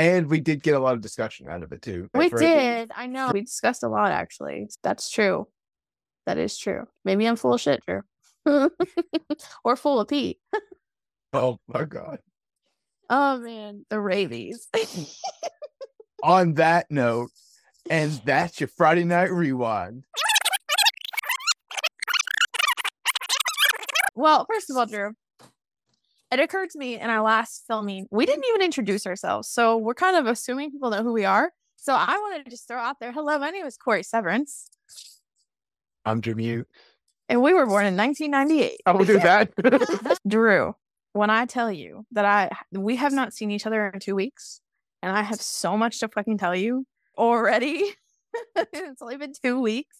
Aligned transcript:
And 0.00 0.30
we 0.30 0.40
did 0.40 0.62
get 0.62 0.74
a 0.74 0.78
lot 0.78 0.94
of 0.94 1.02
discussion 1.02 1.46
out 1.46 1.62
of 1.62 1.72
it 1.72 1.82
too. 1.82 2.08
We 2.14 2.30
did. 2.30 2.90
I 2.96 3.06
know. 3.06 3.30
We 3.34 3.42
discussed 3.42 3.82
a 3.82 3.88
lot 3.88 4.12
actually. 4.12 4.70
That's 4.82 5.10
true. 5.10 5.46
That 6.24 6.38
is 6.38 6.56
true. 6.56 6.86
Maybe 7.04 7.26
I'm 7.26 7.36
full 7.36 7.52
of 7.52 7.60
shit, 7.60 7.82
Drew. 7.84 8.00
or 9.62 9.76
full 9.76 10.00
of 10.00 10.08
pee. 10.08 10.38
Oh 11.32 11.60
my 11.68 11.84
god. 11.84 12.18
Oh 13.08 13.38
man, 13.38 13.86
the 13.88 14.00
rabies. 14.00 14.66
On 16.24 16.54
that 16.54 16.90
note, 16.90 17.30
and 17.88 18.10
that's 18.24 18.58
your 18.58 18.66
Friday 18.66 19.04
night 19.04 19.30
rewind. 19.30 20.02
well, 24.16 24.44
first 24.52 24.70
of 24.70 24.76
all, 24.76 24.86
Drew, 24.86 25.12
it 26.30 26.40
occurred 26.40 26.70
to 26.70 26.78
me 26.78 26.98
in 26.98 27.10
our 27.10 27.22
last 27.22 27.64
filming, 27.66 28.06
we 28.10 28.24
didn't 28.26 28.44
even 28.48 28.62
introduce 28.62 29.06
ourselves. 29.06 29.48
So 29.48 29.76
we're 29.76 29.94
kind 29.94 30.16
of 30.16 30.26
assuming 30.26 30.70
people 30.70 30.90
know 30.90 31.02
who 31.02 31.12
we 31.12 31.24
are. 31.24 31.52
So 31.76 31.94
I 31.94 32.18
wanted 32.18 32.44
to 32.44 32.50
just 32.50 32.68
throw 32.68 32.78
out 32.78 33.00
there, 33.00 33.12
hello, 33.12 33.38
my 33.38 33.50
name 33.50 33.66
is 33.66 33.76
Corey 33.76 34.02
Severance. 34.02 34.68
I'm 36.04 36.20
Jimmy. 36.20 36.62
And 37.28 37.42
we 37.42 37.54
were 37.54 37.66
born 37.66 37.86
in 37.86 37.96
1998. 37.96 38.80
I 38.86 38.92
will 38.92 39.04
do 39.04 39.18
that. 39.20 40.18
Drew, 40.28 40.74
when 41.12 41.30
I 41.30 41.46
tell 41.46 41.70
you 41.70 42.04
that 42.12 42.24
I 42.24 42.50
we 42.72 42.96
have 42.96 43.12
not 43.12 43.32
seen 43.32 43.50
each 43.50 43.66
other 43.66 43.88
in 43.88 44.00
two 44.00 44.14
weeks, 44.14 44.60
and 45.02 45.16
I 45.16 45.22
have 45.22 45.40
so 45.40 45.76
much 45.76 46.00
to 46.00 46.08
fucking 46.08 46.38
tell 46.38 46.54
you 46.54 46.86
already. 47.16 47.94
it's 48.56 49.02
only 49.02 49.16
been 49.16 49.32
two 49.32 49.60
weeks. 49.60 49.96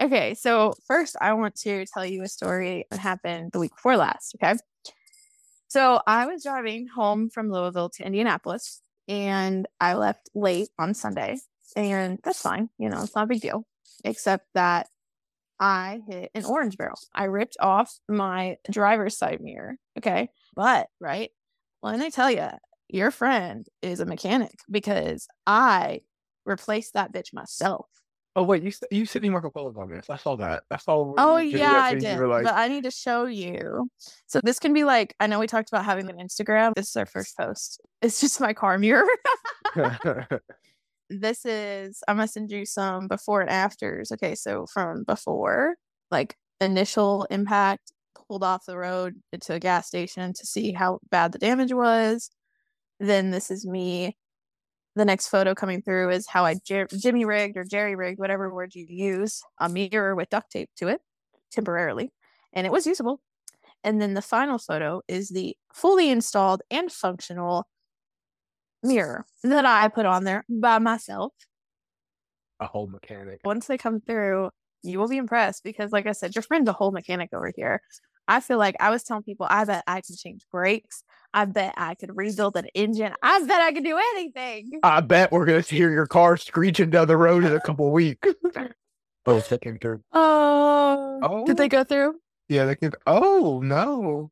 Okay, 0.00 0.34
so 0.34 0.74
first 0.86 1.16
I 1.20 1.32
want 1.34 1.54
to 1.56 1.86
tell 1.86 2.04
you 2.04 2.22
a 2.22 2.28
story 2.28 2.86
that 2.90 2.98
happened 2.98 3.52
the 3.52 3.60
week 3.60 3.74
before 3.76 3.96
last. 3.96 4.34
Okay. 4.36 4.58
So 5.72 6.02
I 6.06 6.26
was 6.26 6.42
driving 6.42 6.86
home 6.86 7.30
from 7.30 7.50
Louisville 7.50 7.88
to 7.94 8.04
Indianapolis 8.04 8.82
and 9.08 9.66
I 9.80 9.94
left 9.94 10.28
late 10.34 10.68
on 10.78 10.92
Sunday. 10.92 11.38
And 11.74 12.18
that's 12.22 12.42
fine. 12.42 12.68
You 12.76 12.90
know, 12.90 13.02
it's 13.02 13.14
not 13.14 13.24
a 13.24 13.28
big 13.28 13.40
deal. 13.40 13.64
Except 14.04 14.46
that 14.52 14.88
I 15.58 16.02
hit 16.06 16.30
an 16.34 16.44
orange 16.44 16.76
barrel. 16.76 16.98
I 17.14 17.24
ripped 17.24 17.56
off 17.58 17.90
my 18.06 18.58
driver's 18.70 19.16
side 19.16 19.40
mirror. 19.40 19.76
Okay. 19.96 20.28
But, 20.54 20.88
right. 21.00 21.30
Well, 21.82 21.94
and 21.94 22.02
I 22.02 22.10
tell 22.10 22.30
you, 22.30 22.50
your 22.90 23.10
friend 23.10 23.66
is 23.80 24.00
a 24.00 24.04
mechanic 24.04 24.58
because 24.70 25.26
I 25.46 26.02
replaced 26.44 26.92
that 26.92 27.14
bitch 27.14 27.32
myself. 27.32 27.86
Oh 28.36 28.42
wait, 28.42 28.62
you 28.62 28.72
you 28.90 29.06
sent 29.06 29.22
me 29.22 29.30
Marco 29.30 29.50
Polo 29.50 29.74
on 29.78 29.90
this. 29.90 30.08
I 30.08 30.16
saw 30.16 30.36
that. 30.36 30.64
I 30.70 30.76
saw. 30.76 31.14
Oh 31.18 31.36
yeah, 31.36 31.72
I 31.72 31.94
did. 31.94 32.18
like, 32.18 32.44
but 32.44 32.54
I 32.54 32.68
need 32.68 32.84
to 32.84 32.90
show 32.90 33.26
you. 33.26 33.88
So 34.26 34.40
this 34.42 34.58
can 34.58 34.72
be 34.72 34.84
like 34.84 35.14
I 35.20 35.26
know 35.26 35.38
we 35.38 35.46
talked 35.46 35.68
about 35.68 35.84
having 35.84 36.08
an 36.08 36.16
Instagram. 36.16 36.74
This 36.74 36.88
is 36.88 36.96
our 36.96 37.06
first 37.06 37.36
post. 37.36 37.80
It's 38.00 38.20
just 38.20 38.40
my 38.40 38.52
car 38.52 38.78
mirror. 38.78 39.06
this 41.10 41.44
is 41.44 42.02
I'm 42.08 42.16
gonna 42.16 42.28
send 42.28 42.50
you 42.50 42.64
some 42.66 43.08
before 43.08 43.40
and 43.40 43.50
afters. 43.50 44.12
Okay, 44.12 44.34
so 44.34 44.66
from 44.66 45.04
before, 45.04 45.76
like 46.10 46.36
initial 46.60 47.26
impact, 47.30 47.92
pulled 48.28 48.44
off 48.44 48.66
the 48.66 48.76
road 48.76 49.16
to 49.40 49.54
a 49.54 49.60
gas 49.60 49.86
station 49.86 50.32
to 50.32 50.46
see 50.46 50.72
how 50.72 50.98
bad 51.10 51.32
the 51.32 51.38
damage 51.38 51.72
was. 51.72 52.30
Then 53.00 53.30
this 53.30 53.50
is 53.50 53.66
me. 53.66 54.16
The 54.94 55.04
next 55.04 55.28
photo 55.28 55.54
coming 55.54 55.80
through 55.80 56.10
is 56.10 56.26
how 56.28 56.44
I 56.44 56.56
jer- 56.66 56.86
Jimmy 56.86 57.24
rigged 57.24 57.56
or 57.56 57.64
Jerry 57.64 57.96
rigged, 57.96 58.18
whatever 58.18 58.52
word 58.52 58.74
you 58.74 58.86
use, 58.88 59.42
a 59.58 59.68
mirror 59.68 60.14
with 60.14 60.28
duct 60.28 60.50
tape 60.50 60.68
to 60.76 60.88
it 60.88 61.00
temporarily, 61.50 62.12
and 62.52 62.66
it 62.66 62.72
was 62.72 62.86
usable. 62.86 63.20
And 63.84 64.00
then 64.00 64.14
the 64.14 64.22
final 64.22 64.58
photo 64.58 65.00
is 65.08 65.30
the 65.30 65.56
fully 65.72 66.10
installed 66.10 66.62
and 66.70 66.92
functional 66.92 67.66
mirror 68.82 69.24
that 69.42 69.64
I 69.64 69.88
put 69.88 70.06
on 70.06 70.24
there 70.24 70.44
by 70.48 70.78
myself. 70.78 71.32
a 72.60 72.66
whole 72.66 72.86
mechanic. 72.86 73.40
Once 73.44 73.66
they 73.66 73.78
come 73.78 74.00
through, 74.00 74.50
you 74.82 74.98
will 74.98 75.08
be 75.08 75.16
impressed 75.16 75.64
because, 75.64 75.90
like 75.92 76.06
I 76.06 76.12
said, 76.12 76.34
your 76.34 76.42
friend's 76.42 76.68
a 76.68 76.72
whole 76.72 76.92
mechanic 76.92 77.30
over 77.32 77.52
here. 77.56 77.80
I 78.28 78.40
feel 78.40 78.58
like 78.58 78.76
I 78.80 78.90
was 78.90 79.02
telling 79.02 79.22
people, 79.24 79.46
I 79.50 79.64
bet 79.64 79.84
I 79.86 80.00
could 80.00 80.16
change 80.16 80.42
brakes. 80.50 81.02
I 81.34 81.44
bet 81.44 81.74
I 81.76 81.94
could 81.94 82.16
rebuild 82.16 82.56
an 82.56 82.66
engine. 82.74 83.12
I 83.22 83.44
bet 83.44 83.60
I 83.60 83.72
could 83.72 83.84
do 83.84 83.98
anything. 84.14 84.72
I 84.82 85.00
bet 85.00 85.32
we're 85.32 85.46
gonna 85.46 85.60
hear 85.60 85.90
your 85.90 86.06
car 86.06 86.36
screeching 86.36 86.90
down 86.90 87.08
the 87.08 87.16
road 87.16 87.44
in 87.44 87.52
a 87.52 87.60
couple 87.60 87.86
of 87.86 87.92
weeks. 87.92 88.28
oh, 89.26 89.40
second 89.40 89.80
turn. 89.80 90.02
Oh, 90.12 91.20
Oh. 91.22 91.44
did 91.46 91.56
they 91.56 91.64
oh. 91.64 91.68
go 91.68 91.84
through? 91.84 92.14
Yeah, 92.48 92.66
they 92.66 92.76
can. 92.76 92.92
Oh 93.06 93.60
no. 93.64 94.30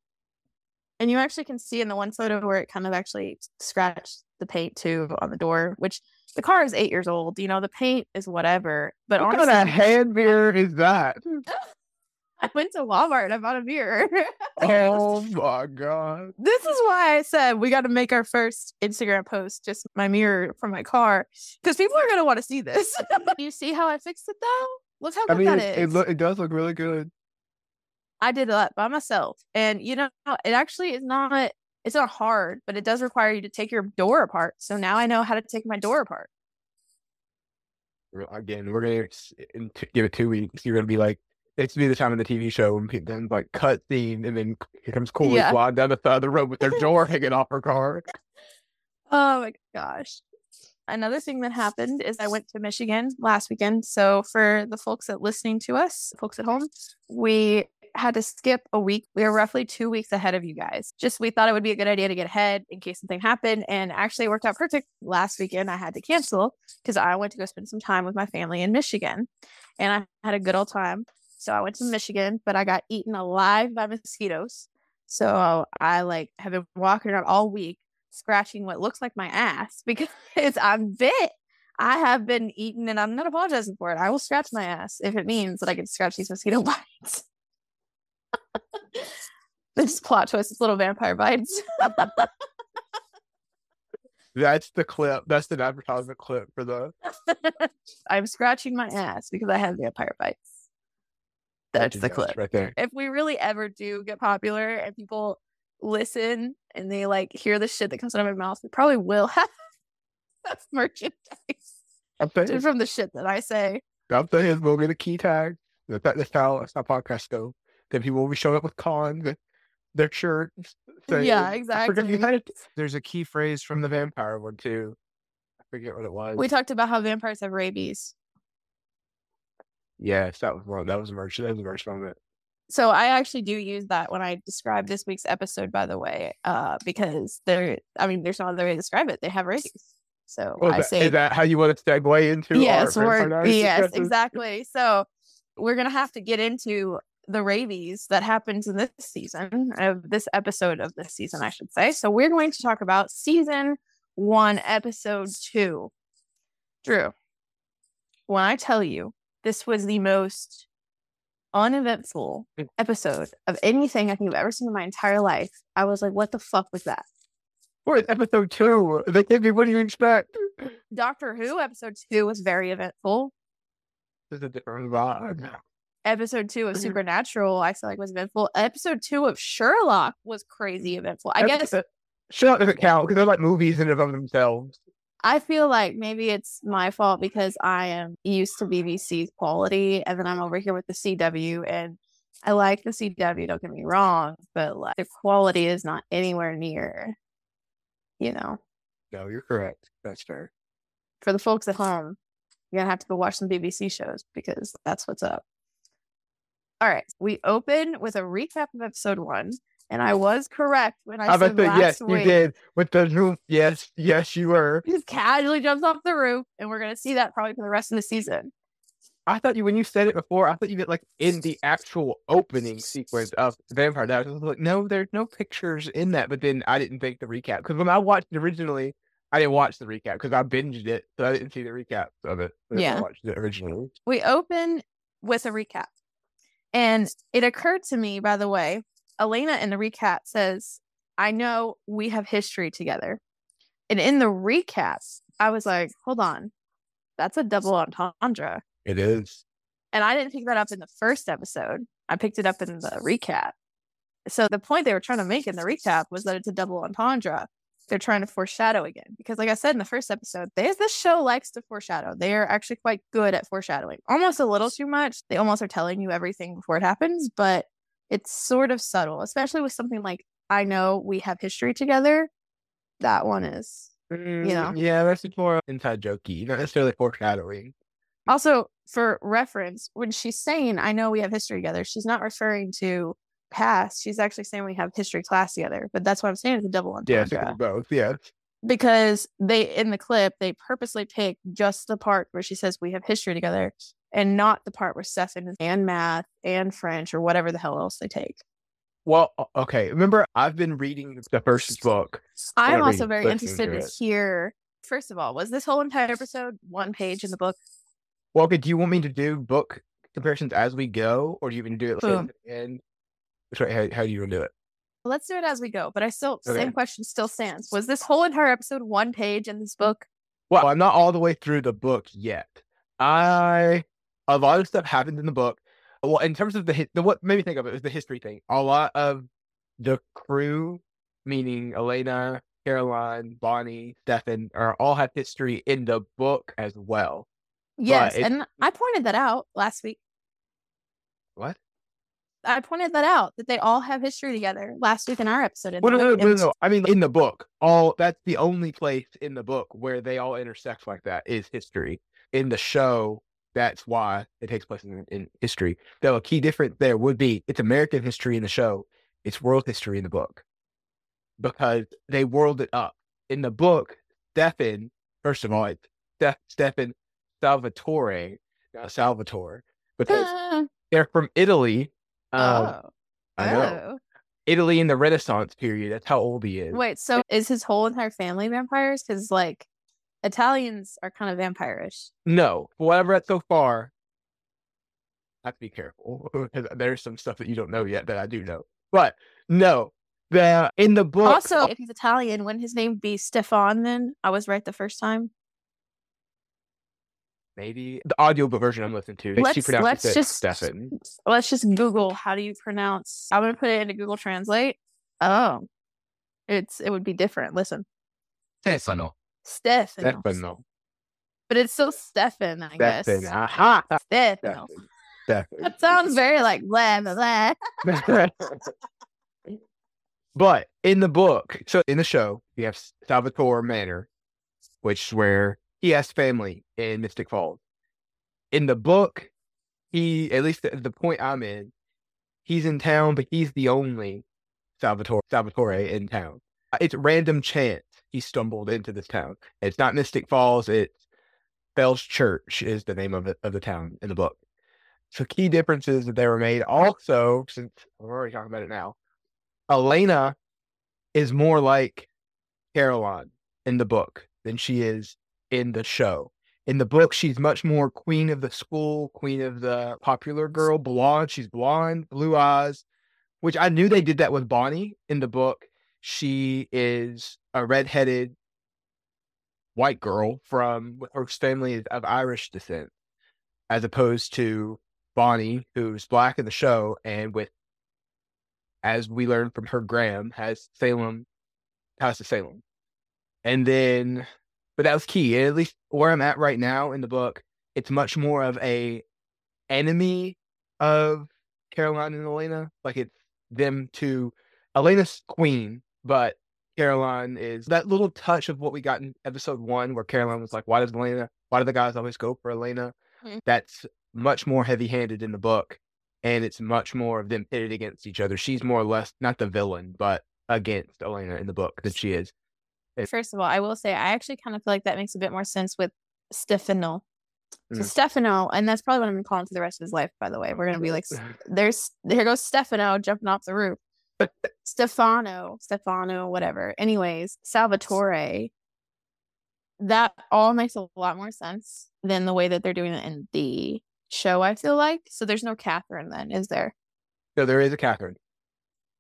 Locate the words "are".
21.97-22.06, 262.35-262.47, 265.61-265.69, 334.54-334.75, 381.02-381.10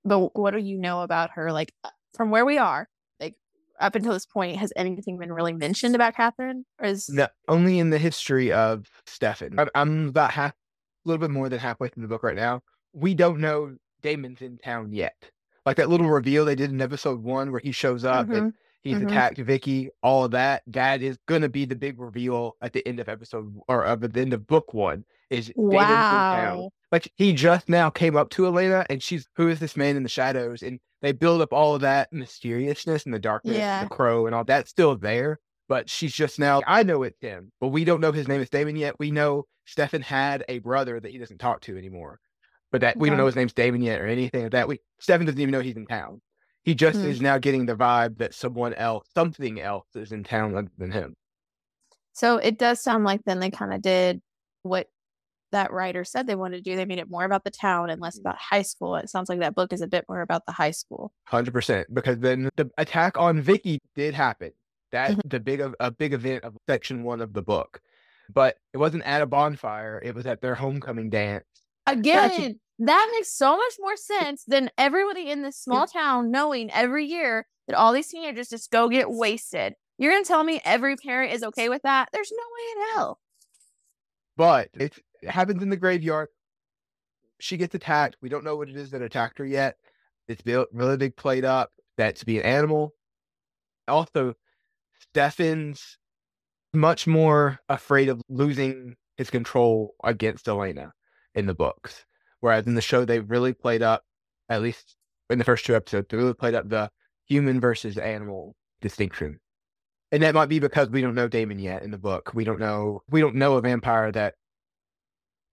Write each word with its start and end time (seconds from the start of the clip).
But 0.04 0.34
what 0.38 0.52
do 0.52 0.58
you 0.58 0.78
know 0.78 1.02
about 1.02 1.32
her? 1.32 1.52
Like 1.52 1.74
uh, 1.84 1.90
from 2.14 2.30
where 2.30 2.46
we 2.46 2.56
are, 2.56 2.88
like 3.20 3.34
up 3.78 3.94
until 3.94 4.14
this 4.14 4.24
point, 4.24 4.56
has 4.56 4.72
anything 4.74 5.18
been 5.18 5.32
really 5.32 5.52
mentioned 5.52 5.94
about 5.94 6.16
Catherine? 6.16 6.64
Or 6.78 6.86
is 6.86 7.10
no, 7.10 7.28
only 7.48 7.78
in 7.78 7.90
the 7.90 7.98
history 7.98 8.50
of 8.50 8.88
Stefan. 9.06 9.58
I'm, 9.58 9.68
I'm 9.74 10.08
about 10.08 10.30
half, 10.30 10.52
a 10.52 11.08
little 11.08 11.20
bit 11.20 11.30
more 11.30 11.50
than 11.50 11.58
halfway 11.58 11.88
through 11.88 12.04
the 12.04 12.08
book 12.08 12.22
right 12.22 12.36
now. 12.36 12.62
We 12.94 13.14
don't 13.14 13.40
know 13.40 13.76
Damon's 14.00 14.40
in 14.40 14.58
town 14.58 14.92
yet. 14.92 15.30
Like 15.66 15.76
that 15.76 15.90
little 15.90 16.08
reveal 16.08 16.44
they 16.44 16.54
did 16.54 16.70
in 16.70 16.80
episode 16.80 17.22
one 17.22 17.52
where 17.52 17.60
he 17.60 17.72
shows 17.72 18.04
up 18.04 18.26
mm-hmm. 18.26 18.34
and 18.34 18.54
he's 18.82 18.96
mm-hmm. 18.96 19.08
attacked 19.08 19.38
Vicki, 19.38 19.90
all 20.02 20.24
of 20.24 20.30
that. 20.30 20.62
That 20.66 21.02
is 21.02 21.18
gonna 21.26 21.48
be 21.48 21.64
the 21.64 21.76
big 21.76 22.00
reveal 22.00 22.56
at 22.62 22.72
the 22.72 22.86
end 22.86 22.98
of 23.00 23.08
episode 23.08 23.54
or 23.68 23.84
of 23.84 24.00
the 24.00 24.20
end 24.20 24.32
of 24.32 24.46
book 24.46 24.72
one. 24.72 25.04
Is 25.28 25.52
wow. 25.54 26.70
Like 26.90 27.12
he 27.16 27.32
just 27.32 27.68
now 27.68 27.90
came 27.90 28.16
up 28.16 28.30
to 28.30 28.46
Elena 28.46 28.84
and 28.90 29.02
she's 29.02 29.28
who 29.36 29.48
is 29.48 29.60
this 29.60 29.76
man 29.76 29.96
in 29.96 30.02
the 30.02 30.08
shadows? 30.08 30.62
And 30.62 30.80
they 31.02 31.12
build 31.12 31.40
up 31.40 31.52
all 31.52 31.74
of 31.74 31.82
that 31.82 32.12
mysteriousness 32.12 33.04
and 33.04 33.14
the 33.14 33.18
darkness, 33.18 33.56
yeah. 33.56 33.84
the 33.84 33.90
crow 33.90 34.26
and 34.26 34.34
all 34.34 34.44
that's 34.44 34.70
still 34.70 34.96
there. 34.96 35.38
But 35.68 35.88
she's 35.88 36.12
just 36.12 36.40
now, 36.40 36.62
I 36.66 36.82
know 36.82 37.04
it's 37.04 37.20
him, 37.20 37.52
but 37.60 37.68
we 37.68 37.84
don't 37.84 38.00
know 38.00 38.10
his 38.10 38.26
name 38.26 38.40
is 38.40 38.50
Damon 38.50 38.74
yet. 38.74 38.98
We 38.98 39.12
know 39.12 39.46
Stefan 39.66 40.02
had 40.02 40.44
a 40.48 40.58
brother 40.58 40.98
that 40.98 41.12
he 41.12 41.18
doesn't 41.18 41.38
talk 41.38 41.60
to 41.60 41.78
anymore 41.78 42.18
but 42.70 42.80
that 42.82 42.96
we 42.96 43.08
don't 43.08 43.18
know 43.18 43.26
his 43.26 43.36
name's 43.36 43.52
Damon 43.52 43.82
yet 43.82 44.00
or 44.00 44.06
anything 44.06 44.42
like 44.42 44.52
that. 44.52 44.68
We 44.68 44.80
Stefan 44.98 45.26
doesn't 45.26 45.40
even 45.40 45.52
know 45.52 45.60
he's 45.60 45.76
in 45.76 45.86
town. 45.86 46.20
He 46.62 46.74
just 46.74 46.98
mm. 46.98 47.06
is 47.06 47.20
now 47.20 47.38
getting 47.38 47.66
the 47.66 47.74
vibe 47.74 48.18
that 48.18 48.34
someone 48.34 48.74
else, 48.74 49.08
something 49.14 49.60
else, 49.60 49.86
is 49.94 50.12
in 50.12 50.24
town 50.24 50.54
other 50.56 50.70
than 50.76 50.90
him. 50.90 51.14
So 52.12 52.36
it 52.36 52.58
does 52.58 52.82
sound 52.82 53.04
like 53.04 53.22
then 53.24 53.40
they 53.40 53.50
kind 53.50 53.72
of 53.72 53.80
did 53.80 54.20
what 54.62 54.88
that 55.52 55.72
writer 55.72 56.04
said 56.04 56.26
they 56.26 56.34
wanted 56.34 56.58
to 56.58 56.70
do. 56.70 56.76
They 56.76 56.84
made 56.84 56.98
it 56.98 57.10
more 57.10 57.24
about 57.24 57.44
the 57.44 57.50
town 57.50 57.90
and 57.90 58.00
less 58.00 58.18
about 58.18 58.36
high 58.36 58.62
school. 58.62 58.96
It 58.96 59.08
sounds 59.08 59.28
like 59.28 59.40
that 59.40 59.54
book 59.54 59.72
is 59.72 59.80
a 59.80 59.86
bit 59.86 60.04
more 60.08 60.20
about 60.20 60.46
the 60.46 60.52
high 60.52 60.70
school. 60.70 61.12
Hundred 61.24 61.52
percent, 61.52 61.92
because 61.92 62.18
then 62.18 62.50
the 62.56 62.70
attack 62.78 63.18
on 63.18 63.40
Vicki 63.40 63.80
did 63.96 64.14
happen. 64.14 64.52
That 64.92 65.12
mm-hmm. 65.12 65.28
the 65.28 65.40
big 65.40 65.62
a 65.80 65.90
big 65.90 66.12
event 66.12 66.44
of 66.44 66.56
section 66.68 67.04
one 67.04 67.20
of 67.20 67.32
the 67.32 67.42
book, 67.42 67.80
but 68.32 68.56
it 68.74 68.78
wasn't 68.78 69.04
at 69.04 69.22
a 69.22 69.26
bonfire. 69.26 70.00
It 70.04 70.14
was 70.14 70.26
at 70.26 70.40
their 70.40 70.54
homecoming 70.54 71.10
dance 71.10 71.44
Again, 71.92 72.60
that 72.80 73.10
makes 73.12 73.32
so 73.32 73.56
much 73.56 73.74
more 73.78 73.96
sense 73.96 74.44
than 74.46 74.70
everybody 74.78 75.30
in 75.30 75.42
this 75.42 75.58
small 75.58 75.86
town 75.86 76.30
knowing 76.30 76.70
every 76.70 77.04
year 77.04 77.46
that 77.68 77.76
all 77.76 77.92
these 77.92 78.08
teenagers 78.08 78.48
just 78.48 78.70
go 78.70 78.88
get 78.88 79.10
wasted. 79.10 79.74
You're 79.98 80.12
gonna 80.12 80.24
tell 80.24 80.44
me 80.44 80.62
every 80.64 80.96
parent 80.96 81.32
is 81.32 81.42
okay 81.42 81.68
with 81.68 81.82
that? 81.82 82.08
There's 82.12 82.32
no 82.32 82.42
way 82.42 82.72
in 82.72 82.94
hell. 82.94 83.20
But 84.36 84.70
it 84.74 84.98
happens 85.28 85.62
in 85.62 85.68
the 85.68 85.76
graveyard. 85.76 86.28
She 87.38 87.58
gets 87.58 87.74
attacked. 87.74 88.16
We 88.22 88.30
don't 88.30 88.44
know 88.44 88.56
what 88.56 88.70
it 88.70 88.76
is 88.76 88.90
that 88.90 89.02
attacked 89.02 89.38
her 89.38 89.44
yet. 89.46 89.76
It's 90.26 90.42
built 90.42 90.68
really 90.72 90.96
big 90.96 91.16
played 91.16 91.44
up 91.44 91.70
that 91.98 92.16
to 92.16 92.26
be 92.26 92.38
an 92.38 92.46
animal. 92.46 92.94
Also, 93.88 94.34
Stefan's 95.00 95.98
much 96.72 97.06
more 97.06 97.58
afraid 97.68 98.08
of 98.08 98.22
losing 98.28 98.94
his 99.16 99.28
control 99.28 99.94
against 100.02 100.48
Elena 100.48 100.92
in 101.34 101.46
the 101.46 101.54
books. 101.54 102.04
Whereas 102.40 102.66
in 102.66 102.74
the 102.74 102.80
show, 102.80 103.04
they 103.04 103.20
really 103.20 103.52
played 103.52 103.82
up, 103.82 104.04
at 104.48 104.62
least 104.62 104.96
in 105.28 105.38
the 105.38 105.44
first 105.44 105.64
two 105.64 105.76
episodes, 105.76 106.08
they 106.08 106.16
really 106.16 106.34
played 106.34 106.54
up 106.54 106.68
the 106.68 106.90
human 107.26 107.60
versus 107.60 107.98
animal 107.98 108.56
distinction. 108.80 109.38
And 110.12 110.22
that 110.22 110.34
might 110.34 110.48
be 110.48 110.58
because 110.58 110.90
we 110.90 111.02
don't 111.02 111.14
know 111.14 111.28
Damon 111.28 111.58
yet 111.58 111.82
in 111.82 111.90
the 111.90 111.98
book. 111.98 112.32
We 112.34 112.44
don't 112.44 112.58
know 112.58 113.02
we 113.08 113.20
don't 113.20 113.36
know 113.36 113.54
a 113.54 113.60
vampire 113.60 114.10
that 114.12 114.34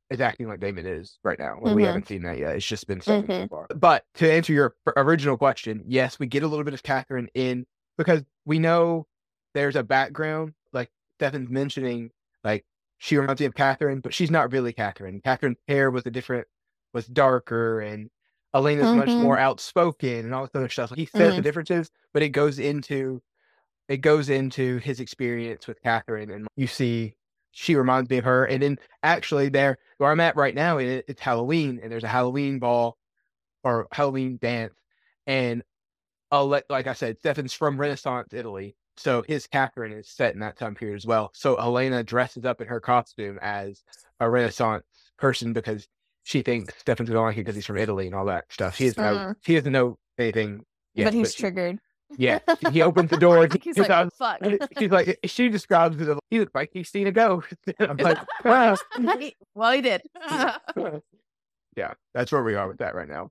is 0.09 0.21
acting 0.21 0.47
like 0.47 0.59
Damon 0.59 0.85
is 0.85 1.19
right 1.23 1.37
now. 1.37 1.55
mm-hmm. 1.55 1.75
We 1.75 1.83
haven't 1.83 2.07
seen 2.07 2.23
that 2.23 2.37
yet. 2.39 2.55
It's 2.55 2.65
just 2.65 2.87
been 2.87 2.99
mm-hmm. 2.99 3.31
so 3.31 3.47
far. 3.49 3.67
But 3.75 4.05
to 4.15 4.31
answer 4.31 4.53
your 4.53 4.75
original 4.95 5.37
question, 5.37 5.83
yes, 5.85 6.17
we 6.17 6.25
get 6.27 6.43
a 6.43 6.47
little 6.47 6.65
bit 6.65 6.73
of 6.73 6.81
Catherine 6.81 7.29
in 7.33 7.65
because 7.97 8.23
we 8.45 8.57
know 8.57 9.05
there's 9.53 9.75
a 9.75 9.83
background. 9.83 10.53
Like 10.73 10.89
Stefan's 11.19 11.49
mentioning, 11.49 12.09
like 12.43 12.65
she 12.97 13.17
reminds 13.17 13.39
me 13.39 13.45
of 13.45 13.55
Catherine, 13.55 13.99
but 13.99 14.13
she's 14.13 14.31
not 14.31 14.51
really 14.51 14.73
Catherine. 14.73 15.21
Catherine's 15.21 15.57
hair 15.67 15.91
was 15.91 16.05
a 16.05 16.11
different, 16.11 16.47
was 16.93 17.05
darker, 17.05 17.79
and 17.81 18.09
Elena's 18.53 18.85
mm-hmm. 18.85 18.97
much 18.99 19.09
more 19.09 19.37
outspoken 19.37 20.25
and 20.25 20.33
all 20.33 20.43
this 20.43 20.55
other 20.55 20.69
stuff. 20.69 20.91
He 20.95 21.05
says 21.05 21.29
mm-hmm. 21.29 21.35
the 21.37 21.41
differences, 21.41 21.91
but 22.13 22.23
it 22.23 22.29
goes 22.29 22.59
into 22.59 23.21
it 23.87 23.97
goes 23.97 24.29
into 24.29 24.77
his 24.79 24.99
experience 24.99 25.67
with 25.67 25.81
Catherine, 25.81 26.31
and 26.31 26.47
you 26.55 26.67
see 26.67 27.15
she 27.51 27.75
reminds 27.75 28.09
me 28.09 28.17
of 28.17 28.25
her. 28.25 28.45
And 28.45 28.61
then 28.61 28.79
actually, 29.03 29.49
there 29.49 29.77
where 29.97 30.11
I'm 30.11 30.19
at 30.19 30.35
right 30.35 30.55
now, 30.55 30.77
it, 30.77 31.05
it's 31.07 31.21
Halloween, 31.21 31.79
and 31.81 31.91
there's 31.91 32.03
a 32.03 32.07
Halloween 32.07 32.59
ball 32.59 32.97
or 33.63 33.87
Halloween 33.91 34.39
dance, 34.41 34.73
and 35.25 35.63
I'll 36.31 36.47
let, 36.47 36.65
like 36.69 36.87
I 36.87 36.93
said, 36.93 37.19
Stefan's 37.19 37.53
from 37.53 37.79
Renaissance 37.79 38.29
Italy, 38.33 38.75
so 38.97 39.23
his 39.27 39.47
Catherine 39.47 39.93
is 39.93 40.09
set 40.09 40.33
in 40.33 40.39
that 40.41 40.57
time 40.57 40.75
period 40.75 40.95
as 40.95 41.05
well. 41.05 41.31
So 41.33 41.55
Elena 41.57 42.03
dresses 42.03 42.45
up 42.45 42.61
in 42.61 42.67
her 42.67 42.79
costume 42.79 43.39
as 43.41 43.83
a 44.19 44.29
Renaissance 44.29 44.85
person 45.17 45.53
because 45.53 45.87
she 46.23 46.41
thinks 46.41 46.73
Stefan's 46.77 47.09
gonna 47.09 47.21
like 47.21 47.37
it 47.37 47.41
because 47.41 47.55
he's 47.55 47.65
from 47.65 47.77
Italy 47.77 48.05
and 48.05 48.15
all 48.15 48.25
that 48.25 48.45
stuff. 48.49 48.77
He 48.77 48.87
doesn't 48.87 49.03
know 49.03 49.15
uh-huh. 49.15 49.33
he 49.45 49.55
doesn't 49.55 49.71
know 49.71 49.97
anything 50.17 50.65
yet, 50.93 51.05
but 51.05 51.13
he's 51.13 51.33
but 51.33 51.39
triggered. 51.39 51.79
yeah, 52.17 52.39
he 52.71 52.81
opens 52.81 53.09
the 53.09 53.17
door. 53.17 53.47
he's 53.61 53.77
like, 53.77 53.89
out, 53.89 54.13
"Fuck." 54.13 54.39
She's 54.77 54.91
like, 54.91 55.19
she 55.23 55.47
describes 55.49 56.01
it. 56.01 56.17
He 56.29 56.39
looks 56.39 56.53
like 56.53 56.71
he's 56.73 56.89
seen 56.89 57.07
a 57.07 57.11
ghost. 57.11 57.53
I'm 57.79 57.97
like, 57.97 58.17
wow. 58.43 58.75
well, 59.55 59.71
he 59.71 59.81
did. 59.81 60.01
yeah, 61.75 61.93
that's 62.13 62.31
where 62.31 62.43
we 62.43 62.55
are 62.55 62.67
with 62.67 62.79
that 62.79 62.93
right 62.93 63.07
now. 63.07 63.29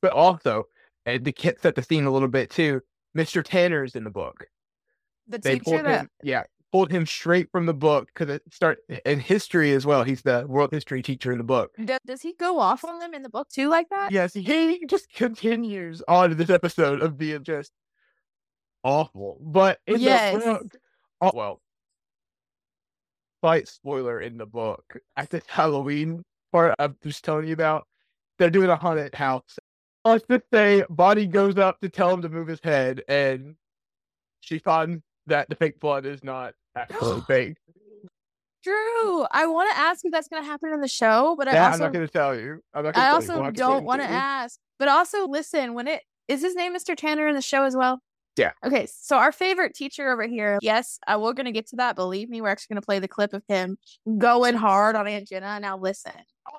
But 0.00 0.12
also, 0.12 0.66
and 1.04 1.24
the 1.24 1.32
kid 1.32 1.60
set 1.60 1.74
the 1.74 1.82
scene 1.82 2.04
a 2.04 2.12
little 2.12 2.28
bit 2.28 2.50
too. 2.50 2.80
Mr. 3.16 3.42
Tanner's 3.42 3.96
in 3.96 4.04
the 4.04 4.10
book. 4.10 4.46
The 5.28 5.38
they 5.38 5.58
teacher 5.58 5.82
that 5.82 6.00
him, 6.00 6.10
yeah 6.22 6.44
pulled 6.72 6.90
him 6.90 7.06
straight 7.06 7.50
from 7.50 7.64
the 7.64 7.72
book 7.72 8.08
because 8.12 8.28
it 8.28 8.42
start 8.52 8.78
in 9.06 9.18
history 9.18 9.72
as 9.72 9.86
well. 9.86 10.04
He's 10.04 10.22
the 10.22 10.44
world 10.46 10.70
history 10.72 11.02
teacher 11.02 11.32
in 11.32 11.38
the 11.38 11.44
book. 11.44 11.70
Does, 11.82 12.00
does 12.04 12.22
he 12.22 12.34
go 12.34 12.58
off 12.58 12.84
on 12.84 12.98
them 12.98 13.14
in 13.14 13.22
the 13.22 13.30
book 13.30 13.48
too, 13.48 13.68
like 13.68 13.88
that? 13.88 14.12
Yes, 14.12 14.34
he 14.34 14.84
just 14.86 15.10
continues 15.12 16.02
on 16.06 16.36
this 16.36 16.50
episode 16.50 17.00
of 17.00 17.16
being 17.16 17.44
just 17.44 17.72
awful. 18.84 19.38
But 19.40 19.78
in 19.86 20.00
yes. 20.00 20.34
the 20.34 20.40
book, 20.40 20.62
oh, 21.22 21.30
well, 21.34 21.60
slight 23.40 23.68
spoiler 23.68 24.20
in 24.20 24.36
the 24.36 24.46
book 24.46 24.98
at 25.16 25.30
the 25.30 25.40
Halloween 25.46 26.24
part 26.52 26.74
I'm 26.78 26.96
just 27.02 27.24
telling 27.24 27.46
you 27.46 27.54
about. 27.54 27.86
They're 28.38 28.50
doing 28.50 28.68
a 28.68 28.76
haunted 28.76 29.14
house. 29.14 29.58
Let's 30.04 30.26
just 30.28 30.44
say 30.52 30.84
Bonnie 30.90 31.26
goes 31.26 31.56
up 31.56 31.80
to 31.80 31.88
tell 31.88 32.12
him 32.12 32.20
to 32.20 32.28
move 32.28 32.48
his 32.48 32.60
head, 32.62 33.02
and 33.08 33.56
she 34.40 34.58
finds 34.58 35.02
that 35.26 35.48
the 35.48 35.56
fake 35.56 35.80
blood 35.80 36.06
is 36.06 36.22
not 36.22 36.54
actually 36.76 37.20
fake. 37.26 37.56
Drew, 38.62 39.24
I 39.30 39.46
want 39.46 39.70
to 39.72 39.78
ask 39.78 40.04
if 40.04 40.10
that's 40.10 40.26
going 40.26 40.42
to 40.42 40.48
happen 40.48 40.72
in 40.72 40.80
the 40.80 40.88
show, 40.88 41.36
but 41.38 41.46
I 41.46 41.52
That 41.52 41.74
I'm 41.74 41.78
not 41.78 41.92
going 41.92 42.06
to 42.06 42.12
tell 42.12 42.34
you. 42.34 42.60
I'm 42.74 42.84
not 42.84 42.96
I 42.96 43.12
gonna 43.12 43.22
tell 43.22 43.22
you. 43.22 43.30
Also 43.30 43.44
have 43.44 43.54
don't 43.54 43.84
want 43.84 44.02
to 44.02 44.08
ask. 44.08 44.58
But 44.78 44.88
also 44.88 45.28
listen, 45.28 45.74
when 45.74 45.86
it 45.86 46.02
is 46.28 46.42
his 46.42 46.54
name 46.54 46.74
Mr. 46.74 46.96
Tanner 46.96 47.28
in 47.28 47.34
the 47.34 47.42
show 47.42 47.62
as 47.64 47.76
well? 47.76 48.00
Yeah. 48.36 48.52
Okay, 48.64 48.86
so 48.90 49.16
our 49.16 49.32
favorite 49.32 49.74
teacher 49.74 50.10
over 50.10 50.26
here. 50.26 50.58
Yes, 50.60 50.98
uh, 51.06 51.18
we're 51.20 51.32
gonna 51.32 51.52
get 51.52 51.68
to 51.68 51.76
that. 51.76 51.96
Believe 51.96 52.28
me, 52.28 52.42
we're 52.42 52.48
actually 52.48 52.74
gonna 52.74 52.82
play 52.82 52.98
the 52.98 53.08
clip 53.08 53.32
of 53.32 53.42
him 53.48 53.78
going 54.18 54.54
hard 54.54 54.94
on 54.94 55.08
Aunt 55.08 55.26
Jenna. 55.26 55.58
Now 55.58 55.78
listen, 55.78 56.12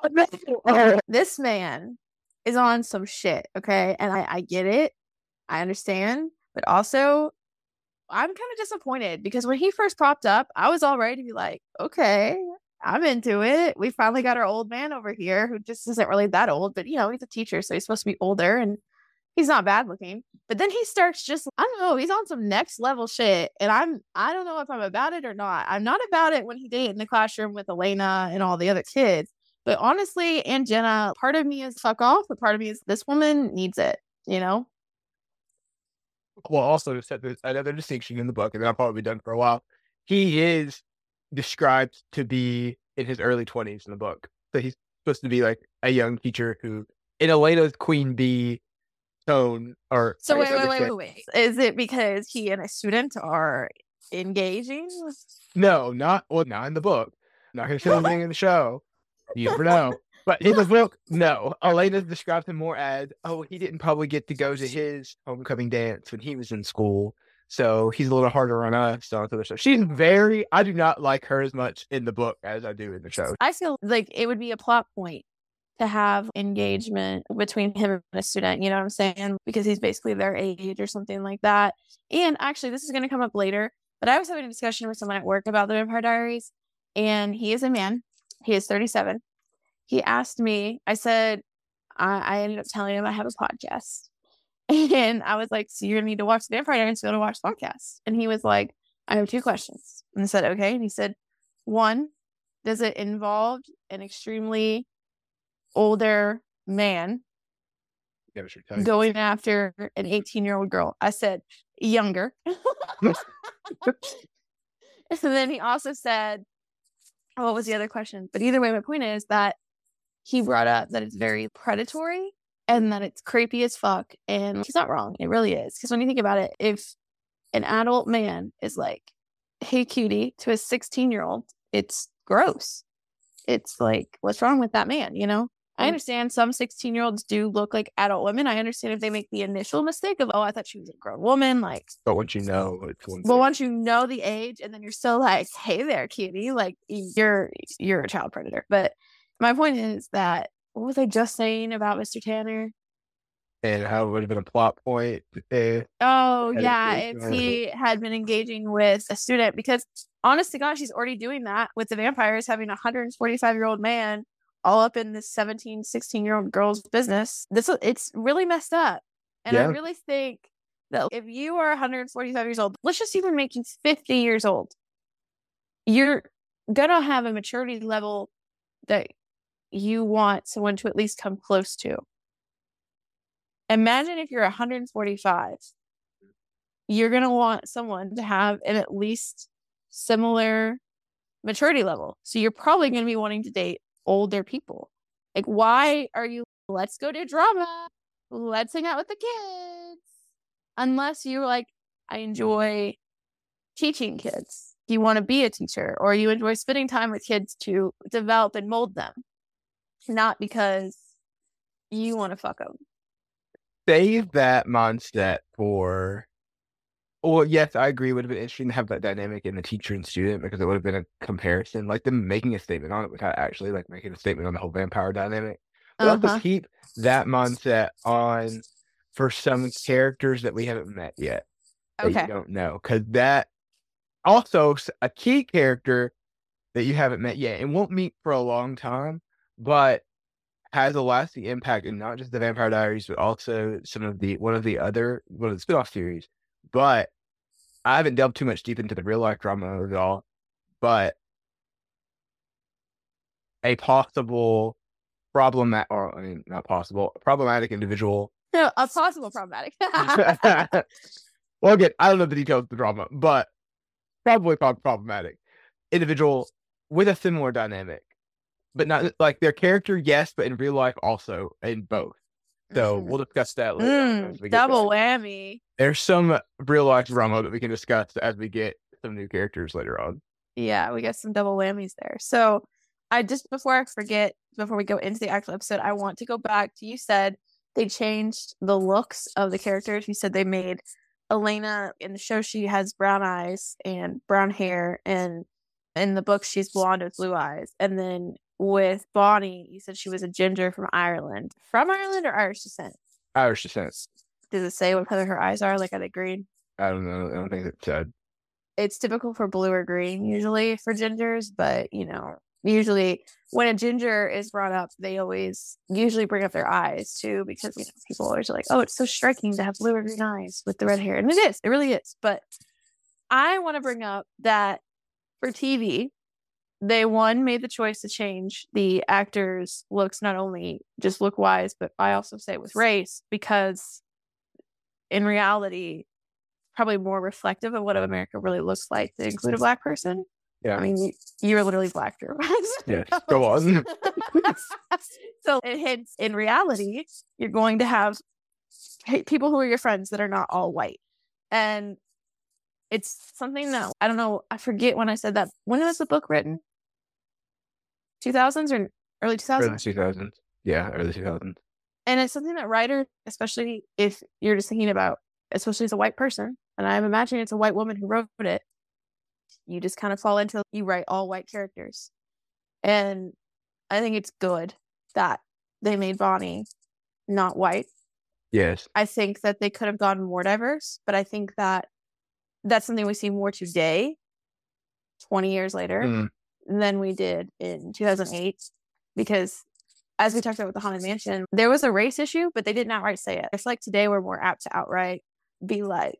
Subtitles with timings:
[1.08, 1.98] this man
[2.46, 3.48] is on some shit.
[3.56, 4.92] Okay, and I, I get it,
[5.48, 7.30] I understand, but also
[8.10, 11.24] I'm kind of disappointed because when he first popped up, I was all ready to
[11.24, 12.38] be like, okay,
[12.84, 13.78] I'm into it.
[13.78, 16.88] We finally got our old man over here who just isn't really that old, but
[16.88, 18.78] you know, he's a teacher, so he's supposed to be older and
[19.36, 20.24] he's not bad looking.
[20.48, 23.52] But then he starts just, I don't know, he's on some next level shit.
[23.60, 25.66] And I'm, I don't know if I'm about it or not.
[25.70, 28.70] I'm not about it when he dated in the classroom with Elena and all the
[28.70, 29.32] other kids.
[29.66, 32.82] But honestly, and Jenna, part of me is fuck off, but part of me is
[32.88, 34.66] this woman needs it, you know?
[36.50, 39.20] Well, also to set this, another distinction in the book, and I'll probably be done
[39.24, 39.63] for a while.
[40.06, 40.82] He is
[41.34, 44.27] described to be in his early 20s in the book.
[44.53, 46.86] So he's supposed to be like a young teacher who,
[47.20, 48.62] in Elena's Queen Bee
[49.25, 51.24] tone, or So wait, wait, wait, wait, wait.
[51.36, 53.70] Is it because he and a student are
[54.12, 54.89] engaging?
[55.56, 57.13] No, not well, not in the book.
[57.53, 58.84] Not gonna say anything in the show.
[59.36, 59.94] You never know.
[60.27, 61.53] But in the book, no.
[61.63, 65.69] Elena describes him more as, oh, he didn't probably get to go to his homecoming
[65.69, 67.15] dance when he was in school.
[67.48, 69.05] So he's a little harder on us.
[69.05, 69.62] So other stuff.
[69.62, 72.91] She's very I do not like her as much in the book as I do
[72.91, 73.36] in the show.
[73.39, 75.24] I feel like it would be a plot point
[75.79, 79.38] to have engagement between him and a student, you know what I'm saying?
[79.46, 81.74] Because he's basically their age or something like that.
[82.12, 84.89] And actually, this is going to come up later, but I was having a discussion
[84.89, 86.51] with someone at work about the Vampire Diaries,
[86.98, 88.03] and he is a man.
[88.43, 89.22] He is 37.
[89.88, 91.41] He asked me, I said,
[91.98, 94.10] I, I ended up telling him I have a podcast.
[94.70, 97.08] And I was like, So you're going to need to watch the Vampire Diaries to
[97.08, 98.01] go to watch the podcast.
[98.06, 98.75] And he was like,
[99.08, 100.03] I have two questions.
[100.13, 100.74] And I said, Okay.
[100.74, 101.13] And he said,
[101.63, 102.10] One,
[102.65, 104.85] does it involve an extremely
[105.74, 107.22] older man
[108.35, 108.44] Yeah,
[108.83, 110.98] going after an 18 year old girl?
[111.00, 111.44] I said,
[111.79, 112.33] Younger.
[113.01, 113.16] and
[115.22, 116.44] then he also said,
[117.38, 118.27] What was the other question?
[118.33, 119.55] But either way, my point is that
[120.27, 122.31] he brought up that it's very predatory
[122.68, 124.13] and that it's creepy as fuck.
[124.27, 125.16] And he's not wrong.
[125.22, 125.75] It really is.
[125.75, 126.96] Because when you think about it, if
[127.53, 129.03] an adult man is like,
[129.61, 132.83] hey, cutie, to a 16 year old, it's gross.
[133.48, 135.16] It's like, what's wrong with that man?
[135.16, 135.48] You know?
[135.77, 135.87] I Mm.
[135.90, 138.48] understand some 16 year olds do look like adult women.
[138.48, 140.98] I understand if they make the initial mistake of, oh, I thought she was a
[141.00, 141.61] grown woman.
[141.61, 143.37] Like, But once you know, it's one but thing.
[143.40, 147.51] once you know the age and then you're still like, hey there, cutie, like you're
[147.79, 148.66] you're a child predator.
[148.70, 148.92] But
[149.40, 152.22] my point is that what was I just saying about Mr.
[152.22, 152.72] Tanner?
[153.64, 155.24] and how it would have been a plot point.
[155.52, 159.84] eh, Oh yeah, if he had been engaging with a student, because
[160.24, 163.80] honest to God, she's already doing that with the vampires, having a 145 year old
[163.80, 164.24] man
[164.64, 167.48] all up in this 17, 16 year old girl's business.
[167.50, 169.02] This it's really messed up,
[169.44, 170.40] and I really think
[170.92, 174.72] that if you are 145 years old, let's just even make you 50 years old,
[175.86, 176.24] you're
[176.72, 178.30] gonna have a maturity level
[178.88, 179.08] that
[179.72, 181.98] you want someone to at least come close to.
[183.70, 185.56] Imagine if you're 145,
[186.88, 189.50] you're going to want someone to have an at least
[189.90, 190.77] similar
[191.44, 192.18] maturity level.
[192.24, 194.90] So you're probably going to be wanting to date older people.
[195.36, 197.90] Like, why are you, let's go to drama,
[198.32, 200.01] let's hang out with the kids?
[200.77, 201.68] Unless you're like,
[202.10, 202.96] I enjoy
[203.77, 204.75] teaching kids.
[204.88, 208.56] You want to be a teacher or you enjoy spending time with kids to develop
[208.56, 209.12] and mold them,
[210.09, 210.98] not because
[211.91, 212.75] you want to fuck them.
[213.87, 216.27] save that mindset for
[217.24, 219.61] well yes i agree it would have been interesting to have that dynamic in the
[219.61, 222.93] teacher and student because it would have been a comparison like them making a statement
[222.93, 225.59] on it without actually like making a statement on the whole vampire dynamic
[225.98, 226.39] but also Uh-huh.
[226.39, 226.67] keep
[226.98, 228.61] that mindset on
[229.13, 231.46] for some characters that we haven't met yet
[232.00, 232.22] that Okay.
[232.22, 233.48] you don't know because that
[234.25, 236.13] also a key character
[236.75, 239.22] that you haven't met yet and won't meet for a long time
[239.57, 240.01] but
[240.74, 244.37] has a lasting impact in not just the Vampire Diaries, but also some of the
[244.37, 246.27] one of the other one of the spin-off series.
[246.72, 247.09] But
[247.85, 250.25] I haven't delved too much deep into the real life drama of it all.
[250.81, 251.15] But
[253.63, 254.77] a possible
[255.33, 258.31] problematic, or I mean, not possible, problematic individual.
[258.53, 259.74] No, a possible problematic.
[261.61, 263.48] well, again, I don't know the details of the drama, but
[264.25, 265.37] probably problematic
[265.91, 266.48] individual
[266.89, 268.03] with a similar dynamic,
[268.75, 272.16] but not like their character, yes, but in real life also, in both.
[272.74, 273.06] So Mm.
[273.06, 273.92] we'll discuss that later.
[273.92, 275.62] Mm, as we get double whammy.
[275.77, 279.74] There's some real life drama that we can discuss as we get some new characters
[279.74, 280.22] later on.
[280.56, 282.18] Yeah, we got some double whammies there.
[282.20, 282.64] So
[283.10, 286.25] I just before I forget, before we go into the actual episode, I want to
[286.25, 287.38] go back to you said
[287.75, 290.08] they changed the looks of the characters.
[290.08, 290.82] You said they made
[291.30, 295.46] Elena in the show she has brown eyes and brown hair and
[295.96, 297.72] in the book she's blonde with blue eyes.
[297.80, 301.51] And then with Bonnie, you said she was a ginger from Ireland.
[301.72, 302.96] From Ireland or Irish descent?
[303.35, 303.96] Irish descent.
[304.51, 305.77] Does it say what color her eyes are?
[305.77, 306.48] Like are they green?
[306.79, 307.29] I don't know.
[307.31, 308.11] I don't think it said.
[308.77, 313.74] it's typical for blue or green usually for gingers, but you know, usually when a
[313.74, 317.91] ginger is brought up, they always usually bring up their eyes too, because you know,
[318.07, 320.77] people always are like, oh, it's so striking to have blue or green eyes with
[320.77, 321.15] the red hair.
[321.15, 322.15] And it is, it really is.
[322.22, 322.41] But
[323.29, 324.81] I want to bring up that
[325.39, 326.09] for TV,
[326.81, 331.75] they one made the choice to change the actors' looks, not only just look wise,
[331.79, 334.01] but I also say with race, because
[335.09, 336.03] in reality,
[336.75, 340.25] probably more reflective of what America really looks like to include a black person.
[340.63, 340.77] Yeah.
[340.77, 341.11] I mean, you,
[341.42, 342.16] you're literally black.
[342.85, 343.07] Yes.
[343.29, 343.83] Go on.
[345.46, 347.05] so it hints in reality,
[347.37, 348.18] you're going to have
[349.25, 351.00] people who are your friends that are not all white.
[351.51, 351.98] And
[352.92, 354.42] it's something that I don't know.
[354.50, 355.50] I forget when I said that.
[355.66, 356.59] When was the book written?
[358.27, 358.90] 2000s or
[359.22, 359.70] early 2000s?
[359.70, 360.31] Early 2000s.
[360.63, 361.55] Yeah, early 2000s.
[362.05, 365.20] And it's something that writers, especially if you're just thinking about,
[365.51, 368.61] especially as a white person, and I'm imagining it's a white woman who wrote it,
[369.66, 372.11] you just kind of fall into you write all white characters.
[372.83, 373.33] And
[373.90, 374.74] I think it's good
[375.16, 375.40] that
[375.81, 376.66] they made Bonnie
[377.27, 377.87] not white.
[378.51, 378.87] Yes.
[378.96, 381.90] I think that they could have gone more diverse, but I think that
[382.63, 384.16] that's something we see more today,
[385.27, 386.29] 20 years later, Mm,
[386.68, 388.56] than we did in 2008
[389.16, 389.64] because
[390.20, 392.74] as we talked about with the haunted mansion there was a race issue but they
[392.74, 395.22] didn't outright say it it's like today we're more apt to outright
[395.66, 396.20] be like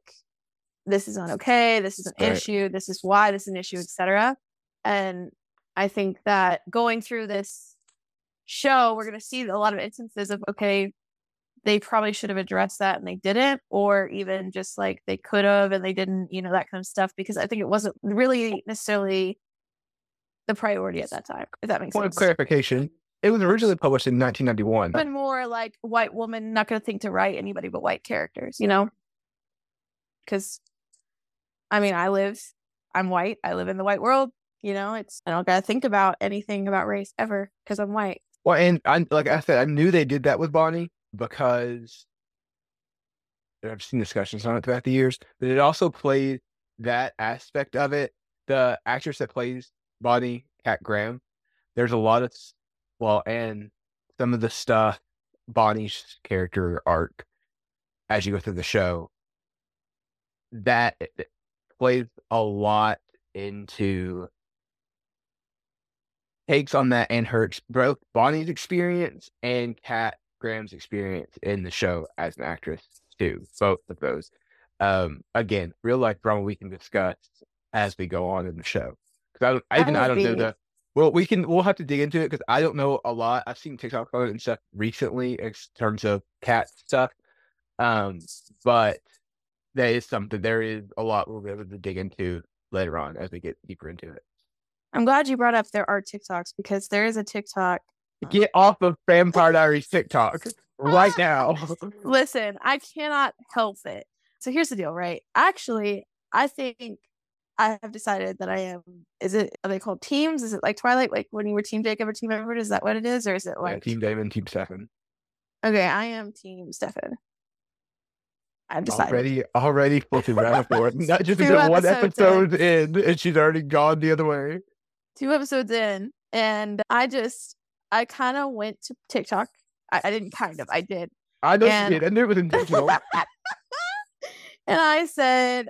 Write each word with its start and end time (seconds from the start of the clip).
this 0.86 1.08
is 1.08 1.18
not 1.18 1.30
okay 1.32 1.80
this 1.82 2.00
is 2.00 2.08
an 2.08 2.14
Right. 2.20 2.32
issue 2.38 2.70
this 2.70 2.88
is 2.90 3.00
why 3.04 3.32
this 3.32 3.44
is 3.44 3.48
an 3.50 3.58
issue 3.58 3.78
etc 3.78 4.36
and 4.86 5.32
i 5.76 5.88
think 5.88 6.18
that 6.26 6.62
going 6.70 7.02
through 7.02 7.28
this 7.28 7.76
show 8.46 8.94
we're 8.96 9.04
going 9.06 9.20
to 9.20 9.26
see 9.26 9.42
a 9.44 9.58
lot 9.58 9.74
of 9.74 9.80
instances 9.80 10.30
of 10.32 10.42
okay 10.48 10.94
they 11.66 11.80
probably 11.80 12.14
should 12.14 12.30
have 12.30 12.38
addressed 12.38 12.80
that 12.80 12.98
and 12.98 13.06
they 13.06 13.16
didn't 13.16 13.60
or 13.70 14.08
even 14.08 14.52
just 14.52 14.78
like 14.78 15.02
they 15.06 15.18
could 15.18 15.44
have 15.44 15.74
and 15.74 15.84
they 15.84 15.92
didn't 15.92 16.30
you 16.32 16.42
know 16.42 16.52
that 16.52 16.70
kind 16.72 16.80
of 16.80 16.86
stuff 16.86 17.12
because 17.18 17.36
i 17.36 17.46
think 17.46 17.60
it 17.60 17.68
wasn't 17.68 17.94
really 18.02 18.64
necessarily 18.66 19.38
the 20.48 20.56
priority 20.56 21.02
at 21.02 21.10
that 21.12 21.26
time 21.26 21.46
if 21.62 21.68
that 21.70 21.82
makes 21.82 21.94
sense. 21.94 22.02
point 22.02 22.06
of 22.14 22.16
clarification. 22.16 22.90
It 23.24 23.32
was 23.32 23.42
originally 23.42 23.76
published 23.76 24.08
in 24.08 24.20
1991. 24.20 24.92
been 24.92 25.12
more 25.12 25.48
like 25.48 25.74
white 25.82 26.14
woman 26.14 26.54
not 26.54 26.68
going 26.68 26.80
to 26.80 26.86
think 26.86 27.02
to 27.02 27.12
write 27.12 27.36
anybody 27.38 27.68
but 27.68 27.82
white 27.82 28.04
characters 28.04 28.58
you 28.60 28.68
know 28.68 28.90
because 30.26 30.60
i 31.72 31.80
mean 31.80 31.96
i 31.96 32.10
live 32.10 32.40
i'm 32.94 33.10
white 33.10 33.38
i 33.44 33.54
live 33.56 33.68
in 33.70 33.78
the 33.78 33.84
white 33.84 34.02
world 34.02 34.30
you 34.62 34.74
know 34.74 34.94
it's 34.94 35.22
i 35.26 35.32
don't 35.32 35.48
gotta 35.48 35.66
think 35.66 35.84
about 35.84 36.16
anything 36.22 36.68
about 36.68 36.86
race 36.88 37.14
ever 37.18 37.50
because 37.66 37.80
i'm 37.80 37.92
white 37.92 38.22
Well, 38.46 38.56
and 38.56 38.80
I, 38.86 39.06
like 39.12 39.28
I 39.28 39.40
said, 39.42 39.58
I 39.60 39.66
knew 39.66 39.92
they 39.92 40.06
did 40.06 40.24
that 40.24 40.40
with 40.40 40.52
Bonnie 40.52 40.90
because 41.16 42.06
I've 43.66 43.84
seen 43.84 44.00
discussions 44.00 44.46
on 44.46 44.56
it 44.56 44.64
throughout 44.64 44.84
the 44.84 44.92
years, 44.92 45.18
but 45.40 45.50
it 45.50 45.58
also 45.60 45.90
played 45.90 46.40
that 46.80 47.14
aspect 47.20 47.76
of 47.76 47.92
it. 47.92 48.14
The 48.48 48.80
actress 48.86 49.18
that 49.18 49.30
plays 49.32 49.72
Bonnie, 50.02 50.46
Kat 50.64 50.82
Graham, 50.84 51.22
there's 51.76 51.92
a 51.92 51.98
lot 51.98 52.24
of, 52.24 52.34
well, 53.00 53.24
and 53.26 53.72
some 54.20 54.34
of 54.34 54.42
the 54.42 54.50
stuff, 54.50 55.00
Bonnie's 55.48 56.18
character 56.24 56.82
arc, 56.86 57.26
as 58.10 58.26
you 58.26 58.34
go 58.34 58.40
through 58.40 58.54
the 58.54 58.64
show, 58.64 59.10
that 60.52 60.96
plays 61.80 62.08
a 62.32 62.42
lot 62.42 63.00
into 63.34 64.28
takes 66.48 66.74
on 66.74 66.90
that 66.90 67.08
and 67.12 67.28
her 67.28 67.50
both 67.70 67.98
Bonnie's 68.14 68.50
experience 68.50 69.30
and 69.44 69.82
Kat 69.82 70.18
Graham's 70.40 70.74
experience 70.74 71.38
in 71.44 71.64
the 71.64 71.72
show 71.72 72.08
as 72.18 72.38
an 72.38 72.44
actress 72.44 72.82
too. 73.20 73.46
Both 73.60 73.80
of 73.90 74.00
those. 74.00 74.32
Um, 74.80 75.22
again, 75.34 75.74
real 75.84 75.98
life 75.98 76.22
drama 76.22 76.42
we 76.42 76.56
can 76.56 76.70
discuss 76.70 77.16
as 77.74 77.98
we 77.98 78.08
go 78.08 78.30
on 78.30 78.48
in 78.48 78.58
the 78.58 78.64
show. 78.64 78.98
Because 79.40 79.50
I 79.50 79.54
don't, 79.54 79.66
I 79.72 79.80
even 79.82 79.96
I 79.96 80.08
don't 80.08 80.18
know 80.18 80.36
be- 80.36 80.42
the. 80.42 80.56
Well, 80.96 81.12
we 81.12 81.28
can 81.28 81.48
we'll 81.48 81.62
have 81.62 81.76
to 81.76 81.84
dig 81.84 82.00
into 82.00 82.20
it 82.20 82.30
because 82.30 82.44
I 82.48 82.60
don't 82.60 82.76
know 82.76 83.00
a 83.06 83.14
lot. 83.14 83.44
I've 83.46 83.60
seen 83.60 83.78
TikTok 83.78 84.10
on 84.14 84.28
it 84.28 84.32
and 84.32 84.42
stuff 84.42 84.60
recently 84.74 85.34
in 85.34 85.54
terms 85.78 86.04
of 86.04 86.24
cat 86.42 86.70
stuff. 86.76 87.12
Um, 87.78 88.20
but 88.64 88.98
that 89.76 89.92
is 89.92 90.08
something. 90.08 90.42
There 90.42 90.64
is 90.64 90.86
a 90.98 91.04
lot 91.04 91.30
we'll 91.30 91.42
be 91.42 91.52
able 91.52 91.66
to 91.66 91.78
dig 91.78 91.98
into 91.98 92.42
later 92.72 92.98
on 92.98 93.16
as 93.16 93.32
we 93.32 93.40
get 93.40 93.58
deeper 93.66 93.90
into 93.90 94.12
it. 94.12 94.22
i'm 94.92 95.06
glad 95.06 95.26
you 95.26 95.38
brought 95.38 95.56
up 95.56 95.66
there 95.72 95.90
are 95.90 96.02
tiktoks 96.02 96.54
because 96.58 96.90
there 96.90 97.06
is 97.06 97.16
a 97.16 97.24
tiktok 97.24 97.82
Get 98.30 98.50
off 98.54 98.82
of 98.82 98.96
Vampire 99.08 99.52
Diaries 99.52 99.88
TikTok 99.88 100.44
right 100.80 101.14
now. 101.18 101.56
Listen, 102.04 102.58
I 102.62 102.80
cannot 102.80 103.34
help 103.54 103.78
it. 103.86 104.08
So 104.40 104.52
here's 104.52 104.70
the 104.70 104.76
deal, 104.76 104.92
right? 104.92 105.24
Actually, 105.36 106.08
I 106.34 106.48
think 106.48 107.00
I 107.60 107.80
have 107.82 107.92
decided 107.92 108.38
that 108.40 108.50
I 108.50 108.60
am. 108.60 108.82
Is 109.20 109.34
it 109.34 109.56
are 109.64 109.70
they 109.70 109.80
called 109.80 110.02
teams? 110.02 110.44
Is 110.44 110.54
it 110.54 110.62
like 110.64 110.78
Twilight, 110.78 111.12
like 111.12 111.28
when 111.32 111.48
you 111.48 111.54
were 111.54 111.62
Team 111.62 111.84
Jacob 111.84 112.08
or 112.08 112.14
Team 112.14 112.32
Edward? 112.32 112.58
Is 112.60 112.70
that 112.70 112.84
what 112.84 112.96
it 112.96 113.06
is, 113.06 113.28
or 113.28 113.36
is 113.36 113.46
it 113.46 113.56
Yeah, 113.58 113.62
like? 113.62 113.84
Team 113.84 114.00
Damon, 114.00 114.30
Team 114.30 114.46
Stefan. 114.48 114.90
Okay, 115.66 115.84
I 115.86 116.06
am 116.06 116.32
Team 116.34 116.72
Stefan. 116.72 117.16
I've 118.70 118.84
decided. 118.84 119.14
Already, 119.14 119.44
already 119.56 120.00
flipping 120.02 120.36
back 120.36 120.54
and 120.54 120.68
forth. 120.68 120.96
Not 120.96 121.24
just 121.24 121.40
one 121.40 121.86
episode 121.86 122.54
in, 122.54 122.96
and 123.02 123.20
she's 123.20 123.38
already 123.38 123.62
gone 123.62 124.00
the 124.00 124.12
other 124.12 124.26
way. 124.26 124.60
Two 125.18 125.32
episodes 125.32 125.72
in, 125.72 126.12
and 126.34 126.82
I 126.90 127.08
just 127.08 127.56
I 127.92 128.06
kind 128.06 128.38
of 128.38 128.52
went 128.52 128.82
to 128.84 128.96
TikTok. 129.10 129.48
I, 129.92 130.02
I 130.04 130.12
didn't 130.12 130.32
kind 130.32 130.60
of. 130.60 130.68
I 130.70 130.82
did. 130.82 131.10
I 131.42 131.58
know 131.58 131.68
And- 131.68 131.94
she 131.94 132.00
did. 132.00 132.06
I 132.06 132.10
knew 132.10 132.24
it 132.24 132.28
was 132.28 132.38
intentional. 132.38 132.90
and 134.68 134.80
I 134.80 135.06
said 135.06 135.70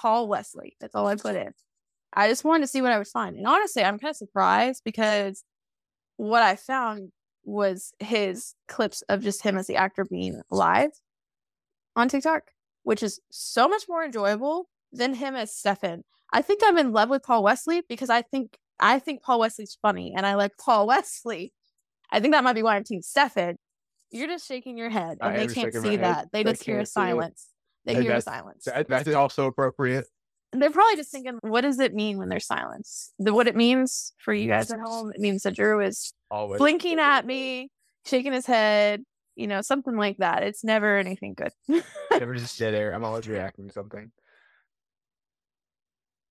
Paul 0.00 0.28
Wesley. 0.28 0.76
That's 0.80 0.94
all 0.94 1.06
I 1.06 1.16
put 1.16 1.36
in. 1.36 1.52
I 2.12 2.28
just 2.28 2.44
wanted 2.44 2.62
to 2.62 2.66
see 2.68 2.82
what 2.82 2.92
I 2.92 2.98
would 2.98 3.06
find. 3.06 3.36
And 3.36 3.46
honestly, 3.46 3.82
I'm 3.82 3.98
kind 3.98 4.10
of 4.10 4.16
surprised 4.16 4.82
because 4.84 5.44
what 6.16 6.42
I 6.42 6.56
found 6.56 7.12
was 7.44 7.92
his 8.00 8.54
clips 8.68 9.02
of 9.08 9.22
just 9.22 9.42
him 9.42 9.56
as 9.56 9.66
the 9.66 9.76
actor 9.76 10.04
being 10.04 10.40
live 10.50 10.90
on 11.94 12.08
TikTok, 12.08 12.50
which 12.82 13.02
is 13.02 13.20
so 13.30 13.68
much 13.68 13.84
more 13.88 14.04
enjoyable 14.04 14.68
than 14.92 15.14
him 15.14 15.34
as 15.34 15.54
Stefan. 15.54 16.04
I 16.32 16.42
think 16.42 16.60
I'm 16.64 16.78
in 16.78 16.92
love 16.92 17.08
with 17.08 17.22
Paul 17.22 17.42
Wesley 17.42 17.82
because 17.88 18.10
I 18.10 18.22
think 18.22 18.56
I 18.80 18.98
think 18.98 19.22
Paul 19.22 19.40
Wesley's 19.40 19.78
funny 19.80 20.12
and 20.16 20.26
I 20.26 20.34
like 20.34 20.52
Paul 20.58 20.86
Wesley. 20.88 21.52
I 22.10 22.20
think 22.20 22.34
that 22.34 22.44
might 22.44 22.54
be 22.54 22.62
why 22.62 22.76
I'm 22.76 22.84
Team 22.84 23.02
Stefan. 23.02 23.56
You're 24.10 24.28
just 24.28 24.46
shaking 24.46 24.78
your 24.78 24.90
head 24.90 25.18
I 25.20 25.32
and 25.34 25.50
they 25.50 25.54
can't 25.54 25.74
see 25.74 25.90
head. 25.90 26.00
that. 26.04 26.32
They 26.32 26.40
I 26.40 26.44
just 26.44 26.62
hear 26.64 26.76
a 26.76 26.78
can't 26.78 26.88
it. 26.88 26.90
silence. 26.90 27.48
They 27.86 27.94
hear 27.94 28.02
a 28.02 28.06
that's- 28.06 28.24
silence. 28.24 28.64
That, 28.64 28.88
that's 28.88 29.08
also 29.14 29.46
appropriate. 29.46 30.06
They're 30.52 30.70
probably 30.70 30.96
just 30.96 31.10
thinking, 31.10 31.38
what 31.42 31.62
does 31.62 31.80
it 31.80 31.92
mean 31.94 32.18
when 32.18 32.28
there's 32.28 32.46
silence? 32.46 33.12
The, 33.18 33.34
what 33.34 33.46
it 33.48 33.56
means 33.56 34.12
for 34.18 34.32
you 34.32 34.48
guys 34.48 34.70
at 34.70 34.78
home, 34.80 35.10
it 35.12 35.20
means 35.20 35.42
that 35.42 35.56
Drew 35.56 35.80
is 35.80 36.12
Always. 36.30 36.58
blinking 36.58 36.98
at 36.98 37.26
me, 37.26 37.68
shaking 38.06 38.32
his 38.32 38.46
head, 38.46 39.02
you 39.34 39.48
know, 39.48 39.60
something 39.60 39.96
like 39.96 40.18
that. 40.18 40.42
It's 40.44 40.64
never 40.64 40.96
anything 40.96 41.34
good. 41.34 41.52
Never 42.10 42.34
just 42.38 42.58
dead 42.58 42.74
air. 42.74 42.92
I'm 42.92 43.04
always 43.04 43.28
reacting 43.28 43.66
to 43.66 43.72
something. 43.72 44.10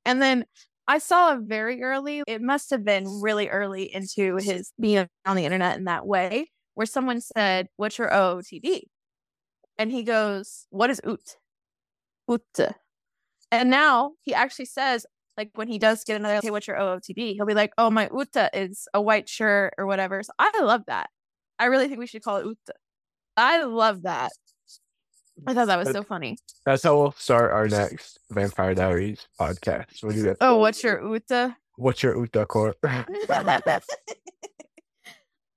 And 0.06 0.22
then 0.22 0.46
I 0.88 1.00
saw 1.00 1.34
it 1.34 1.42
very 1.42 1.84
early. 1.84 2.24
It 2.26 2.42
must 2.42 2.70
have 2.70 2.84
been 2.84 3.22
really 3.22 3.50
early 3.50 3.94
into 3.94 4.38
his 4.38 4.72
being 4.80 5.08
on 5.26 5.36
the 5.36 5.46
internet 5.46 5.78
in 5.78 5.86
that 5.86 6.08
way, 6.08 6.50
where 6.74 6.88
someone 6.88 7.22
said, 7.22 7.68
What's 7.76 7.98
your 7.98 8.10
OOTD? 8.10 8.84
And 9.78 9.92
he 9.92 10.04
goes, 10.04 10.68
What 10.70 10.90
is 10.90 11.02
oot? 11.08 11.38
Oot. 12.32 12.60
And 13.52 13.70
now 13.70 14.14
he 14.22 14.34
actually 14.34 14.66
says, 14.66 15.06
like 15.38 15.52
when 15.56 15.68
he 15.68 15.80
does 15.80 16.04
get 16.04 16.16
another, 16.16 16.40
hey, 16.42 16.52
what's 16.52 16.68
your 16.68 16.78
OOTD? 16.78 17.34
He'll 17.34 17.46
be 17.46 17.54
like, 17.54 17.74
oh, 17.78 17.90
my 17.90 18.08
OOTDA 18.08 18.50
is 18.54 18.88
a 18.94 19.02
white 19.02 19.28
shirt 19.28 19.74
or 19.78 19.86
whatever. 19.86 20.24
So 20.24 20.32
I 20.40 20.52
love 20.62 20.84
that. 20.88 21.10
I 21.60 21.66
really 21.66 21.88
think 21.88 22.00
we 22.00 22.08
should 22.08 22.24
call 22.24 22.38
it 22.38 22.46
OOTDA. 22.46 22.74
I 23.38 23.64
love 23.64 24.04
that. 24.04 24.32
I 25.46 25.54
thought 25.54 25.68
that 25.68 25.78
was 25.78 25.92
so 25.92 26.04
funny. 26.04 26.38
That's 26.66 26.84
how 26.84 26.98
we'll 26.98 27.12
start 27.14 27.52
our 27.52 27.68
next 27.68 28.20
Vampire 28.32 28.74
Diaries 28.74 29.28
podcast. 29.40 30.02
We'll 30.02 30.14
do 30.14 30.24
that. 30.24 30.38
Oh, 30.40 30.58
what's 30.58 30.82
your 30.82 31.02
OOTDA? 31.02 31.56
What's 31.76 32.02
your 32.02 32.16
OOTDA 32.16 32.48
Corp? 32.48 32.78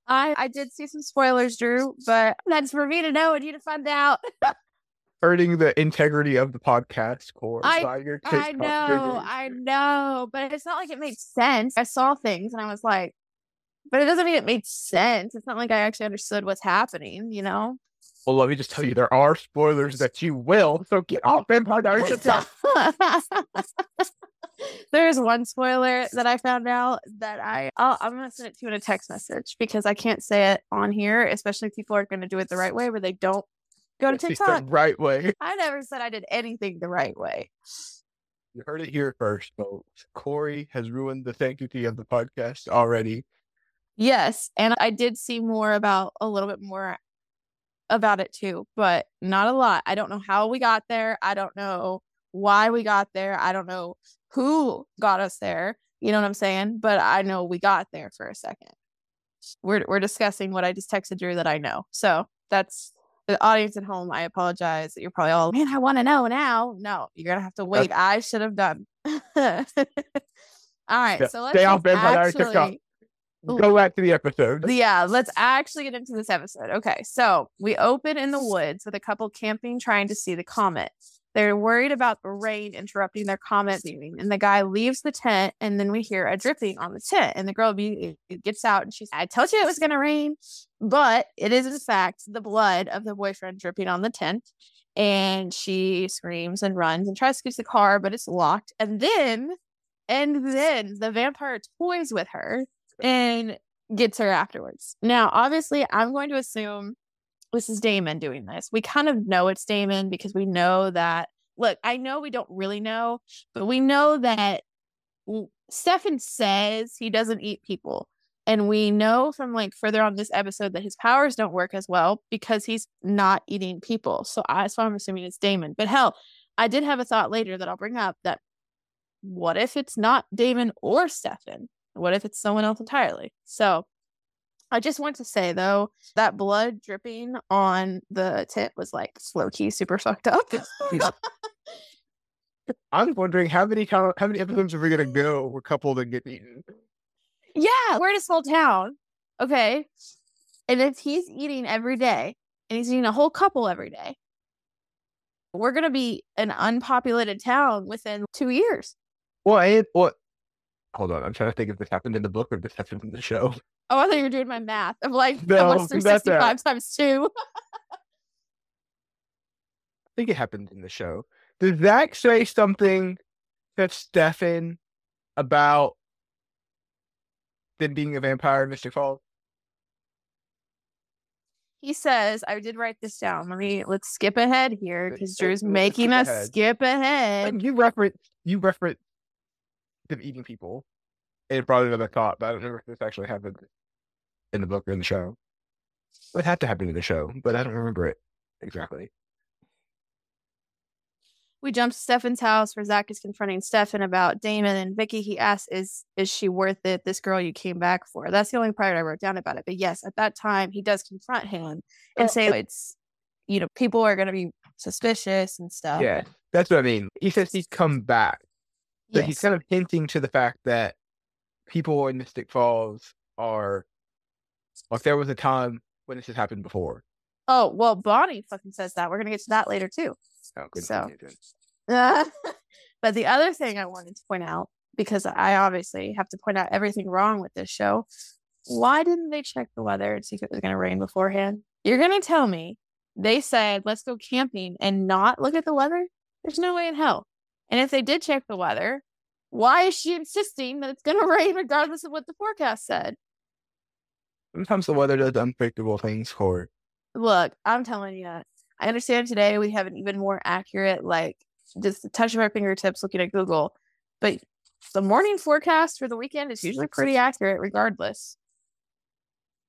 I 0.08 0.34
I 0.36 0.48
did 0.48 0.72
see 0.72 0.86
some 0.86 1.02
spoilers, 1.02 1.56
Drew, 1.58 1.94
but 2.06 2.36
that's 2.46 2.70
for 2.72 2.86
me 2.86 3.02
to 3.02 3.12
know 3.12 3.34
and 3.34 3.44
you 3.44 3.52
to 3.52 3.60
find 3.60 3.86
out. 3.86 4.18
Hurting 5.22 5.58
the 5.58 5.78
integrity 5.80 6.36
of 6.36 6.52
the 6.52 6.60
podcast 6.60 7.34
core. 7.34 7.60
I- 7.64 7.82
by 7.82 7.98
your 7.98 8.20
I 8.24 8.52
know. 8.52 9.20
I 9.24 9.48
know, 9.48 10.28
but 10.32 10.52
it's 10.52 10.64
not 10.64 10.76
like 10.76 10.90
it 10.90 10.98
made 10.98 11.18
sense. 11.18 11.74
I 11.76 11.82
saw 11.82 12.14
things 12.14 12.52
and 12.52 12.62
I 12.62 12.66
was 12.66 12.84
like, 12.84 13.14
but 13.90 14.00
it 14.00 14.04
doesn't 14.04 14.24
mean 14.24 14.36
it 14.36 14.44
made 14.44 14.66
sense. 14.66 15.34
It's 15.34 15.46
not 15.46 15.56
like 15.56 15.70
I 15.70 15.78
actually 15.78 16.06
understood 16.06 16.44
what's 16.44 16.62
happening, 16.62 17.32
you 17.32 17.42
know? 17.42 17.78
Well, 18.26 18.36
let 18.36 18.48
me 18.48 18.54
just 18.56 18.70
tell 18.70 18.84
you, 18.84 18.94
there 18.94 19.12
are 19.12 19.34
spoilers 19.34 19.98
that 19.98 20.20
you 20.20 20.34
will. 20.34 20.84
So 20.88 21.00
get 21.00 21.24
off 21.24 21.46
Vampire 21.48 21.82
Diaries. 21.82 22.10
There's 24.92 25.20
one 25.20 25.44
spoiler 25.44 26.06
that 26.12 26.26
I 26.26 26.36
found 26.36 26.66
out 26.68 27.00
that 27.18 27.40
I 27.40 27.70
I'll, 27.76 27.96
I'm 28.00 28.12
gonna 28.12 28.30
send 28.30 28.48
it 28.48 28.58
to 28.58 28.66
you 28.66 28.68
in 28.68 28.74
a 28.74 28.80
text 28.80 29.08
message 29.08 29.56
because 29.58 29.86
I 29.86 29.94
can't 29.94 30.22
say 30.22 30.52
it 30.52 30.62
on 30.72 30.90
here, 30.92 31.24
especially 31.24 31.68
if 31.68 31.74
people 31.74 31.96
are 31.96 32.04
gonna 32.04 32.28
do 32.28 32.38
it 32.38 32.48
the 32.48 32.56
right 32.56 32.74
way 32.74 32.90
where 32.90 33.00
they 33.00 33.12
don't 33.12 33.44
go 34.00 34.10
to 34.10 34.18
TikTok. 34.18 34.64
right 34.66 34.98
way. 34.98 35.32
I 35.40 35.56
never 35.56 35.82
said 35.82 36.00
I 36.00 36.10
did 36.10 36.24
anything 36.30 36.78
the 36.80 36.88
right 36.88 37.16
way. 37.16 37.50
You 38.54 38.62
heard 38.66 38.80
it 38.80 38.88
here 38.88 39.14
first, 39.18 39.52
folks. 39.56 40.06
Corey 40.14 40.68
has 40.72 40.90
ruined 40.90 41.24
the 41.24 41.32
thank 41.32 41.60
sanctity 41.60 41.84
of 41.84 41.96
the 41.96 42.04
podcast 42.04 42.68
already. 42.68 43.24
Yes, 43.96 44.50
and 44.56 44.74
I 44.78 44.90
did 44.90 45.18
see 45.18 45.40
more 45.40 45.72
about 45.72 46.12
a 46.20 46.28
little 46.28 46.48
bit 46.48 46.60
more 46.60 46.98
about 47.90 48.20
it 48.20 48.32
too, 48.32 48.66
but 48.76 49.06
not 49.20 49.48
a 49.48 49.52
lot. 49.52 49.82
I 49.86 49.94
don't 49.94 50.10
know 50.10 50.22
how 50.24 50.48
we 50.48 50.58
got 50.58 50.84
there. 50.88 51.18
I 51.22 51.34
don't 51.34 51.54
know 51.56 52.02
why 52.32 52.70
we 52.70 52.82
got 52.82 53.08
there. 53.14 53.38
I 53.38 53.52
don't 53.52 53.66
know 53.66 53.96
who 54.32 54.86
got 55.00 55.20
us 55.20 55.38
there. 55.38 55.78
You 56.00 56.12
know 56.12 56.20
what 56.20 56.26
I'm 56.26 56.34
saying? 56.34 56.78
But 56.80 57.00
I 57.00 57.22
know 57.22 57.44
we 57.44 57.58
got 57.58 57.88
there 57.92 58.10
for 58.16 58.28
a 58.28 58.34
second. 58.34 58.70
We're 59.62 59.84
we're 59.88 60.00
discussing 60.00 60.52
what 60.52 60.64
I 60.64 60.72
just 60.72 60.90
texted 60.90 61.18
Drew 61.18 61.34
that 61.34 61.46
I 61.46 61.58
know. 61.58 61.86
So 61.90 62.26
that's 62.50 62.92
the 63.28 63.42
audience 63.44 63.76
at 63.76 63.84
home. 63.84 64.10
I 64.10 64.22
apologize. 64.22 64.94
You're 64.96 65.10
probably 65.12 65.32
all, 65.32 65.52
man, 65.52 65.68
I 65.68 65.78
want 65.78 65.98
to 65.98 66.02
know 66.02 66.26
now. 66.26 66.74
No, 66.78 67.08
you're 67.14 67.26
gonna 67.32 67.42
have 67.44 67.54
to 67.54 67.64
wait. 67.64 67.92
I 67.94 68.18
should 68.20 68.40
have 68.40 68.56
done. 68.56 68.86
all 69.06 69.14
right, 69.36 71.20
Yeah, 71.20 71.26
so 71.28 71.42
let's 71.42 71.56
stay 71.56 71.64
off 71.64 71.82
Vampire 71.82 72.14
Diaries 72.14 72.34
TikTok. 72.34 72.56
actually- 72.56 72.80
Go 73.46 73.74
back 73.76 73.94
to 73.94 74.02
the 74.02 74.12
episode. 74.12 74.68
yeah, 74.68 75.04
let's 75.08 75.30
actually 75.36 75.84
get 75.84 75.94
into 75.94 76.12
this 76.12 76.28
episode. 76.28 76.70
Okay, 76.70 77.02
so 77.04 77.48
we 77.60 77.76
open 77.76 78.18
in 78.18 78.32
the 78.32 78.42
woods 78.42 78.84
with 78.84 78.96
a 78.96 79.00
couple 79.00 79.30
camping 79.30 79.78
trying 79.78 80.08
to 80.08 80.14
see 80.14 80.34
the 80.34 80.42
comet. 80.42 80.90
They're 81.38 81.56
worried 81.56 81.92
about 81.92 82.20
the 82.24 82.30
rain 82.30 82.74
interrupting 82.74 83.26
their 83.26 83.36
comment 83.38 83.82
viewing, 83.84 84.16
and 84.18 84.28
the 84.28 84.38
guy 84.38 84.62
leaves 84.62 85.02
the 85.02 85.12
tent, 85.12 85.54
and 85.60 85.78
then 85.78 85.92
we 85.92 86.02
hear 86.02 86.26
a 86.26 86.36
dripping 86.36 86.78
on 86.78 86.92
the 86.94 87.00
tent, 87.00 87.34
and 87.36 87.46
the 87.46 87.52
girl 87.52 87.72
be- 87.74 88.16
eh, 88.28 88.36
gets 88.42 88.64
out 88.64 88.82
and 88.82 88.92
she's, 88.92 89.08
"I 89.12 89.26
told 89.26 89.52
you 89.52 89.60
it 89.62 89.64
was 89.64 89.78
gonna 89.78 90.00
rain," 90.00 90.34
but 90.80 91.26
it 91.36 91.52
is 91.52 91.64
in 91.64 91.78
fact 91.78 92.24
the 92.26 92.40
blood 92.40 92.88
of 92.88 93.04
the 93.04 93.14
boyfriend 93.14 93.60
dripping 93.60 93.86
on 93.86 94.02
the 94.02 94.10
tent, 94.10 94.50
and 94.96 95.54
she 95.54 96.08
screams 96.08 96.60
and 96.60 96.74
runs 96.74 97.06
and 97.06 97.16
tries 97.16 97.36
to 97.36 97.44
get 97.44 97.50
to 97.52 97.58
the 97.58 97.64
car, 97.64 98.00
but 98.00 98.12
it's 98.12 98.26
locked, 98.26 98.72
and 98.80 98.98
then, 98.98 99.52
and 100.08 100.44
then 100.56 100.96
the 100.98 101.12
vampire 101.12 101.60
toys 101.78 102.12
with 102.12 102.26
her 102.32 102.66
and 103.00 103.60
gets 103.94 104.18
her 104.18 104.28
afterwards. 104.28 104.96
Now, 105.02 105.30
obviously, 105.32 105.86
I'm 105.90 106.12
going 106.12 106.30
to 106.30 106.36
assume 106.36 106.96
this 107.52 107.68
is 107.68 107.80
Damon 107.80 108.18
doing 108.18 108.46
this. 108.46 108.68
We 108.72 108.80
kind 108.80 109.08
of 109.08 109.26
know 109.26 109.48
it's 109.48 109.64
Damon 109.64 110.10
because 110.10 110.34
we 110.34 110.46
know 110.46 110.90
that. 110.90 111.28
Look, 111.56 111.78
I 111.82 111.96
know 111.96 112.20
we 112.20 112.30
don't 112.30 112.48
really 112.50 112.78
know, 112.78 113.20
but 113.52 113.66
we 113.66 113.80
know 113.80 114.18
that 114.18 114.62
Stefan 115.70 116.18
says 116.18 116.94
he 116.98 117.10
doesn't 117.10 117.40
eat 117.40 117.62
people. 117.62 118.08
And 118.46 118.66
we 118.66 118.90
know 118.90 119.30
from 119.32 119.52
like 119.52 119.74
further 119.74 120.02
on 120.02 120.14
this 120.14 120.30
episode 120.32 120.72
that 120.72 120.82
his 120.82 120.96
powers 120.96 121.36
don't 121.36 121.52
work 121.52 121.74
as 121.74 121.86
well 121.86 122.22
because 122.30 122.64
he's 122.64 122.86
not 123.02 123.42
eating 123.46 123.80
people. 123.80 124.24
So 124.24 124.42
I 124.48 124.68
so 124.68 124.82
I'm 124.82 124.94
assuming 124.94 125.24
it's 125.24 125.36
Damon. 125.36 125.74
But 125.76 125.88
hell, 125.88 126.16
I 126.56 126.68
did 126.68 126.82
have 126.82 126.98
a 126.98 127.04
thought 127.04 127.30
later 127.30 127.58
that 127.58 127.68
I'll 127.68 127.76
bring 127.76 127.96
up 127.96 128.16
that 128.24 128.40
what 129.20 129.58
if 129.58 129.76
it's 129.76 129.98
not 129.98 130.24
Damon 130.34 130.72
or 130.80 131.08
Stefan? 131.08 131.68
What 131.94 132.14
if 132.14 132.24
it's 132.24 132.40
someone 132.40 132.64
else 132.64 132.80
entirely? 132.80 133.32
So 133.44 133.84
I 134.70 134.80
just 134.80 135.00
want 135.00 135.16
to 135.16 135.24
say 135.24 135.52
though, 135.52 135.90
that 136.14 136.36
blood 136.36 136.82
dripping 136.82 137.36
on 137.50 138.00
the 138.10 138.46
tent 138.48 138.72
was 138.76 138.92
like 138.92 139.12
slow 139.18 139.50
key 139.50 139.70
super 139.70 139.98
fucked 139.98 140.28
up. 140.28 140.52
I'm 142.92 143.14
wondering 143.16 143.48
how 143.48 143.64
many 143.64 143.86
how 143.90 144.12
many 144.20 144.40
episodes 144.40 144.74
are 144.74 144.80
we 144.80 144.90
gonna 144.90 145.06
go 145.06 145.46
where 145.46 145.62
couple 145.62 145.94
that 145.94 146.06
get 146.06 146.26
eaten? 146.26 146.62
yeah, 147.54 147.98
we're 147.98 148.10
in 148.10 148.16
a 148.16 148.20
small 148.20 148.42
town. 148.42 148.96
Okay. 149.40 149.86
And 150.68 150.82
if 150.82 150.98
he's 150.98 151.28
eating 151.30 151.66
every 151.66 151.96
day 151.96 152.36
and 152.68 152.76
he's 152.76 152.90
eating 152.92 153.06
a 153.06 153.12
whole 153.12 153.30
couple 153.30 153.68
every 153.68 153.90
day, 153.90 154.16
we're 155.54 155.72
gonna 155.72 155.90
be 155.90 156.24
an 156.36 156.52
unpopulated 156.56 157.42
town 157.42 157.86
within 157.86 158.26
two 158.34 158.50
years. 158.50 158.94
Well, 159.44 159.60
and 159.60 159.86
what? 159.92 160.14
Hold 160.94 161.12
on, 161.12 161.22
I'm 161.22 161.32
trying 161.32 161.50
to 161.50 161.54
think 161.54 161.70
if 161.70 161.78
this 161.78 161.88
happened 161.90 162.16
in 162.16 162.22
the 162.22 162.28
book 162.28 162.48
or 162.50 162.56
if 162.56 162.62
this 162.62 162.72
happened 162.74 163.04
in 163.04 163.10
the 163.10 163.22
show. 163.22 163.54
Oh, 163.90 164.00
I 164.00 164.06
thought 164.06 164.16
you 164.18 164.22
were 164.24 164.28
doing 164.28 164.48
my 164.48 164.58
math 164.58 164.96
of 165.02 165.12
like 165.12 165.46
No, 165.46 165.68
what's 165.68 165.88
that's 165.88 166.04
that. 166.04 166.22
365 166.22 166.62
times 166.62 166.94
two. 166.94 167.30
I 167.92 167.96
think 170.14 170.28
it 170.28 170.36
happened 170.36 170.70
in 170.72 170.82
the 170.82 170.90
show. 170.90 171.24
Did 171.58 171.80
Zach 171.80 172.14
say 172.14 172.44
something 172.44 173.16
to 173.78 173.88
Stefan 173.88 174.76
about 175.38 175.94
them 177.78 177.94
being 177.94 178.14
a 178.16 178.20
vampire 178.20 178.64
in 178.64 178.68
Mystic 178.68 178.92
Falls? 178.92 179.20
He 181.80 181.94
says, 181.94 182.44
I 182.46 182.60
did 182.60 182.76
write 182.76 182.96
this 183.00 183.16
down. 183.18 183.48
Let 183.48 183.58
me 183.58 183.84
let's 183.86 184.08
skip 184.08 184.36
ahead 184.36 184.76
here 184.78 185.10
because 185.10 185.34
Drew's 185.36 185.62
making 185.62 186.10
skip 186.10 186.20
us 186.20 186.28
ahead. 186.28 186.46
skip 186.46 186.82
ahead. 186.82 187.48
And 187.48 187.62
you 187.62 187.74
reference 187.74 188.18
you 188.44 188.58
reference 188.58 188.98
them 190.08 190.20
eating 190.22 190.44
people. 190.44 190.84
And 191.50 191.66
probably 191.66 191.88
another 191.88 192.08
thought, 192.08 192.38
but 192.38 192.46
I 192.46 192.48
don't 192.50 192.58
remember 192.58 192.80
if 192.80 192.86
this 192.86 193.06
actually 193.06 193.28
happened 193.28 193.56
in 194.52 194.60
the 194.60 194.66
book 194.66 194.84
or 194.86 194.92
in 194.92 194.98
the 194.98 195.04
show. 195.04 195.34
It 196.34 196.44
had 196.44 196.60
to 196.60 196.66
happen 196.66 196.88
in 196.88 196.94
the 196.94 197.02
show, 197.02 197.32
but 197.42 197.56
I 197.56 197.62
don't 197.62 197.72
remember 197.72 198.06
it 198.06 198.18
exactly. 198.60 199.10
We 201.60 201.72
jump 201.72 201.92
to 201.92 201.98
Stefan's 201.98 202.40
house 202.40 202.76
where 202.76 202.84
Zach 202.84 203.10
is 203.10 203.18
confronting 203.18 203.60
Stefan 203.60 204.02
about 204.02 204.40
Damon 204.40 204.76
and 204.76 204.96
Vicki. 204.96 205.22
He 205.22 205.38
asks, 205.38 205.68
"Is 205.72 206.04
is 206.16 206.28
she 206.30 206.48
worth 206.48 206.84
it? 206.84 207.04
This 207.04 207.20
girl 207.20 207.40
you 207.40 207.52
came 207.52 207.78
back 207.78 208.06
for?" 208.06 208.30
That's 208.30 208.50
the 208.50 208.58
only 208.58 208.72
part 208.72 208.96
I 208.96 209.00
wrote 209.00 209.18
down 209.18 209.38
about 209.38 209.56
it. 209.56 209.64
But 209.66 209.76
yes, 209.76 210.04
at 210.06 210.14
that 210.16 210.36
time 210.36 210.70
he 210.70 210.82
does 210.82 211.02
confront 211.02 211.46
him 211.46 211.64
and 211.64 211.82
Well, 212.16 212.28
say 212.28 212.46
it's, 212.48 212.94
you 213.48 213.58
know, 213.58 213.66
people 213.74 214.02
are 214.02 214.14
going 214.14 214.26
to 214.26 214.32
be 214.32 214.50
suspicious 214.76 215.58
and 215.58 215.72
stuff. 215.72 216.00
Yeah, 216.00 216.22
that's 216.52 216.70
what 216.70 216.78
I 216.78 216.82
mean. 216.82 217.08
He 217.20 217.30
says 217.30 217.50
he's 217.50 217.66
come 217.66 218.02
back. 218.02 218.40
So 219.12 219.22
he's 219.22 219.40
kind 219.40 219.54
of 219.54 219.62
hinting 219.68 220.06
to 220.08 220.20
the 220.20 220.28
fact 220.28 220.58
that 220.64 220.94
people 221.66 222.08
in 222.08 222.18
Mystic 222.18 222.50
Falls 222.50 223.14
are 223.36 223.86
like 224.90 225.02
there 225.02 225.16
was 225.16 225.28
a 225.28 225.34
time 225.34 225.80
when 226.06 226.18
this 226.18 226.26
has 226.26 226.36
happened 226.36 226.62
before. 226.62 227.04
Oh 227.46 227.72
well, 227.74 227.96
Bonnie 227.96 228.44
fucking 228.50 228.72
says 228.72 228.94
that. 228.94 229.10
We're 229.10 229.18
gonna 229.18 229.30
get 229.30 229.40
to 229.40 229.50
that 229.50 229.68
later 229.68 229.88
too. 229.88 230.14
Oh, 230.58 230.66
good 230.70 230.84
So- 230.84 231.10
but 231.88 233.14
the 233.14 233.26
other 233.26 233.52
thing 233.52 233.78
I 233.78 233.86
wanted 233.86 234.16
to 234.16 234.22
point 234.28 234.42
out, 234.42 234.68
because 234.96 235.24
I 235.24 235.56
obviously 235.56 236.14
have 236.18 236.28
to 236.30 236.38
point 236.44 236.58
out 236.58 236.68
everything 236.70 237.08
wrong 237.08 237.40
with 237.40 237.54
this 237.54 237.70
show, 237.70 238.06
why 238.66 239.04
didn't 239.04 239.30
they 239.30 239.40
check 239.42 239.68
the 239.76 239.82
weather 239.82 240.14
and 240.14 240.24
see 240.24 240.36
if 240.36 240.42
it 240.42 240.50
was 240.50 240.60
going 240.60 240.72
to 240.72 240.78
rain 240.78 240.98
beforehand? 240.98 241.60
You're 241.84 241.98
going 241.98 242.20
to 242.20 242.26
tell 242.26 242.46
me 242.46 242.76
they 243.16 243.40
said, 243.40 243.82
let's 243.86 244.02
go 244.02 244.16
camping 244.16 244.76
and 244.80 245.06
not 245.06 245.40
look 245.40 245.54
at 245.54 245.64
the 245.64 245.72
weather? 245.72 246.06
There's 246.44 246.58
no 246.58 246.74
way 246.74 246.88
in 246.88 246.94
hell. 246.94 247.26
And 247.70 247.80
if 247.80 247.90
they 247.90 248.02
did 248.02 248.22
check 248.22 248.44
the 248.48 248.56
weather, 248.56 249.02
why 249.50 249.82
is 249.82 249.98
she 249.98 250.14
insisting 250.14 250.80
that 250.80 250.90
it's 250.90 251.02
going 251.02 251.18
to 251.20 251.26
rain 251.26 251.54
regardless 251.54 252.04
of 252.04 252.12
what 252.12 252.26
the 252.26 252.34
forecast 252.34 252.86
said? 252.86 253.16
Sometimes 254.54 254.86
the 254.86 254.94
weather 254.94 255.16
does 255.16 255.36
unpredictable 255.36 255.98
things 255.98 256.30
for 256.30 256.68
Look, 257.14 257.52
I'm 257.64 257.84
telling 257.84 258.16
you, 258.16 258.26
I 258.26 258.42
understand 258.86 259.26
today 259.26 259.58
we 259.58 259.70
have 259.72 259.86
an 259.86 259.96
even 259.96 260.18
more 260.18 260.40
accurate, 260.44 261.04
like 261.04 261.36
just 261.82 262.02
the 262.02 262.08
touch 262.08 262.34
of 262.34 262.40
our 262.40 262.50
fingertips 262.50 263.02
looking 263.02 263.20
at 263.20 263.32
Google, 263.32 263.74
but 264.20 264.38
the 264.94 265.02
morning 265.02 265.38
forecast 265.38 265.98
for 265.98 266.08
the 266.08 266.16
weekend 266.16 266.52
is 266.52 266.62
usually 266.62 266.86
pretty 266.86 267.16
accurate 267.16 267.60
regardless. 267.60 268.36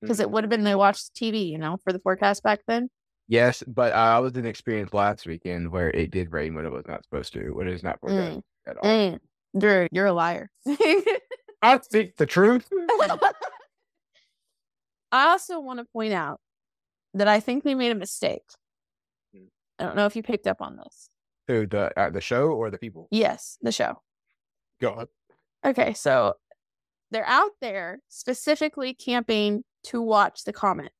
Because 0.02 0.20
it 0.20 0.24
mm-hmm. 0.24 0.34
would 0.34 0.44
have 0.46 0.50
been 0.50 0.64
they 0.64 0.76
watched 0.76 1.14
TV, 1.16 1.50
you 1.50 1.58
know, 1.58 1.78
for 1.84 1.92
the 1.92 2.00
forecast 2.00 2.44
back 2.44 2.62
then. 2.68 2.90
Yes, 3.30 3.64
but 3.68 3.94
I 3.94 4.18
was 4.20 4.36
in 4.36 4.48
experience 4.48 4.92
last 4.92 5.28
weekend 5.28 5.72
where 5.72 5.92
it 5.92 6.10
did 6.10 6.34
rain 6.34 6.56
when 6.56 6.66
it 6.66 6.72
was 6.72 6.86
not 6.88 7.04
supposed 7.04 7.32
to, 7.34 7.52
when 7.52 7.68
it 7.68 7.74
is 7.76 7.84
not 7.84 8.00
forecast 8.02 8.40
Mm. 8.40 8.44
at 8.68 8.78
all. 8.78 8.90
Mm. 8.90 9.20
Drew, 9.58 9.88
you're 9.92 10.08
a 10.08 10.14
liar. 10.14 10.50
I 11.62 11.80
speak 11.82 12.18
the 12.18 12.26
truth. 12.26 12.68
I 15.12 15.30
also 15.30 15.60
want 15.60 15.80
to 15.80 15.86
point 15.86 16.14
out 16.14 16.40
that 17.14 17.28
I 17.28 17.40
think 17.40 17.66
we 17.66 17.76
made 17.76 17.92
a 17.92 17.96
mistake. 17.96 18.44
Hmm. 19.34 19.46
I 19.78 19.84
don't 19.86 19.96
know 19.96 20.06
if 20.06 20.16
you 20.16 20.24
picked 20.24 20.48
up 20.48 20.62
on 20.62 20.78
this. 20.78 21.10
Who 21.48 21.66
the 21.68 21.92
uh, 22.00 22.10
the 22.12 22.22
show 22.22 22.50
or 22.50 22.70
the 22.70 22.78
people? 22.78 23.08
Yes, 23.12 23.58
the 23.62 23.72
show. 23.72 24.02
Go 24.82 24.92
on. 24.94 25.08
Okay, 25.66 25.94
so 25.94 26.36
they're 27.12 27.28
out 27.28 27.52
there 27.62 28.00
specifically 28.08 28.94
camping 28.94 29.64
to 29.86 30.02
watch 30.02 30.44
the 30.46 30.54
comet. 30.54 30.92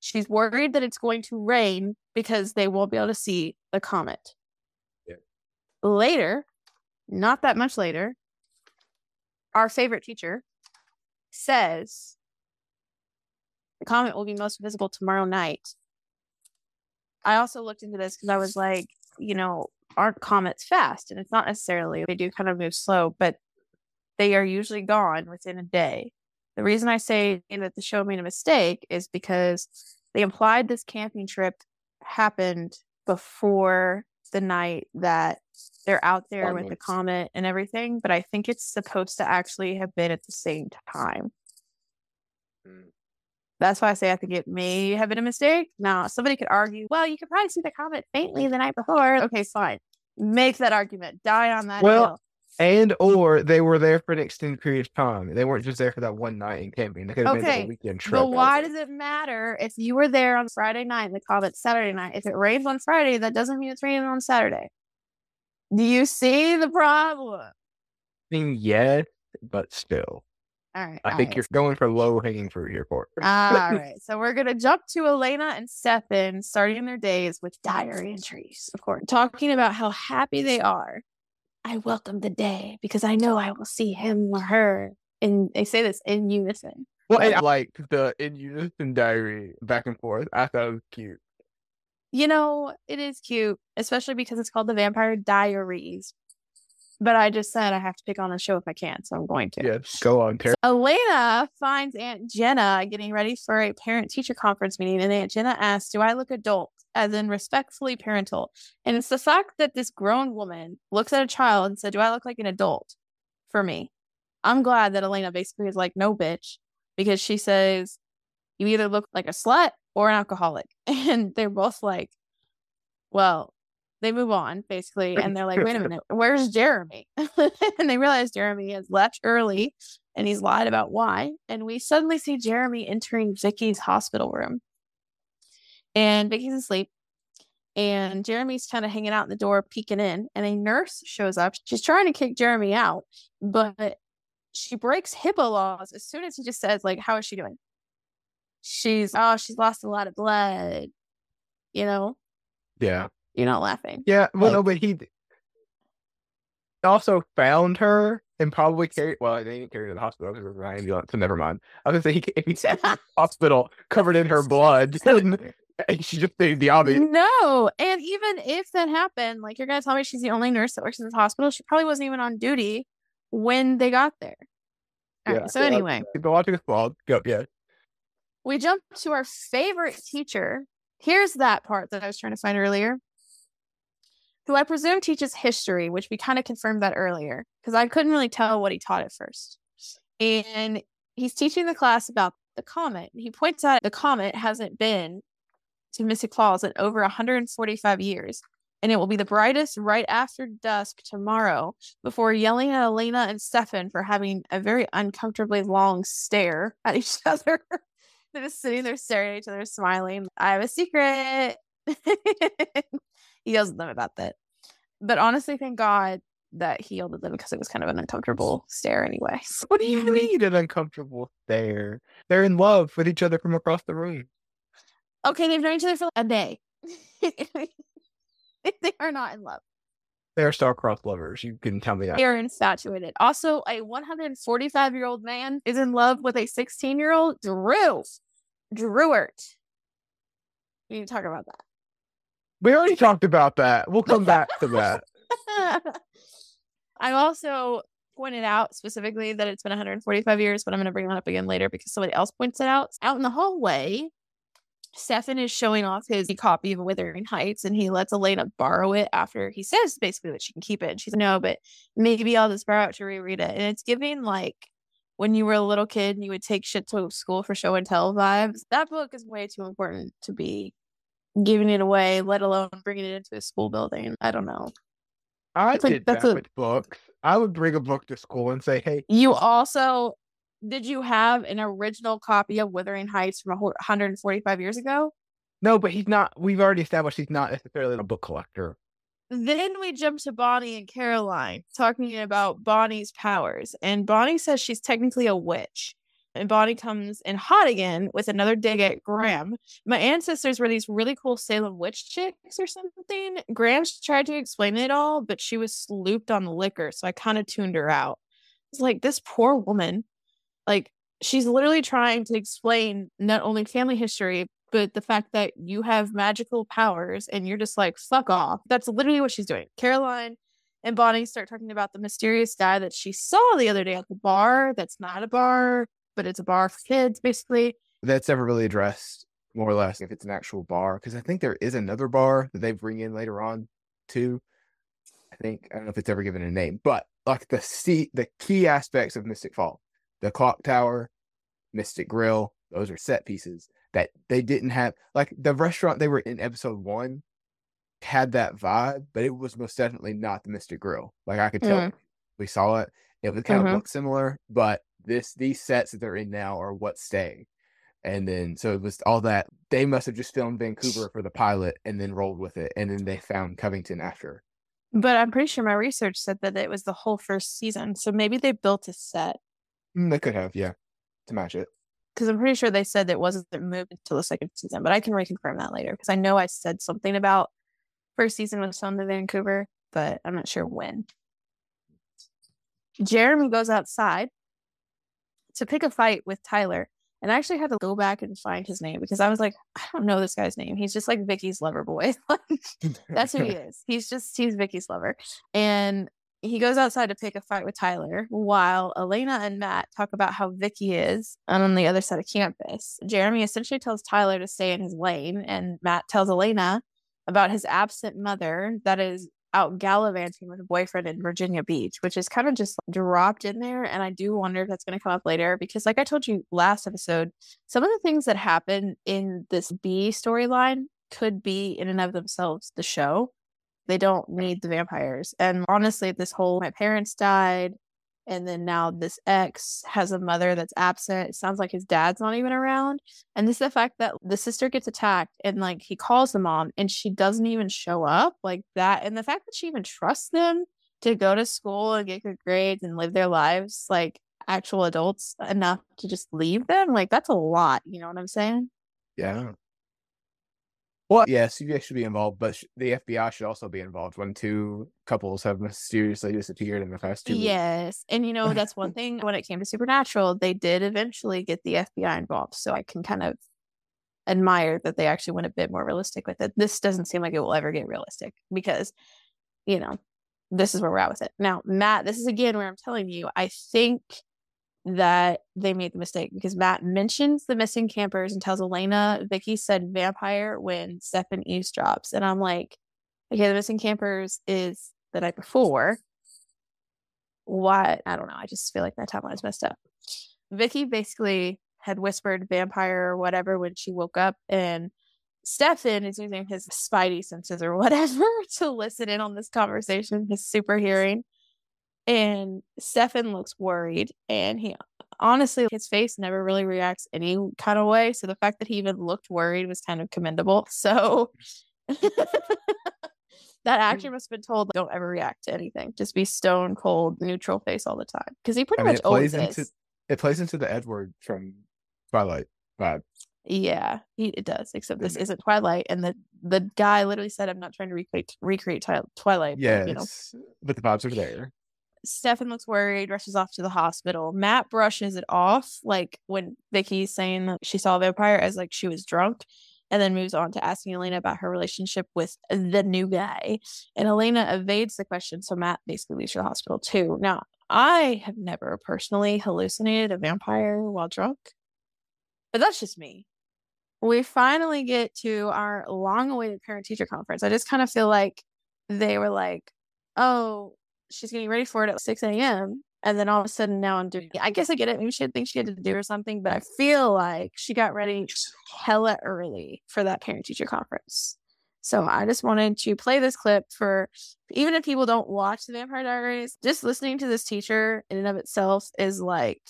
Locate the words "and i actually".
387.22-387.58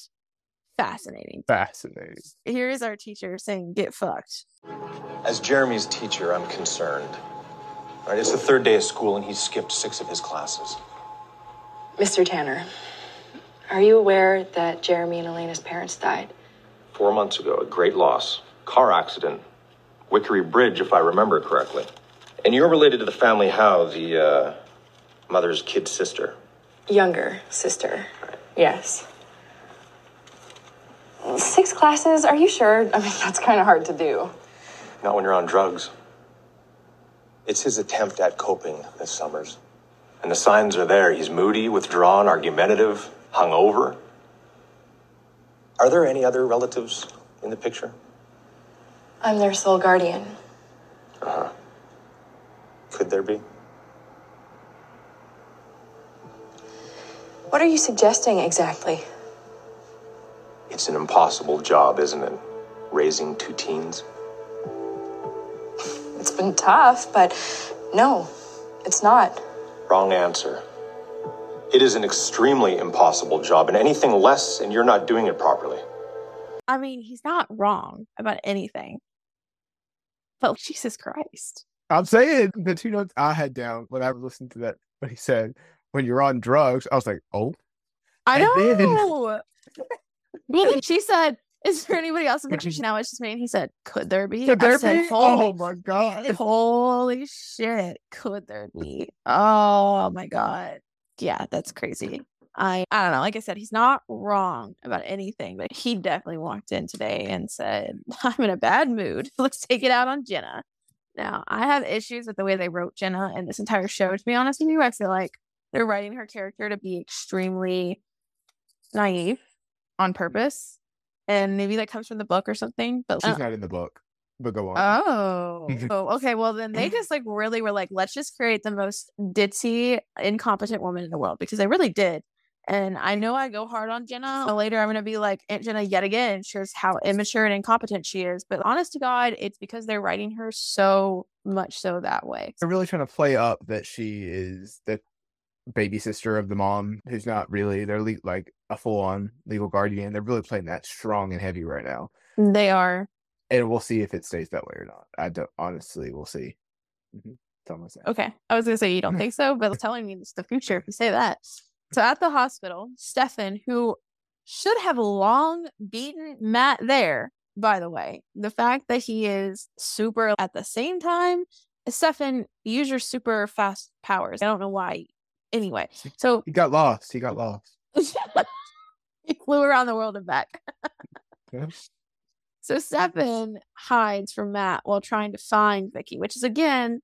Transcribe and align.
fascinating. 0.76 1.45
Fascinating. 1.47 2.16
Here 2.45 2.68
is 2.68 2.82
our 2.82 2.97
teacher 2.97 3.38
saying, 3.38 3.74
get 3.74 3.95
fucked. 3.95 4.47
As 5.24 5.38
Jeremy's 5.38 5.86
teacher, 5.86 6.34
I'm 6.34 6.49
concerned. 6.49 7.14
All 8.03 8.09
right, 8.09 8.18
it's 8.18 8.32
the 8.32 8.38
third 8.38 8.64
day 8.64 8.74
of 8.74 8.82
school 8.82 9.16
and 9.16 9.24
he's 9.24 9.38
skipped 9.38 9.70
six 9.70 10.01
of 10.01 10.09
his 10.09 10.20
classes. 10.20 10.76
Mr. 12.01 12.24
Tanner, 12.24 12.64
are 13.70 13.82
you 13.82 13.98
aware 13.98 14.44
that 14.55 14.82
Jeremy 14.82 15.18
and 15.18 15.28
Elena's 15.28 15.61
parents 15.61 15.96
died? 15.96 16.32
Four 16.94 17.12
months 17.12 17.38
ago, 17.38 17.59
a 17.59 17.66
great 17.66 17.94
loss. 17.94 18.40
Car 18.64 18.90
accident. 18.90 19.42
Wickery 20.11 20.51
Bridge, 20.51 20.80
if 20.80 20.94
I 20.94 21.01
remember 21.01 21.42
correctly. 21.42 21.84
And 22.42 22.55
you're 22.55 22.70
related 22.70 23.01
to 23.01 23.05
the 23.05 23.12
family 23.12 23.51
how? 23.51 23.84
The 23.84 24.16
uh, 24.16 24.55
mother's 25.28 25.61
kid 25.61 25.88
sister. 25.88 26.36
Younger 26.88 27.42
sister. 27.51 28.07
Yes. 28.57 29.07
Six 31.36 31.74
classes? 31.74 32.24
Are 32.24 32.34
you 32.34 32.48
sure? 32.48 32.88
I 32.94 32.98
mean, 32.98 33.12
that's 33.20 33.38
kind 33.38 33.61
of 33.61 33.66
hard 33.66 33.84
to 33.84 33.92
do. 33.92 34.30
Not 35.05 35.14
when 35.16 35.24
you're 35.24 35.34
on 35.34 35.44
drugs. 35.44 35.90
It's 37.46 37.61
his 37.62 37.76
attempt 37.76 38.20
at 38.20 38.38
coping 38.38 38.82
Miss 38.98 39.11
Sommers. 39.11 39.59
And 40.22 40.30
the 40.30 40.36
signs 40.36 40.76
are 40.76 40.84
there. 40.84 41.12
He's 41.12 41.30
moody, 41.30 41.68
withdrawn, 41.68 42.28
argumentative, 42.28 43.10
hungover. 43.32 43.96
Are 45.78 45.88
there 45.88 46.06
any 46.06 46.24
other 46.24 46.46
relatives 46.46 47.06
in 47.42 47.50
the 47.50 47.56
picture? 47.56 47.92
I'm 49.22 49.38
their 49.38 49.54
sole 49.54 49.78
guardian. 49.78 50.24
Uh 51.22 51.30
huh. 51.30 51.48
Could 52.90 53.10
there 53.10 53.22
be? 53.22 53.40
What 57.48 57.62
are 57.62 57.66
you 57.66 57.78
suggesting 57.78 58.38
exactly? 58.38 59.00
It's 60.70 60.88
an 60.88 60.96
impossible 60.96 61.60
job, 61.60 61.98
isn't 61.98 62.22
it? 62.22 62.32
Raising 62.92 63.36
two 63.36 63.52
teens. 63.54 64.04
It's 66.18 66.30
been 66.30 66.54
tough, 66.54 67.12
but 67.12 67.32
no, 67.94 68.28
it's 68.84 69.02
not. 69.02 69.40
Wrong 69.91 70.12
answer. 70.12 70.62
It 71.74 71.82
is 71.82 71.97
an 71.97 72.05
extremely 72.05 72.78
impossible 72.78 73.43
job, 73.43 73.66
and 73.68 73.76
anything 73.76 74.12
less, 74.12 74.61
and 74.61 74.72
you're 74.72 74.84
not 74.84 75.09
doing 75.09 75.26
it 75.26 75.36
properly. 75.36 75.80
I 76.68 76.78
mean, 76.78 77.03
he's 77.03 77.24
not 77.24 77.47
wrong 77.51 78.07
about 78.16 78.38
anything. 78.45 79.01
But 80.41 80.57
Jesus 80.59 80.97
Christ. 80.97 81.64
I'm 81.91 82.05
saying 82.05 82.53
the 82.55 82.76
two 82.76 82.91
notes 82.91 83.12
I 83.16 83.32
had 83.32 83.53
down 83.53 83.86
when 83.88 84.01
I 84.03 84.12
was 84.12 84.22
listening 84.22 84.51
to 84.51 84.59
that, 84.61 84.76
what 85.01 85.11
he 85.11 85.16
said, 85.16 85.55
when 85.91 86.05
you're 86.07 86.22
on 86.22 86.38
drugs, 86.38 86.86
I 86.93 86.95
was 86.95 87.07
like, 87.09 87.20
oh. 87.32 87.53
I 88.26 88.41
And 88.43 88.78
then- 88.78 88.95
know. 88.95 89.41
well, 90.47 90.64
then 90.70 90.82
she 90.82 91.01
said, 91.01 91.36
Is 91.64 91.84
there 91.84 91.98
anybody 91.98 92.26
else 92.26 92.44
in 92.44 92.50
the 92.50 92.56
picture 92.56 92.82
now? 92.82 92.96
It's 92.96 93.11
just 93.11 93.20
me. 93.20 93.32
And 93.32 93.40
he 93.40 93.46
said, 93.46 93.70
Could 93.84 94.08
there 94.08 94.26
be? 94.28 94.46
Could 94.46 94.61
there 94.61 94.78
said, 94.78 95.02
be? 95.02 95.08
Oh 95.11 95.52
my 95.52 95.74
God. 95.74 96.26
Holy 96.30 97.26
shit. 97.26 97.98
Could 98.11 98.46
there 98.46 98.68
be? 98.78 99.08
Oh 99.26 100.11
my 100.11 100.26
god. 100.26 100.80
Yeah, 101.18 101.44
that's 101.50 101.72
crazy. 101.72 102.22
I 102.56 102.84
I 102.90 103.02
don't 103.02 103.12
know. 103.12 103.20
Like 103.20 103.36
I 103.36 103.40
said, 103.40 103.58
he's 103.58 103.72
not 103.72 104.02
wrong 104.08 104.74
about 104.82 105.02
anything, 105.04 105.56
but 105.56 105.72
he 105.72 105.94
definitely 105.94 106.38
walked 106.38 106.72
in 106.72 106.86
today 106.86 107.26
and 107.28 107.50
said, 107.50 108.00
I'm 108.24 108.34
in 108.38 108.50
a 108.50 108.56
bad 108.56 108.90
mood. 108.90 109.28
Let's 109.38 109.61
take 109.61 109.82
it 109.82 109.90
out 109.90 110.08
on 110.08 110.24
Jenna. 110.24 110.62
Now, 111.16 111.44
I 111.46 111.66
have 111.66 111.84
issues 111.84 112.26
with 112.26 112.36
the 112.36 112.44
way 112.44 112.56
they 112.56 112.68
wrote 112.68 112.96
Jenna 112.96 113.32
in 113.36 113.46
this 113.46 113.58
entire 113.58 113.88
show, 113.88 114.16
to 114.16 114.24
be 114.24 114.34
honest 114.34 114.61
with 114.61 114.70
you. 114.70 114.80
I 114.80 114.90
feel 114.90 115.08
like 115.08 115.32
they're 115.72 115.86
writing 115.86 116.14
her 116.14 116.26
character 116.26 116.68
to 116.68 116.76
be 116.76 116.98
extremely 116.98 118.00
naive 118.94 119.38
on 119.98 120.14
purpose. 120.14 120.80
And 121.28 121.56
maybe 121.56 121.76
that 121.76 121.88
comes 121.88 122.08
from 122.08 122.18
the 122.18 122.24
book 122.24 122.48
or 122.48 122.54
something. 122.54 123.04
But 123.06 123.22
She's 123.22 123.34
uh 123.34 123.38
not 123.38 123.52
in 123.52 123.60
the 123.60 123.68
book, 123.68 124.00
but 124.38 124.54
go 124.54 124.70
on. 124.70 124.76
Oh, 124.78 125.68
oh, 125.90 126.16
okay. 126.16 126.34
Well, 126.34 126.54
then 126.54 126.72
they 126.72 126.88
just 126.90 127.10
like 127.10 127.22
really 127.24 127.62
were 127.62 127.72
like, 127.72 127.88
let's 127.90 128.12
just 128.12 128.36
create 128.36 128.62
the 128.62 128.70
most 128.70 129.10
ditzy, 129.20 130.00
incompetent 130.20 130.82
woman 130.82 131.04
in 131.04 131.10
the 131.10 131.18
world 131.18 131.38
because 131.38 131.58
they 131.58 131.66
really 131.66 131.90
did. 131.90 132.22
And 132.68 132.98
I 132.98 133.14
know 133.14 133.34
I 133.34 133.48
go 133.48 133.66
hard 133.66 133.90
on 133.90 134.06
Jenna. 134.06 134.44
but 134.46 134.54
Later, 134.54 134.78
I'm 134.78 134.86
going 134.86 134.96
to 134.96 135.02
be 135.02 135.18
like, 135.18 135.40
Aunt 135.48 135.64
Jenna 135.64 135.82
yet 135.82 136.04
again 136.04 136.42
shows 136.42 136.70
how 136.74 136.98
immature 137.04 137.44
and 137.44 137.54
incompetent 137.54 138.06
she 138.06 138.22
is. 138.22 138.44
But 138.48 138.60
honest 138.64 138.92
to 138.92 138.98
God, 138.98 139.34
it's 139.38 139.58
because 139.58 139.86
they're 139.86 140.00
writing 140.00 140.32
her 140.36 140.52
so 140.52 141.26
much 141.44 141.78
so 141.78 142.00
that 142.00 142.26
way. 142.26 142.54
They're 142.60 142.68
really 142.68 142.86
trying 142.86 143.04
to 143.06 143.12
play 143.12 143.34
up 143.34 143.58
that 143.66 143.86
she 143.86 144.22
is 144.24 144.82
the 144.86 145.00
baby 145.74 145.98
sister 145.98 146.38
of 146.38 146.48
the 146.48 146.54
mom 146.54 147.00
who's 147.08 147.26
not 147.26 147.50
really 147.50 147.84
they're 147.84 148.02
le- 148.02 148.16
like 148.24 148.52
a 148.68 148.76
full 148.76 149.00
on 149.00 149.30
legal 149.46 149.68
guardian. 149.68 150.12
They're 150.12 150.22
really 150.22 150.42
playing 150.42 150.66
that 150.66 150.86
strong 150.86 151.32
and 151.32 151.40
heavy 151.40 151.64
right 151.64 151.84
now. 151.84 152.10
They 152.36 152.70
are. 152.70 153.08
And 153.50 153.68
we'll 153.68 153.80
see 153.80 154.00
if 154.00 154.14
it 154.14 154.24
stays 154.24 154.48
that 154.50 154.66
way 154.66 154.74
or 154.76 154.84
not. 154.84 155.06
I 155.18 155.28
don't 155.28 155.50
honestly 155.58 156.12
we'll 156.12 156.26
see. 156.26 156.56
Mm-hmm. 157.16 157.32
That's 157.66 157.96
all 157.96 158.02
I'm. 158.04 158.10
Okay. 158.10 158.34
I 158.48 158.54
was 158.54 158.64
going 158.64 158.74
to 158.74 158.78
say 158.78 158.92
you 158.92 159.00
don't 159.00 159.18
think 159.18 159.32
so, 159.32 159.54
but 159.54 159.72
it's 159.72 159.82
telling 159.82 160.06
me 160.06 160.14
it's 160.14 160.32
the 160.32 160.44
future 160.44 160.76
if 160.76 160.84
you 160.86 160.92
say 160.92 161.10
that. 161.10 161.38
So 161.92 162.00
at 162.00 162.20
the 162.20 162.30
hospital, 162.30 162.90
Stefan, 162.96 163.60
who 163.66 163.96
should 164.44 164.78
have 164.82 164.98
long 164.98 165.66
beaten 165.88 166.36
Matt 166.40 166.80
there, 166.82 167.32
by 167.56 167.80
the 167.80 167.90
way, 167.90 168.22
the 168.34 168.50
fact 168.50 168.86
that 168.88 169.02
he 169.02 169.26
is 169.26 169.68
super 169.78 170.34
at 170.38 170.52
the 170.52 170.64
same 170.64 171.00
time, 171.00 171.44
Stefan, 171.88 172.46
use 172.64 172.88
your 172.88 172.98
super 172.98 173.46
fast 173.46 173.90
powers. 174.02 174.40
I 174.42 174.46
don't 174.46 174.60
know 174.60 174.68
why. 174.68 175.06
Anyway, 175.53 175.88
so 176.16 176.42
He 176.46 176.53
got 176.53 176.70
lost. 176.70 177.12
He 177.12 177.20
got 177.20 177.36
lost. 177.36 177.76
he 179.24 179.34
flew 179.44 179.62
around 179.62 179.86
the 179.86 179.94
world 179.94 180.16
and 180.16 180.26
back. 180.26 180.61
So 182.61 182.78
Stefan 182.78 183.59
hides 183.74 184.32
from 184.32 184.53
Matt 184.53 184.82
while 184.84 185.01
trying 185.01 185.32
to 185.32 185.38
find 185.38 185.92
Vicki, 185.92 186.18
which 186.18 186.36
is 186.36 186.44
again, 186.44 187.01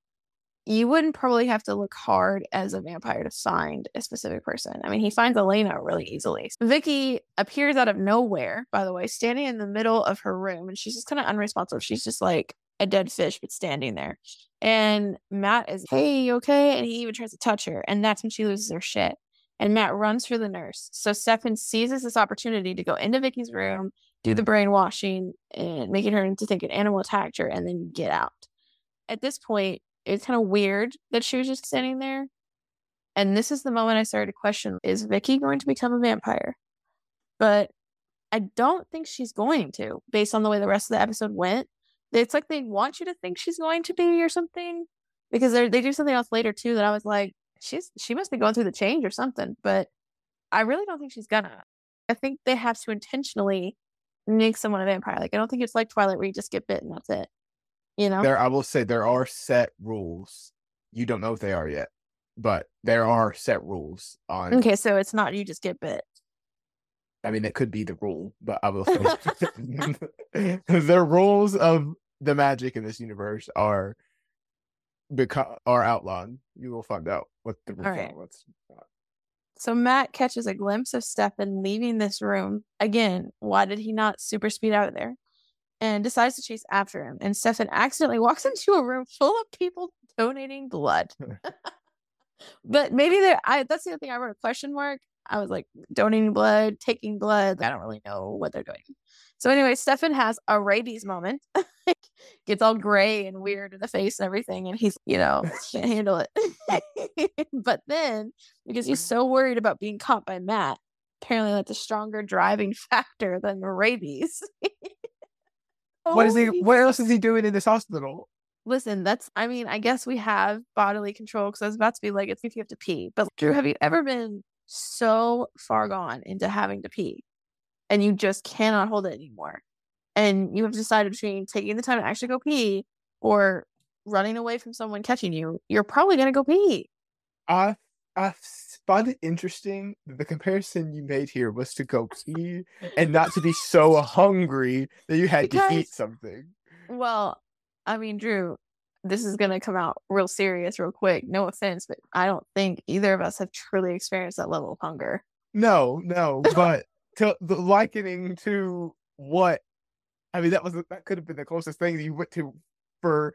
you 0.67 0.87
wouldn't 0.89 1.15
probably 1.15 1.47
have 1.47 1.63
to 1.65 1.75
look 1.75 1.95
hard 1.95 2.45
as 2.53 2.75
a 2.75 2.81
vampire 2.81 3.23
to 3.23 3.31
find 3.31 3.89
a 3.95 4.03
specific 4.03 4.45
person. 4.45 4.81
I 4.85 4.91
mean, 4.91 5.01
he 5.01 5.11
finds 5.11 5.39
Elena 5.39 5.81
really 5.83 6.05
easily. 6.05 6.51
Vicki 6.61 7.21
appears 7.39 7.77
out 7.77 7.89
of 7.89 7.97
nowhere, 7.97 8.67
by 8.71 8.85
the 8.85 8.93
way, 8.93 9.07
standing 9.07 9.47
in 9.47 9.59
the 9.59 9.67
middle 9.67 10.05
of 10.05 10.21
her 10.21 10.39
room, 10.39 10.69
and 10.69 10.77
she's 10.77 10.95
just 10.95 11.07
kind 11.07 11.21
of 11.21 11.27
unresponsive. 11.27 11.83
She's 11.83 12.05
just 12.05 12.21
like 12.21 12.55
a 12.79 12.87
dead 12.87 13.11
fish, 13.11 13.39
but 13.41 13.53
standing 13.53 13.95
there. 13.95 14.19
And 14.61 15.19
Matt 15.31 15.71
is, 15.71 15.85
hey, 15.91 16.33
okay? 16.33 16.79
And 16.79 16.87
he 16.87 17.03
even 17.03 17.15
tries 17.15 17.33
to 17.33 17.39
touch 17.39 17.67
her, 17.67 17.85
and 17.87 18.05
that's 18.05 18.23
when 18.23 18.31
she 18.31 18.47
loses 18.47 18.71
her 18.73 18.81
shit. 18.81 19.17
And 19.59 19.73
Matt 19.75 19.95
runs 19.95 20.27
for 20.27 20.37
the 20.37 20.49
nurse. 20.49 20.91
So 20.93 21.13
Stefan 21.13 21.57
seizes 21.57 22.03
this 22.03 22.17
opportunity 22.17 22.75
to 22.75 22.85
go 22.85 22.95
into 22.95 23.21
Vicki's 23.21 23.53
room, 23.53 23.91
do 24.23 24.35
the 24.35 24.43
brainwashing 24.43 25.33
and 25.55 25.91
making 25.91 26.13
her 26.13 26.25
into 26.25 26.47
think 26.47 26.63
an 26.63 26.71
animal 26.71 27.01
attacked 27.01 27.39
her 27.39 27.47
and 27.47 27.67
then 27.67 27.91
get 27.95 28.11
out. 28.11 28.33
At 29.09 29.23
this 29.23 29.39
point, 29.39 29.81
it's 30.05 30.27
kind 30.27 30.41
of 30.41 30.49
weird 30.49 30.93
that 31.11 31.25
she 31.25 31.39
was 31.39 31.47
just 31.47 31.65
standing 31.65 32.01
there. 32.01 32.27
And 33.15 33.35
this 33.35 33.51
is 33.51 33.63
the 33.63 33.71
moment 33.71 33.99
I 33.99 34.03
started 34.03 34.27
to 34.27 34.33
question 34.33 34.79
is 34.83 35.05
Vicki 35.05 35.39
going 35.39 35.59
to 35.59 35.67
become 35.67 35.93
a 35.93 35.99
vampire? 35.99 36.57
But 37.39 37.71
I 38.33 38.41
don't 38.41 38.87
think 38.91 39.07
she's 39.07 39.33
going 39.33 39.73
to, 39.73 40.03
based 40.11 40.35
on 40.35 40.43
the 40.43 40.51
way 40.51 40.59
the 40.59 40.69
rest 40.69 40.91
of 40.91 40.97
the 40.97 41.01
episode 41.01 41.31
went. 41.33 41.69
It's 42.21 42.35
like 42.35 42.49
they 42.49 42.63
want 42.63 43.01
you 43.01 43.07
to 43.07 43.15
think 43.15 43.39
she's 43.39 43.59
going 43.59 43.83
to 43.85 43.95
be 43.95 44.23
or 44.23 44.29
something 44.29 44.87
because 45.31 45.53
they 45.53 45.69
they 45.69 45.81
do 45.81 45.93
something 45.93 46.15
else 46.15 46.29
later 46.33 46.53
too 46.53 46.75
that 46.75 46.85
I 46.85 46.91
was 46.91 47.05
like, 47.05 47.35
she's 47.61 47.91
she 47.99 48.15
must 48.15 48.31
be 48.31 48.37
going 48.37 48.55
through 48.55 48.65
the 48.65 48.73
change 48.73 49.05
or 49.05 49.11
something. 49.11 49.57
But 49.63 49.89
I 50.53 50.63
really 50.63 50.85
don't 50.87 50.99
think 50.99 51.13
she's 51.13 51.27
gonna. 51.27 51.63
I 52.09 52.15
think 52.15 52.41
they 52.47 52.55
have 52.55 52.81
to 52.83 52.91
intentionally 52.91 53.77
make 54.27 54.57
someone 54.57 54.81
a 54.81 54.85
vampire. 54.85 55.19
Like 55.21 55.35
I 55.35 55.37
don't 55.37 55.49
think 55.49 55.63
it's 55.63 55.75
like 55.75 55.89
Twilight 55.89 56.19
where 56.19 56.27
you 56.27 56.33
just 56.33 56.53
get 56.53 56.67
bit 56.67 56.83
and 56.83 56.93
that's 56.93 57.11
it. 57.11 57.29
You 57.97 58.11
know? 58.11 58.23
There 58.23 58.39
I 58.39 58.49
will 58.49 58.63
say 58.63 58.85
there 58.85 59.07
are 59.07 59.27
set 59.27 59.71
rules. 59.83 60.53
You 60.93 61.07
don't 61.07 61.21
know 61.21 61.33
if 61.33 61.41
they 61.41 61.53
are 61.53 61.69
yet, 61.69 61.89
but 62.37 62.67
there 62.85 63.05
are 63.05 63.35
set 63.35 63.63
rules 63.63 64.19
on 64.29 64.55
Okay, 64.55 64.77
so 64.77 64.97
it's 64.97 65.15
not 65.15 65.35
you 65.35 65.45
just 65.45 65.63
get 65.63 65.81
bit. 65.81 66.03
I 67.25 67.33
mean, 67.33 67.45
it 67.45 67.55
could 67.55 67.73
be 67.73 67.83
the 67.83 67.99
rule, 68.01 68.35
but 68.41 68.61
I 68.63 68.69
will 68.69 68.85
say 68.85 68.97
the 70.69 71.05
rules 71.07 71.57
of 71.57 71.95
the 72.21 72.35
magic 72.35 72.77
in 72.77 72.85
this 72.85 73.01
universe 73.01 73.49
are 73.55 73.97
become 75.15 75.57
are 75.67 75.83
outlawed. 75.83 76.39
You 76.59 76.71
will 76.71 76.83
find 76.83 77.09
out 77.09 77.29
what 77.43 77.57
the 77.67 77.75
Alright. 77.75 78.17
What's 78.17 78.45
not. 78.71 78.87
So 79.59 79.75
Matt 79.75 80.13
catches 80.13 80.47
a 80.47 80.55
glimpse 80.55 80.93
of 80.93 81.03
Stefan 81.03 81.63
leaving 81.63 81.99
this 81.99 82.21
room. 82.21 82.65
Again, 82.79 83.31
why 83.41 83.65
did 83.65 83.79
he 83.79 83.93
not 83.93 84.21
super 84.21 84.51
speed 84.51 84.73
out 84.73 84.89
of 84.89 84.95
there? 84.95 85.17
and 85.81 86.03
decides 86.03 86.37
to 86.37 86.43
chase 86.43 86.65
after 86.71 87.05
him. 87.05 87.19
And 87.21 87.37
Stefan 87.37 87.69
accidentally 87.71 88.19
walks 88.19 88.45
into 88.47 88.73
a 88.73 88.85
room 88.85 89.05
full 89.19 89.39
of 89.41 89.59
people 89.59 89.91
donating 90.17 90.69
blood. 90.69 91.13
but 92.65 92.93
maybe 92.93 93.17
there 93.17 93.41
I 93.45 93.65
that's 93.65 93.85
the 93.85 93.91
other 93.91 93.99
thing 93.99 94.11
I 94.11 94.17
wrote 94.17 94.31
a 94.31 94.41
question 94.41 94.75
mark. 94.75 95.01
I 95.29 95.41
was 95.41 95.51
like 95.51 95.67
donating 95.93 96.33
blood, 96.33 96.79
taking 96.79 97.19
blood. 97.19 97.61
I 97.61 97.71
don't 97.71 97.81
really 97.81 98.03
know 98.07 98.31
what 98.31 98.53
they're 98.53 98.63
doing. 98.63 98.83
So 99.39 99.51
anyway, 99.51 99.75
Stefan 99.75 100.13
has 100.13 100.39
a 100.49 100.61
rabies 100.61 101.05
moment. 101.05 101.43
Gets 102.47 102.63
all 102.63 102.75
gray 102.75 103.27
and 103.27 103.41
weird 103.41 103.75
in 103.75 103.81
the 103.81 103.89
face 103.89 104.19
and 104.19 104.27
everything, 104.27 104.67
and 104.69 104.79
he's 104.79 104.97
you 105.05 105.19
know 105.19 105.43
can't 105.73 105.85
handle 105.85 106.19
it. 106.19 107.41
but 107.53 107.81
then 107.87 108.33
because 108.67 108.87
he's 108.87 109.01
mm. 109.01 109.07
so 109.07 109.27
worried 109.27 109.59
about 109.59 109.79
being 109.79 109.99
caught 109.99 110.25
by 110.25 110.39
Matt, 110.39 110.79
apparently 111.23 111.53
that's 111.53 111.71
a 111.71 111.75
stronger 111.75 112.23
driving 112.23 112.73
factor 112.91 113.39
than 113.43 113.61
the 113.61 113.69
rabies. 113.69 114.43
What 116.05 116.27
is 116.27 116.37
he? 116.37 116.47
What 116.63 116.79
else 116.79 117.01
is 117.01 117.09
he 117.09 117.19
doing 117.19 117.45
in 117.45 117.53
this 117.53 117.65
hospital? 117.65 118.29
Listen, 118.65 119.05
that's, 119.05 119.31
I 119.37 119.47
mean, 119.47 119.69
I 119.69 119.79
guess 119.79 120.07
we 120.07 120.17
have 120.17 120.61
bodily 120.75 121.13
control 121.13 121.51
because 121.51 121.63
I 121.63 121.67
was 121.67 121.77
about 121.77 121.95
to 121.95 122.01
be 122.03 122.11
like, 122.11 122.29
it's 122.29 122.43
if 122.43 122.57
you 122.57 122.61
have 122.61 122.69
to 122.69 122.77
pee. 122.77 123.13
But 123.15 123.29
Drew, 123.37 123.53
have 123.53 123.65
you 123.65 123.77
ever 123.81 124.03
been 124.03 124.43
so 124.67 125.47
far 125.57 125.87
gone 125.87 126.23
into 126.27 126.49
having 126.49 126.83
to 126.83 126.89
pee 126.89 127.23
and 127.91 128.03
you 128.03 128.13
just 128.13 128.45
cannot 128.45 128.89
hold 128.89 129.07
it 129.07 129.15
anymore? 129.15 129.63
And 130.15 130.57
you 130.57 130.65
have 130.65 130.73
decided 130.73 131.13
between 131.13 131.47
taking 131.47 131.77
the 131.77 131.83
time 131.83 131.99
to 131.99 132.07
actually 132.07 132.29
go 132.29 132.39
pee 132.39 132.87
or 133.21 133.67
running 134.07 134.37
away 134.37 134.59
from 134.59 134.73
someone 134.73 135.03
catching 135.03 135.33
you, 135.33 135.61
you're 135.69 135.83
probably 135.83 136.17
going 136.17 136.27
to 136.27 136.33
go 136.33 136.45
pee. 136.45 136.89
I 137.49 137.77
I 138.17 138.33
find 138.87 139.09
it 139.09 139.19
interesting 139.21 139.95
that 140.07 140.17
the 140.17 140.25
comparison 140.25 140.95
you 140.95 141.03
made 141.03 141.29
here 141.29 141.51
was 141.51 141.75
to 141.75 141.85
go 141.85 142.09
pee 142.09 142.63
and 142.97 143.13
not 143.13 143.33
to 143.35 143.43
be 143.43 143.53
so 143.53 144.01
hungry 144.01 144.89
that 145.09 145.19
you 145.19 145.29
had 145.29 145.51
to 145.51 145.69
eat 145.71 145.89
something. 145.89 146.47
Well, 146.89 147.39
I 147.85 147.99
mean, 147.99 148.17
Drew, 148.17 148.57
this 149.05 149.25
is 149.25 149.37
going 149.37 149.51
to 149.51 149.61
come 149.61 149.77
out 149.77 149.99
real 150.09 150.29
serious 150.29 150.79
real 150.79 150.93
quick. 150.93 151.25
No 151.29 151.47
offense, 151.47 151.87
but 151.87 151.99
I 152.15 152.25
don't 152.25 152.47
think 152.55 152.83
either 152.87 153.13
of 153.13 153.21
us 153.21 153.39
have 153.39 153.53
truly 153.53 153.95
experienced 153.95 154.39
that 154.39 154.49
level 154.49 154.73
of 154.73 154.79
hunger. 154.81 155.23
No, 155.53 156.01
no, 156.03 156.43
but 156.55 156.87
to 157.17 157.37
the 157.41 157.57
likening 157.57 158.37
to 158.37 158.95
what 159.17 159.61
I 160.35 160.41
mean, 160.41 160.51
that 160.51 160.63
was 160.63 160.75
that 160.75 161.05
could 161.05 161.19
have 161.19 161.27
been 161.27 161.37
the 161.37 161.45
closest 161.45 161.79
thing 161.79 161.99
you 161.99 162.15
went 162.15 162.31
to 162.33 162.55
for 163.01 163.35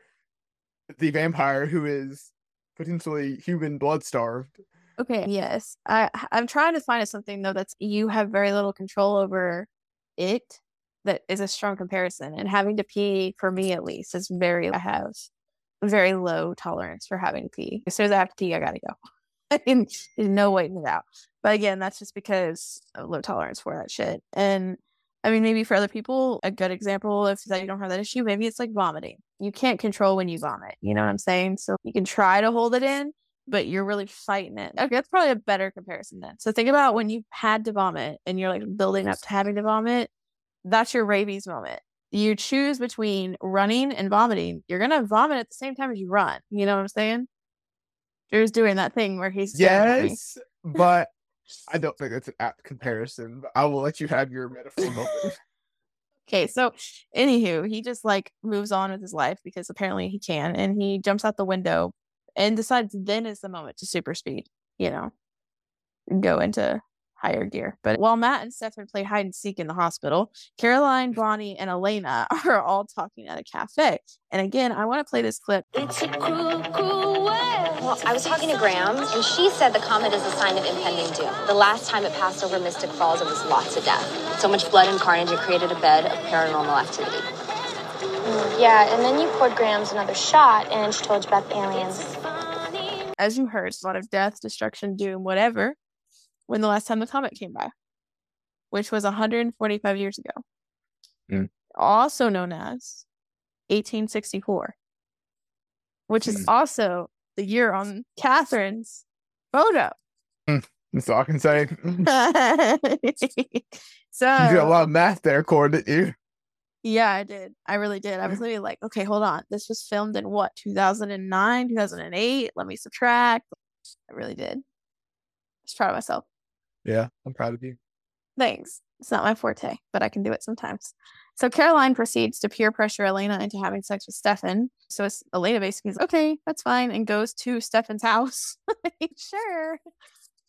the 1.00 1.10
vampire 1.12 1.66
who 1.66 1.86
is 1.86 2.32
potentially 2.78 3.38
human 3.38 3.78
blood 3.78 4.04
starved. 4.04 4.60
Okay, 5.00 5.26
yes. 5.28 5.78
I 5.88 6.10
I'm 6.32 6.48
trying 6.48 6.76
to 6.76 6.82
find 6.82 7.08
something 7.08 7.42
though 7.42 7.54
that's 7.54 7.76
you 7.80 8.08
have 8.08 8.30
very 8.30 8.52
little 8.52 8.74
control 8.74 9.18
over 9.18 9.68
it 10.18 10.60
that 11.06 11.22
is 11.28 11.40
a 11.40 11.48
strong 11.48 11.76
comparison. 11.76 12.36
And 12.38 12.48
having 12.48 12.78
to 12.78 12.84
pee 12.84 13.36
for 13.40 13.52
me 13.52 13.72
at 13.72 13.84
least 13.84 14.14
is 14.14 14.28
very 14.32 14.70
I 14.70 14.78
have 14.78 15.14
very 15.84 16.14
low 16.14 16.54
tolerance 16.54 17.08
for 17.08 17.18
having 17.18 17.44
to 17.44 17.50
pee. 17.50 17.84
As 17.88 17.96
soon 17.96 18.06
as 18.06 18.12
I 18.12 18.18
have 18.18 18.30
to 18.30 18.36
pee, 18.38 18.54
I 18.54 18.60
gotta 18.60 18.80
go. 18.80 18.94
There's 19.66 20.10
no 20.18 20.52
waiting 20.52 20.78
it 20.78 20.86
out. 20.86 21.04
But 21.44 21.54
again, 21.54 21.80
that's 21.80 22.00
just 22.00 22.14
because 22.14 22.82
of 22.96 23.10
low 23.10 23.22
tolerance 23.22 23.60
for 23.60 23.76
that 23.76 23.92
shit. 23.92 24.22
And 24.34 24.78
I 25.24 25.30
mean, 25.30 25.44
maybe 25.44 25.64
for 25.64 25.76
other 25.76 25.88
people, 25.88 26.40
a 26.44 26.52
good 26.52 26.72
example, 26.72 27.28
if 27.28 27.44
that 27.46 27.62
you 27.62 27.68
don't 27.68 27.80
have 27.80 27.90
that 27.90 28.00
issue, 28.00 28.24
maybe 28.24 28.48
it's 28.48 28.60
like 28.60 28.72
vomiting. 28.74 29.18
You 29.40 29.52
can't 29.52 29.80
control 29.80 30.16
when 30.16 30.30
you 30.30 30.40
vomit. 30.40 30.76
You 30.82 30.94
know 30.94 31.02
what 31.02 31.10
I'm 31.10 31.18
saying? 31.18 31.58
So 31.58 31.76
you 31.84 31.94
can 31.94 32.06
try 32.06 32.42
to 32.42 32.52
hold 32.52 32.74
it 32.74 32.84
in, 32.84 33.12
but 33.48 33.68
you're 33.68 33.86
really 33.86 34.08
fighting 34.08 34.58
it. 34.58 34.74
Okay, 34.80 34.96
that's 34.96 35.10
probably 35.10 35.32
a 35.32 35.36
better 35.36 35.70
comparison 35.70 36.20
then. 36.22 36.40
So 36.40 36.52
think 36.52 36.70
about 36.70 36.96
when 36.96 37.10
you 37.10 37.24
had 37.30 37.66
to 37.66 37.72
vomit 37.72 38.20
and 38.26 38.40
you're 38.40 38.50
like 38.50 38.64
building 38.76 39.08
up 39.08 39.20
to 39.20 39.30
having 39.30 39.56
to 39.56 39.62
vomit. 39.62 40.10
That's 40.64 40.94
your 40.94 41.06
rabies 41.06 41.48
moment. 41.48 41.82
You 42.12 42.36
choose 42.36 42.78
between 42.78 43.38
running 43.42 43.92
and 43.92 44.10
vomiting. 44.10 44.64
You're 44.68 44.80
gonna 44.80 45.04
vomit 45.04 45.38
at 45.38 45.50
the 45.50 45.56
same 45.56 45.76
time 45.76 45.92
as 45.92 46.00
you 46.00 46.10
run. 46.10 46.40
You 46.50 46.66
know 46.66 46.76
what 46.76 46.82
I'm 46.82 46.88
saying? 46.88 47.28
Drew's 48.32 48.52
doing 48.52 48.78
that 48.78 48.94
thing 48.94 49.20
where 49.20 49.30
he's 49.30 49.54
staring 49.54 49.90
at 49.90 50.04
me. 50.04 50.10
Yes, 50.10 50.38
but 50.64 51.10
I 51.74 51.78
don't 51.78 51.98
think 51.98 52.12
that's 52.12 52.28
an 52.28 52.36
apt 52.40 52.64
comparison. 52.64 53.42
But 53.42 53.52
I 53.56 53.66
will 53.66 53.82
let 53.82 54.00
you 54.00 54.08
have 54.08 54.32
your 54.32 54.50
metaphor 54.50 54.86
moment. 54.92 55.10
Okay, 56.30 56.48
so 56.48 56.72
anywho, 57.14 57.68
he 57.68 57.82
just 57.82 58.06
like 58.06 58.32
moves 58.42 58.72
on 58.72 58.92
with 58.92 59.02
his 59.02 59.12
life 59.12 59.40
because 59.44 59.70
apparently 59.70 60.08
he 60.08 60.18
can, 60.18 60.56
and 60.56 60.82
he 60.82 60.98
jumps 60.98 61.26
out 61.26 61.36
the 61.36 61.44
window 61.44 61.92
and 62.38 62.56
decides 62.56 62.96
then 62.98 63.26
is 63.26 63.42
the 63.42 63.50
moment 63.50 63.78
to 63.78 63.86
super 63.86 64.14
speed, 64.14 64.46
you 64.78 64.90
know, 64.92 65.12
go 66.22 66.40
into 66.40 66.80
higher 67.22 67.46
gear. 67.46 67.78
But 67.84 68.00
while 68.00 68.16
Matt 68.16 68.42
and 68.42 68.54
Stefan 68.54 68.88
play 68.88 69.04
hide 69.04 69.26
and 69.26 69.36
seek 69.36 69.60
in 69.60 69.68
the 69.68 69.74
hospital, 69.74 70.32
Caroline, 70.58 71.14
Bonnie, 71.14 71.58
and 71.58 71.70
Elena 71.70 72.28
are 72.46 72.62
all 72.62 72.86
talking 72.86 73.28
at 73.28 73.40
a 73.40 73.44
cafe. 73.44 74.00
And 74.32 74.42
again, 74.42 74.72
I 74.72 74.86
want 74.86 75.06
to 75.06 75.10
play 75.10 75.22
this 75.22 75.40
clip. 75.40 75.66
It's 75.74 76.02
a 76.02 76.08
cruel, 76.08 76.62
cruel 76.74 77.26
world. 77.26 77.82
Well, 77.82 78.00
I 78.06 78.14
was 78.14 78.24
talking 78.24 78.50
to 78.50 78.58
Grams, 78.58 79.12
and 79.12 79.24
she 79.24 79.50
said 79.50 79.74
the 79.74 79.80
comet 79.80 80.14
is 80.14 80.24
a 80.26 80.32
sign 80.32 80.58
of 80.58 80.66
impending 80.66 81.12
doom. 81.14 81.34
The 81.48 81.54
last 81.54 81.90
time 81.90 82.04
it 82.04 82.14
passed 82.14 82.44
over 82.44 82.60
Mystic 82.60 82.90
Falls, 82.92 83.22
it 83.22 83.26
was 83.26 83.44
lots 83.46 83.76
of 83.76 83.84
death. 83.84 84.40
So 84.40 84.48
much 84.48 84.70
blood 84.70 84.88
and 84.88 85.00
carnage, 85.00 85.32
it 85.32 85.40
created 85.40 85.72
a 85.72 85.80
bed 85.80 86.06
of 86.06 86.18
paranormal 86.26 86.80
activity. 86.80 87.18
Mm, 87.18 88.62
yeah, 88.62 88.94
and 88.94 89.04
then 89.04 89.20
you 89.20 89.28
poured 89.38 89.56
Grams 89.56 89.92
another 89.92 90.14
shot, 90.14 90.72
and 90.72 90.94
she 90.94 91.04
told 91.04 91.24
you 91.24 91.30
about 91.30 91.50
the 91.50 91.56
aliens. 91.56 92.18
As 93.18 93.38
you 93.38 93.48
heard, 93.48 93.68
it's 93.68 93.84
a 93.84 93.88
lot 93.88 93.96
of 93.96 94.10
death, 94.10 94.40
destruction, 94.40 94.96
doom, 94.96 95.24
whatever, 95.24 95.76
when 96.48 96.62
the 96.62 96.68
last 96.68 96.88
time 96.88 97.00
the 97.00 97.08
comet 97.08 97.34
came 97.34 97.54
by, 97.54 97.70
which 98.70 98.92
was 98.92 99.04
145 99.04 99.98
years 99.98 100.18
ago. 100.18 100.32
Mm. 101.32 101.50
Also 101.76 102.30
known 102.30 102.52
as 102.52 103.06
1864, 103.70 104.76
which 106.08 106.28
is 106.28 106.38
Mm. 106.42 106.46
also 106.48 107.10
the 107.38 107.46
year 107.46 107.72
on 107.72 108.04
Katherine's 108.20 109.06
photo. 109.54 109.92
That's 110.94 111.08
all 111.10 111.22
I 111.22 111.24
can 111.24 111.40
say. 111.40 111.68
So 114.14 114.28
you 114.28 114.50
did 114.50 114.58
a 114.60 114.66
lot 114.66 114.84
of 114.84 114.90
math 114.90 115.22
there, 115.22 115.42
Cord, 115.42 115.72
didn't 115.72 115.88
you? 115.88 116.14
Yeah, 116.84 117.10
I 117.10 117.24
did. 117.24 117.54
I 117.66 117.76
really 117.76 118.02
did. 118.02 118.20
I 118.20 118.28
was 118.28 118.42
literally 118.42 118.60
like, 118.60 118.78
okay, 118.84 119.06
hold 119.06 119.24
on. 119.24 119.44
This 119.50 119.70
was 119.70 119.82
filmed 119.90 120.18
in 120.18 120.30
what, 120.30 120.54
2009, 120.58 121.70
2008? 121.70 122.52
Let 122.56 122.68
me 122.68 122.76
subtract. 122.76 123.46
I 124.10 124.14
really 124.14 124.36
did. 124.36 124.58
I 124.58 124.62
was 125.64 125.74
proud 125.74 125.92
of 125.92 125.96
myself. 125.96 126.26
Yeah, 126.84 127.08
I'm 127.26 127.34
proud 127.34 127.54
of 127.54 127.64
you. 127.64 127.76
Thanks. 128.38 128.82
It's 129.00 129.12
not 129.12 129.24
my 129.24 129.36
forte, 129.36 129.78
but 129.92 130.04
I 130.04 130.10
can 130.10 130.24
do 130.24 130.32
it 130.32 130.44
sometimes. 130.44 130.94
So 131.36 131.50
Caroline 131.50 131.96
proceeds 131.96 132.40
to 132.40 132.50
peer 132.50 132.72
pressure 132.72 133.04
Elena 133.04 133.40
into 133.40 133.58
having 133.58 133.82
sex 133.82 134.06
with 134.06 134.16
Stefan. 134.16 134.70
So 134.90 135.08
Elena 135.34 135.60
basically 135.60 135.92
is 135.92 135.98
okay, 136.00 136.38
that's 136.46 136.62
fine, 136.62 136.92
and 136.92 137.08
goes 137.08 137.34
to 137.36 137.62
Stefan's 137.62 138.04
house. 138.04 138.58
sure. 139.18 139.80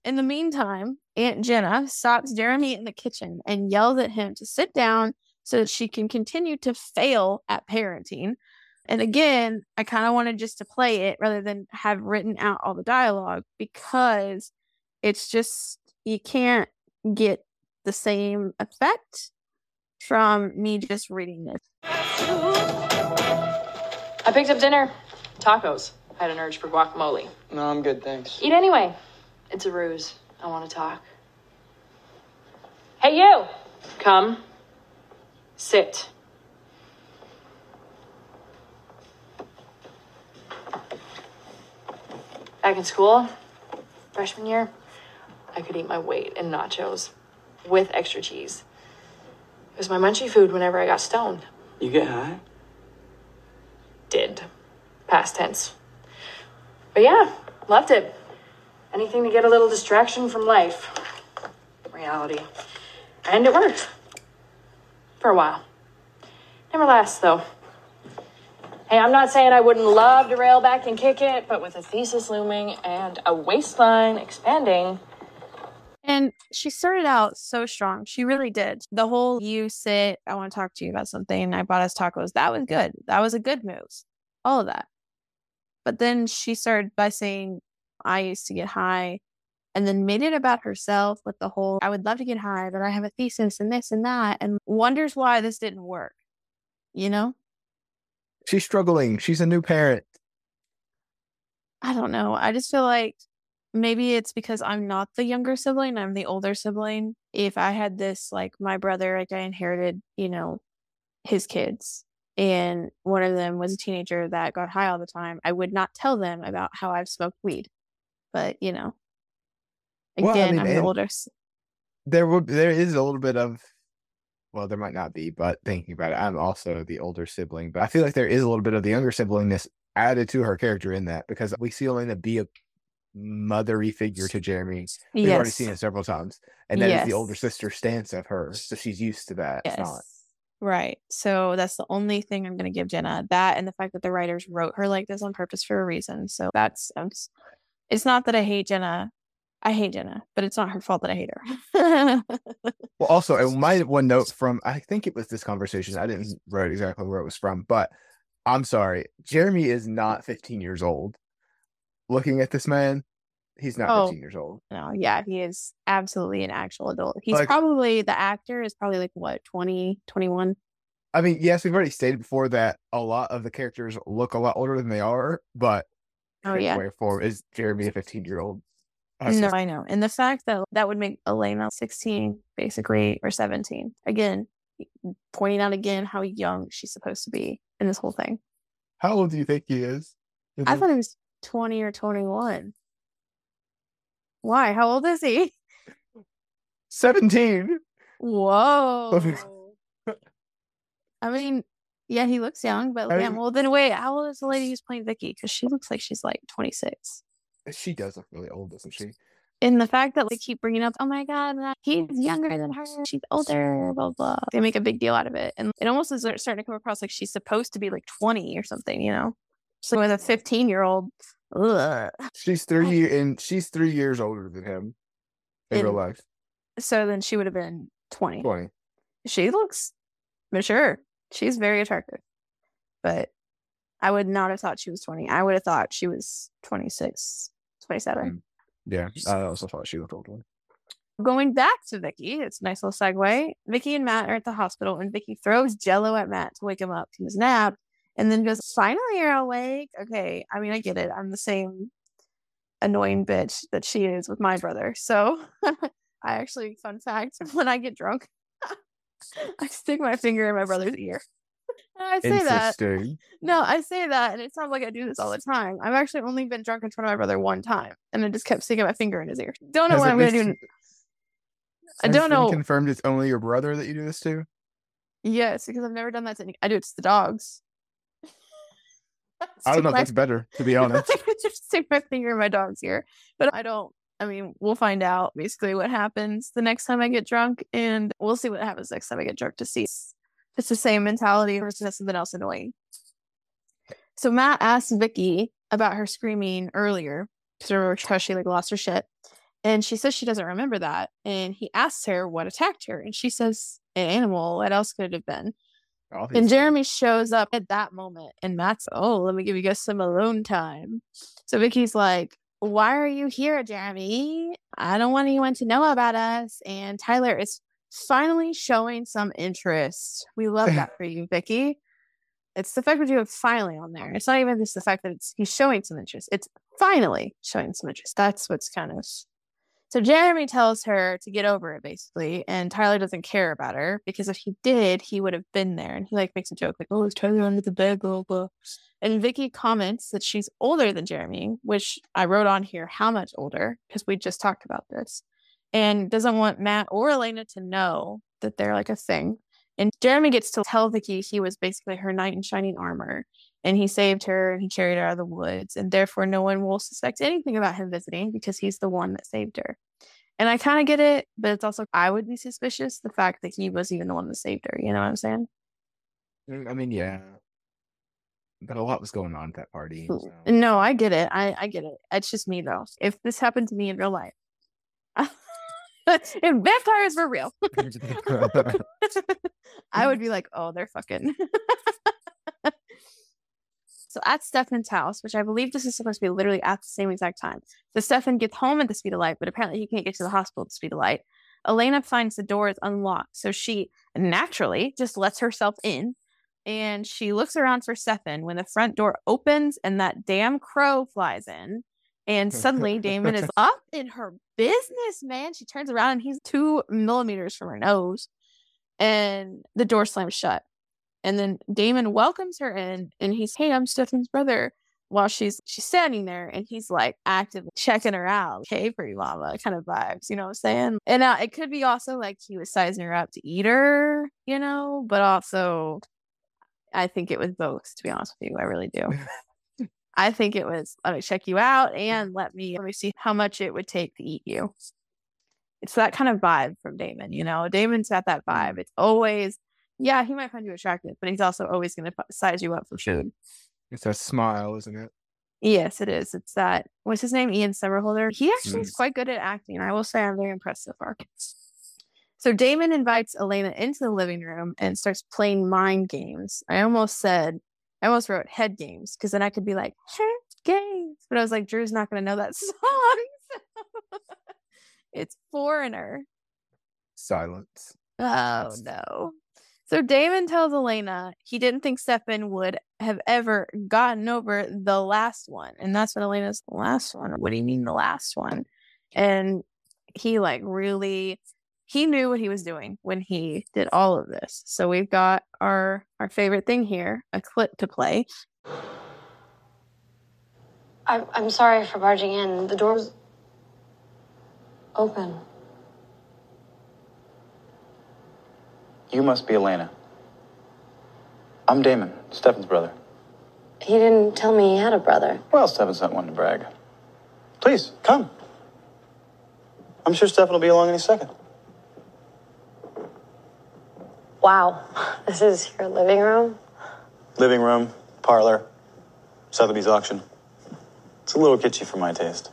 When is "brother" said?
108.78-109.18, 254.56-254.94, 267.16-267.38, 273.38-273.76, 414.28-414.72, 502.64-502.92, 504.98-505.40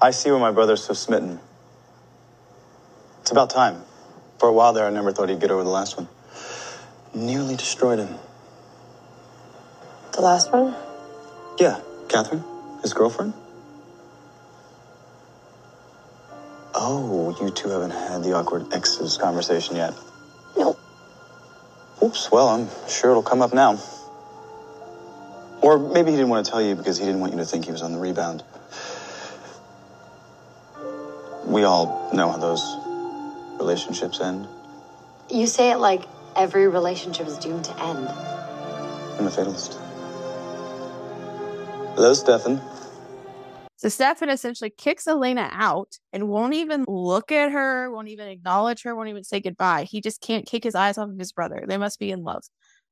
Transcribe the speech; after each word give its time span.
I 0.00 0.12
see 0.12 0.30
why 0.30 0.38
my 0.38 0.50
brother's 0.50 0.82
so 0.82 0.94
smitten. 0.94 1.40
It's 3.20 3.30
about 3.30 3.50
time. 3.50 3.82
For 4.44 4.50
a 4.50 4.52
while 4.52 4.74
there, 4.74 4.86
I 4.86 4.90
never 4.90 5.10
thought 5.10 5.30
he'd 5.30 5.40
get 5.40 5.50
over 5.50 5.64
the 5.64 5.70
last 5.70 5.96
one. 5.96 6.06
Nearly 7.14 7.56
destroyed 7.56 7.98
him. 7.98 8.14
The 10.12 10.20
last 10.20 10.52
one? 10.52 10.74
Yeah, 11.58 11.80
Katherine, 12.10 12.44
his 12.82 12.92
girlfriend. 12.92 13.32
Oh, 16.74 17.34
you 17.40 17.48
two 17.52 17.70
haven't 17.70 17.92
had 17.92 18.22
the 18.22 18.34
awkward 18.34 18.70
exes 18.74 19.16
conversation 19.16 19.76
yet. 19.76 19.94
Nope. 20.58 20.78
Oops, 22.02 22.30
well, 22.30 22.48
I'm 22.48 22.68
sure 22.86 23.12
it'll 23.12 23.22
come 23.22 23.40
up 23.40 23.54
now. 23.54 23.80
Or 25.62 25.78
maybe 25.78 26.10
he 26.10 26.18
didn't 26.18 26.28
want 26.28 26.44
to 26.44 26.52
tell 26.52 26.60
you 26.60 26.74
because 26.74 26.98
he 26.98 27.06
didn't 27.06 27.20
want 27.20 27.32
you 27.32 27.38
to 27.38 27.46
think 27.46 27.64
he 27.64 27.72
was 27.72 27.80
on 27.80 27.94
the 27.94 27.98
rebound. 27.98 28.42
We 31.46 31.64
all 31.64 32.10
know 32.12 32.30
how 32.30 32.36
those 32.36 32.83
relationships 33.58 34.20
end. 34.20 34.46
You 35.30 35.46
say 35.46 35.70
it 35.70 35.78
like 35.78 36.04
every 36.36 36.68
relationship 36.68 37.26
is 37.26 37.38
doomed 37.38 37.64
to 37.64 37.82
end. 37.82 38.08
I'm 39.18 39.26
a 39.26 39.30
fatalist. 39.30 39.78
Hello, 41.94 42.12
Stefan. 42.12 42.60
So 43.76 43.88
Stefan 43.88 44.30
essentially 44.30 44.70
kicks 44.70 45.06
Elena 45.06 45.48
out 45.52 45.98
and 46.12 46.28
won't 46.28 46.54
even 46.54 46.84
look 46.88 47.30
at 47.30 47.52
her, 47.52 47.90
won't 47.90 48.08
even 48.08 48.28
acknowledge 48.28 48.82
her, 48.82 48.94
won't 48.94 49.10
even 49.10 49.24
say 49.24 49.40
goodbye. 49.40 49.84
He 49.84 50.00
just 50.00 50.20
can't 50.20 50.46
kick 50.46 50.64
his 50.64 50.74
eyes 50.74 50.96
off 50.96 51.10
of 51.10 51.18
his 51.18 51.32
brother. 51.32 51.64
They 51.68 51.76
must 51.76 51.98
be 51.98 52.10
in 52.10 52.22
love. 52.22 52.44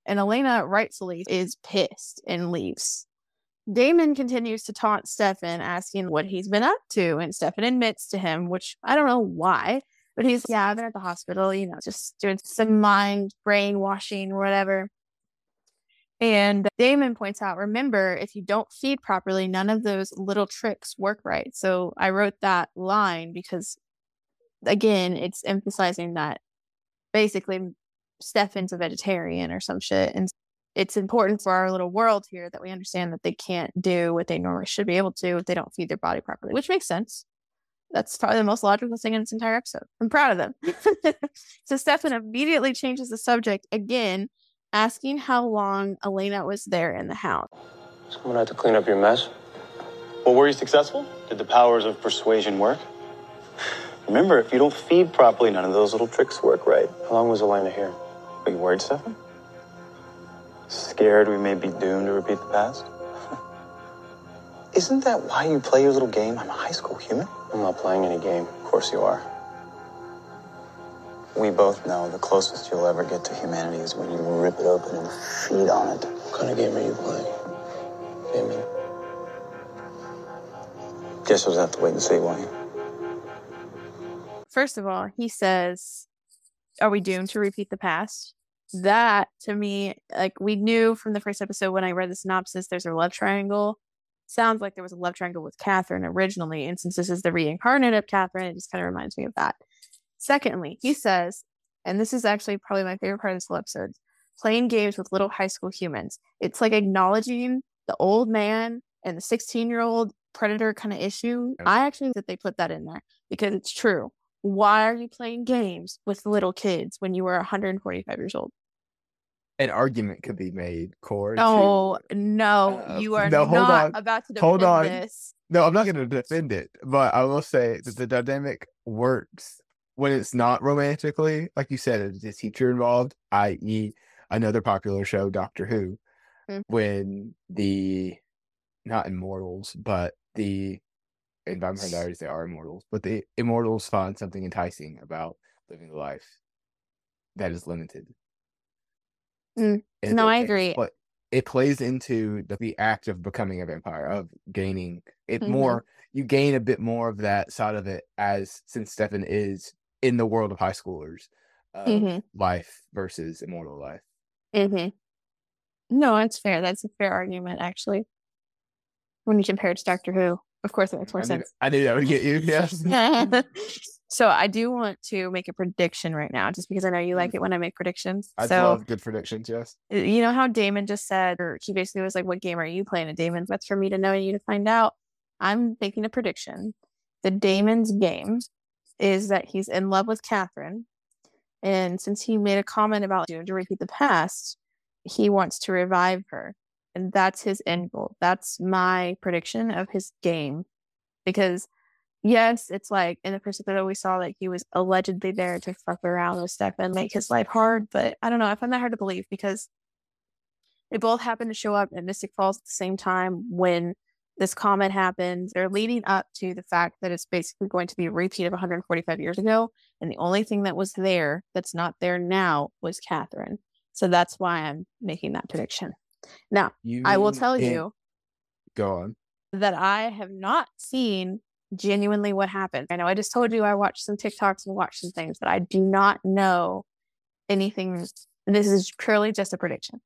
And 0.04 0.18
Elena, 0.18 0.66
rightfully, 0.66 1.24
is 1.28 1.56
pissed 1.64 2.22
and 2.26 2.52
leaves. 2.52 3.06
Damon 3.72 4.14
continues 4.14 4.64
to 4.64 4.72
taunt 4.72 5.08
Stefan, 5.08 5.60
asking 5.60 6.10
what 6.10 6.26
he's 6.26 6.48
been 6.48 6.64
up 6.64 6.80
to. 6.90 7.18
And 7.18 7.34
Stefan 7.34 7.64
admits 7.64 8.08
to 8.08 8.18
him, 8.18 8.48
which 8.48 8.76
I 8.82 8.94
don't 8.94 9.06
know 9.06 9.20
why, 9.20 9.82
but 10.16 10.24
he's, 10.24 10.44
yeah, 10.48 10.72
been 10.74 10.84
at 10.84 10.92
the 10.92 11.00
hospital, 11.00 11.52
you 11.54 11.66
know, 11.66 11.78
just 11.82 12.14
doing 12.20 12.38
some 12.42 12.80
mind 12.80 13.32
brainwashing 13.44 14.34
whatever. 14.34 14.88
And 16.20 16.68
Damon 16.78 17.16
points 17.16 17.42
out, 17.42 17.56
remember, 17.56 18.16
if 18.16 18.36
you 18.36 18.42
don't 18.42 18.70
feed 18.72 19.02
properly, 19.02 19.48
none 19.48 19.68
of 19.68 19.82
those 19.82 20.12
little 20.16 20.46
tricks 20.46 20.94
work 20.96 21.20
right. 21.24 21.50
So 21.52 21.94
I 21.96 22.10
wrote 22.10 22.34
that 22.42 22.68
line 22.76 23.32
because, 23.32 23.76
again, 24.64 25.16
it's 25.16 25.42
emphasizing 25.44 26.14
that 26.14 26.40
basically 27.12 27.60
Stefan's 28.20 28.72
a 28.72 28.76
vegetarian 28.76 29.50
or 29.50 29.58
some 29.58 29.80
shit. 29.80 30.14
And 30.14 30.28
it's 30.76 30.96
important 30.96 31.42
for 31.42 31.52
our 31.52 31.72
little 31.72 31.90
world 31.90 32.24
here 32.30 32.48
that 32.50 32.62
we 32.62 32.70
understand 32.70 33.12
that 33.12 33.22
they 33.24 33.32
can't 33.32 33.72
do 33.82 34.14
what 34.14 34.28
they 34.28 34.38
normally 34.38 34.66
should 34.66 34.86
be 34.86 34.98
able 34.98 35.12
to 35.12 35.38
if 35.38 35.46
they 35.46 35.54
don't 35.54 35.74
feed 35.74 35.88
their 35.88 35.96
body 35.96 36.20
properly, 36.20 36.54
which 36.54 36.68
makes 36.68 36.86
sense. 36.86 37.24
That's 37.92 38.16
probably 38.16 38.38
the 38.38 38.44
most 38.44 38.62
logical 38.62 38.96
thing 38.96 39.14
in 39.14 39.22
this 39.22 39.32
entire 39.32 39.56
episode. 39.56 39.84
I'm 40.00 40.08
proud 40.08 40.32
of 40.32 40.38
them. 40.38 41.14
so 41.64 41.76
Stefan 41.76 42.12
immediately 42.12 42.72
changes 42.72 43.08
the 43.08 43.18
subject 43.18 43.66
again 43.70 44.28
asking 44.72 45.18
how 45.18 45.46
long 45.46 45.96
Elena 46.04 46.44
was 46.46 46.64
there 46.64 46.94
in 46.94 47.08
the 47.08 47.14
house. 47.14 47.48
Someone 48.08 48.36
had 48.36 48.48
to 48.48 48.54
clean 48.54 48.74
up 48.74 48.86
your 48.86 49.00
mess. 49.00 49.28
Well, 50.24 50.34
were 50.34 50.46
you 50.46 50.52
successful? 50.52 51.06
Did 51.28 51.38
the 51.38 51.44
powers 51.44 51.84
of 51.84 52.00
persuasion 52.00 52.58
work? 52.58 52.78
Remember, 54.06 54.38
if 54.38 54.52
you 54.52 54.58
don't 54.58 54.72
feed 54.72 55.12
properly, 55.12 55.50
none 55.50 55.64
of 55.64 55.72
those 55.72 55.92
little 55.92 56.08
tricks 56.08 56.42
work 56.42 56.66
right. 56.66 56.88
How 57.08 57.14
long 57.14 57.28
was 57.28 57.42
Elena 57.42 57.70
here? 57.70 57.92
Are 58.44 58.50
you 58.50 58.58
worried, 58.58 58.82
Stefan? 58.82 59.14
Scared 60.68 61.28
we 61.28 61.36
may 61.36 61.54
be 61.54 61.68
doomed 61.68 62.06
to 62.06 62.12
repeat 62.12 62.38
the 62.38 62.48
past? 62.52 62.86
Isn't 64.74 65.04
that 65.04 65.22
why 65.24 65.44
you 65.44 65.60
play 65.60 65.82
your 65.82 65.92
little 65.92 66.08
game? 66.08 66.38
I'm 66.38 66.48
a 66.48 66.52
high 66.52 66.70
school 66.70 66.96
human. 66.96 67.28
I'm 67.52 67.60
not 67.60 67.76
playing 67.76 68.06
any 68.06 68.18
game. 68.18 68.44
Of 68.44 68.64
course 68.64 68.90
you 68.90 69.02
are. 69.02 69.22
We 71.36 71.50
both 71.50 71.86
know 71.86 72.08
the 72.08 72.18
closest 72.18 72.70
you'll 72.70 72.86
ever 72.86 73.04
get 73.04 73.22
to 73.26 73.34
humanity 73.34 73.82
is 73.82 73.94
when 73.94 74.10
you 74.10 74.16
rip 74.16 74.58
it 74.58 74.64
open 74.64 74.96
and 74.96 75.10
feed 75.10 75.68
on 75.68 75.96
it. 75.96 76.04
What 76.04 76.40
kind 76.40 76.50
of 76.50 76.56
game 76.56 76.74
are 76.74 76.80
you 76.80 76.94
playing? 76.94 77.26
Damon? 78.32 78.64
Guess 81.26 81.46
we'll 81.46 81.58
have 81.58 81.72
to 81.72 81.80
wait 81.80 81.92
and 81.92 82.02
see, 82.02 82.18
won't 82.18 82.40
you? 82.40 82.48
First 84.48 84.78
of 84.78 84.86
all, 84.86 85.10
he 85.14 85.28
says, 85.28 86.08
Are 86.80 86.90
we 86.90 87.00
doomed 87.00 87.28
to 87.30 87.40
repeat 87.40 87.68
the 87.68 87.76
past? 87.76 88.34
That 88.72 89.28
to 89.42 89.54
me, 89.54 89.96
like 90.16 90.40
we 90.40 90.56
knew 90.56 90.94
from 90.94 91.12
the 91.12 91.20
first 91.20 91.42
episode 91.42 91.72
when 91.72 91.84
I 91.84 91.92
read 91.92 92.10
the 92.10 92.16
synopsis, 92.16 92.68
there's 92.68 92.86
a 92.86 92.94
love 92.94 93.12
triangle. 93.12 93.78
Sounds 94.32 94.62
like 94.62 94.74
there 94.74 94.82
was 94.82 94.92
a 94.92 94.96
love 94.96 95.12
triangle 95.12 95.42
with 95.42 95.58
Katherine 95.58 96.06
originally. 96.06 96.64
And 96.64 96.80
since 96.80 96.96
this 96.96 97.10
is 97.10 97.20
the 97.20 97.32
reincarnate 97.32 97.92
of 97.92 98.06
Katherine, 98.06 98.46
it 98.46 98.54
just 98.54 98.70
kind 98.70 98.82
of 98.82 98.86
reminds 98.86 99.18
me 99.18 99.26
of 99.26 99.34
that. 99.36 99.56
Secondly, 100.16 100.78
he 100.80 100.94
says, 100.94 101.44
and 101.84 102.00
this 102.00 102.14
is 102.14 102.24
actually 102.24 102.56
probably 102.56 102.84
my 102.84 102.96
favorite 102.96 103.20
part 103.20 103.32
of 103.32 103.36
this 103.36 103.46
whole 103.46 103.58
episode 103.58 103.92
playing 104.40 104.68
games 104.68 104.96
with 104.96 105.12
little 105.12 105.28
high 105.28 105.48
school 105.48 105.68
humans. 105.68 106.18
It's 106.40 106.62
like 106.62 106.72
acknowledging 106.72 107.60
the 107.86 107.96
old 107.98 108.30
man 108.30 108.80
and 109.04 109.18
the 109.18 109.20
16 109.20 109.68
year 109.68 109.80
old 109.80 110.14
predator 110.32 110.72
kind 110.72 110.94
of 110.94 111.00
issue. 111.00 111.54
I 111.66 111.80
actually 111.80 112.06
think 112.06 112.14
that 112.14 112.26
they 112.26 112.38
put 112.38 112.56
that 112.56 112.70
in 112.70 112.86
there 112.86 113.02
because 113.28 113.52
it's 113.52 113.70
true. 113.70 114.12
Why 114.40 114.84
are 114.88 114.94
you 114.94 115.08
playing 115.08 115.44
games 115.44 115.98
with 116.06 116.24
little 116.24 116.54
kids 116.54 116.96
when 117.00 117.12
you 117.12 117.24
were 117.24 117.36
145 117.36 118.16
years 118.16 118.34
old? 118.34 118.50
An 119.62 119.70
argument 119.70 120.22
could 120.22 120.36
be 120.36 120.50
made, 120.50 120.94
Kore. 121.00 121.36
No, 121.36 121.98
no, 122.12 122.78
Uh, 122.80 122.98
you 123.00 123.14
are 123.14 123.30
no, 123.30 123.44
hold 123.44 123.68
not 123.68 123.84
on. 123.86 123.94
about 123.94 124.26
to 124.26 124.32
defend 124.32 124.48
Hold 124.48 124.62
on. 124.64 124.84
this. 124.86 125.34
No, 125.50 125.64
I'm 125.64 125.72
not 125.72 125.84
going 125.84 125.96
to 125.96 126.06
defend 126.06 126.50
it, 126.50 126.70
but 126.82 127.14
I 127.14 127.24
will 127.24 127.42
say 127.42 127.80
that 127.84 127.96
the 127.96 128.06
dynamic 128.06 128.66
works 128.86 129.60
when 129.94 130.10
it's 130.12 130.34
not 130.34 130.62
romantically. 130.62 131.48
Like 131.54 131.70
you 131.70 131.76
said, 131.76 132.00
it's 132.00 132.24
a 132.24 132.32
teacher 132.32 132.70
involved, 132.70 133.14
i.e., 133.32 133.92
another 134.30 134.62
popular 134.62 135.04
show, 135.04 135.30
Doctor 135.30 135.66
Who, 135.66 135.98
Mm. 136.50 136.62
when 136.66 137.34
the 137.50 138.16
not 138.84 139.06
immortals, 139.06 139.74
but 139.78 140.14
the 140.34 140.80
in 141.46 141.60
Vampire 141.60 141.88
Diaries 141.90 142.18
they 142.18 142.26
are 142.26 142.44
immortals, 142.44 142.84
but 142.90 143.02
the 143.04 143.22
immortals 143.36 143.88
find 143.88 144.18
something 144.18 144.44
enticing 144.44 144.98
about 145.02 145.36
living 145.70 145.90
a 145.90 145.96
life 145.96 146.26
that 147.36 147.52
is 147.52 147.66
limited. 147.66 148.06
Mm. 149.58 149.82
No, 150.04 150.26
I 150.28 150.38
agree. 150.38 150.74
But 150.74 150.92
it 151.30 151.46
plays 151.46 151.80
into 151.80 152.42
the, 152.42 152.56
the 152.56 152.76
act 152.78 153.08
of 153.08 153.22
becoming 153.22 153.62
a 153.62 153.66
vampire, 153.66 154.06
of 154.06 154.28
gaining 154.50 155.02
it 155.28 155.42
Mhm. 155.42 155.48
more. 155.48 155.84
You 156.12 156.24
gain 156.24 156.54
a 156.54 156.60
bit 156.60 156.78
more 156.78 157.08
of 157.08 157.18
that 157.18 157.52
side 157.52 157.74
of 157.74 157.86
it 157.86 158.04
as 158.18 158.62
since 158.66 158.92
Stefan 158.92 159.24
is 159.24 159.74
in 160.02 160.16
the 160.16 160.26
world 160.26 160.52
of 160.52 160.58
high 160.58 160.72
schoolers, 160.72 161.28
of 161.74 161.88
Mhm. 161.88 162.22
life 162.34 162.82
versus 162.92 163.40
immortal 163.42 163.78
life. 163.78 164.02
Mm-hmm. 164.54 164.88
No, 165.98 166.16
that's 166.16 166.38
fair. 166.38 166.60
That's 166.60 166.84
a 166.84 166.88
fair 166.98 167.12
argument, 167.12 167.60
actually. 167.60 168.06
When 169.24 169.38
you 169.38 169.44
compare 169.44 169.70
it 169.70 169.78
to 169.78 169.84
Doctor 169.84 170.12
Who, 170.12 170.40
of 170.64 170.72
course, 170.72 170.92
it 170.92 170.98
makes 170.98 171.14
more 171.14 171.22
I 171.22 171.24
knew, 171.24 171.28
sense. 171.28 171.52
I 171.60 171.68
knew 171.70 171.84
that 171.84 171.94
would 171.94 172.08
get 172.08 172.22
you. 172.22 172.38
Yes. 172.42 172.82
so 174.12 174.28
I 174.28 174.46
do 174.46 174.70
want 174.70 175.00
to 175.04 175.30
make 175.30 175.48
a 175.48 175.54
prediction 175.54 176.14
right 176.14 176.30
now, 176.30 176.50
just 176.50 176.68
because 176.68 176.84
I 176.84 176.90
know 176.90 176.98
you 176.98 177.16
like 177.16 177.34
it 177.34 177.40
when 177.40 177.54
I 177.54 177.58
make 177.58 177.74
predictions. 177.74 178.30
I 178.36 178.46
so 178.46 178.64
love 178.64 178.86
good 178.86 179.00
predictions. 179.00 179.48
Yes. 179.48 179.74
uh, 179.90 179.96
you 179.96 180.20
know 180.20 180.32
how 180.32 180.48
Damon 180.48 180.86
just 180.86 181.06
said, 181.06 181.40
or 181.40 181.58
he 181.62 181.72
basically 181.72 182.02
was 182.02 182.14
like, 182.14 182.26
"What 182.26 182.42
game 182.42 182.58
are 182.58 182.66
you 182.66 182.84
playing?" 182.84 183.08
And 183.08 183.16
Damon, 183.16 183.46
that's 183.48 183.64
for 183.64 183.74
me 183.74 183.88
to 183.88 183.96
know 183.96 184.12
and 184.12 184.22
you 184.22 184.32
to 184.32 184.38
find 184.40 184.68
out. 184.68 184.92
I'm 185.40 185.78
making 185.80 186.04
a 186.04 186.10
prediction. 186.10 186.74
The 187.22 187.30
Damon's 187.30 187.90
game 187.90 188.40
is 188.98 189.28
that 189.28 189.46
he's 189.46 189.68
in 189.68 189.88
love 189.88 190.06
with 190.06 190.22
Katherine, 190.22 190.84
and 191.62 191.98
since 191.98 192.20
he 192.20 192.36
made 192.36 192.58
a 192.58 192.62
comment 192.62 193.06
about 193.06 193.28
doing 193.28 193.46
to 193.46 193.54
repeat 193.54 193.78
the 193.78 193.86
past, 193.86 194.58
he 195.04 195.30
wants 195.30 195.58
to 195.60 195.72
revive 195.72 196.24
her, 196.28 196.54
and 196.94 197.14
that's 197.14 197.42
his 197.44 197.62
end 197.64 197.90
goal. 197.92 198.14
That's 198.20 198.60
my 198.60 199.16
prediction 199.22 199.70
of 199.70 199.88
his 199.88 200.12
game, 200.22 200.66
because 201.24 201.66
yes, 202.22 202.70
it's 202.70 202.90
like 202.90 203.18
in 203.24 203.32
the 203.32 203.40
person 203.40 203.64
that 203.66 203.86
we 203.86 203.94
saw 203.94 204.18
that 204.20 204.34
he 204.38 204.48
was 204.48 204.64
allegedly 204.72 205.32
there 205.32 205.58
to 205.60 205.74
fuck 205.86 206.04
around 206.04 206.40
with 206.40 206.50
Stefan 206.50 206.86
and 206.86 206.94
make 206.94 207.12
his 207.12 207.30
life 207.30 207.48
hard, 207.48 207.88
but 207.90 208.16
I 208.22 208.30
don't 208.30 208.38
know. 208.38 208.46
I 208.46 208.54
find 208.54 208.72
that 208.72 208.78
hard 208.78 208.92
to 208.92 208.98
believe 208.98 209.24
because 209.30 209.68
they 210.90 210.98
both 210.98 211.20
happen 211.20 211.48
to 211.48 211.54
show 211.54 211.74
up 211.74 211.90
at 211.96 212.04
Mystic 212.04 212.32
Falls 212.36 212.58
at 212.58 212.64
the 212.64 212.70
same 212.70 212.96
time 212.96 213.46
when 213.50 213.94
this 214.38 214.54
comment 214.54 214.92
happened. 214.92 215.50
They're 215.54 215.68
leading 215.68 216.02
up 216.04 216.26
to 216.36 216.54
the 216.54 216.62
fact 216.64 216.96
that 217.02 217.12
it's 217.12 217.26
basically 217.26 217.68
going 217.68 217.86
to 217.86 217.96
be 217.96 218.06
a 218.06 218.10
repeat 218.10 218.44
of 218.44 218.52
145 218.52 219.20
years 219.20 219.38
ago. 219.38 219.70
And 220.00 220.10
the 220.10 220.16
only 220.18 220.42
thing 220.42 220.64
that 220.64 220.76
was 220.76 220.92
there 220.92 221.44
that's 221.54 221.74
not 221.74 221.94
there 222.00 222.18
now 222.18 222.70
was 222.80 222.98
Katherine. 223.00 223.58
So 223.92 224.08
that's 224.08 224.38
why 224.38 224.60
I'm 224.60 224.86
making 225.00 225.32
that 225.32 225.48
prediction. 225.48 225.92
Now, 226.50 226.72
You 226.82 227.02
I 227.04 227.18
will 227.18 227.32
tell 227.32 227.58
you 227.58 227.92
Go 228.74 228.94
on. 228.96 229.16
that 229.52 229.74
I 229.74 230.02
have 230.10 230.30
not 230.30 230.68
seen 230.76 231.40
genuinely 231.74 232.32
what 232.32 232.48
happened. 232.48 232.88
I 232.90 232.96
know 232.96 233.06
I 233.06 233.14
just 233.14 233.32
told 233.32 233.52
you 233.52 233.64
I 233.64 233.74
watched 233.74 234.04
some 234.04 234.16
TikToks 234.16 234.66
and 234.66 234.74
watched 234.74 235.00
some 235.00 235.10
things, 235.10 235.38
but 235.38 235.48
I 235.48 235.58
do 235.58 235.80
not 235.80 236.20
know 236.24 236.84
anything. 237.48 238.06
This 238.46 238.66
is 238.66 238.92
purely 238.98 239.32
just 239.32 239.52
a 239.52 239.58
prediction. 239.58 240.00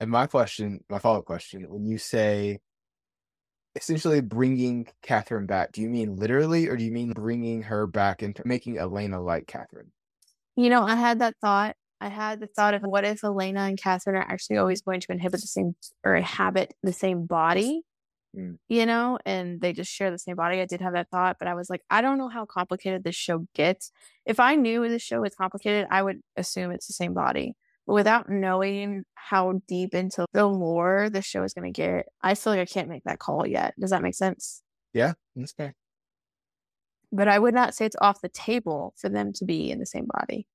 And 0.00 0.10
my 0.10 0.26
question, 0.26 0.84
my 0.88 0.98
follow 0.98 1.18
up 1.18 1.24
question, 1.24 1.66
when 1.68 1.84
you 1.84 1.98
say 1.98 2.60
essentially 3.74 4.20
bringing 4.20 4.86
Katherine 5.02 5.46
back, 5.46 5.72
do 5.72 5.80
you 5.82 5.88
mean 5.88 6.16
literally 6.16 6.68
or 6.68 6.76
do 6.76 6.84
you 6.84 6.92
mean 6.92 7.12
bringing 7.12 7.62
her 7.62 7.86
back 7.86 8.22
and 8.22 8.40
making 8.44 8.78
Elena 8.78 9.20
like 9.20 9.46
Katherine? 9.46 9.92
You 10.56 10.70
know, 10.70 10.82
I 10.82 10.96
had 10.96 11.20
that 11.20 11.34
thought. 11.40 11.76
I 12.00 12.08
had 12.08 12.40
the 12.40 12.46
thought 12.46 12.74
of 12.74 12.82
what 12.82 13.04
if 13.04 13.24
Elena 13.24 13.62
and 13.62 13.80
Katherine 13.80 14.16
are 14.16 14.20
actually 14.20 14.58
always 14.58 14.82
going 14.82 15.00
to 15.00 15.10
inhibit 15.10 15.40
the 15.40 15.48
same 15.48 15.74
or 16.04 16.14
inhabit 16.14 16.74
the 16.82 16.92
same 16.92 17.26
body, 17.26 17.82
Mm. 18.38 18.58
you 18.68 18.86
know, 18.86 19.18
and 19.26 19.60
they 19.60 19.72
just 19.72 19.90
share 19.90 20.10
the 20.12 20.18
same 20.18 20.36
body. 20.36 20.60
I 20.60 20.64
did 20.66 20.80
have 20.80 20.92
that 20.92 21.08
thought, 21.10 21.36
but 21.40 21.48
I 21.48 21.54
was 21.54 21.68
like, 21.68 21.82
I 21.90 22.00
don't 22.00 22.18
know 22.18 22.28
how 22.28 22.44
complicated 22.44 23.02
this 23.02 23.16
show 23.16 23.46
gets. 23.54 23.90
If 24.24 24.38
I 24.38 24.54
knew 24.54 24.88
this 24.88 25.02
show 25.02 25.20
was 25.22 25.34
complicated, 25.34 25.88
I 25.90 26.02
would 26.02 26.20
assume 26.36 26.70
it's 26.70 26.86
the 26.86 26.92
same 26.92 27.14
body. 27.14 27.56
But 27.86 27.94
without 27.94 28.28
knowing 28.28 29.04
how 29.14 29.60
deep 29.66 29.94
into 29.94 30.24
the 30.32 30.46
lore 30.46 31.08
the 31.10 31.22
show 31.22 31.42
is 31.42 31.54
going 31.54 31.72
to 31.72 31.76
get, 31.76 32.06
I 32.22 32.34
feel 32.34 32.52
like 32.52 32.60
I 32.60 32.66
can't 32.66 32.88
make 32.88 33.04
that 33.04 33.18
call 33.18 33.46
yet. 33.46 33.74
Does 33.80 33.90
that 33.90 34.02
make 34.02 34.14
sense? 34.14 34.62
Yeah, 34.92 35.14
that's 35.34 35.52
fair. 35.52 35.74
But 37.10 37.26
I 37.28 37.38
would 37.38 37.54
not 37.54 37.74
say 37.74 37.86
it's 37.86 37.96
off 38.00 38.20
the 38.20 38.28
table 38.28 38.94
for 38.98 39.08
them 39.08 39.32
to 39.34 39.44
be 39.44 39.70
in 39.70 39.78
the 39.80 39.86
same 39.86 40.06
body. 40.06 40.46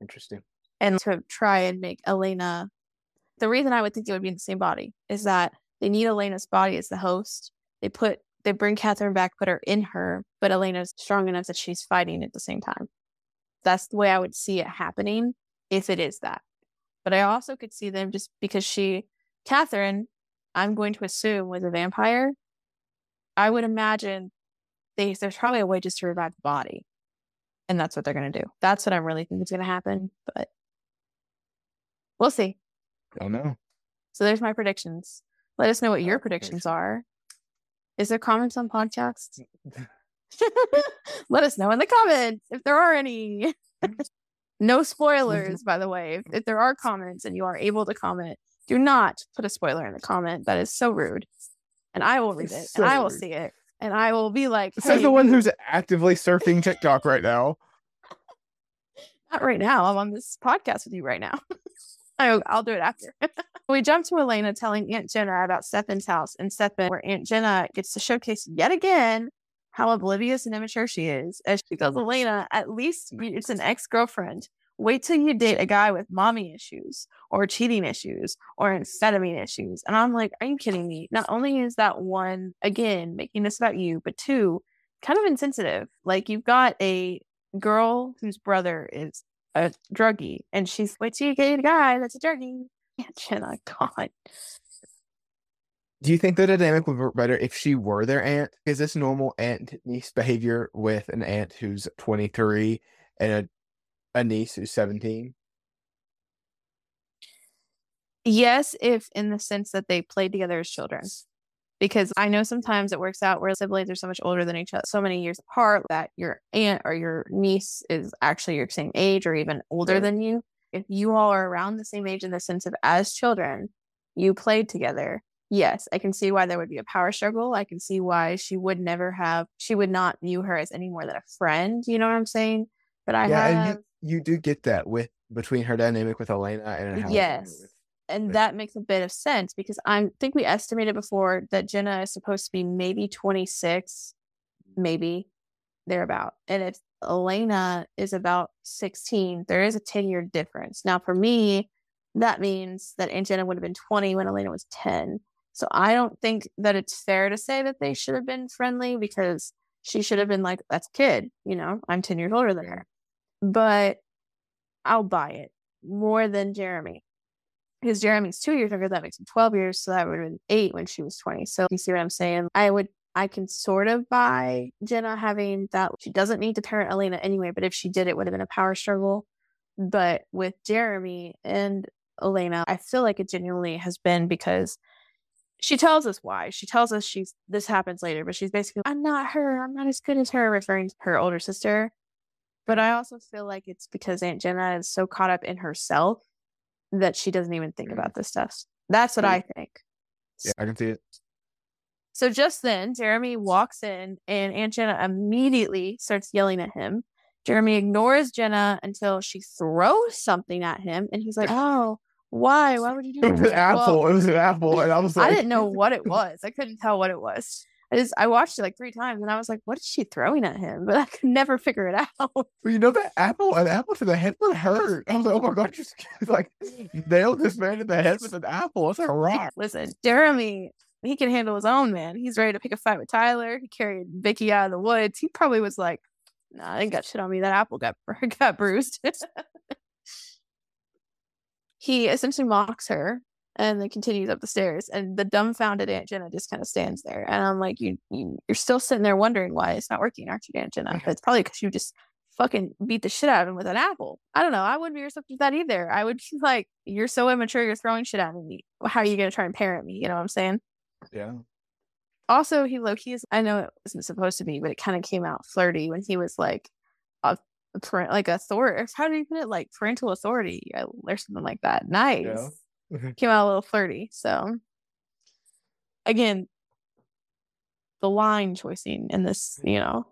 Interesting. 0.00 0.42
and 0.78 1.00
to 1.00 1.22
try 1.26 1.60
and 1.60 1.80
make 1.80 2.00
Elena. 2.06 2.68
The 3.38 3.48
reason 3.48 3.72
I 3.72 3.82
would 3.82 3.94
think 3.94 4.08
it 4.08 4.12
would 4.12 4.22
be 4.22 4.28
in 4.28 4.34
the 4.34 4.40
same 4.40 4.58
body 4.58 4.92
is 5.08 5.24
that 5.24 5.52
they 5.80 5.88
need 5.88 6.06
Elena's 6.06 6.46
body 6.46 6.76
as 6.76 6.88
the 6.88 6.96
host. 6.96 7.52
They 7.82 7.88
put 7.88 8.20
they 8.44 8.52
bring 8.52 8.76
Katherine 8.76 9.12
back, 9.12 9.36
put 9.38 9.48
her 9.48 9.60
in 9.66 9.82
her, 9.82 10.24
but 10.40 10.52
Elena's 10.52 10.94
strong 10.96 11.28
enough 11.28 11.46
that 11.46 11.56
she's 11.56 11.82
fighting 11.82 12.22
at 12.22 12.32
the 12.32 12.40
same 12.40 12.60
time. 12.60 12.88
That's 13.64 13.88
the 13.88 13.96
way 13.96 14.10
I 14.10 14.20
would 14.20 14.36
see 14.36 14.60
it 14.60 14.68
happening 14.68 15.34
if 15.68 15.90
it 15.90 15.98
is 15.98 16.20
that. 16.20 16.42
But 17.02 17.12
I 17.12 17.22
also 17.22 17.56
could 17.56 17.72
see 17.72 17.90
them 17.90 18.12
just 18.12 18.30
because 18.40 18.64
she, 18.64 19.06
Katherine, 19.44 20.06
I'm 20.54 20.76
going 20.76 20.92
to 20.92 21.04
assume 21.04 21.48
was 21.48 21.64
a 21.64 21.70
vampire. 21.70 22.32
I 23.36 23.50
would 23.50 23.64
imagine 23.64 24.30
they, 24.96 25.14
there's 25.14 25.36
probably 25.36 25.60
a 25.60 25.66
way 25.66 25.80
just 25.80 25.98
to 25.98 26.06
revive 26.06 26.32
the 26.36 26.42
body 26.42 26.86
and 27.68 27.78
that's 27.78 27.96
what 27.96 28.04
they're 28.04 28.14
going 28.14 28.32
to 28.32 28.40
do. 28.40 28.46
That's 28.60 28.86
what 28.86 28.92
I'm 28.92 29.04
really 29.04 29.24
think 29.24 29.42
is 29.42 29.50
going 29.50 29.60
to 29.60 29.66
happen, 29.66 30.10
but 30.34 30.48
we'll 32.18 32.30
see. 32.30 32.56
Don't 33.18 33.32
know. 33.32 33.56
So 34.12 34.24
there's 34.24 34.40
my 34.40 34.52
predictions. 34.52 35.22
Let 35.58 35.70
us 35.70 35.82
know 35.82 35.90
what 35.90 36.02
your 36.02 36.18
predictions 36.18 36.66
are. 36.66 37.02
Is 37.98 38.08
there 38.08 38.18
comments 38.18 38.56
on 38.56 38.68
podcasts? 38.68 39.40
Let 41.28 41.44
us 41.44 41.58
know 41.58 41.70
in 41.70 41.78
the 41.78 41.86
comments 41.86 42.44
if 42.50 42.62
there 42.64 42.76
are 42.76 42.94
any. 42.94 43.54
no 44.60 44.82
spoilers, 44.82 45.62
by 45.62 45.78
the 45.78 45.88
way. 45.88 46.14
If, 46.14 46.24
if 46.32 46.44
there 46.44 46.58
are 46.58 46.74
comments 46.74 47.24
and 47.24 47.36
you 47.36 47.44
are 47.44 47.56
able 47.56 47.84
to 47.86 47.94
comment, 47.94 48.38
do 48.66 48.78
not 48.78 49.22
put 49.34 49.44
a 49.44 49.48
spoiler 49.48 49.86
in 49.86 49.94
the 49.94 50.00
comment. 50.00 50.46
That 50.46 50.58
is 50.58 50.72
so 50.72 50.90
rude. 50.90 51.26
And 51.94 52.02
I 52.02 52.20
will 52.20 52.34
read 52.34 52.50
it 52.52 52.68
So 52.68 52.82
and 52.82 52.90
I 52.90 52.98
will 52.98 53.08
rude. 53.08 53.20
see 53.20 53.32
it. 53.32 53.52
And 53.80 53.92
I 53.94 54.12
will 54.12 54.30
be 54.30 54.48
like, 54.48 54.74
Says 54.78 55.02
the 55.02 55.10
one 55.10 55.28
who's 55.28 55.48
actively 55.66 56.14
surfing 56.14 56.62
TikTok 56.62 57.04
right 57.04 57.22
now. 57.22 57.56
Not 59.30 59.42
right 59.42 59.58
now. 59.58 59.84
I'm 59.84 59.96
on 59.98 60.12
this 60.12 60.38
podcast 60.42 60.84
with 60.86 60.94
you 60.94 61.02
right 61.02 61.20
now. 61.20 61.38
I, 62.18 62.40
I'll 62.46 62.62
do 62.62 62.72
it 62.72 62.80
after. 62.80 63.14
we 63.68 63.82
jump 63.82 64.06
to 64.06 64.18
Elena 64.18 64.52
telling 64.52 64.92
Aunt 64.94 65.10
Jenna 65.10 65.44
about 65.44 65.64
Stefan's 65.64 66.06
house 66.06 66.34
and 66.38 66.52
Stefan, 66.52 66.88
where 66.88 67.04
Aunt 67.04 67.26
Jenna 67.26 67.68
gets 67.74 67.92
to 67.92 68.00
showcase 68.00 68.48
yet 68.50 68.72
again 68.72 69.30
how 69.72 69.90
oblivious 69.90 70.46
and 70.46 70.54
immature 70.54 70.86
she 70.86 71.06
is. 71.08 71.42
As 71.46 71.60
she 71.68 71.76
tells 71.76 71.96
Elena, 71.96 72.48
at 72.50 72.70
least 72.70 73.12
it's 73.18 73.50
an 73.50 73.60
ex 73.60 73.86
girlfriend. 73.86 74.48
Wait 74.78 75.02
till 75.02 75.16
you 75.16 75.34
date 75.34 75.56
a 75.58 75.66
guy 75.66 75.90
with 75.90 76.06
mommy 76.10 76.54
issues 76.54 77.08
or 77.30 77.46
cheating 77.46 77.84
issues 77.84 78.36
or 78.58 78.70
amphetamine 78.70 79.42
issues. 79.42 79.82
And 79.86 79.96
I'm 79.96 80.12
like, 80.12 80.32
are 80.40 80.46
you 80.46 80.56
kidding 80.56 80.86
me? 80.86 81.08
Not 81.10 81.26
only 81.28 81.58
is 81.60 81.76
that 81.76 82.00
one, 82.00 82.54
again, 82.62 83.16
making 83.16 83.42
this 83.42 83.58
about 83.58 83.76
you, 83.76 84.00
but 84.04 84.16
two, 84.16 84.62
kind 85.02 85.18
of 85.18 85.24
insensitive. 85.24 85.88
Like 86.04 86.28
you've 86.28 86.44
got 86.44 86.76
a 86.80 87.20
girl 87.58 88.14
whose 88.20 88.38
brother 88.38 88.88
is 88.92 89.24
a 89.56 89.72
druggie, 89.92 90.40
and 90.52 90.68
she's 90.68 90.96
wait 91.00 91.14
till 91.14 91.28
you 91.28 91.34
get 91.34 91.58
a 91.58 91.62
guy 91.62 91.98
that's 91.98 92.14
a 92.14 92.20
druggie. 92.20 92.66
Aunt 92.98 93.16
Jenna, 93.16 93.58
God. 93.64 94.10
Do 96.02 96.12
you 96.12 96.18
think 96.18 96.36
the 96.36 96.46
dynamic 96.46 96.86
would 96.86 96.98
work 96.98 97.16
better 97.16 97.36
if 97.36 97.54
she 97.54 97.74
were 97.74 98.04
their 98.04 98.22
aunt? 98.22 98.54
Is 98.66 98.78
this 98.78 98.94
normal 98.94 99.34
aunt 99.38 99.74
niece 99.84 100.12
behavior 100.12 100.70
with 100.74 101.08
an 101.08 101.22
aunt 101.22 101.54
who's 101.54 101.88
23 101.98 102.80
and 103.18 103.32
a, 104.14 104.20
a 104.20 104.24
niece 104.24 104.54
who's 104.54 104.70
17? 104.70 105.34
Yes, 108.24 108.76
if 108.80 109.08
in 109.14 109.30
the 109.30 109.38
sense 109.38 109.70
that 109.70 109.88
they 109.88 110.02
played 110.02 110.32
together 110.32 110.60
as 110.60 110.68
children. 110.68 111.04
Because 111.78 112.12
I 112.16 112.28
know 112.28 112.42
sometimes 112.42 112.92
it 112.92 113.00
works 113.00 113.22
out 113.22 113.40
where 113.40 113.54
siblings 113.54 113.90
are 113.90 113.94
so 113.94 114.06
much 114.08 114.20
older 114.22 114.44
than 114.44 114.56
each 114.56 114.74
other, 114.74 114.82
so 114.86 115.00
many 115.00 115.22
years 115.22 115.38
apart 115.38 115.84
that 115.90 116.10
your 116.16 116.40
aunt 116.52 116.82
or 116.84 116.94
your 116.94 117.26
niece 117.30 117.82
is 117.90 118.12
actually 118.22 118.56
your 118.56 118.68
same 118.68 118.92
age 118.94 119.26
or 119.26 119.34
even 119.34 119.62
older 119.70 119.94
Right. 119.94 120.00
than 120.00 120.20
you. 120.20 120.42
If 120.72 120.84
you 120.88 121.14
all 121.14 121.30
are 121.30 121.48
around 121.48 121.76
the 121.76 121.84
same 121.84 122.06
age 122.06 122.24
in 122.24 122.30
the 122.30 122.40
sense 122.40 122.66
of 122.66 122.74
as 122.82 123.12
children, 123.14 123.68
you 124.14 124.34
played 124.34 124.68
together. 124.68 125.22
Yes, 125.50 125.86
I 125.92 125.98
can 125.98 126.12
see 126.12 126.32
why 126.32 126.46
there 126.46 126.58
would 126.58 126.68
be 126.68 126.78
a 126.78 126.84
power 126.84 127.12
struggle. 127.12 127.54
I 127.54 127.64
can 127.64 127.78
see 127.78 128.00
why 128.00 128.36
she 128.36 128.56
would 128.56 128.80
never 128.80 129.12
have, 129.12 129.46
she 129.58 129.74
would 129.74 129.90
not 129.90 130.18
view 130.22 130.42
her 130.42 130.56
as 130.56 130.72
any 130.72 130.88
more 130.88 131.06
than 131.06 131.16
a 131.16 131.22
friend. 131.38 131.84
You 131.86 131.98
know 131.98 132.06
what 132.06 132.16
I'm 132.16 132.26
saying? 132.26 132.66
But 133.06 133.14
I 133.14 133.28
yeah, 133.28 133.28
have, 133.28 133.52
and 133.52 133.62
you, 133.62 133.84
you 134.02 134.20
do 134.20 134.36
get 134.38 134.62
that 134.64 134.86
with 134.86 135.10
between 135.32 135.64
her 135.64 135.76
dynamic 135.76 136.18
with 136.18 136.30
Elena 136.30 136.64
and 136.64 136.98
how 136.98 137.14
her 137.14 137.22
dynamic 137.22 137.58
Yes. 137.58 137.72
And 138.08 138.32
that 138.34 138.54
makes 138.54 138.76
a 138.76 138.80
bit 138.80 139.02
of 139.02 139.10
sense 139.10 139.52
because 139.54 139.78
I 139.84 140.08
think 140.20 140.34
we 140.34 140.44
estimated 140.44 140.94
before 140.94 141.44
that 141.50 141.68
Jenna 141.68 142.02
is 142.02 142.12
supposed 142.12 142.46
to 142.46 142.52
be 142.52 142.62
maybe 142.62 143.08
26, 143.08 144.14
maybe 144.76 145.28
thereabout. 145.86 146.34
And 146.48 146.62
if 146.62 146.78
Elena 147.02 147.86
is 147.96 148.12
about 148.12 148.50
16, 148.62 149.46
there 149.48 149.64
is 149.64 149.74
a 149.74 149.80
10 149.80 150.08
year 150.08 150.22
difference. 150.22 150.82
Now, 150.84 150.98
for 150.98 151.14
me, 151.14 151.70
that 152.14 152.40
means 152.40 152.94
that 152.98 153.10
Aunt 153.10 153.26
Jenna 153.26 153.44
would 153.44 153.56
have 153.56 153.62
been 153.62 153.74
20 153.74 154.14
when 154.14 154.28
Elena 154.28 154.50
was 154.50 154.66
10. 154.70 155.20
So 155.52 155.66
I 155.70 155.94
don't 155.94 156.18
think 156.20 156.48
that 156.58 156.76
it's 156.76 157.02
fair 157.02 157.28
to 157.28 157.36
say 157.36 157.62
that 157.62 157.76
they 157.80 157.94
should 157.94 158.14
have 158.14 158.26
been 158.26 158.48
friendly 158.48 158.96
because 158.96 159.52
she 159.82 160.02
should 160.02 160.18
have 160.18 160.28
been 160.28 160.42
like, 160.42 160.60
that's 160.68 160.88
a 160.88 160.96
kid, 160.96 161.30
you 161.44 161.56
know, 161.56 161.80
I'm 161.88 162.02
10 162.02 162.18
years 162.18 162.32
older 162.32 162.54
than 162.54 162.66
her. 162.66 162.86
But 163.40 163.98
I'll 164.84 165.02
buy 165.02 165.30
it 165.30 165.52
more 165.82 166.28
than 166.28 166.54
Jeremy 166.54 167.02
because 167.86 168.00
Jeremy's 168.00 168.40
two 168.40 168.54
years 168.54 168.70
younger. 168.70 168.88
That 168.88 169.02
makes 169.02 169.18
him 169.18 169.26
12 169.26 169.54
years. 169.54 169.80
So 169.80 169.92
that 169.92 170.06
would 170.08 170.18
have 170.18 170.28
been 170.28 170.40
eight 170.48 170.74
when 170.74 170.86
she 170.86 171.02
was 171.02 171.16
20. 171.18 171.46
So 171.46 171.66
you 171.70 171.78
see 171.78 171.92
what 171.92 172.00
I'm 172.00 172.10
saying? 172.10 172.48
I 172.54 172.70
would, 172.70 172.88
I 173.14 173.28
can 173.28 173.46
sort 173.46 173.86
of 173.86 174.08
buy 174.08 174.70
Jenna 174.84 175.16
having 175.16 175.68
that. 175.72 175.92
She 176.00 176.10
doesn't 176.10 176.40
need 176.40 176.56
to 176.56 176.62
parent 176.62 176.90
Elena 176.90 177.16
anyway, 177.16 177.52
but 177.54 177.64
if 177.64 177.72
she 177.72 177.88
did, 177.88 178.08
it 178.08 178.16
would 178.16 178.26
have 178.26 178.32
been 178.32 178.40
a 178.40 178.46
power 178.46 178.74
struggle. 178.74 179.24
But 179.78 180.22
with 180.32 180.54
Jeremy 180.66 181.34
and 181.44 181.86
Elena, 182.20 182.64
I 182.66 182.76
feel 182.76 183.02
like 183.02 183.20
it 183.20 183.30
genuinely 183.30 183.76
has 183.76 183.98
been 183.98 184.26
because 184.26 184.78
she 185.60 185.76
tells 185.76 186.06
us 186.06 186.18
why. 186.22 186.50
She 186.50 186.66
tells 186.66 186.92
us 186.92 187.04
she's, 187.04 187.34
this 187.48 187.66
happens 187.66 188.02
later, 188.02 188.24
but 188.24 188.34
she's 188.34 188.50
basically, 188.50 188.82
I'm 188.84 189.02
not 189.02 189.30
her. 189.30 189.62
I'm 189.62 189.74
not 189.74 189.86
as 189.86 190.00
good 190.00 190.18
as 190.18 190.30
her, 190.30 190.50
referring 190.50 190.88
to 190.88 190.94
her 191.00 191.18
older 191.18 191.38
sister. 191.38 191.92
But 192.66 192.80
I 192.80 192.92
also 192.92 193.18
feel 193.18 193.46
like 193.46 193.68
it's 193.68 193.86
because 193.86 194.24
Aunt 194.24 194.42
Jenna 194.42 194.76
is 194.78 194.90
so 194.90 195.06
caught 195.06 195.30
up 195.30 195.44
in 195.44 195.58
herself 195.58 196.18
that 196.92 197.16
she 197.16 197.30
doesn't 197.30 197.52
even 197.52 197.72
think 197.72 197.90
about 197.90 198.10
mm. 198.10 198.14
this 198.14 198.28
stuff. 198.28 198.54
That's 198.88 199.16
what 199.16 199.24
I 199.24 199.42
think. 199.54 199.70
Yeah, 200.44 200.52
I 200.58 200.64
can 200.64 200.76
see 200.76 200.86
it. 200.86 201.00
So 202.12 202.30
just 202.30 202.62
then, 202.62 202.94
Jeremy 202.94 203.36
walks 203.36 203.82
in 203.82 204.16
and 204.26 204.54
Aunt 204.54 204.72
Jenna 204.72 204.98
immediately 205.04 205.98
starts 206.00 206.30
yelling 206.32 206.60
at 206.60 206.70
him. 206.74 207.04
Jeremy 207.44 207.76
ignores 207.76 208.30
Jenna 208.30 208.80
until 208.82 209.20
she 209.20 209.40
throws 209.40 210.16
something 210.16 210.64
at 210.64 210.80
him 210.80 211.08
and 211.12 211.22
he's 211.22 211.36
like, 211.36 211.50
Oh, 211.50 211.98
why? 212.30 212.78
Why 212.78 212.92
would 212.92 213.06
you 213.06 213.14
do 213.14 213.20
that? 213.20 213.28
It 213.28 213.32
was 213.32 213.40
an 213.40 213.46
Well, 213.50 213.80
apple. 213.80 214.06
it 214.08 214.12
was 214.12 214.26
an 214.26 214.34
apple, 214.34 214.80
and 214.80 214.92
I 214.92 214.98
was 214.98 215.16
like, 215.16 215.30
I 215.30 215.34
didn't 215.34 215.48
know 215.48 215.64
what 215.64 215.92
it 215.92 216.06
was. 216.06 216.40
I 216.44 216.50
couldn't 216.50 216.78
tell 216.78 216.98
what 216.98 217.10
it 217.10 217.20
was. 217.20 217.64
I 217.92 217.96
just 217.96 218.12
I 218.16 218.26
watched 218.26 218.58
it 218.58 218.62
like 218.62 218.76
three 218.76 218.90
times 218.90 219.22
and 219.22 219.30
I 219.30 219.36
was 219.36 219.48
like, 219.48 219.60
what 219.64 219.78
is 219.78 219.84
she 219.84 220.04
throwing 220.04 220.44
at 220.44 220.56
him? 220.56 220.86
But 220.86 220.96
I 220.96 221.04
could 221.04 221.28
never 221.28 221.56
figure 221.56 221.88
it 221.88 221.94
out. 221.94 222.30
Well, 222.34 222.48
you 222.64 222.78
know 222.78 222.90
that 222.90 223.12
apple, 223.16 223.54
an 223.54 223.68
apple 223.68 223.94
to 223.96 224.04
the 224.04 224.16
head 224.16 224.34
would 224.40 224.56
hurt. 224.56 225.04
I 225.08 225.16
was 225.16 225.26
like, 225.26 225.34
oh 225.34 225.40
my 225.40 225.54
god, 225.54 225.72
just 225.72 225.94
like 226.26 226.50
nailed 227.08 227.38
this 227.38 227.56
man 227.56 227.80
in 227.80 227.86
the 227.86 228.02
head 228.02 228.18
with 228.20 228.32
an 228.32 228.44
apple. 228.44 228.90
It's 228.90 228.98
a 228.98 229.06
rock. 229.06 229.52
Listen, 229.56 229.92
Jeremy, 230.04 230.72
he 231.02 231.16
can 231.16 231.30
handle 231.30 231.54
his 231.54 231.64
own 231.64 231.92
man. 231.92 232.16
He's 232.16 232.36
ready 232.36 232.52
to 232.52 232.60
pick 232.60 232.72
a 232.72 232.76
fight 232.76 232.98
with 232.98 233.08
Tyler. 233.08 233.58
He 233.58 233.68
carried 233.68 234.08
Vicki 234.10 234.52
out 234.52 234.66
of 234.66 234.72
the 234.72 234.80
woods. 234.80 235.18
He 235.18 235.28
probably 235.28 235.60
was 235.60 235.78
like, 235.78 236.00
nah, 236.50 236.64
I 236.64 236.80
ain't 236.80 236.92
got 236.92 237.04
shit 237.04 237.20
on 237.20 237.30
me. 237.30 237.40
That 237.40 237.54
apple 237.54 237.78
got 237.78 237.96
got 238.38 238.58
bruised. 238.58 239.00
he 241.78 242.08
essentially 242.08 242.48
mocks 242.48 242.88
her 242.88 243.20
and 243.56 243.80
then 243.80 243.88
continues 243.88 244.28
up 244.28 244.40
the 244.40 244.46
stairs. 244.46 244.88
And 244.88 245.16
the 245.16 245.24
dumbfounded 245.24 245.88
Aunt 245.88 246.08
Jenna 246.08 246.30
just 246.30 246.50
kind 246.50 246.62
of 246.62 246.68
stands 246.68 247.02
there. 247.02 247.24
And 247.28 247.42
I'm 247.42 247.58
like, 247.58 247.80
you, 247.80 247.98
you 248.10 248.38
you're 248.48 248.54
still 248.54 248.80
sitting 248.80 249.02
there 249.02 249.16
wondering 249.16 249.54
why 249.54 249.72
it's 249.72 249.90
not 249.90 250.00
working, 250.00 250.28
aren't 250.28 250.46
you, 250.48 250.60
Aunt 250.60 250.74
Jenna? 250.74 251.00
But 251.04 251.12
it's 251.12 251.20
probably 251.20 251.42
because 251.42 251.62
you 251.62 251.70
just 251.70 251.94
fucking 252.36 252.74
beat 252.84 253.02
the 253.02 253.08
shit 253.08 253.30
out 253.30 253.42
of 253.42 253.48
him 253.48 253.56
with 253.56 253.66
an 253.66 253.76
apple. 253.76 254.20
I 254.34 254.42
don't 254.42 254.52
know. 254.52 254.62
I 254.62 254.76
wouldn't 254.76 254.94
be 254.94 255.02
receptive 255.02 255.36
to 255.36 255.38
that 255.40 255.54
either. 255.54 255.90
I 255.90 256.04
would 256.04 256.18
be 256.18 256.38
like, 256.42 256.68
you're 256.84 257.08
so 257.08 257.28
immature, 257.28 257.64
you're 257.64 257.76
throwing 257.76 258.04
shit 258.04 258.20
at 258.20 258.34
me. 258.34 258.64
How 258.84 259.00
are 259.00 259.06
you 259.06 259.16
gonna 259.16 259.30
try 259.30 259.44
and 259.44 259.54
parent 259.54 259.86
me? 259.86 259.94
You 259.94 260.08
know 260.08 260.14
what 260.14 260.20
I'm 260.20 260.28
saying? 260.28 260.60
Yeah. 261.12 261.32
Also, 262.28 262.64
he 262.64 262.78
low 262.78 262.96
key 262.96 263.12
is 263.12 263.24
I 263.30 263.42
know 263.42 263.60
it 263.60 263.70
wasn't 263.84 264.04
supposed 264.04 264.38
to 264.38 264.44
be, 264.44 264.60
but 264.60 264.70
it 264.70 264.78
kind 264.78 264.96
of 264.96 265.08
came 265.08 265.24
out 265.24 265.46
flirty 265.46 265.90
when 265.90 266.02
he 266.06 266.16
was 266.16 266.34
like 266.38 266.68
a, 267.22 267.38
a 267.74 267.80
parent 267.80 268.10
like 268.10 268.28
authority 268.28 268.84
how 268.96 269.08
do 269.08 269.14
you 269.14 269.24
put 269.24 269.38
it? 269.38 269.48
Like 269.48 269.70
parental 269.72 270.10
authority 270.10 270.72
or 270.74 271.16
something 271.16 271.44
like 271.44 271.60
that. 271.62 271.88
Nice. 271.88 272.24
Yeah. 272.24 272.48
Mm-hmm. 272.92 273.10
Came 273.12 273.30
out 273.30 273.44
a 273.44 273.48
little 273.48 273.62
flirty. 273.62 274.08
So 274.12 274.56
again, 276.04 276.48
the 278.00 278.10
line 278.10 278.54
choicing 278.54 279.08
in 279.10 279.24
this, 279.24 279.58
mm-hmm. 279.58 279.68
you 279.68 279.80
know. 279.80 280.06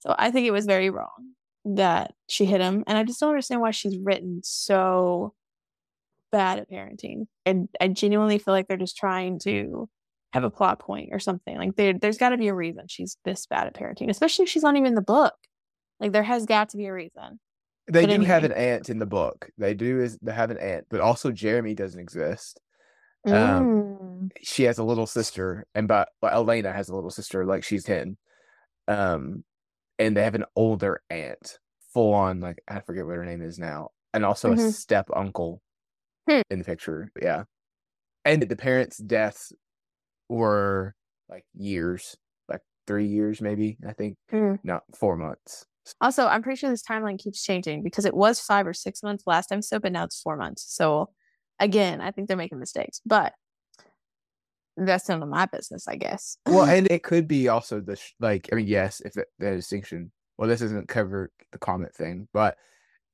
So 0.00 0.14
I 0.18 0.30
think 0.30 0.46
it 0.46 0.52
was 0.52 0.66
very 0.66 0.90
wrong 0.90 1.34
that 1.64 2.14
she 2.28 2.44
hit 2.44 2.60
him. 2.60 2.82
And 2.86 2.98
I 2.98 3.04
just 3.04 3.20
don't 3.20 3.30
understand 3.30 3.60
why 3.60 3.70
she's 3.70 3.96
written 3.98 4.40
so 4.42 5.34
bad 6.32 6.58
at 6.58 6.70
parenting. 6.70 7.26
And 7.46 7.68
I 7.80 7.88
genuinely 7.88 8.38
feel 8.38 8.52
like 8.52 8.66
they're 8.66 8.76
just 8.76 8.96
trying 8.96 9.38
to 9.40 9.88
have 10.32 10.44
a 10.44 10.50
plot 10.50 10.80
point 10.80 11.10
or 11.12 11.18
something. 11.18 11.56
Like 11.56 11.76
there 11.76 11.92
there's 11.92 12.18
gotta 12.18 12.38
be 12.38 12.48
a 12.48 12.54
reason 12.54 12.86
she's 12.88 13.16
this 13.24 13.46
bad 13.46 13.66
at 13.66 13.74
parenting, 13.74 14.08
especially 14.08 14.44
if 14.44 14.48
she's 14.48 14.62
not 14.62 14.74
even 14.74 14.86
in 14.86 14.94
the 14.94 15.02
book. 15.02 15.34
Like 16.00 16.12
there 16.12 16.22
has 16.22 16.46
got 16.46 16.70
to 16.70 16.76
be 16.76 16.86
a 16.86 16.92
reason. 16.92 17.38
They 17.88 18.06
But 18.06 18.10
do 18.10 18.22
have 18.22 18.44
an 18.44 18.52
aunt 18.52 18.88
in 18.90 18.98
the 18.98 19.06
book. 19.06 19.50
They 19.58 19.74
do 19.74 20.00
is 20.00 20.18
they 20.22 20.32
have 20.32 20.50
an 20.50 20.58
aunt, 20.58 20.86
but 20.90 21.00
also 21.00 21.32
Jeremy 21.32 21.74
doesn't 21.74 22.00
exist. 22.00 22.60
Um, 23.30 23.66
Mm. 23.66 24.30
She 24.42 24.64
has 24.64 24.78
a 24.78 24.84
little 24.84 25.06
sister, 25.06 25.66
and 25.74 25.88
but 25.88 26.10
Elena 26.22 26.72
has 26.72 26.88
a 26.88 26.94
little 26.94 27.10
sister, 27.10 27.44
like 27.46 27.64
she's 27.64 27.84
ten. 27.84 28.16
Um, 28.88 29.44
and 29.98 30.16
they 30.16 30.24
have 30.24 30.34
an 30.36 30.46
older 30.56 31.02
aunt, 31.10 31.58
full 31.94 32.14
on 32.14 32.40
like 32.40 32.62
I 32.68 32.80
forget 32.80 33.06
what 33.06 33.16
her 33.16 33.24
name 33.26 33.42
is 33.42 33.58
now, 33.58 33.90
and 34.14 34.24
also 34.24 34.52
a 34.52 34.56
Mhm. 34.56 34.58
step 34.58 35.08
uncle 35.14 35.62
Hmm. 36.28 36.42
in 36.50 36.58
the 36.60 36.64
picture. 36.64 37.10
Yeah, 37.20 37.44
and 38.24 38.42
the 38.42 38.56
parents' 38.56 38.98
deaths 38.98 39.52
were 40.28 40.94
like 41.28 41.44
years, 41.54 42.16
like 42.48 42.62
three 42.86 43.06
years 43.06 43.40
maybe. 43.40 43.78
I 43.86 43.92
think 43.94 44.18
Mm. 44.32 44.58
not 44.64 44.84
four 44.96 45.16
months. 45.16 45.66
Also, 46.00 46.26
I'm 46.26 46.42
pretty 46.42 46.58
sure 46.58 46.70
this 46.70 46.82
timeline 46.82 47.18
keeps 47.18 47.42
changing 47.42 47.82
because 47.82 48.04
it 48.04 48.14
was 48.14 48.40
five 48.40 48.66
or 48.66 48.74
six 48.74 49.02
months 49.02 49.24
last 49.26 49.48
time, 49.48 49.62
so 49.62 49.78
but 49.78 49.92
now 49.92 50.04
it's 50.04 50.20
four 50.20 50.36
months. 50.36 50.64
So 50.68 51.10
again, 51.58 52.00
I 52.00 52.10
think 52.10 52.28
they're 52.28 52.36
making 52.36 52.58
mistakes, 52.58 53.00
but 53.04 53.32
that's 54.76 55.08
none 55.08 55.22
of 55.22 55.28
my 55.28 55.46
business, 55.46 55.86
I 55.88 55.96
guess. 55.96 56.36
Well, 56.46 56.64
and 56.68 56.90
it 56.90 57.02
could 57.02 57.28
be 57.28 57.48
also 57.48 57.80
the 57.80 57.96
sh- 57.96 58.14
like 58.20 58.48
I 58.52 58.56
mean, 58.56 58.66
yes, 58.66 59.00
if 59.00 59.12
the, 59.14 59.26
the 59.38 59.50
distinction. 59.52 60.12
Well, 60.38 60.48
this 60.48 60.60
doesn't 60.60 60.88
cover 60.88 61.30
the 61.52 61.58
comment 61.58 61.94
thing, 61.94 62.26
but 62.32 62.56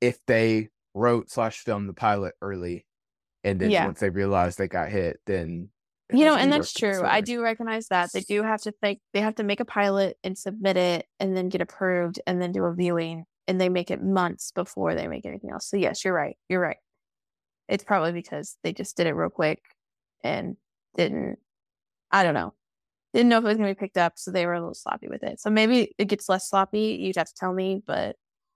if 0.01 0.25
they 0.25 0.69
wrote 0.93 1.29
slash 1.29 1.59
filmed 1.59 1.89
the 1.89 1.93
pilot 1.93 2.33
early, 2.41 2.85
and 3.43 3.59
then 3.59 3.71
Yeah. 3.71 3.85
once 3.85 3.99
they 3.99 4.09
realized 4.09 4.57
they 4.57 4.67
got 4.67 4.89
hit, 4.89 5.19
then 5.25 5.69
you 6.11 6.25
know, 6.25 6.35
and 6.35 6.51
that's 6.51 6.73
true. 6.73 7.03
I 7.03 7.21
do 7.21 7.41
recognize 7.41 7.87
that 7.89 8.11
they 8.13 8.21
do 8.21 8.43
have 8.43 8.61
to 8.61 8.71
think 8.71 8.99
they 9.13 9.21
have 9.21 9.35
to 9.35 9.43
make 9.43 9.59
a 9.59 9.65
pilot 9.65 10.17
and 10.23 10.37
submit 10.37 10.77
it, 10.77 11.05
and 11.19 11.35
then 11.35 11.49
get 11.49 11.61
approved, 11.61 12.19
and 12.25 12.41
then 12.41 12.51
do 12.51 12.63
a 12.65 12.73
viewing, 12.73 13.25
and 13.47 13.59
they 13.59 13.69
make 13.69 13.91
it 13.91 14.03
months 14.03 14.51
before 14.51 14.95
they 14.95 15.07
make 15.07 15.25
anything 15.25 15.51
else. 15.51 15.67
So 15.69 15.77
yes, 15.77 16.03
you're 16.03 16.13
right. 16.13 16.37
You're 16.47 16.61
right. 16.61 16.77
It's 17.67 17.83
probably 17.83 18.11
because 18.11 18.57
they 18.63 18.73
just 18.73 18.97
did 18.97 19.07
it 19.07 19.13
real 19.13 19.29
quick 19.29 19.61
and 20.23 20.57
didn't. 20.95 21.37
I 22.11 22.23
don't 22.23 22.33
know. 22.33 22.53
Didn't 23.13 23.29
know 23.29 23.37
if 23.37 23.43
it 23.43 23.47
was 23.47 23.57
gonna 23.57 23.69
be 23.69 23.75
picked 23.75 23.97
up, 23.97 24.13
so 24.15 24.31
they 24.31 24.45
were 24.45 24.53
a 24.53 24.59
little 24.59 24.73
sloppy 24.73 25.07
with 25.07 25.23
it. 25.23 25.39
So 25.39 25.49
maybe 25.49 25.93
it 25.97 26.05
gets 26.05 26.29
less 26.29 26.49
sloppy. 26.49 26.97
You'd 27.01 27.17
have 27.17 27.27
to 27.27 27.35
tell 27.35 27.53
me, 27.53 27.81
but 27.85 28.15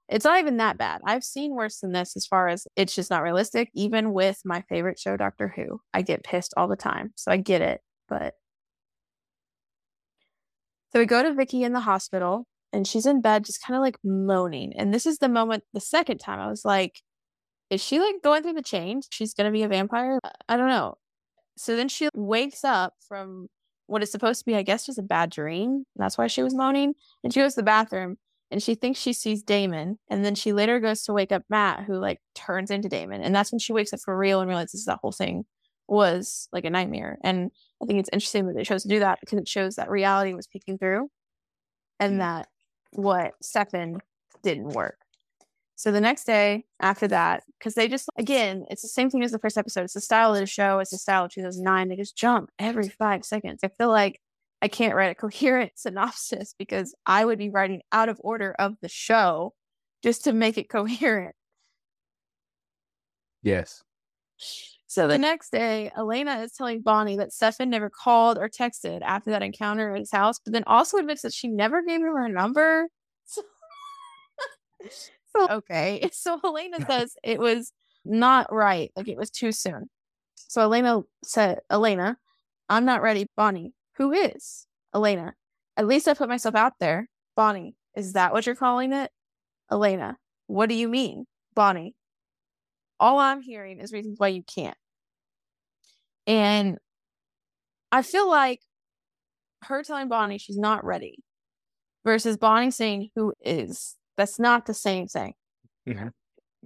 it's 0.10 0.26
not 0.26 0.40
even 0.40 0.58
that 0.58 0.78
bad. 0.78 1.02
I've 1.06 1.24
seen 1.24 1.56
worse 1.56 1.80
than 1.80 1.92
this 1.92 2.16
as 2.16 2.26
far 2.26 2.48
as 2.48 2.68
it's 2.76 2.96
just 2.96 3.10
not 3.10 3.24
realistic. 3.24 3.70
Even 3.74 4.14
with 4.14 4.42
my 4.46 4.62
favorite 4.70 5.00
show, 5.00 5.18
Doctor 5.18 5.54
Who, 5.56 5.80
I 5.94 6.02
get 6.02 6.24
pissed 6.24 6.54
all 6.58 6.68
the 6.68 6.76
time. 6.76 7.14
So 7.16 7.32
I 7.32 7.38
get 7.38 7.62
it, 7.62 7.82
but 8.10 8.34
so 10.92 11.00
we 11.00 11.06
go 11.08 11.24
to 11.24 11.34
Vicki 11.34 11.64
in 11.64 11.74
the 11.74 11.80
hospital 11.80 12.46
and 12.72 12.88
she's 12.88 13.08
in 13.08 13.22
bed 13.22 13.46
just 13.46 13.64
kind 13.66 13.76
of 13.76 13.82
like 13.82 13.98
moaning. 14.04 14.74
And 14.78 14.94
this 14.94 15.08
is 15.08 15.18
the 15.18 15.30
moment 15.30 15.64
the 15.74 15.80
second 15.80 16.20
time 16.20 16.40
I 16.40 16.48
was 16.48 16.64
like, 16.64 17.02
is 17.72 17.84
she 17.84 18.00
like 18.00 18.16
going 18.24 18.44
through 18.44 18.54
the 18.54 18.62
change? 18.62 19.08
She's 19.10 19.34
gonna 19.34 19.52
be 19.52 19.64
a 19.64 19.68
vampire? 19.68 20.20
Uh, 20.24 20.30
I 20.48 20.58
don't 20.58 20.70
know. 20.70 20.96
So 21.58 21.76
then 21.76 21.90
she 21.90 22.10
wakes 22.14 22.64
up 22.64 22.94
from 23.08 23.48
what 23.88 24.04
is 24.04 24.12
supposed 24.12 24.40
to 24.40 24.46
be, 24.46 24.56
I 24.56 24.62
guess, 24.62 24.86
just 24.86 25.00
a 25.00 25.04
bad 25.04 25.32
dream. 25.32 25.86
That's 25.96 26.18
why 26.18 26.28
she 26.28 26.44
was 26.44 26.54
moaning. 26.54 26.94
And 27.24 27.34
she 27.34 27.40
goes 27.40 27.54
to 27.54 27.62
the 27.62 27.66
bathroom 27.66 28.18
and 28.52 28.61
she 28.61 28.76
thinks 28.76 28.99
she 28.99 29.14
sees 29.14 29.44
Damon. 29.44 29.98
And 30.10 30.24
then 30.24 30.36
she 30.36 30.53
later 30.53 30.80
goes 30.80 31.03
to 31.03 31.14
wake 31.14 31.32
up 31.32 31.44
Matt, 31.49 31.86
who 31.86 31.95
like 31.95 32.20
turns 32.36 32.72
into 32.72 32.90
Damon. 32.90 33.22
And 33.22 33.36
that's 33.36 33.52
when 33.52 33.60
she 33.60 33.74
wakes 33.74 33.94
up 33.94 33.99
for 33.99 34.18
real 34.18 34.41
and 34.41 34.49
realizes 34.49 34.86
that 34.86 34.99
whole 35.02 35.11
thing 35.11 35.45
was 35.88 36.48
like 36.52 36.65
a 36.65 36.70
nightmare. 36.70 37.18
And 37.24 37.52
I 37.82 37.86
think 37.86 37.99
it's 37.99 38.10
interesting 38.14 38.48
that 38.48 38.56
they 38.56 38.64
chose 38.64 38.84
to 38.84 38.90
do 38.90 38.99
that 38.99 39.20
because 39.22 39.40
it 39.40 39.48
shows 39.48 39.76
that 39.76 39.90
reality 39.90 40.34
was 40.34 40.48
peeking 40.48 40.78
through 40.78 41.10
and 41.99 42.15
mm. 42.15 42.20
that 42.20 42.48
what 42.91 43.34
Stefan 43.41 43.99
didn't 44.44 44.70
work. 44.70 44.98
So 45.76 45.91
the 45.91 46.02
next 46.02 46.26
day 46.26 46.65
after 46.80 47.07
that, 47.10 47.44
because 47.57 47.74
they 47.74 47.88
just 47.88 48.07
again, 48.18 48.65
it's 48.70 48.84
the 48.84 48.88
same 48.88 49.10
thing 49.10 49.24
as 49.24 49.32
the 49.32 49.40
first 49.40 49.57
episode. 49.57 49.84
It's 49.84 49.94
the 49.94 50.02
style 50.02 50.34
of 50.34 50.40
the 50.40 50.45
show. 50.45 50.80
It's 50.80 50.91
the 50.91 50.98
style 50.98 51.26
of 51.26 51.32
2009. 51.32 51.88
They 51.90 51.95
just 51.95 52.15
jump 52.15 52.52
every 52.60 52.88
five 52.90 53.26
seconds. 53.26 53.61
I 53.64 53.70
feel 53.70 53.90
like 53.90 54.22
I 54.64 54.69
can't 54.69 54.95
write 54.95 55.11
a 55.11 55.15
coherent 55.15 55.73
synopsis 55.76 56.56
because 56.57 56.95
I 57.06 57.26
would 57.26 57.38
be 57.38 57.49
writing 57.49 57.81
out 57.91 58.10
of 58.10 58.19
order 58.23 58.56
of 58.57 58.76
the 58.81 58.90
show 58.90 59.53
just 60.02 60.23
to 60.23 60.34
make 60.34 60.57
it 60.57 60.69
coherent. 60.69 61.35
Yes. 63.44 63.84
So 64.88 65.07
the 65.07 65.18
next 65.18 65.52
day, 65.52 65.91
Elena 65.98 66.41
is 66.41 66.53
telling 66.53 66.81
Bonnie 66.81 67.18
that 67.18 67.34
Stefan 67.34 67.69
never 67.69 67.90
called 67.90 68.38
or 68.38 68.48
texted 68.48 69.02
after 69.02 69.31
that 69.31 69.44
encounter 69.44 69.94
at 69.94 69.99
his 69.99 70.11
house, 70.11 70.40
but 70.44 70.53
then 70.53 70.64
also 70.65 70.98
admits 70.98 71.23
that 71.23 71.34
she 71.34 71.48
never 71.49 71.81
gave 71.84 71.99
him 71.99 72.15
her 72.15 72.30
number. 72.30 72.88
So, 74.85 75.48
so 75.48 75.49
okay. 75.49 76.07
So 76.14 76.40
Elena 76.44 76.85
says 76.85 77.15
it 77.23 77.40
was 77.40 77.72
not 78.06 78.53
right, 78.53 78.91
like 78.95 79.07
it 79.07 79.18
was 79.18 79.31
too 79.31 79.52
soon. 79.53 79.90
So 80.35 80.61
Elena 80.61 81.02
said, 81.23 81.61
Elena, 81.72 82.18
I'm 82.69 82.85
not 82.85 83.02
ready. 83.02 83.26
Bonnie, 83.35 83.73
who 83.98 84.11
is? 84.11 84.65
Elena, 84.94 85.34
at 85.78 85.88
least 85.88 86.07
I 86.07 86.14
put 86.14 86.30
myself 86.30 86.56
out 86.56 86.74
there. 86.80 87.10
Bonnie, 87.36 87.76
is 87.95 88.14
that 88.14 88.32
what 88.34 88.45
you're 88.45 88.56
calling 88.56 88.94
it? 88.94 89.11
Elena, 89.72 90.18
what 90.48 90.70
do 90.70 90.76
you 90.76 90.88
mean? 90.88 91.26
Bonnie, 91.56 91.95
all 92.99 93.20
I'm 93.20 93.41
hearing 93.41 93.80
is 93.80 93.91
reasons 93.94 94.20
why 94.20 94.30
you 94.30 94.44
can't. 94.44 94.78
And 96.28 96.78
I 97.91 98.02
feel 98.02 98.30
like 98.30 98.61
her 99.64 99.84
telling 99.84 100.10
Bonnie 100.10 100.38
she's 100.38 100.57
not 100.57 100.84
ready 100.84 101.24
versus 102.06 102.38
Bonnie 102.38 102.72
saying 102.72 103.10
who 103.15 103.34
is, 103.41 103.95
that's 104.18 104.40
not 104.40 104.65
the 104.65 104.74
same 104.74 105.07
thing. 105.07 105.34
Mhm. 105.88 106.11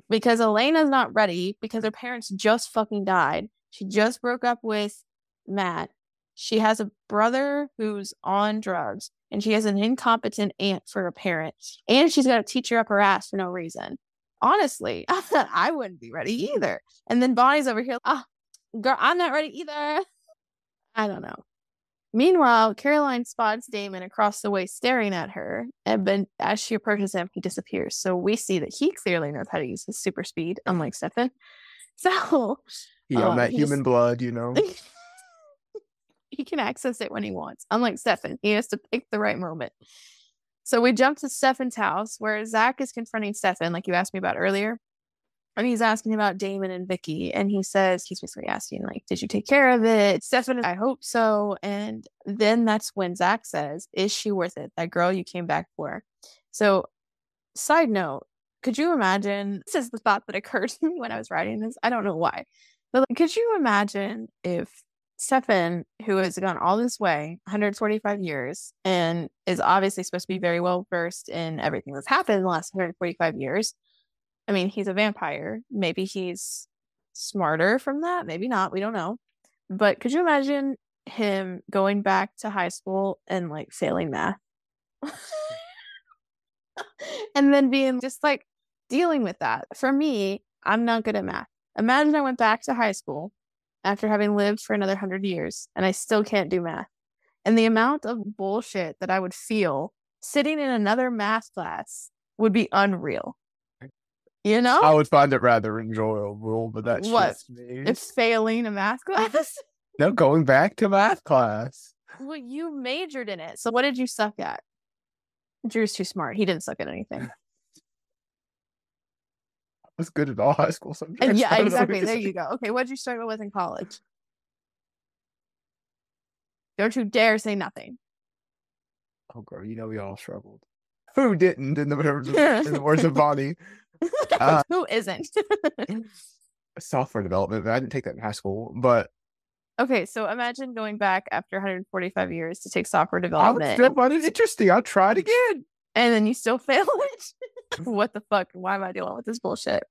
Because 0.09 0.39
Elena's 0.39 0.89
not 0.89 1.13
ready 1.13 1.57
because 1.59 1.83
her 1.83 1.91
parents 1.91 2.29
just 2.29 2.69
fucking 2.69 3.05
died. 3.05 3.49
She 3.71 3.85
just 3.85 4.21
broke 4.21 4.43
up 4.43 4.59
with 4.61 5.03
Matt. 5.47 5.89
She 6.39 6.59
has 6.59 6.79
a 6.79 6.91
brother 7.09 7.67
who's 7.79 8.13
on 8.23 8.59
drugs 8.59 9.09
and 9.31 9.41
she 9.41 9.53
has 9.53 9.65
an 9.65 9.79
incompetent 9.79 10.53
aunt 10.59 10.83
for 10.85 11.07
a 11.07 11.11
parent. 11.11 11.55
And 11.87 12.11
she's 12.13 12.27
got 12.27 12.39
a 12.39 12.43
teacher 12.43 12.77
up 12.77 12.89
her 12.89 12.99
ass 12.99 13.29
for 13.29 13.37
no 13.37 13.47
reason. 13.47 13.97
Honestly, 14.39 15.03
I 15.09 15.71
wouldn't 15.71 15.99
be 15.99 16.11
ready 16.11 16.51
either. 16.53 16.79
And 17.07 17.23
then 17.23 17.33
Bonnie's 17.33 17.67
over 17.67 17.81
here, 17.81 17.97
ah, 18.05 18.23
girl, 18.79 18.95
I'm 18.99 19.17
not 19.17 19.31
ready 19.31 19.49
either. 19.57 20.03
I 20.95 21.07
don't 21.07 21.23
know. 21.23 21.43
Meanwhile, 22.13 22.75
Caroline 22.75 23.25
spots 23.25 23.65
Damon 23.65 24.03
across 24.03 24.41
the 24.41 24.51
way 24.51 24.67
staring 24.67 25.13
at 25.13 25.31
her, 25.31 25.65
and 25.85 26.27
as 26.39 26.59
she 26.59 26.75
approaches 26.75 27.13
him, 27.13 27.29
he 27.33 27.41
disappears. 27.41 27.97
So 27.97 28.15
we 28.15 28.35
see 28.35 28.59
that 28.59 28.73
he 28.77 28.91
clearly 28.91 29.31
knows 29.31 29.47
how 29.51 29.57
to 29.57 29.65
use 29.65 29.85
his 29.85 29.99
super 29.99 30.23
speed, 30.23 30.59
unlike 30.67 30.93
Stefan. 30.93 31.31
So 31.99 32.59
He 33.09 33.15
on 33.15 33.31
Uh, 33.31 33.35
that 33.37 33.51
human 33.51 33.81
blood, 33.81 34.21
you 34.21 34.31
know. 34.31 34.53
He 36.37 36.45
can 36.45 36.59
access 36.59 37.01
it 37.01 37.11
when 37.11 37.23
he 37.23 37.31
wants. 37.31 37.65
Unlike 37.71 37.97
Stefan, 37.97 38.37
he 38.41 38.51
has 38.51 38.67
to 38.67 38.79
pick 38.91 39.07
the 39.11 39.19
right 39.19 39.37
moment. 39.37 39.73
So 40.63 40.81
we 40.81 40.91
jump 40.91 41.17
to 41.19 41.29
Stefan's 41.29 41.75
house 41.75 42.17
where 42.19 42.45
Zach 42.45 42.79
is 42.79 42.91
confronting 42.91 43.33
Stefan, 43.33 43.73
like 43.73 43.87
you 43.87 43.95
asked 43.95 44.13
me 44.13 44.19
about 44.19 44.37
earlier. 44.37 44.79
And 45.55 45.65
he's 45.65 45.81
asking 45.81 46.13
about 46.13 46.37
Damon 46.37 46.69
and 46.69 46.87
Vicki. 46.87 47.33
And 47.33 47.49
he 47.49 47.63
says, 47.63 48.05
he's 48.05 48.19
basically 48.19 48.47
asking, 48.47 48.83
like, 48.83 49.03
did 49.09 49.19
you 49.19 49.27
take 49.27 49.47
care 49.47 49.71
of 49.71 49.83
it? 49.83 50.23
Stefan, 50.23 50.63
I 50.63 50.75
hope 50.75 51.03
so. 51.03 51.57
And 51.63 52.05
then 52.27 52.63
that's 52.65 52.91
when 52.93 53.15
Zach 53.15 53.43
says, 53.43 53.87
Is 53.91 54.13
she 54.13 54.31
worth 54.31 54.55
it? 54.57 54.71
That 54.77 54.91
girl 54.91 55.11
you 55.11 55.23
came 55.23 55.47
back 55.47 55.67
for. 55.75 56.03
So, 56.51 56.85
side 57.55 57.89
note, 57.89 58.27
could 58.61 58.77
you 58.77 58.93
imagine? 58.93 59.63
This 59.65 59.85
is 59.85 59.89
the 59.89 59.97
thought 59.97 60.27
that 60.27 60.35
occurred 60.35 60.69
to 60.69 60.77
me 60.87 60.99
when 60.99 61.11
I 61.11 61.17
was 61.17 61.31
writing 61.31 61.59
this. 61.59 61.77
I 61.81 61.89
don't 61.89 62.03
know 62.03 62.15
why. 62.15 62.45
But 62.93 63.05
like, 63.09 63.17
could 63.17 63.35
you 63.35 63.55
imagine 63.57 64.27
if 64.43 64.69
Stefan, 65.17 65.83
who 66.05 66.17
has 66.17 66.37
gone 66.37 66.57
all 66.57 66.77
this 66.77 66.99
way, 66.99 67.39
145 67.45 68.21
years, 68.21 68.71
and 68.85 69.29
is 69.47 69.59
obviously 69.59 70.03
supposed 70.03 70.25
to 70.25 70.33
be 70.33 70.37
very 70.37 70.59
well 70.59 70.85
versed 70.91 71.27
in 71.27 71.59
everything 71.59 71.93
that's 71.95 72.07
happened 72.07 72.37
in 72.37 72.43
the 72.43 72.49
last 72.49 72.73
145 72.75 73.35
years. 73.35 73.73
I 74.47 74.51
mean, 74.51 74.69
he's 74.69 74.87
a 74.87 74.93
vampire. 74.93 75.61
Maybe 75.71 76.05
he's 76.05 76.67
smarter 77.13 77.79
from 77.79 78.01
that. 78.01 78.27
Maybe 78.27 78.47
not. 78.47 78.71
We 78.71 78.79
don't 78.79 78.93
know. 78.93 79.17
But 79.69 79.99
could 79.99 80.13
you 80.13 80.21
imagine 80.21 80.75
him 81.07 81.61
going 81.71 82.03
back 82.03 82.35
to 82.39 82.49
high 82.51 82.69
school 82.69 83.19
and 83.27 83.49
like 83.49 83.71
failing 83.71 84.11
math? 84.11 84.37
and 87.35 87.53
then 87.53 87.71
being 87.71 87.99
just 87.99 88.23
like 88.23 88.45
dealing 88.87 89.23
with 89.23 89.39
that. 89.39 89.65
For 89.75 89.91
me, 89.91 90.43
I'm 90.63 90.85
not 90.85 91.03
good 91.03 91.15
at 91.15 91.25
math. 91.25 91.47
Imagine 91.77 92.15
I 92.15 92.21
went 92.21 92.37
back 92.37 92.61
to 92.63 92.73
high 92.75 92.91
school 92.91 93.31
after 93.83 94.07
having 94.07 94.35
lived 94.35 94.59
for 94.61 94.73
another 94.73 94.95
hundred 94.95 95.23
years 95.25 95.67
and 95.75 95.85
I 95.85 95.91
still 95.91 96.23
can't 96.23 96.49
do 96.49 96.61
math. 96.61 96.87
And 97.45 97.57
the 97.57 97.65
amount 97.65 98.05
of 98.05 98.35
bullshit 98.37 98.97
that 98.99 99.09
I 99.09 99.19
would 99.19 99.33
feel 99.33 99.93
sitting 100.21 100.59
in 100.59 100.69
another 100.69 101.09
math 101.09 101.53
class 101.53 102.09
would 102.37 102.51
be 102.53 102.67
unreal. 102.71 103.37
You 104.43 104.61
know? 104.61 104.79
I 104.81 104.93
would 104.93 105.07
find 105.07 105.31
it 105.33 105.41
rather 105.41 105.79
enjoyable, 105.79 106.69
but 106.69 106.85
that's 106.85 107.07
What? 107.07 107.29
just 107.29 107.49
me. 107.49 107.83
if 107.85 107.97
failing 107.97 108.65
a 108.65 108.71
math 108.71 109.03
class. 109.05 109.55
no 109.99 110.11
going 110.11 110.45
back 110.45 110.75
to 110.77 110.89
math 110.89 111.23
class. 111.23 111.93
well, 112.19 112.37
you 112.37 112.75
majored 112.75 113.29
in 113.29 113.39
it. 113.39 113.59
So 113.59 113.71
what 113.71 113.81
did 113.83 113.97
you 113.97 114.07
suck 114.07 114.39
at? 114.39 114.61
Drew's 115.67 115.93
too 115.93 116.03
smart. 116.05 116.37
He 116.37 116.45
didn't 116.45 116.63
suck 116.63 116.77
at 116.79 116.87
anything. 116.87 117.29
Was 119.97 120.09
good 120.11 120.29
at 120.29 120.39
all 120.39 120.53
high 120.53 120.69
school 120.69 120.91
And 120.91 120.97
subjects. 120.97 121.39
yeah, 121.39 121.47
I 121.51 121.57
don't 121.57 121.59
know 121.59 121.65
exactly. 121.81 122.01
There 122.01 122.15
you 122.17 122.33
go. 122.33 122.47
Okay, 122.53 122.69
what 122.71 122.83
did 122.83 122.91
you 122.91 122.95
struggle 122.97 123.25
with 123.27 123.41
in 123.41 123.49
college? 123.51 123.99
Don't 126.77 126.95
you 126.95 127.03
dare 127.05 127.37
say 127.39 127.55
nothing. 127.55 127.97
Oh, 129.35 129.41
girl, 129.41 129.65
you 129.65 129.75
know 129.75 129.87
we 129.87 129.97
all 129.97 130.15
struggled. 130.17 130.61
Who 131.15 131.35
didn't? 131.35 131.77
In 131.79 131.89
the 131.89 131.95
words 131.95 132.29
of, 132.29 132.35
in 132.35 132.73
the 132.73 132.81
words 132.81 133.03
of 133.03 133.13
Bonnie, 133.15 133.55
Uh, 134.39 134.61
Who 134.69 134.85
isn't? 134.87 135.27
software 136.79 137.23
development. 137.23 137.65
I 137.67 137.79
didn't 137.79 137.91
take 137.91 138.03
that 138.05 138.13
in 138.13 138.21
high 138.21 138.31
school, 138.33 138.71
but 138.75 139.09
okay, 139.79 140.05
so 140.05 140.29
imagine 140.29 140.75
going 140.75 140.97
back 140.99 141.27
after 141.31 141.57
145 141.57 142.31
years 142.31 142.59
to 142.59 142.69
take 142.69 142.85
software 142.85 143.19
development. 143.19 143.47
I 143.47 143.51
would 143.53 143.59
development, 143.75 143.95
still 143.95 143.95
find 143.95 144.13
it 144.13 144.27
interesting. 144.27 144.69
I'll 144.69 144.83
try 144.83 145.13
it 145.13 145.17
again. 145.17 145.65
and 145.95 146.13
then 146.13 146.27
you 146.27 146.35
still 146.35 146.59
fail 146.59 146.85
it. 146.87 147.23
what 147.83 148.13
the 148.13 148.21
fuck? 148.29 148.49
Why 148.53 148.75
am 148.75 148.83
I 148.83 148.91
dealing 148.91 149.15
with 149.15 149.25
this 149.25 149.39
bullshit? 149.39 149.83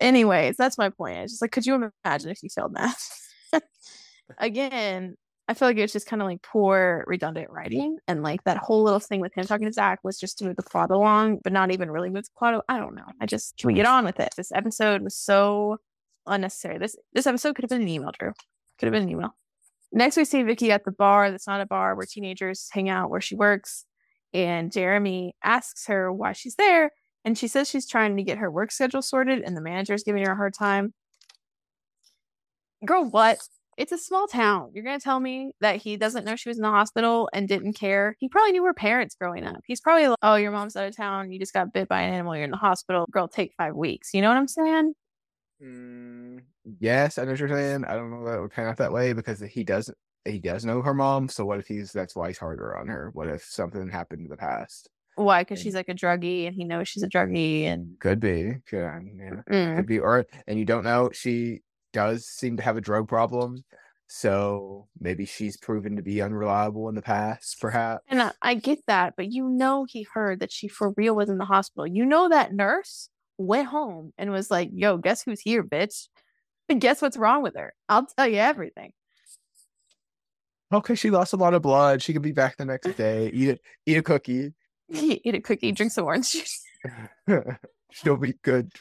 Anyways, 0.00 0.56
that's 0.56 0.78
my 0.78 0.88
point. 0.88 1.18
It's 1.18 1.32
just 1.32 1.42
like, 1.42 1.52
could 1.52 1.66
you 1.66 1.90
imagine 2.04 2.30
if 2.30 2.42
you 2.42 2.48
failed 2.48 2.72
math? 2.72 3.30
Again, 4.38 5.16
I 5.48 5.54
feel 5.54 5.68
like 5.68 5.76
it's 5.76 5.92
just 5.92 6.06
kind 6.06 6.22
of 6.22 6.28
like 6.28 6.42
poor, 6.42 7.04
redundant 7.06 7.50
writing, 7.50 7.98
and 8.08 8.22
like 8.22 8.44
that 8.44 8.56
whole 8.56 8.82
little 8.82 9.00
thing 9.00 9.20
with 9.20 9.34
him 9.34 9.44
talking 9.44 9.66
to 9.66 9.72
Zach 9.72 9.98
was 10.02 10.18
just 10.18 10.38
to 10.38 10.44
move 10.44 10.56
the 10.56 10.62
plot 10.62 10.90
along, 10.90 11.40
but 11.44 11.52
not 11.52 11.70
even 11.70 11.90
really 11.90 12.08
move 12.08 12.24
the 12.24 12.30
plot. 12.38 12.54
al- 12.54 12.64
I 12.68 12.78
don't 12.78 12.94
know. 12.94 13.04
I 13.20 13.26
just 13.26 13.56
can 13.58 13.68
we 13.68 13.74
get 13.74 13.86
on 13.86 14.04
with 14.04 14.20
it? 14.20 14.30
This 14.36 14.52
episode 14.52 15.02
was 15.02 15.16
so 15.16 15.78
unnecessary. 16.26 16.78
This 16.78 16.96
this 17.12 17.26
episode 17.26 17.54
could 17.54 17.64
have 17.64 17.70
been 17.70 17.82
an 17.82 17.88
email, 17.88 18.12
Drew. 18.18 18.32
Could 18.78 18.86
have 18.86 18.92
been 18.92 19.02
an 19.02 19.10
email. 19.10 19.34
Next, 19.92 20.16
we 20.16 20.24
see 20.24 20.42
Vicki 20.42 20.72
at 20.72 20.84
the 20.84 20.92
bar. 20.92 21.30
That's 21.30 21.46
not 21.46 21.60
a 21.60 21.66
bar 21.66 21.94
where 21.94 22.06
teenagers 22.06 22.68
hang 22.72 22.88
out, 22.88 23.10
where 23.10 23.20
she 23.20 23.34
works. 23.34 23.84
And 24.34 24.72
Jeremy 24.72 25.34
asks 25.42 25.86
her 25.86 26.12
why 26.12 26.32
she's 26.32 26.54
there, 26.56 26.90
and 27.24 27.36
she 27.36 27.48
says 27.48 27.68
she's 27.68 27.88
trying 27.88 28.16
to 28.16 28.22
get 28.22 28.38
her 28.38 28.50
work 28.50 28.72
schedule 28.72 29.02
sorted, 29.02 29.42
and 29.42 29.56
the 29.56 29.60
manager's 29.60 30.02
giving 30.04 30.24
her 30.24 30.32
a 30.32 30.36
hard 30.36 30.54
time. 30.54 30.94
Girl, 32.84 33.04
what? 33.08 33.38
It's 33.78 33.92
a 33.92 33.98
small 33.98 34.26
town. 34.26 34.70
You're 34.74 34.84
gonna 34.84 35.00
tell 35.00 35.18
me 35.20 35.52
that 35.60 35.76
he 35.76 35.96
doesn't 35.96 36.24
know 36.24 36.36
she 36.36 36.48
was 36.50 36.58
in 36.58 36.62
the 36.62 36.68
hospital 36.70 37.30
and 37.32 37.48
didn't 37.48 37.72
care? 37.74 38.16
He 38.18 38.28
probably 38.28 38.52
knew 38.52 38.64
her 38.64 38.74
parents 38.74 39.14
growing 39.14 39.44
up. 39.46 39.60
He's 39.66 39.80
probably 39.80 40.08
like, 40.08 40.18
"Oh, 40.22 40.34
your 40.36 40.50
mom's 40.50 40.76
out 40.76 40.86
of 40.88 40.96
town. 40.96 41.32
You 41.32 41.38
just 41.38 41.54
got 41.54 41.72
bit 41.72 41.88
by 41.88 42.02
an 42.02 42.12
animal. 42.12 42.34
You're 42.36 42.44
in 42.44 42.50
the 42.50 42.56
hospital. 42.58 43.06
Girl, 43.10 43.28
take 43.28 43.54
five 43.56 43.74
weeks." 43.74 44.12
You 44.12 44.20
know 44.20 44.28
what 44.28 44.36
I'm 44.36 44.48
saying? 44.48 44.94
Mm, 45.62 46.42
yes, 46.80 47.18
I 47.18 47.24
know 47.24 47.30
what 47.32 47.40
you're 47.40 47.48
saying. 47.48 47.84
I 47.84 47.94
don't 47.94 48.10
know 48.10 48.24
that 48.24 48.38
it 48.38 48.40
would 48.42 48.50
pan 48.50 48.66
out 48.66 48.76
that 48.78 48.92
way 48.92 49.12
because 49.12 49.40
he 49.40 49.64
doesn't. 49.64 49.96
He 50.24 50.38
does 50.38 50.64
know 50.64 50.82
her 50.82 50.94
mom. 50.94 51.28
So 51.28 51.44
what 51.44 51.58
if 51.58 51.66
he's 51.66 51.92
that's 51.92 52.14
why 52.14 52.28
he's 52.28 52.38
harder 52.38 52.76
on 52.76 52.88
her? 52.88 53.10
What 53.12 53.28
if 53.28 53.42
something 53.42 53.88
happened 53.88 54.22
in 54.22 54.28
the 54.28 54.36
past? 54.36 54.88
Why? 55.16 55.42
Because 55.42 55.60
she's 55.60 55.74
like 55.74 55.88
a 55.88 55.94
druggie, 55.94 56.46
and 56.46 56.54
he 56.54 56.64
knows 56.64 56.88
she's 56.88 57.02
a 57.02 57.08
druggie, 57.08 57.64
and 57.64 57.98
Could 58.00 58.20
be. 58.20 58.54
Could, 58.66 58.78
yeah. 58.78 59.42
Mm. 59.50 59.76
Could 59.76 59.86
be. 59.86 59.98
Or 59.98 60.24
and 60.46 60.58
you 60.58 60.64
don't 60.64 60.84
know. 60.84 61.10
She 61.12 61.60
does 61.92 62.26
seem 62.26 62.56
to 62.56 62.62
have 62.62 62.76
a 62.76 62.80
drug 62.80 63.08
problem. 63.08 63.64
So 64.08 64.88
maybe 65.00 65.24
she's 65.24 65.56
proven 65.56 65.96
to 65.96 66.02
be 66.02 66.20
unreliable 66.20 66.90
in 66.90 66.94
the 66.94 67.00
past, 67.02 67.58
perhaps. 67.60 68.04
And 68.08 68.20
I, 68.20 68.32
I 68.42 68.54
get 68.54 68.80
that, 68.86 69.14
but 69.16 69.32
you 69.32 69.48
know 69.48 69.86
he 69.88 70.06
heard 70.12 70.40
that 70.40 70.52
she 70.52 70.68
for 70.68 70.92
real 70.98 71.16
was 71.16 71.30
in 71.30 71.38
the 71.38 71.46
hospital. 71.46 71.86
You 71.86 72.04
know 72.04 72.28
that 72.28 72.52
nurse 72.52 73.08
went 73.38 73.68
home 73.68 74.12
and 74.18 74.30
was 74.30 74.50
like, 74.50 74.68
"Yo, 74.72 74.98
guess 74.98 75.22
who's 75.22 75.40
here, 75.40 75.64
bitch?" 75.64 76.08
And 76.68 76.80
guess 76.80 77.00
what's 77.00 77.16
wrong 77.16 77.42
with 77.42 77.56
her? 77.56 77.72
I'll 77.88 78.06
tell 78.06 78.28
you 78.28 78.36
everything. 78.36 78.92
Okay, 80.72 80.94
she 80.94 81.10
lost 81.10 81.32
a 81.32 81.36
lot 81.36 81.54
of 81.54 81.62
blood. 81.62 82.02
She 82.02 82.12
could 82.12 82.22
be 82.22 82.32
back 82.32 82.56
the 82.56 82.64
next 82.64 82.96
day. 82.96 83.28
Eat 83.34 83.48
it. 83.50 83.60
Eat 83.86 83.98
a 83.98 84.02
cookie. 84.02 84.52
Eat 84.88 85.34
a 85.34 85.40
cookie, 85.40 85.72
drink 85.72 85.92
some 85.92 86.04
orange 86.04 86.30
juice. 86.30 86.62
She'll 87.92 88.16
be 88.16 88.34
good. 88.42 88.72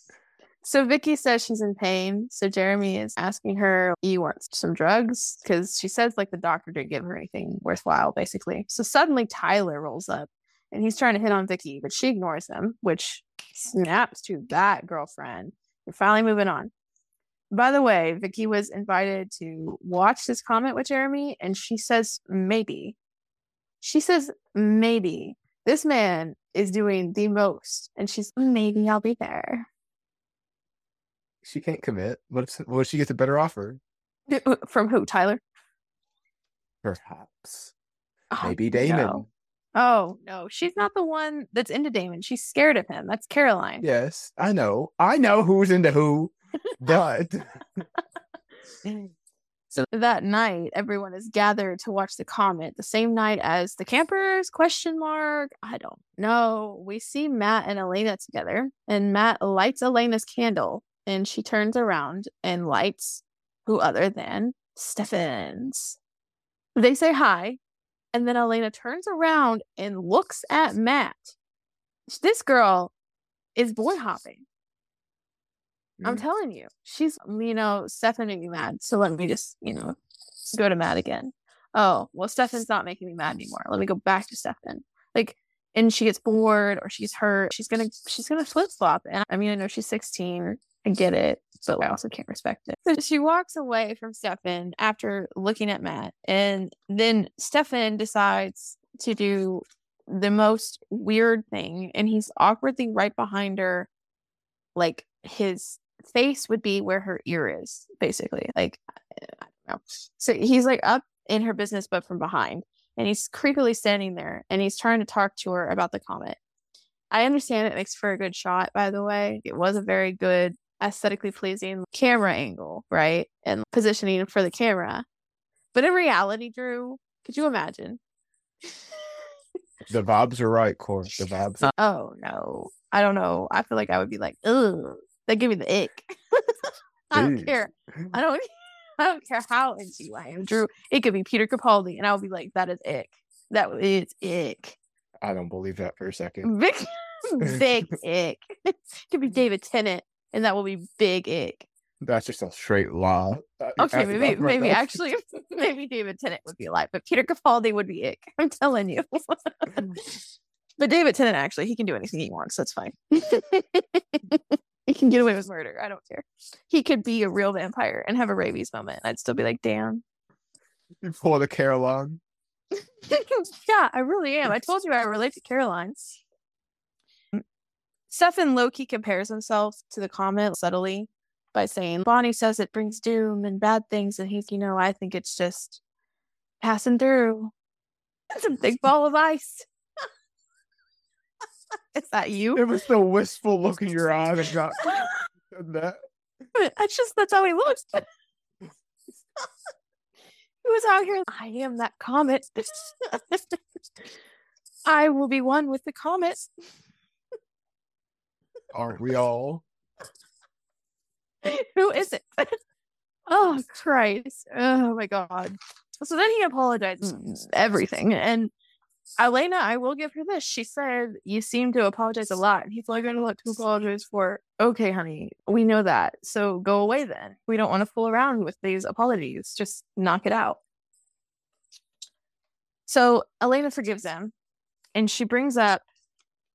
So 0.64 0.86
Vicki 0.86 1.16
says 1.16 1.44
she's 1.44 1.62
in 1.62 1.74
pain. 1.74 2.28
So 2.30 2.48
Jeremy 2.48 2.98
is 2.98 3.14
asking 3.18 3.58
her, 3.58 3.96
"You 4.02 4.22
want 4.22 4.38
some 4.54 4.74
drugs?" 4.74 5.38
Because 5.42 5.78
she 5.78 5.88
says 5.88 6.14
like 6.18 6.32
the 6.32 6.38
doctor 6.38 6.72
didn't 6.72 6.92
give 6.92 7.04
her 7.04 7.18
anything 7.18 7.58
worthwhile, 7.62 8.12
basically. 8.12 8.66
So 8.70 8.84
suddenly 8.84 9.26
Tyler 9.26 9.82
rolls 9.82 10.08
up, 10.08 10.30
and 10.72 10.84
he's 10.84 10.98
trying 10.98 11.16
to 11.16 11.20
hit 11.20 11.32
on 11.32 11.48
Vicki, 11.48 11.80
but 11.82 11.92
she 11.92 12.10
ignores 12.10 12.48
him, 12.48 12.76
which 12.82 13.24
snaps 13.54 14.22
to 14.22 14.46
that 14.50 14.86
girlfriend. 14.86 15.54
We're 15.86 15.94
finally 15.94 16.22
moving 16.22 16.48
on. 16.48 16.72
By 17.52 17.72
the 17.72 17.82
way, 17.82 18.14
Vicki 18.14 18.48
was 18.48 18.70
invited 18.70 19.32
to 19.40 19.78
watch 19.82 20.26
this 20.26 20.42
comment 20.42 20.76
with 20.76 20.88
Jeremy, 20.88 21.36
and 21.42 21.56
she 21.58 21.78
says 21.78 22.20
maybe. 22.30 22.96
She 23.82 24.00
says 24.00 24.32
maybe 24.56 25.36
this 25.66 25.84
man 25.86 26.36
is 26.54 26.72
doing 26.72 27.14
the 27.14 27.28
most, 27.28 27.90
and 27.98 28.10
she's 28.10 28.32
maybe 28.38 28.88
I'll 28.88 29.02
be 29.02 29.18
there. 29.20 29.68
She 31.44 31.60
can't 31.60 31.82
commit. 31.82 32.20
What 32.30 32.44
if, 32.44 32.68
what 32.68 32.82
if 32.82 32.88
she 32.88 32.98
gets 32.98 33.10
a 33.12 33.16
better 33.16 33.38
offer? 33.40 33.80
From 34.68 34.88
who? 34.90 35.06
Tyler? 35.06 35.42
Perhaps. 36.84 37.74
Oh, 38.32 38.42
Maybe 38.46 38.70
Damon. 38.70 38.98
no. 38.98 39.28
Oh 39.74 40.18
no, 40.26 40.48
she's 40.50 40.74
not 40.76 40.92
the 40.96 41.04
one 41.04 41.48
that's 41.54 41.72
into 41.72 41.90
Damon. 41.90 42.22
She's 42.22 42.44
scared 42.44 42.76
of 42.78 42.88
him. 42.88 43.08
That's 43.08 43.26
Caroline. 43.28 43.82
Yes, 43.84 44.32
I 44.38 44.52
know. 44.52 44.92
I 45.00 45.18
know 45.18 45.44
who's 45.44 45.72
into 45.72 45.92
who. 45.92 46.32
But 46.80 47.34
So 49.72 49.86
that 49.94 50.26
night, 50.26 50.72
everyone 50.74 51.14
is 51.14 51.30
gathered 51.32 51.80
to 51.86 51.94
watch 51.94 52.18
the 52.18 52.26
comet. 52.26 52.76
The 52.76 52.84
same 52.84 53.14
night 53.14 53.40
as 53.42 53.76
the 53.76 53.86
campers? 53.86 54.50
Question 54.50 55.00
mark. 55.00 55.52
I 55.64 55.78
don't 55.78 56.02
know. 56.18 56.84
We 56.86 57.00
see 57.00 57.30
Matt 57.30 57.70
and 57.70 57.80
Elena 57.80 58.18
together, 58.18 58.70
and 58.90 59.14
Matt 59.14 59.42
lights 59.42 59.82
Elena's 59.82 60.26
candle, 60.26 60.84
and 61.08 61.26
she 61.26 61.42
turns 61.42 61.78
around 61.78 62.26
and 62.44 62.68
lights 62.68 63.24
who 63.66 63.80
other 63.80 64.10
than 64.10 64.56
Stefan's. 64.76 65.98
They 66.76 66.94
say 66.94 67.14
hi, 67.14 67.60
and 68.14 68.28
then 68.28 68.36
Elena 68.36 68.72
turns 68.72 69.08
around 69.08 69.64
and 69.78 70.04
looks 70.04 70.44
at 70.50 70.76
Matt. 70.76 71.16
This 72.22 72.42
girl 72.42 72.92
is 73.56 73.72
boy 73.72 73.96
hopping. 73.96 74.48
I'm 76.04 76.16
Mm. 76.16 76.22
telling 76.22 76.52
you, 76.52 76.68
she's, 76.84 77.18
you 77.28 77.54
know, 77.54 77.86
Stefan 77.88 78.28
made 78.28 78.40
me 78.40 78.50
mad. 78.50 78.82
So 78.82 78.98
let 78.98 79.12
me 79.14 79.28
just, 79.28 79.58
you 79.62 79.74
know, 79.74 79.96
go 80.58 80.68
to 80.70 80.76
Matt 80.76 80.98
again. 80.98 81.34
Oh, 81.74 82.10
well, 82.14 82.28
Stefan's 82.28 82.68
not 82.70 82.86
making 82.86 83.08
me 83.08 83.14
mad 83.14 83.36
anymore. 83.36 83.64
Let 83.70 83.80
me 83.80 83.86
go 83.86 83.96
back 83.96 84.28
to 84.28 84.36
Stefan. 84.36 84.84
Like, 85.16 85.36
and 85.76 85.94
she 85.94 86.06
gets 86.06 86.20
bored 86.20 86.80
or 86.82 86.90
she's 86.90 87.14
hurt. 87.14 87.54
She's 87.54 87.68
gonna, 87.68 87.86
she's 88.08 88.28
gonna 88.28 88.44
flip 88.46 88.70
flop. 88.78 89.04
And 89.10 89.24
I 89.30 89.38
mean, 89.38 89.52
I 89.52 89.56
know 89.56 89.68
she's 89.68 89.88
16. 89.88 90.58
I 90.86 90.90
get 90.90 91.14
it, 91.14 91.40
but 91.68 91.84
I 91.84 91.90
also 91.90 92.10
can't 92.10 92.28
respect 92.28 92.68
it. 92.68 92.76
So 92.88 92.96
she 93.00 93.20
walks 93.20 93.56
away 93.56 93.96
from 94.00 94.14
Stefan 94.14 94.74
after 94.80 95.30
looking 95.36 95.70
at 95.70 95.82
Matt, 95.82 96.16
and 96.26 96.74
then 96.90 97.30
Stefan 97.38 97.98
decides 97.98 98.78
to 99.02 99.14
do 99.14 99.62
the 100.08 100.32
most 100.32 100.84
weird 100.90 101.46
thing, 101.52 101.92
and 101.94 102.10
he's 102.10 102.32
awkwardly 102.36 102.90
right 102.90 103.16
behind 103.16 103.60
her, 103.60 103.88
like 104.76 105.06
his 105.22 105.78
face 106.08 106.48
would 106.50 106.62
be 106.62 106.82
where 106.82 107.00
her 107.00 107.20
ear 107.26 107.60
is, 107.62 107.86
basically. 108.00 108.50
Like, 108.56 108.80
I 108.90 109.26
don't 109.68 109.76
know. 109.78 109.82
So 110.18 110.34
he's 110.34 110.66
like 110.66 110.82
up 110.84 111.04
in 111.30 111.42
her 111.44 111.54
business, 111.54 111.88
but 111.88 112.06
from 112.06 112.20
behind, 112.20 112.64
and 112.98 113.08
he's 113.08 113.28
creepily 113.30 113.76
standing 113.76 114.16
there, 114.16 114.44
and 114.50 114.62
he's 114.62 114.78
trying 114.78 115.00
to 115.00 115.06
talk 115.06 115.36
to 115.38 115.52
her 115.52 115.68
about 115.70 115.92
the 115.92 116.00
comet. 116.00 116.38
I 117.10 117.26
understand 117.26 117.68
it 117.68 117.76
makes 117.76 117.96
for 117.96 118.12
a 118.12 118.18
good 118.18 118.36
shot, 118.36 118.70
by 118.74 118.92
the 118.92 119.04
way. 119.04 119.42
It 119.44 119.56
was 119.58 119.76
a 119.76 119.82
very 119.82 120.12
good, 120.14 120.56
aesthetically 120.82 121.32
pleasing 121.32 121.84
camera 121.94 122.34
angle, 122.34 122.86
right? 122.92 123.28
And 123.46 123.64
positioning 123.72 124.26
for 124.28 124.42
the 124.44 124.52
camera. 124.52 125.04
But 125.74 125.84
in 125.86 125.94
reality, 125.94 126.50
Drew, 126.50 126.98
could 127.26 127.36
you 127.38 127.48
imagine? 127.48 128.00
the 129.90 130.04
vibes 130.04 130.40
are 130.40 130.50
right, 130.50 130.78
Kore. 130.78 131.04
The 131.04 131.26
vibes. 131.26 131.64
Are- 131.64 131.72
Oh 131.78 132.14
no. 132.18 132.70
I 132.92 133.02
don't 133.02 133.16
know. 133.16 133.48
I 133.52 133.64
feel 133.64 133.78
like 133.78 133.90
I 133.90 133.98
would 134.00 134.10
be 134.10 134.18
like, 134.18 134.36
ugh. 134.44 134.96
That 135.32 135.38
give 135.38 135.48
me 135.50 135.56
the 135.56 135.84
ick. 135.84 136.04
I 137.12 137.22
don't 137.22 137.46
care. 137.46 137.72
I 138.14 138.20
don't 138.20 138.42
I 139.00 139.06
don't 139.06 139.26
care 139.26 139.40
how 139.50 139.76
into 139.76 140.04
you 140.04 140.14
I 140.16 140.28
am, 140.28 140.44
Drew. 140.44 140.68
It 140.92 141.00
could 141.00 141.14
be 141.14 141.24
Peter 141.24 141.48
Capaldi, 141.48 141.98
and 141.98 142.06
I 142.06 142.12
would 142.12 142.22
be 142.22 142.28
like, 142.28 142.52
that 142.54 142.70
is 142.70 142.80
ick. 142.86 143.10
That 143.52 143.70
is 143.82 144.14
ick. 144.22 144.78
I 145.22 145.34
don't 145.34 145.48
believe 145.48 145.78
that 145.78 145.98
for 145.98 146.10
a 146.10 146.14
second. 146.14 146.60
Big 146.60 146.76
big 147.60 147.88
ick. 148.06 148.40
It 148.66 148.76
could 149.10 149.22
be 149.22 149.30
David 149.30 149.62
Tennant, 149.62 150.04
and 150.34 150.44
that 150.44 150.54
will 150.54 150.64
be 150.64 150.86
big 151.00 151.30
ick. 151.30 151.66
That's 152.02 152.26
just 152.26 152.42
a 152.42 152.52
straight 152.52 152.92
lie. 152.92 153.38
Uh, 153.62 153.70
Okay, 153.80 153.98
after 154.00 154.08
maybe 154.08 154.36
that, 154.36 154.42
maybe 154.42 154.70
actually 154.70 155.16
maybe 155.50 155.88
David 155.88 156.20
Tennant 156.20 156.42
would 156.46 156.58
be 156.58 156.66
alive, 156.66 156.90
but 156.92 157.06
Peter 157.06 157.24
Capaldi 157.24 157.72
would 157.72 157.88
be 157.88 158.06
ick. 158.06 158.20
I'm 158.38 158.50
telling 158.50 158.90
you. 158.90 159.04
but 160.78 160.90
David 160.90 161.16
Tennant 161.16 161.38
actually 161.38 161.68
he 161.68 161.76
can 161.78 161.86
do 161.86 161.96
anything 161.96 162.20
he 162.20 162.30
wants. 162.30 162.58
That's 162.58 162.74
fine. 162.74 162.92
He 164.86 164.94
can 164.94 165.10
get 165.10 165.22
away 165.22 165.36
with 165.36 165.48
murder. 165.48 165.80
I 165.82 165.88
don't 165.88 166.06
care. 166.08 166.24
He 166.68 166.84
could 166.84 167.04
be 167.04 167.24
a 167.24 167.30
real 167.30 167.54
vampire 167.54 168.04
and 168.08 168.18
have 168.18 168.30
a 168.30 168.36
rabies 168.36 168.74
moment. 168.74 169.02
I'd 169.04 169.20
still 169.20 169.34
be 169.34 169.44
like, 169.44 169.62
damn. 169.62 170.04
You 171.02 171.14
pull 171.14 171.40
the 171.40 171.48
Caroline. 171.48 172.20
yeah, 173.10 173.90
I 173.94 174.00
really 174.00 174.38
am. 174.38 174.52
I 174.52 174.60
told 174.60 174.84
you 174.84 174.92
I 174.92 175.04
relate 175.04 175.34
to 175.36 175.42
Caroline. 175.42 175.94
Stefan 178.10 178.56
Loki 178.56 178.86
compares 178.86 179.30
himself 179.30 179.78
to 179.92 180.02
the 180.02 180.10
comet 180.10 180.58
subtly 180.58 181.08
by 181.54 181.66
saying, 181.66 182.04
Bonnie 182.04 182.34
says 182.34 182.60
it 182.60 182.74
brings 182.74 183.00
doom 183.00 183.46
and 183.46 183.58
bad 183.58 183.84
things, 183.90 184.20
and 184.20 184.30
he's, 184.30 184.52
you 184.52 184.58
know, 184.58 184.78
I 184.78 184.92
think 184.92 185.16
it's 185.16 185.36
just 185.36 185.82
passing 186.62 187.00
through. 187.00 187.52
It's 188.34 188.46
a 188.46 188.52
big 188.52 188.80
ball 188.82 189.06
of 189.06 189.14
ice. 189.14 189.66
Is 191.96 192.10
that 192.12 192.30
you? 192.32 192.58
It 192.58 192.68
was 192.68 192.86
the 192.86 193.00
wistful 193.00 193.62
look 193.62 193.82
in 193.82 193.90
your 193.90 194.12
eye 194.12 194.34
that 194.36 194.54
got 194.54 194.72
that. 195.52 195.96
That's 196.78 196.96
just 196.96 197.16
that's 197.16 197.34
how 197.34 197.46
he 197.46 197.54
looks. 197.54 197.86
he 198.62 198.68
was 200.66 200.84
out 200.90 201.04
here. 201.04 201.24
I 201.40 201.48
am 201.48 201.78
that 201.78 201.94
comet. 202.00 202.46
I 204.86 205.10
will 205.10 205.28
be 205.28 205.42
one 205.42 205.70
with 205.70 205.84
the 205.84 205.94
comet. 205.94 206.40
Aren't 208.74 209.02
we 209.02 209.16
all? 209.16 209.64
Who 211.76 211.92
is 211.92 212.14
it? 212.14 212.24
oh 213.30 213.62
Christ! 213.68 214.48
Oh 214.56 214.96
my 214.96 215.08
God! 215.08 215.58
So 216.04 216.16
then 216.16 216.30
he 216.32 216.44
apologizes 216.44 217.14
mm. 217.14 217.50
everything, 217.54 218.14
and 218.14 218.50
Elena, 219.20 219.58
I 219.58 219.78
will 219.78 219.96
give 219.96 220.14
her 220.14 220.24
this. 220.26 220.44
She 220.44 220.64
said, 220.64 221.16
"You 221.24 221.42
seem 221.42 221.74
to 221.74 221.86
apologize 221.86 222.32
a 222.32 222.36
lot," 222.36 222.64
and 222.64 222.74
he's 222.74 222.90
like, 222.90 223.04
"I 223.04 223.08
don't 223.08 223.18
know 223.18 223.22
what 223.24 223.38
to 223.40 223.52
apologize 223.52 224.04
for." 224.04 224.42
Okay, 224.60 224.92
honey, 224.92 225.32
we 225.48 225.64
know 225.64 225.84
that. 225.84 226.16
So 226.24 226.60
go 226.60 226.82
away 226.82 227.04
then. 227.04 227.38
We 227.48 227.58
don't 227.58 227.70
want 227.70 227.82
to 227.82 227.86
fool 227.86 228.08
around 228.08 228.44
with 228.46 228.58
these 228.62 228.86
apologies. 228.86 229.54
Just 229.58 229.84
knock 229.98 230.26
it 230.26 230.32
out. 230.32 230.60
So 232.86 233.24
Elena 233.42 233.72
forgives 233.72 234.06
him, 234.06 234.34
and 234.94 235.10
she 235.10 235.24
brings 235.24 235.58
up 235.58 235.84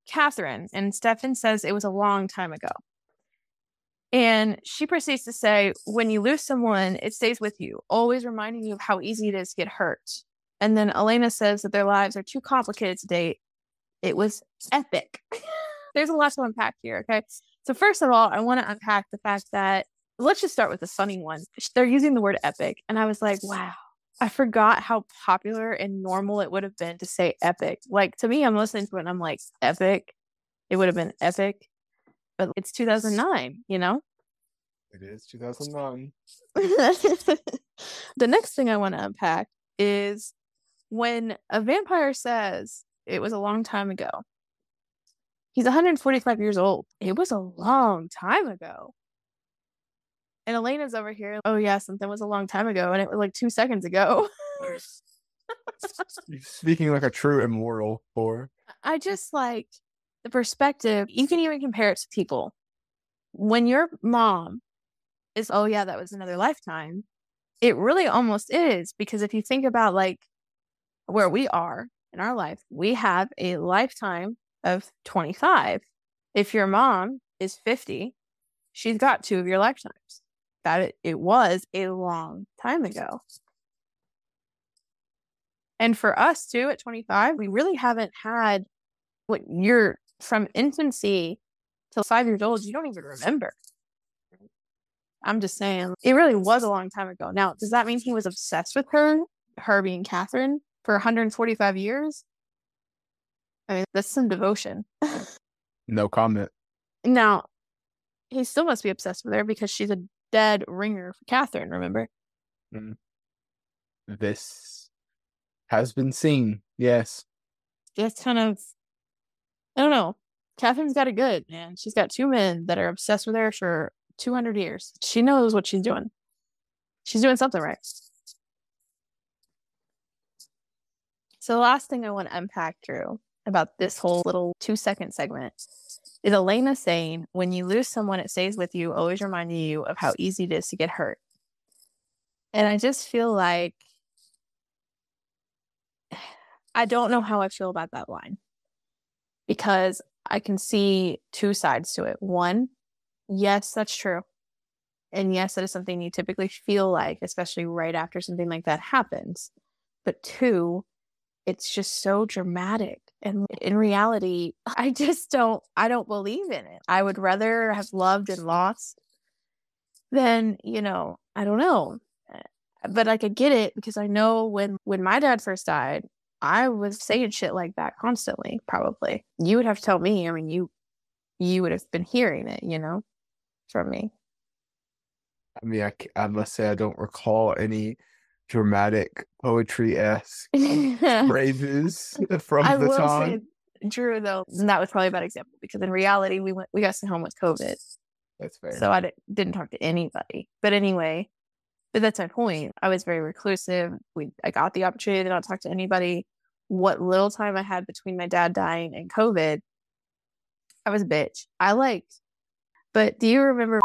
Katherine, 0.07 0.67
and 0.73 0.93
Stefan 0.95 1.35
says 1.35 1.63
it 1.63 1.73
was 1.73 1.83
a 1.83 1.89
long 1.89 2.27
time 2.27 2.53
ago. 2.53 2.69
And 4.13 4.59
she 4.63 4.87
proceeds 4.87 5.23
to 5.23 5.33
say, 5.33 5.73
when 5.85 6.09
you 6.09 6.21
lose 6.21 6.41
someone, 6.41 6.97
it 7.01 7.13
stays 7.13 7.41
with 7.41 7.59
you, 7.59 7.81
always 7.89 8.25
reminding 8.25 8.63
you 8.63 8.73
of 8.75 8.81
how 8.81 9.01
easy 9.01 9.27
it 9.27 9.35
is 9.35 9.49
to 9.49 9.55
get 9.57 9.67
hurt. 9.67 10.23
And 10.59 10.77
then 10.77 10.89
Elena 10.89 11.29
says 11.29 11.61
that 11.61 11.71
their 11.71 11.83
lives 11.83 12.15
are 12.15 12.23
too 12.23 12.41
complicated 12.41 12.97
to 12.99 13.07
date. 13.07 13.39
It 14.01 14.17
was 14.17 14.41
epic. 14.71 15.21
There's 15.95 16.09
a 16.09 16.13
lot 16.13 16.33
to 16.33 16.41
unpack 16.41 16.75
here. 16.81 17.05
Okay. 17.09 17.23
So, 17.63 17.73
first 17.73 18.01
of 18.01 18.11
all, 18.11 18.29
I 18.29 18.39
want 18.39 18.59
to 18.59 18.69
unpack 18.69 19.07
the 19.11 19.17
fact 19.17 19.45
that 19.51 19.85
let's 20.19 20.41
just 20.41 20.53
start 20.53 20.69
with 20.69 20.79
the 20.79 20.87
funny 20.87 21.19
one. 21.19 21.43
They're 21.75 21.85
using 21.85 22.13
the 22.13 22.21
word 22.21 22.37
epic. 22.43 22.83
And 22.87 22.97
I 22.97 23.05
was 23.05 23.21
like, 23.21 23.39
wow, 23.43 23.73
I 24.21 24.29
forgot 24.29 24.81
how 24.81 25.05
popular 25.25 25.71
and 25.73 26.01
normal 26.01 26.41
it 26.41 26.51
would 26.51 26.63
have 26.63 26.77
been 26.77 26.97
to 26.99 27.05
say 27.05 27.35
epic. 27.41 27.79
Like, 27.89 28.15
to 28.17 28.27
me, 28.27 28.43
I'm 28.43 28.55
listening 28.55 28.87
to 28.87 28.97
it 28.97 29.01
and 29.01 29.09
I'm 29.09 29.19
like, 29.19 29.39
epic. 29.61 30.13
It 30.69 30.75
would 30.75 30.87
have 30.87 30.95
been 30.95 31.13
epic 31.21 31.69
but 32.37 32.51
it's 32.55 32.71
2009, 32.71 33.63
you 33.67 33.79
know? 33.79 34.01
It 34.91 35.01
is 35.01 35.25
2009. 35.25 36.11
the 36.55 38.27
next 38.27 38.55
thing 38.55 38.69
I 38.69 38.77
want 38.77 38.95
to 38.95 39.03
unpack 39.03 39.47
is 39.77 40.33
when 40.89 41.37
a 41.49 41.61
vampire 41.61 42.13
says 42.13 42.83
it 43.05 43.21
was 43.21 43.33
a 43.33 43.39
long 43.39 43.63
time 43.63 43.89
ago, 43.89 44.09
he's 45.53 45.65
145 45.65 46.39
years 46.39 46.57
old. 46.57 46.85
It 46.99 47.17
was 47.17 47.31
a 47.31 47.39
long 47.39 48.09
time 48.09 48.47
ago. 48.47 48.93
And 50.45 50.55
Elena's 50.55 50.93
over 50.93 51.11
here. 51.11 51.39
Oh 51.43 51.57
yeah, 51.57 51.77
something 51.79 52.07
was 52.07 52.21
a 52.21 52.27
long 52.27 52.47
time 52.47 52.67
ago, 52.67 52.93
and 52.93 53.01
it 53.01 53.09
was 53.09 53.17
like 53.17 53.33
two 53.33 53.49
seconds 53.49 53.83
ago. 53.83 54.29
Speaking 56.41 56.91
like 56.91 57.03
a 57.03 57.09
true 57.09 57.43
immortal 57.43 58.01
for 58.13 58.49
I 58.83 58.97
just 58.97 59.33
like 59.33 59.67
the 60.23 60.29
perspective. 60.29 61.07
You 61.09 61.27
can 61.27 61.39
even 61.39 61.59
compare 61.59 61.91
it 61.91 61.99
to 61.99 62.07
people. 62.11 62.53
When 63.33 63.67
your 63.67 63.89
mom 64.01 64.61
is, 65.35 65.51
oh 65.53 65.65
yeah, 65.65 65.85
that 65.85 65.99
was 65.99 66.11
another 66.11 66.37
lifetime. 66.37 67.03
It 67.59 67.75
really 67.75 68.07
almost 68.07 68.53
is 68.53 68.93
because 68.97 69.21
if 69.21 69.33
you 69.33 69.41
think 69.41 69.65
about 69.65 69.93
like 69.93 70.19
where 71.07 71.29
we 71.29 71.47
are 71.47 71.87
in 72.13 72.19
our 72.19 72.35
life, 72.35 72.59
we 72.69 72.93
have 72.93 73.29
a 73.37 73.57
lifetime 73.57 74.37
of 74.63 74.91
25. 75.05 75.81
If 76.33 76.53
your 76.53 76.67
mom 76.67 77.19
is 77.39 77.57
50, 77.65 78.13
she's 78.73 78.97
got 78.97 79.23
two 79.23 79.39
of 79.39 79.47
your 79.47 79.59
lifetimes. 79.59 80.21
That 80.63 80.95
it, 81.01 81.17
was 81.17 81.65
a 81.73 81.87
long 81.87 82.45
time 82.61 82.83
ago. 82.83 83.21
And 85.79 85.97
for 85.97 86.17
us 86.19 86.45
too, 86.45 86.69
at 86.69 86.79
25, 86.79 87.35
we 87.37 87.47
really 87.47 87.75
haven't 87.75 88.11
had 88.21 88.65
what 89.27 89.41
you're 89.47 89.97
from 90.19 90.47
infancy 90.53 91.39
till 91.93 92.03
five 92.03 92.27
years 92.27 92.41
old, 92.41 92.63
you 92.63 92.73
don't 92.73 92.87
even 92.87 93.03
remember. 93.03 93.53
I'm 95.23 95.41
just 95.41 95.57
saying, 95.57 95.93
it 96.03 96.13
really 96.13 96.35
was 96.35 96.63
a 96.63 96.69
long 96.69 96.89
time 96.89 97.07
ago. 97.07 97.31
Now, 97.31 97.53
does 97.59 97.71
that 97.71 97.85
mean 97.85 97.99
he 97.99 98.13
was 98.13 98.25
obsessed 98.25 98.75
with 98.75 98.85
her, 98.91 99.19
her 99.57 99.81
being 99.81 100.03
Katherine, 100.03 100.61
for 100.87 100.95
145 100.95 101.75
years? 101.75 102.23
I 103.67 103.73
mean, 103.73 103.85
that's 103.93 104.07
some 104.07 104.29
devotion. 104.29 104.85
no 105.89 106.07
comment. 106.07 106.49
Now, 107.03 107.43
he 108.29 108.45
still 108.45 108.63
must 108.63 108.83
be 108.83 108.89
obsessed 108.89 109.25
with 109.25 109.33
her 109.33 109.43
because 109.43 109.69
she's 109.69 109.91
a 109.91 109.99
dead 110.31 110.63
ringer 110.65 111.11
for 111.11 111.25
Katherine, 111.25 111.71
remember? 111.71 112.07
Mm. 112.73 112.95
This 114.07 114.89
has 115.67 115.91
been 115.91 116.13
seen. 116.13 116.61
Yes. 116.77 117.25
That's 117.97 118.23
kind 118.23 118.39
of, 118.39 118.57
I 119.75 119.81
don't 119.81 119.91
know. 119.91 120.15
Katherine's 120.57 120.93
got 120.93 121.09
it 121.09 121.17
good, 121.17 121.43
man. 121.49 121.75
She's 121.75 121.93
got 121.93 122.11
two 122.11 122.27
men 122.27 122.67
that 122.67 122.77
are 122.77 122.87
obsessed 122.87 123.27
with 123.27 123.35
her 123.35 123.51
for 123.51 123.91
200 124.19 124.55
years. 124.55 124.93
She 125.03 125.21
knows 125.21 125.53
what 125.53 125.67
she's 125.67 125.81
doing. 125.81 126.11
She's 127.03 127.21
doing 127.21 127.35
something 127.35 127.61
right. 127.61 127.77
So, 131.47 131.53
the 131.53 131.59
last 131.59 131.89
thing 131.89 132.03
I 132.03 132.11
want 132.11 132.27
to 132.27 132.35
unpack, 132.35 132.75
Drew, 132.83 133.21
about 133.45 133.77
this 133.79 133.97
whole 133.97 134.21
little 134.25 134.53
two 134.59 134.75
second 134.75 135.13
segment 135.13 135.53
is 136.21 136.33
Elena 136.33 136.75
saying, 136.75 137.25
when 137.31 137.53
you 137.53 137.65
lose 137.65 137.87
someone, 137.87 138.19
it 138.19 138.29
stays 138.29 138.57
with 138.57 138.75
you, 138.75 138.91
always 138.91 139.21
reminding 139.21 139.55
you 139.55 139.83
of 139.83 139.97
how 139.97 140.13
easy 140.17 140.43
it 140.43 140.51
is 140.51 140.67
to 140.67 140.75
get 140.75 140.89
hurt. 140.89 141.19
And 142.51 142.67
I 142.67 142.77
just 142.77 143.07
feel 143.07 143.31
like 143.31 143.75
I 146.75 146.83
don't 146.83 147.11
know 147.11 147.21
how 147.21 147.39
I 147.39 147.47
feel 147.47 147.69
about 147.69 147.91
that 147.91 148.09
line 148.09 148.39
because 149.47 150.01
I 150.29 150.41
can 150.41 150.57
see 150.57 151.21
two 151.31 151.53
sides 151.53 151.93
to 151.93 152.03
it. 152.03 152.17
One, 152.19 152.67
yes, 153.29 153.71
that's 153.71 153.95
true. 153.95 154.23
And 155.13 155.33
yes, 155.33 155.55
that 155.55 155.63
is 155.63 155.71
something 155.71 156.01
you 156.01 156.11
typically 156.11 156.49
feel 156.49 156.91
like, 156.91 157.19
especially 157.21 157.65
right 157.65 157.95
after 157.95 158.19
something 158.19 158.49
like 158.49 158.65
that 158.65 158.81
happens. 158.81 159.51
But 160.03 160.21
two, 160.23 160.83
it's 161.47 161.73
just 161.73 162.03
so 162.03 162.25
dramatic. 162.25 163.01
And 163.23 163.47
in 163.61 163.75
reality, 163.75 164.51
I 164.77 164.91
just 164.91 165.31
don't 165.31 165.63
I 165.75 165.87
don't 165.87 166.07
believe 166.07 166.51
in 166.51 166.65
it. 166.65 166.81
I 166.87 167.01
would 167.01 167.17
rather 167.17 167.73
have 167.73 167.87
loved 167.93 168.29
and 168.29 168.45
lost 168.45 168.99
than, 170.11 170.57
you 170.63 170.81
know, 170.81 171.17
I 171.35 171.45
don't 171.45 171.57
know. 171.57 171.97
Eh, 172.31 172.41
but 172.89 173.07
like 173.07 173.23
I 173.23 173.29
get 173.29 173.51
it 173.51 173.73
because 173.73 173.97
I 173.97 174.05
know 174.07 174.45
when 174.45 174.77
when 174.83 175.01
my 175.01 175.19
dad 175.19 175.41
first 175.41 175.65
died, 175.65 176.05
I 176.41 176.69
was 176.69 177.01
saying 177.01 177.31
shit 177.31 177.55
like 177.55 177.75
that 177.77 177.97
constantly, 177.99 178.59
probably. 178.67 179.25
You 179.39 179.57
would 179.57 179.65
have 179.65 179.79
to 179.79 179.83
tell 179.83 179.99
me. 179.99 180.27
I 180.27 180.31
mean, 180.31 180.49
you 180.49 180.69
you 181.39 181.61
would 181.61 181.71
have 181.71 181.89
been 181.91 182.03
hearing 182.03 182.47
it, 182.47 182.63
you 182.63 182.77
know, 182.77 183.03
from 183.69 183.89
me. 183.89 184.11
I 185.61 185.65
mean, 185.65 185.81
i, 185.81 185.93
I 186.15 186.27
must 186.27 186.53
say 186.53 186.69
I 186.69 186.75
don't 186.75 186.97
recall 186.99 187.55
any 187.57 187.97
dramatic 188.47 189.25
poetry 189.43 189.97
esque 189.97 190.49
phrases 191.27 192.17
from 192.39 192.65
I 192.65 192.77
the 192.77 193.27
say, 193.29 193.39
Drew, 193.87 194.19
though, 194.19 194.43
and 194.47 194.69
that 194.69 194.79
was 194.79 194.89
probably 194.89 195.09
a 195.09 195.11
bad 195.11 195.23
example 195.23 195.53
because 195.61 195.81
in 195.81 195.91
reality, 195.91 196.39
we 196.39 196.51
went 196.51 196.69
we 196.73 196.81
got 196.81 196.95
sent 196.95 197.11
home 197.11 197.21
with 197.21 197.33
COVID, 197.41 197.75
That's 198.39 198.57
fair. 198.57 198.71
so 198.77 198.91
I 198.91 199.11
didn't 199.31 199.53
talk 199.53 199.69
to 199.71 199.83
anybody. 199.83 200.47
But 200.61 200.73
anyway, 200.73 201.29
but 201.93 202.01
that's 202.01 202.19
my 202.19 202.27
point. 202.27 202.73
I 202.81 202.89
was 202.89 203.03
very 203.03 203.19
reclusive. 203.19 203.93
We 204.15 204.29
I 204.43 204.51
got 204.51 204.73
the 204.73 204.85
opportunity 204.85 205.23
to 205.23 205.29
not 205.29 205.47
talk 205.47 205.59
to 205.61 205.69
anybody. 205.69 206.25
What 206.69 207.01
little 207.01 207.29
time 207.29 207.55
I 207.55 207.61
had 207.61 207.85
between 207.85 208.17
my 208.17 208.27
dad 208.27 208.53
dying 208.53 208.93
and 208.95 209.11
COVID, 209.11 209.59
I 210.85 210.89
was 210.89 211.03
a 211.03 211.05
bitch. 211.05 211.45
I 211.59 211.73
liked, 211.73 212.19
but 212.93 213.19
do 213.19 213.27
you 213.27 213.41
remember? 213.41 213.79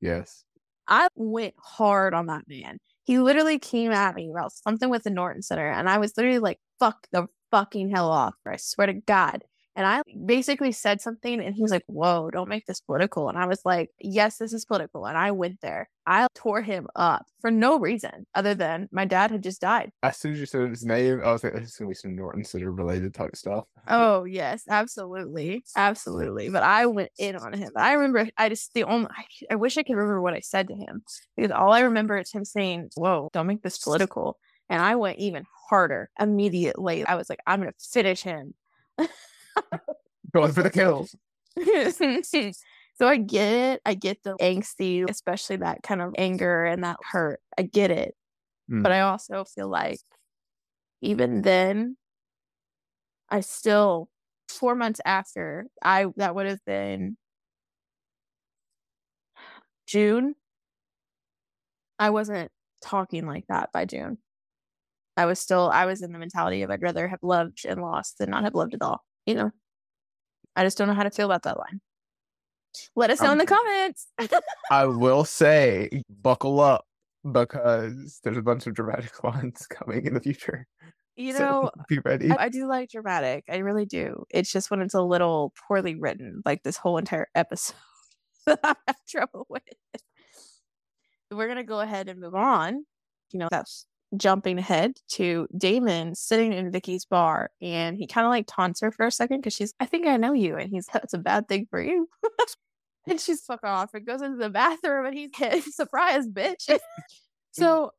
yes. 0.00 0.44
I 0.86 1.08
went 1.14 1.54
hard 1.58 2.12
on 2.12 2.26
that 2.26 2.42
man. 2.46 2.76
He 3.04 3.18
literally 3.18 3.58
came 3.58 3.92
at 3.92 4.14
me 4.14 4.30
about 4.30 4.52
something 4.52 4.90
with 4.90 5.04
the 5.04 5.10
Norton 5.10 5.42
Center, 5.42 5.68
and 5.70 5.88
I 5.88 5.98
was 5.98 6.16
literally 6.16 6.38
like, 6.38 6.58
fuck 6.78 7.06
the 7.12 7.28
fucking 7.50 7.90
hell 7.90 8.10
off. 8.10 8.34
I 8.46 8.56
swear 8.56 8.86
to 8.88 8.94
God. 8.94 9.44
And 9.76 9.86
I 9.86 10.02
basically 10.24 10.72
said 10.72 11.00
something, 11.00 11.40
and 11.40 11.54
he 11.54 11.62
was 11.62 11.70
like, 11.72 11.84
whoa, 11.86 12.30
don't 12.30 12.48
make 12.48 12.66
this 12.66 12.80
political. 12.80 13.28
And 13.28 13.36
I 13.36 13.46
was 13.46 13.60
like, 13.64 13.90
yes, 13.98 14.38
this 14.38 14.52
is 14.52 14.64
political. 14.64 15.06
And 15.06 15.18
I 15.18 15.32
went 15.32 15.60
there. 15.60 15.88
I 16.06 16.26
tore 16.34 16.62
him 16.62 16.86
up 16.94 17.24
for 17.40 17.50
no 17.50 17.78
reason 17.78 18.26
other 18.34 18.54
than 18.54 18.88
my 18.92 19.04
dad 19.04 19.30
had 19.30 19.42
just 19.42 19.60
died. 19.60 19.90
As 20.02 20.18
soon 20.18 20.32
as 20.34 20.40
you 20.40 20.46
said 20.46 20.68
his 20.68 20.84
name, 20.84 21.22
I 21.24 21.32
was 21.32 21.42
like, 21.42 21.54
"This 21.54 21.70
is 21.70 21.76
gonna 21.76 21.88
be 21.88 21.94
some 21.94 22.14
Norton 22.14 22.44
Center 22.44 22.70
related 22.70 23.14
type 23.14 23.34
stuff." 23.36 23.64
Oh, 23.88 24.24
yes, 24.24 24.64
absolutely. 24.68 25.64
Absolutely. 25.76 26.50
But 26.50 26.62
I 26.62 26.86
went 26.86 27.10
in 27.18 27.36
on 27.36 27.54
him. 27.54 27.72
I 27.74 27.94
remember, 27.94 28.30
I 28.36 28.48
just, 28.50 28.74
the 28.74 28.84
only, 28.84 29.08
I, 29.10 29.24
I 29.52 29.54
wish 29.56 29.76
I 29.78 29.82
could 29.82 29.96
remember 29.96 30.20
what 30.20 30.34
I 30.34 30.40
said 30.40 30.68
to 30.68 30.74
him 30.74 31.02
because 31.36 31.50
all 31.50 31.72
I 31.72 31.80
remember 31.80 32.16
is 32.18 32.30
him 32.30 32.44
saying, 32.44 32.90
whoa, 32.96 33.30
don't 33.32 33.46
make 33.46 33.62
this 33.62 33.78
political. 33.78 34.38
And 34.68 34.80
I 34.80 34.96
went 34.96 35.18
even 35.18 35.44
harder 35.68 36.10
immediately. 36.18 37.04
I 37.04 37.14
was 37.16 37.28
like, 37.28 37.40
I'm 37.46 37.60
going 37.60 37.72
to 37.72 37.88
finish 37.92 38.22
him. 38.22 38.54
Going 40.34 40.52
for 40.52 40.62
the 40.62 40.70
kills. 40.70 41.14
so 42.94 43.08
I 43.08 43.16
get 43.16 43.52
it. 43.52 43.82
I 43.84 43.94
get 43.94 44.22
the 44.24 44.34
angsty, 44.40 45.08
especially 45.08 45.56
that 45.56 45.82
kind 45.82 46.02
of 46.02 46.14
anger 46.18 46.64
and 46.64 46.84
that 46.84 46.96
hurt. 47.02 47.40
I 47.58 47.62
get 47.62 47.90
it. 47.90 48.14
Mm. 48.70 48.82
But 48.82 48.92
I 48.92 49.00
also 49.00 49.44
feel 49.44 49.68
like 49.68 50.00
even 51.00 51.42
then, 51.42 51.96
I 53.28 53.40
still, 53.40 54.08
four 54.48 54.74
months 54.74 55.00
after, 55.04 55.66
I, 55.82 56.06
that 56.16 56.34
would 56.34 56.46
have 56.46 56.64
been 56.64 57.16
June. 59.86 60.34
I 61.98 62.10
wasn't 62.10 62.50
talking 62.82 63.26
like 63.26 63.46
that 63.48 63.70
by 63.72 63.84
June. 63.84 64.18
I 65.16 65.26
was 65.26 65.38
still, 65.38 65.70
I 65.72 65.86
was 65.86 66.02
in 66.02 66.12
the 66.12 66.18
mentality 66.18 66.62
of 66.62 66.70
I'd 66.70 66.82
rather 66.82 67.06
have 67.08 67.22
loved 67.22 67.64
and 67.66 67.80
lost 67.80 68.18
than 68.18 68.30
not 68.30 68.44
have 68.44 68.54
loved 68.54 68.74
at 68.74 68.82
all. 68.82 69.04
You 69.26 69.34
know, 69.34 69.50
I 70.56 70.64
just 70.64 70.78
don't 70.78 70.88
know 70.88 70.94
how 70.94 71.02
to 71.02 71.10
feel 71.10 71.26
about 71.26 71.42
that 71.44 71.58
line. 71.58 71.80
Let 72.96 73.10
us 73.10 73.20
know 73.20 73.32
in 73.32 73.32
um, 73.32 73.38
the 73.38 73.46
comments. 73.46 74.06
I 74.70 74.86
will 74.86 75.24
say, 75.24 76.02
buckle 76.10 76.60
up 76.60 76.84
because 77.30 78.20
there's 78.24 78.36
a 78.36 78.42
bunch 78.42 78.66
of 78.66 78.74
dramatic 78.74 79.22
lines 79.24 79.66
coming 79.66 80.06
in 80.06 80.14
the 80.14 80.20
future. 80.20 80.66
you 81.16 81.32
So, 81.32 81.38
know, 81.38 81.70
be 81.88 82.00
ready. 82.04 82.30
I, 82.30 82.44
I 82.44 82.48
do 82.48 82.66
like 82.66 82.90
dramatic. 82.90 83.44
I 83.48 83.58
really 83.58 83.86
do. 83.86 84.24
It's 84.30 84.50
just 84.50 84.70
when 84.70 84.80
it's 84.80 84.94
a 84.94 85.02
little 85.02 85.52
poorly 85.66 85.94
written, 85.94 86.42
like 86.44 86.62
this 86.62 86.76
whole 86.76 86.98
entire 86.98 87.28
episode 87.34 87.76
that 88.46 88.60
I 88.62 88.74
have 88.88 88.96
trouble 89.08 89.46
with. 89.48 89.62
We're 91.30 91.48
gonna 91.48 91.64
go 91.64 91.80
ahead 91.80 92.08
and 92.08 92.20
move 92.20 92.34
on. 92.34 92.84
You 93.32 93.38
know, 93.40 93.48
that's 93.50 93.86
jumping 94.16 94.58
ahead 94.58 94.92
to 95.08 95.46
Damon 95.56 96.14
sitting 96.14 96.52
in 96.52 96.70
Vicki's 96.70 97.04
bar 97.04 97.50
and 97.60 97.96
he 97.96 98.06
kind 98.06 98.26
of 98.26 98.30
like 98.30 98.46
taunts 98.48 98.80
her 98.80 98.90
for 98.90 99.06
a 99.06 99.10
second 99.10 99.38
because 99.38 99.54
she's, 99.54 99.74
I 99.80 99.86
think 99.86 100.06
I 100.06 100.16
know 100.16 100.32
you. 100.32 100.56
And 100.56 100.70
he's, 100.70 100.86
that's 100.92 101.14
a 101.14 101.18
bad 101.18 101.48
thing 101.48 101.66
for 101.70 101.80
you. 101.80 102.08
and 103.06 103.20
she's 103.20 103.42
fuck 103.42 103.64
off 103.64 103.94
and 103.94 104.06
goes 104.06 104.22
into 104.22 104.38
the 104.38 104.50
bathroom 104.50 105.06
and 105.06 105.14
he's 105.14 105.30
surprise, 105.74 106.26
bitch. 106.28 106.78
so 107.52 107.92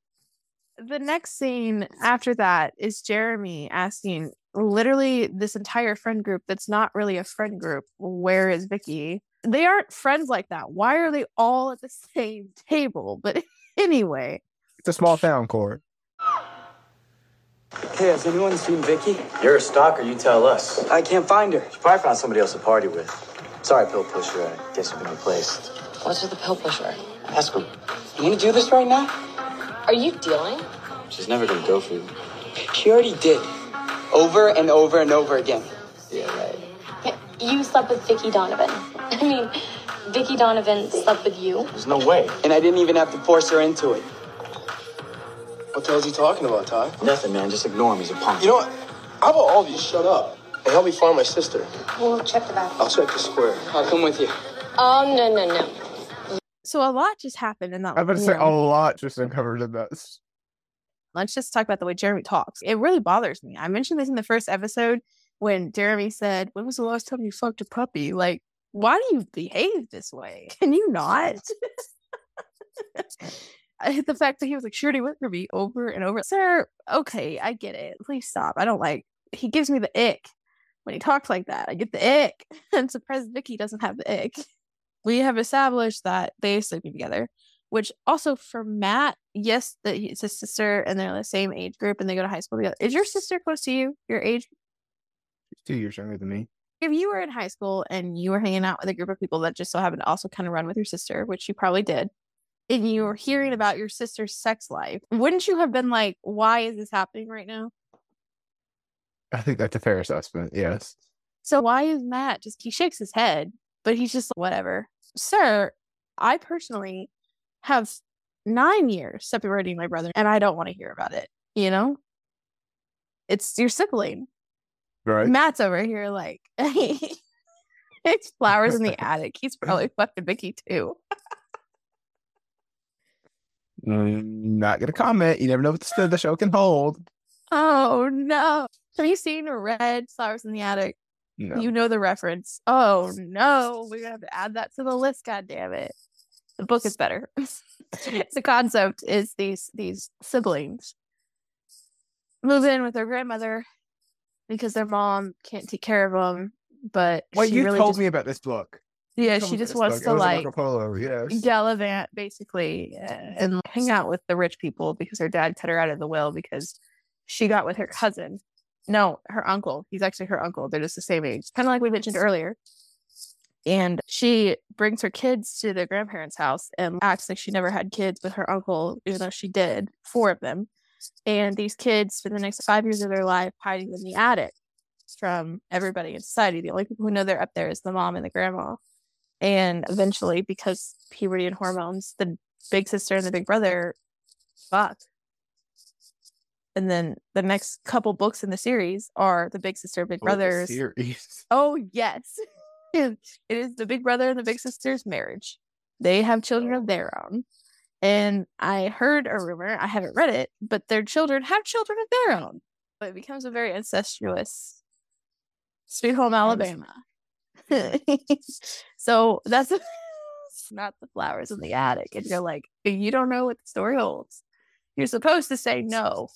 the 0.77 0.99
next 0.99 1.37
scene 1.37 1.87
after 2.01 2.35
that 2.35 2.73
is 2.77 3.01
Jeremy 3.01 3.69
asking 3.71 4.31
literally 4.53 5.27
this 5.27 5.55
entire 5.55 5.95
friend 5.95 6.23
group 6.23 6.43
that's 6.47 6.69
not 6.69 6.93
really 6.93 7.17
a 7.17 7.23
friend 7.23 7.59
group, 7.59 7.85
where 7.97 8.49
is 8.49 8.65
Vicki? 8.65 9.21
They 9.47 9.65
aren't 9.65 9.93
friends 9.93 10.27
like 10.27 10.49
that. 10.49 10.71
Why 10.71 10.97
are 10.97 11.11
they 11.11 11.25
all 11.37 11.71
at 11.71 11.81
the 11.81 11.89
same 12.15 12.49
table? 12.69 13.19
But 13.21 13.43
anyway, 13.77 14.41
It's 14.79 14.87
a 14.87 14.93
small 14.93 15.17
town, 15.17 15.47
Cord. 15.47 15.81
Hey, 17.97 18.07
has 18.07 18.25
anyone 18.25 18.57
seen 18.57 18.81
Vicki? 18.81 19.17
You're 19.41 19.55
a 19.55 19.61
stalker, 19.61 20.01
you 20.01 20.15
tell 20.15 20.45
us. 20.45 20.87
I 20.89 21.01
can't 21.01 21.25
find 21.25 21.53
her. 21.53 21.63
She 21.71 21.79
probably 21.79 22.03
found 22.03 22.17
somebody 22.17 22.41
else 22.41 22.53
to 22.53 22.59
party 22.59 22.87
with. 22.87 23.09
Sorry, 23.63 23.89
pill 23.89 24.03
pusher. 24.03 24.41
I 24.41 24.75
guess 24.75 24.91
you've 24.91 25.01
been 25.01 25.09
replaced. 25.11 25.69
What's 26.03 26.21
with 26.21 26.31
the 26.31 26.37
pill 26.37 26.55
pusher? 26.55 26.93
Ask 27.27 27.53
her. 27.53 27.61
You 28.17 28.23
want 28.23 28.39
to 28.39 28.45
do 28.45 28.51
this 28.51 28.71
right 28.71 28.87
now? 28.87 29.07
Are 29.87 29.93
you 29.93 30.11
dealing? 30.11 30.59
She's 31.09 31.27
never 31.27 31.45
gonna 31.47 31.65
go 31.65 31.79
for 31.79 31.93
you. 31.93 32.03
She 32.73 32.91
already 32.91 33.15
did. 33.15 33.41
Over 34.13 34.49
and 34.49 34.69
over 34.69 34.99
and 34.99 35.11
over 35.11 35.37
again. 35.37 35.63
Yeah, 36.11 36.25
right. 36.37 37.15
You 37.39 37.63
slept 37.63 37.89
with 37.89 38.05
Vicki 38.07 38.29
Donovan. 38.31 38.69
I 38.99 39.21
mean, 39.21 39.49
Vicki 40.13 40.35
Donovan 40.35 40.89
slept 40.91 41.23
with 41.23 41.37
you. 41.39 41.63
There's 41.71 41.87
no 41.87 41.97
way. 41.97 42.27
And 42.43 42.53
I 42.53 42.59
didn't 42.59 42.79
even 42.79 42.95
have 42.95 43.11
to 43.11 43.17
force 43.19 43.49
her 43.51 43.61
into 43.61 43.91
it. 43.93 44.03
What 45.75 45.83
the 45.83 45.91
hell's 45.91 46.05
he 46.05 46.11
talking 46.13 46.45
about, 46.45 46.67
Ty? 46.67 46.89
Nothing, 47.03 47.33
man. 47.33 47.49
Just 47.49 47.65
ignore 47.65 47.91
him. 47.91 47.99
He's 47.99 48.09
a 48.09 48.13
punk. 48.13 48.41
You 48.41 48.47
know 48.47 48.55
what? 48.55 48.71
How 49.19 49.31
about 49.31 49.39
all 49.39 49.65
of 49.65 49.69
you 49.69 49.77
shut 49.77 50.05
up 50.05 50.37
and 50.55 50.67
help 50.67 50.85
me 50.85 50.91
find 50.93 51.17
my 51.17 51.23
sister? 51.23 51.67
We'll 51.99 52.23
check 52.23 52.47
the 52.47 52.53
bathroom. 52.53 52.81
I'll 52.81 52.89
check 52.89 53.07
the 53.07 53.19
square. 53.19 53.57
I'll 53.71 53.85
come 53.85 54.01
with 54.01 54.21
you. 54.21 54.29
Oh, 54.77 55.13
no, 55.17 55.35
no, 55.35 55.53
no. 55.53 56.39
So 56.63 56.79
a 56.79 56.91
lot 56.91 57.19
just 57.19 57.35
happened 57.35 57.73
in 57.73 57.81
that. 57.81 57.97
I'm 57.97 58.03
about 58.03 58.15
to 58.15 58.21
say 58.21 58.37
a 58.37 58.45
lot 58.45 58.95
just 58.97 59.17
uncovered 59.17 59.61
in 59.61 59.73
this. 59.73 60.21
let's 61.13 61.33
just 61.33 61.51
talk 61.51 61.63
about 61.63 61.81
the 61.81 61.85
way 61.85 61.93
Jeremy 61.93 62.23
talks. 62.23 62.61
It 62.61 62.75
really 62.75 63.01
bothers 63.01 63.43
me. 63.43 63.57
I 63.57 63.67
mentioned 63.67 63.99
this 63.99 64.07
in 64.07 64.15
the 64.15 64.23
first 64.23 64.47
episode 64.47 65.01
when 65.39 65.73
Jeremy 65.73 66.09
said, 66.09 66.51
When 66.53 66.65
was 66.65 66.77
the 66.77 66.85
last 66.85 67.09
time 67.09 67.19
you 67.19 67.33
fucked 67.33 67.59
a 67.59 67.65
puppy? 67.65 68.13
Like, 68.13 68.41
why 68.71 68.97
do 68.97 69.17
you 69.17 69.25
behave 69.33 69.89
this 69.89 70.13
way? 70.13 70.47
Can 70.57 70.71
you 70.71 70.89
not? 70.89 71.35
I 73.79 73.91
hit 73.93 74.07
the 74.07 74.15
fact 74.15 74.39
that 74.39 74.47
he 74.47 74.55
was 74.55 74.63
like, 74.63 74.73
Surety 74.73 75.01
went 75.01 75.19
for 75.19 75.29
me 75.29 75.47
over 75.53 75.87
and 75.87 76.03
over. 76.03 76.21
Sir, 76.23 76.67
okay, 76.91 77.39
I 77.39 77.53
get 77.53 77.75
it. 77.75 77.97
Please 78.05 78.27
stop. 78.27 78.55
I 78.57 78.65
don't 78.65 78.79
like 78.79 79.05
he 79.31 79.49
gives 79.49 79.69
me 79.69 79.79
the 79.79 79.91
ick 79.99 80.27
when 80.83 80.93
he 80.93 80.99
talks 80.99 81.29
like 81.29 81.47
that. 81.47 81.67
I 81.67 81.75
get 81.75 81.91
the 81.91 82.23
ick. 82.25 82.45
I'm 82.73 82.89
surprised 82.89 83.33
Vicki 83.33 83.57
doesn't 83.57 83.81
have 83.81 83.97
the 83.97 84.23
ick. 84.23 84.35
We 85.03 85.19
have 85.19 85.37
established 85.37 86.03
that 86.03 86.33
they 86.41 86.61
sleeping 86.61 86.93
together 86.93 87.29
which 87.69 87.91
also 88.07 88.35
for 88.35 88.63
Matt, 88.63 89.17
yes, 89.33 89.75
that 89.83 89.95
he's 89.95 90.21
his 90.21 90.39
sister 90.39 90.81
and 90.81 90.99
they're 90.99 91.13
the 91.13 91.23
same 91.23 91.51
age 91.51 91.77
group 91.77 91.99
and 91.99 92.09
they 92.09 92.15
go 92.15 92.21
to 92.21 92.27
high 92.27 92.39
school 92.39 92.57
together. 92.57 92.75
Is 92.79 92.93
your 92.93 93.03
sister 93.03 93.37
close 93.37 93.61
to 93.61 93.71
you? 93.71 93.97
Your 94.07 94.21
age? 94.21 94.47
She's 95.49 95.63
two 95.65 95.75
years 95.75 95.97
younger 95.97 96.17
than 96.17 96.29
me. 96.29 96.47
If 96.81 96.93
you 96.93 97.09
were 97.09 97.19
in 97.19 97.29
high 97.29 97.47
school 97.47 97.85
and 97.89 98.17
you 98.17 98.31
were 98.31 98.39
hanging 98.39 98.63
out 98.65 98.79
with 98.79 98.89
a 98.89 98.93
group 98.93 99.09
of 99.09 99.19
people 99.19 99.39
that 99.41 99.55
just 99.55 99.71
so 99.71 99.79
happened 99.79 100.01
to 100.01 100.07
also 100.07 100.29
kind 100.29 100.47
of 100.47 100.53
run 100.53 100.67
with 100.67 100.77
your 100.77 100.85
sister, 100.85 101.25
which 101.25 101.47
you 101.47 101.53
probably 101.53 101.83
did, 101.83 102.09
and 102.69 102.89
you 102.89 103.03
were 103.03 103.15
hearing 103.15 103.53
about 103.53 103.77
your 103.77 103.89
sister's 103.89 104.35
sex 104.35 104.69
life, 104.69 105.01
wouldn't 105.11 105.47
you 105.47 105.59
have 105.59 105.71
been 105.71 105.89
like, 105.89 106.17
why 106.21 106.61
is 106.61 106.75
this 106.75 106.89
happening 106.91 107.27
right 107.27 107.47
now? 107.47 107.69
I 109.31 109.41
think 109.41 109.57
that's 109.57 109.75
a 109.75 109.79
fair 109.79 109.99
assessment. 109.99 110.51
Yes. 110.53 110.95
So 111.41 111.61
why 111.61 111.83
is 111.83 112.01
Matt 112.01 112.41
just 112.41 112.61
he 112.61 112.71
shakes 112.71 112.97
his 112.97 113.11
head, 113.13 113.51
but 113.83 113.95
he's 113.95 114.11
just 114.11 114.31
whatever. 114.35 114.87
Sir, 115.15 115.71
I 116.17 116.37
personally 116.37 117.09
have 117.61 117.91
nine 118.45 118.89
years 118.89 119.27
separating 119.27 119.77
my 119.77 119.87
brother 119.87 120.11
and 120.15 120.27
I 120.27 120.39
don't 120.39 120.55
want 120.55 120.69
to 120.69 120.75
hear 120.75 120.89
about 120.89 121.13
it. 121.13 121.27
You 121.53 121.69
know? 121.69 121.97
It's 123.27 123.57
your 123.57 123.69
sibling. 123.69 124.27
Right. 125.05 125.27
Matt's 125.27 125.59
over 125.59 125.83
here 125.83 126.09
like 126.09 126.41
it's 126.57 128.31
flowers 128.37 128.75
in 128.75 128.83
the 128.83 128.99
attic. 129.03 129.35
He's 129.39 129.55
probably 129.55 129.89
fucking 129.95 130.25
Vicki 130.25 130.55
too. 130.67 130.95
Mm, 133.85 134.23
not 134.23 134.79
gonna 134.79 134.91
comment. 134.91 135.39
You 135.39 135.47
never 135.47 135.61
know 135.61 135.71
what 135.71 135.81
the, 135.97 136.07
the 136.07 136.17
show 136.17 136.35
can 136.35 136.51
hold. 136.51 136.97
Oh 137.51 138.09
no. 138.11 138.67
Have 138.97 139.05
you 139.05 139.15
seen 139.15 139.49
Red 139.49 140.09
Flowers 140.09 140.45
in 140.45 140.51
the 140.51 140.61
Attic? 140.61 140.97
No. 141.37 141.59
You 141.59 141.71
know 141.71 141.87
the 141.87 141.99
reference. 141.99 142.61
Oh 142.65 143.11
no. 143.17 143.87
We're 143.89 144.01
gonna 144.01 144.11
have 144.11 144.21
to 144.21 144.33
add 144.33 144.53
that 144.55 144.73
to 144.75 144.83
the 144.83 144.95
list, 144.95 145.25
god 145.25 145.47
damn 145.47 145.73
it. 145.73 145.93
The 146.57 146.65
book 146.65 146.85
is 146.85 146.95
better. 146.95 147.29
the 147.35 148.41
concept 148.43 149.03
is 149.07 149.33
these 149.37 149.69
these 149.73 150.09
siblings 150.21 150.95
move 152.43 152.63
in 152.63 152.83
with 152.83 152.93
their 152.93 153.05
grandmother 153.05 153.65
because 154.47 154.73
their 154.73 154.85
mom 154.85 155.33
can't 155.43 155.67
take 155.67 155.81
care 155.81 156.05
of 156.05 156.35
them. 156.35 156.53
But 156.91 157.25
she 157.35 157.47
you 157.47 157.65
really 157.65 157.79
told 157.79 157.91
just, 157.91 157.99
me 157.99 158.05
about 158.05 158.25
this 158.25 158.39
book. 158.39 158.79
Yeah, 159.15 159.39
she 159.39 159.57
just 159.57 159.75
wants 159.75 159.99
to 159.99 160.05
book. 160.05 160.11
It 160.11 160.13
was 160.13 160.21
a 160.21 160.45
like 160.45 160.55
Polo. 160.55 160.95
Yes. 160.95 161.39
gallivant 161.41 162.09
basically 162.13 162.95
and 162.99 163.61
hang 163.65 163.89
out 163.89 164.09
with 164.09 164.21
the 164.27 164.35
rich 164.35 164.59
people 164.59 164.93
because 164.93 165.19
her 165.19 165.29
dad 165.29 165.55
cut 165.59 165.69
her 165.69 165.79
out 165.79 165.89
of 165.89 165.99
the 165.99 166.07
will 166.07 166.31
because 166.31 166.77
she 167.25 167.47
got 167.47 167.65
with 167.65 167.77
her 167.77 167.87
cousin. 167.87 168.39
No, 168.87 169.19
her 169.27 169.47
uncle. 169.47 169.85
He's 169.89 170.01
actually 170.01 170.27
her 170.27 170.43
uncle. 170.43 170.69
They're 170.69 170.81
just 170.81 170.95
the 170.95 171.01
same 171.01 171.25
age. 171.25 171.45
Kind 171.55 171.67
of 171.67 171.71
like 171.71 171.81
we 171.81 171.89
mentioned 171.89 172.17
earlier. 172.17 172.55
And 173.65 173.99
she 174.05 174.57
brings 174.75 175.01
her 175.01 175.09
kids 175.09 175.59
to 175.61 175.73
their 175.73 175.87
grandparents' 175.87 176.37
house 176.37 176.69
and 176.77 176.99
acts 177.01 177.27
like 177.29 177.39
she 177.39 177.49
never 177.49 177.71
had 177.71 177.91
kids 177.91 178.19
with 178.23 178.33
her 178.33 178.47
uncle, 178.49 179.01
even 179.07 179.19
though 179.19 179.31
she 179.31 179.47
did, 179.47 179.89
four 180.03 180.29
of 180.29 180.39
them. 180.39 180.67
And 181.25 181.55
these 181.55 181.75
kids 181.75 182.15
spend 182.15 182.35
the 182.35 182.41
next 182.41 182.63
five 182.63 182.83
years 182.83 183.01
of 183.01 183.09
their 183.09 183.25
life 183.25 183.53
hiding 183.57 183.91
in 183.93 184.03
the 184.03 184.15
attic 184.15 184.53
from 185.17 185.61
everybody 185.71 186.13
in 186.13 186.21
society. 186.21 186.61
The 186.61 186.71
only 186.71 186.85
people 186.85 187.05
who 187.05 187.11
know 187.11 187.23
they're 187.23 187.41
up 187.41 187.51
there 187.55 187.69
is 187.69 187.81
the 187.81 187.91
mom 187.91 188.15
and 188.15 188.25
the 188.25 188.29
grandma. 188.29 188.75
And 189.41 189.85
eventually, 189.89 190.41
because 190.41 190.95
puberty 191.11 191.45
and 191.45 191.55
hormones, 191.55 192.15
the 192.19 192.37
big 192.71 192.87
sister 192.87 193.15
and 193.15 193.25
the 193.25 193.31
big 193.31 193.45
brother 193.45 193.93
fuck. 194.69 194.97
And 196.75 196.89
then 196.91 197.15
the 197.33 197.41
next 197.41 197.83
couple 197.85 198.13
books 198.13 198.43
in 198.43 198.49
the 198.49 198.57
series 198.57 199.09
are 199.15 199.49
the 199.51 199.59
big 199.59 199.77
sister, 199.77 200.05
big 200.05 200.19
Oh, 200.21 200.25
the 200.25 200.25
brothers. 200.25 200.67
series. 200.69 201.45
Oh 201.51 201.77
yes, 201.91 202.37
it 202.93 203.17
is 203.49 203.75
the 203.75 203.85
big 203.85 204.03
brother 204.03 204.29
and 204.29 204.39
the 204.39 204.43
big 204.43 204.59
sister's 204.59 205.05
marriage. 205.05 205.57
They 205.99 206.21
have 206.23 206.41
children 206.41 206.73
of 206.73 206.87
their 206.87 207.11
own, 207.23 207.45
and 208.01 208.45
I 208.59 208.87
heard 208.89 209.27
a 209.27 209.39
rumor. 209.39 209.77
I 209.79 209.87
haven't 209.87 210.15
read 210.15 210.29
it, 210.29 210.49
but 210.61 210.87
their 210.89 211.03
children 211.03 211.43
have 211.43 211.63
children 211.63 211.97
of 212.01 212.07
their 212.11 212.37
own. 212.39 212.61
But 212.99 213.09
it 213.09 213.15
becomes 213.15 213.45
a 213.45 213.51
very 213.51 213.71
incestuous 213.73 214.81
Sweet 215.85 216.15
Home 216.15 216.33
Alabama. 216.33 216.93
so 218.97 219.41
that's 219.45 219.71
not 220.71 220.93
the 221.01 221.07
flowers 221.07 221.51
in 221.51 221.59
the 221.59 221.73
attic, 221.73 222.15
and 222.15 222.25
you're 222.25 222.39
like, 222.39 222.65
you 222.83 223.11
don't 223.11 223.29
know 223.29 223.45
what 223.45 223.57
the 223.57 223.67
story 223.67 223.97
holds. 223.97 224.43
You're 224.95 225.07
supposed 225.07 225.49
to 225.49 225.57
say 225.57 225.81
no. 225.81 226.29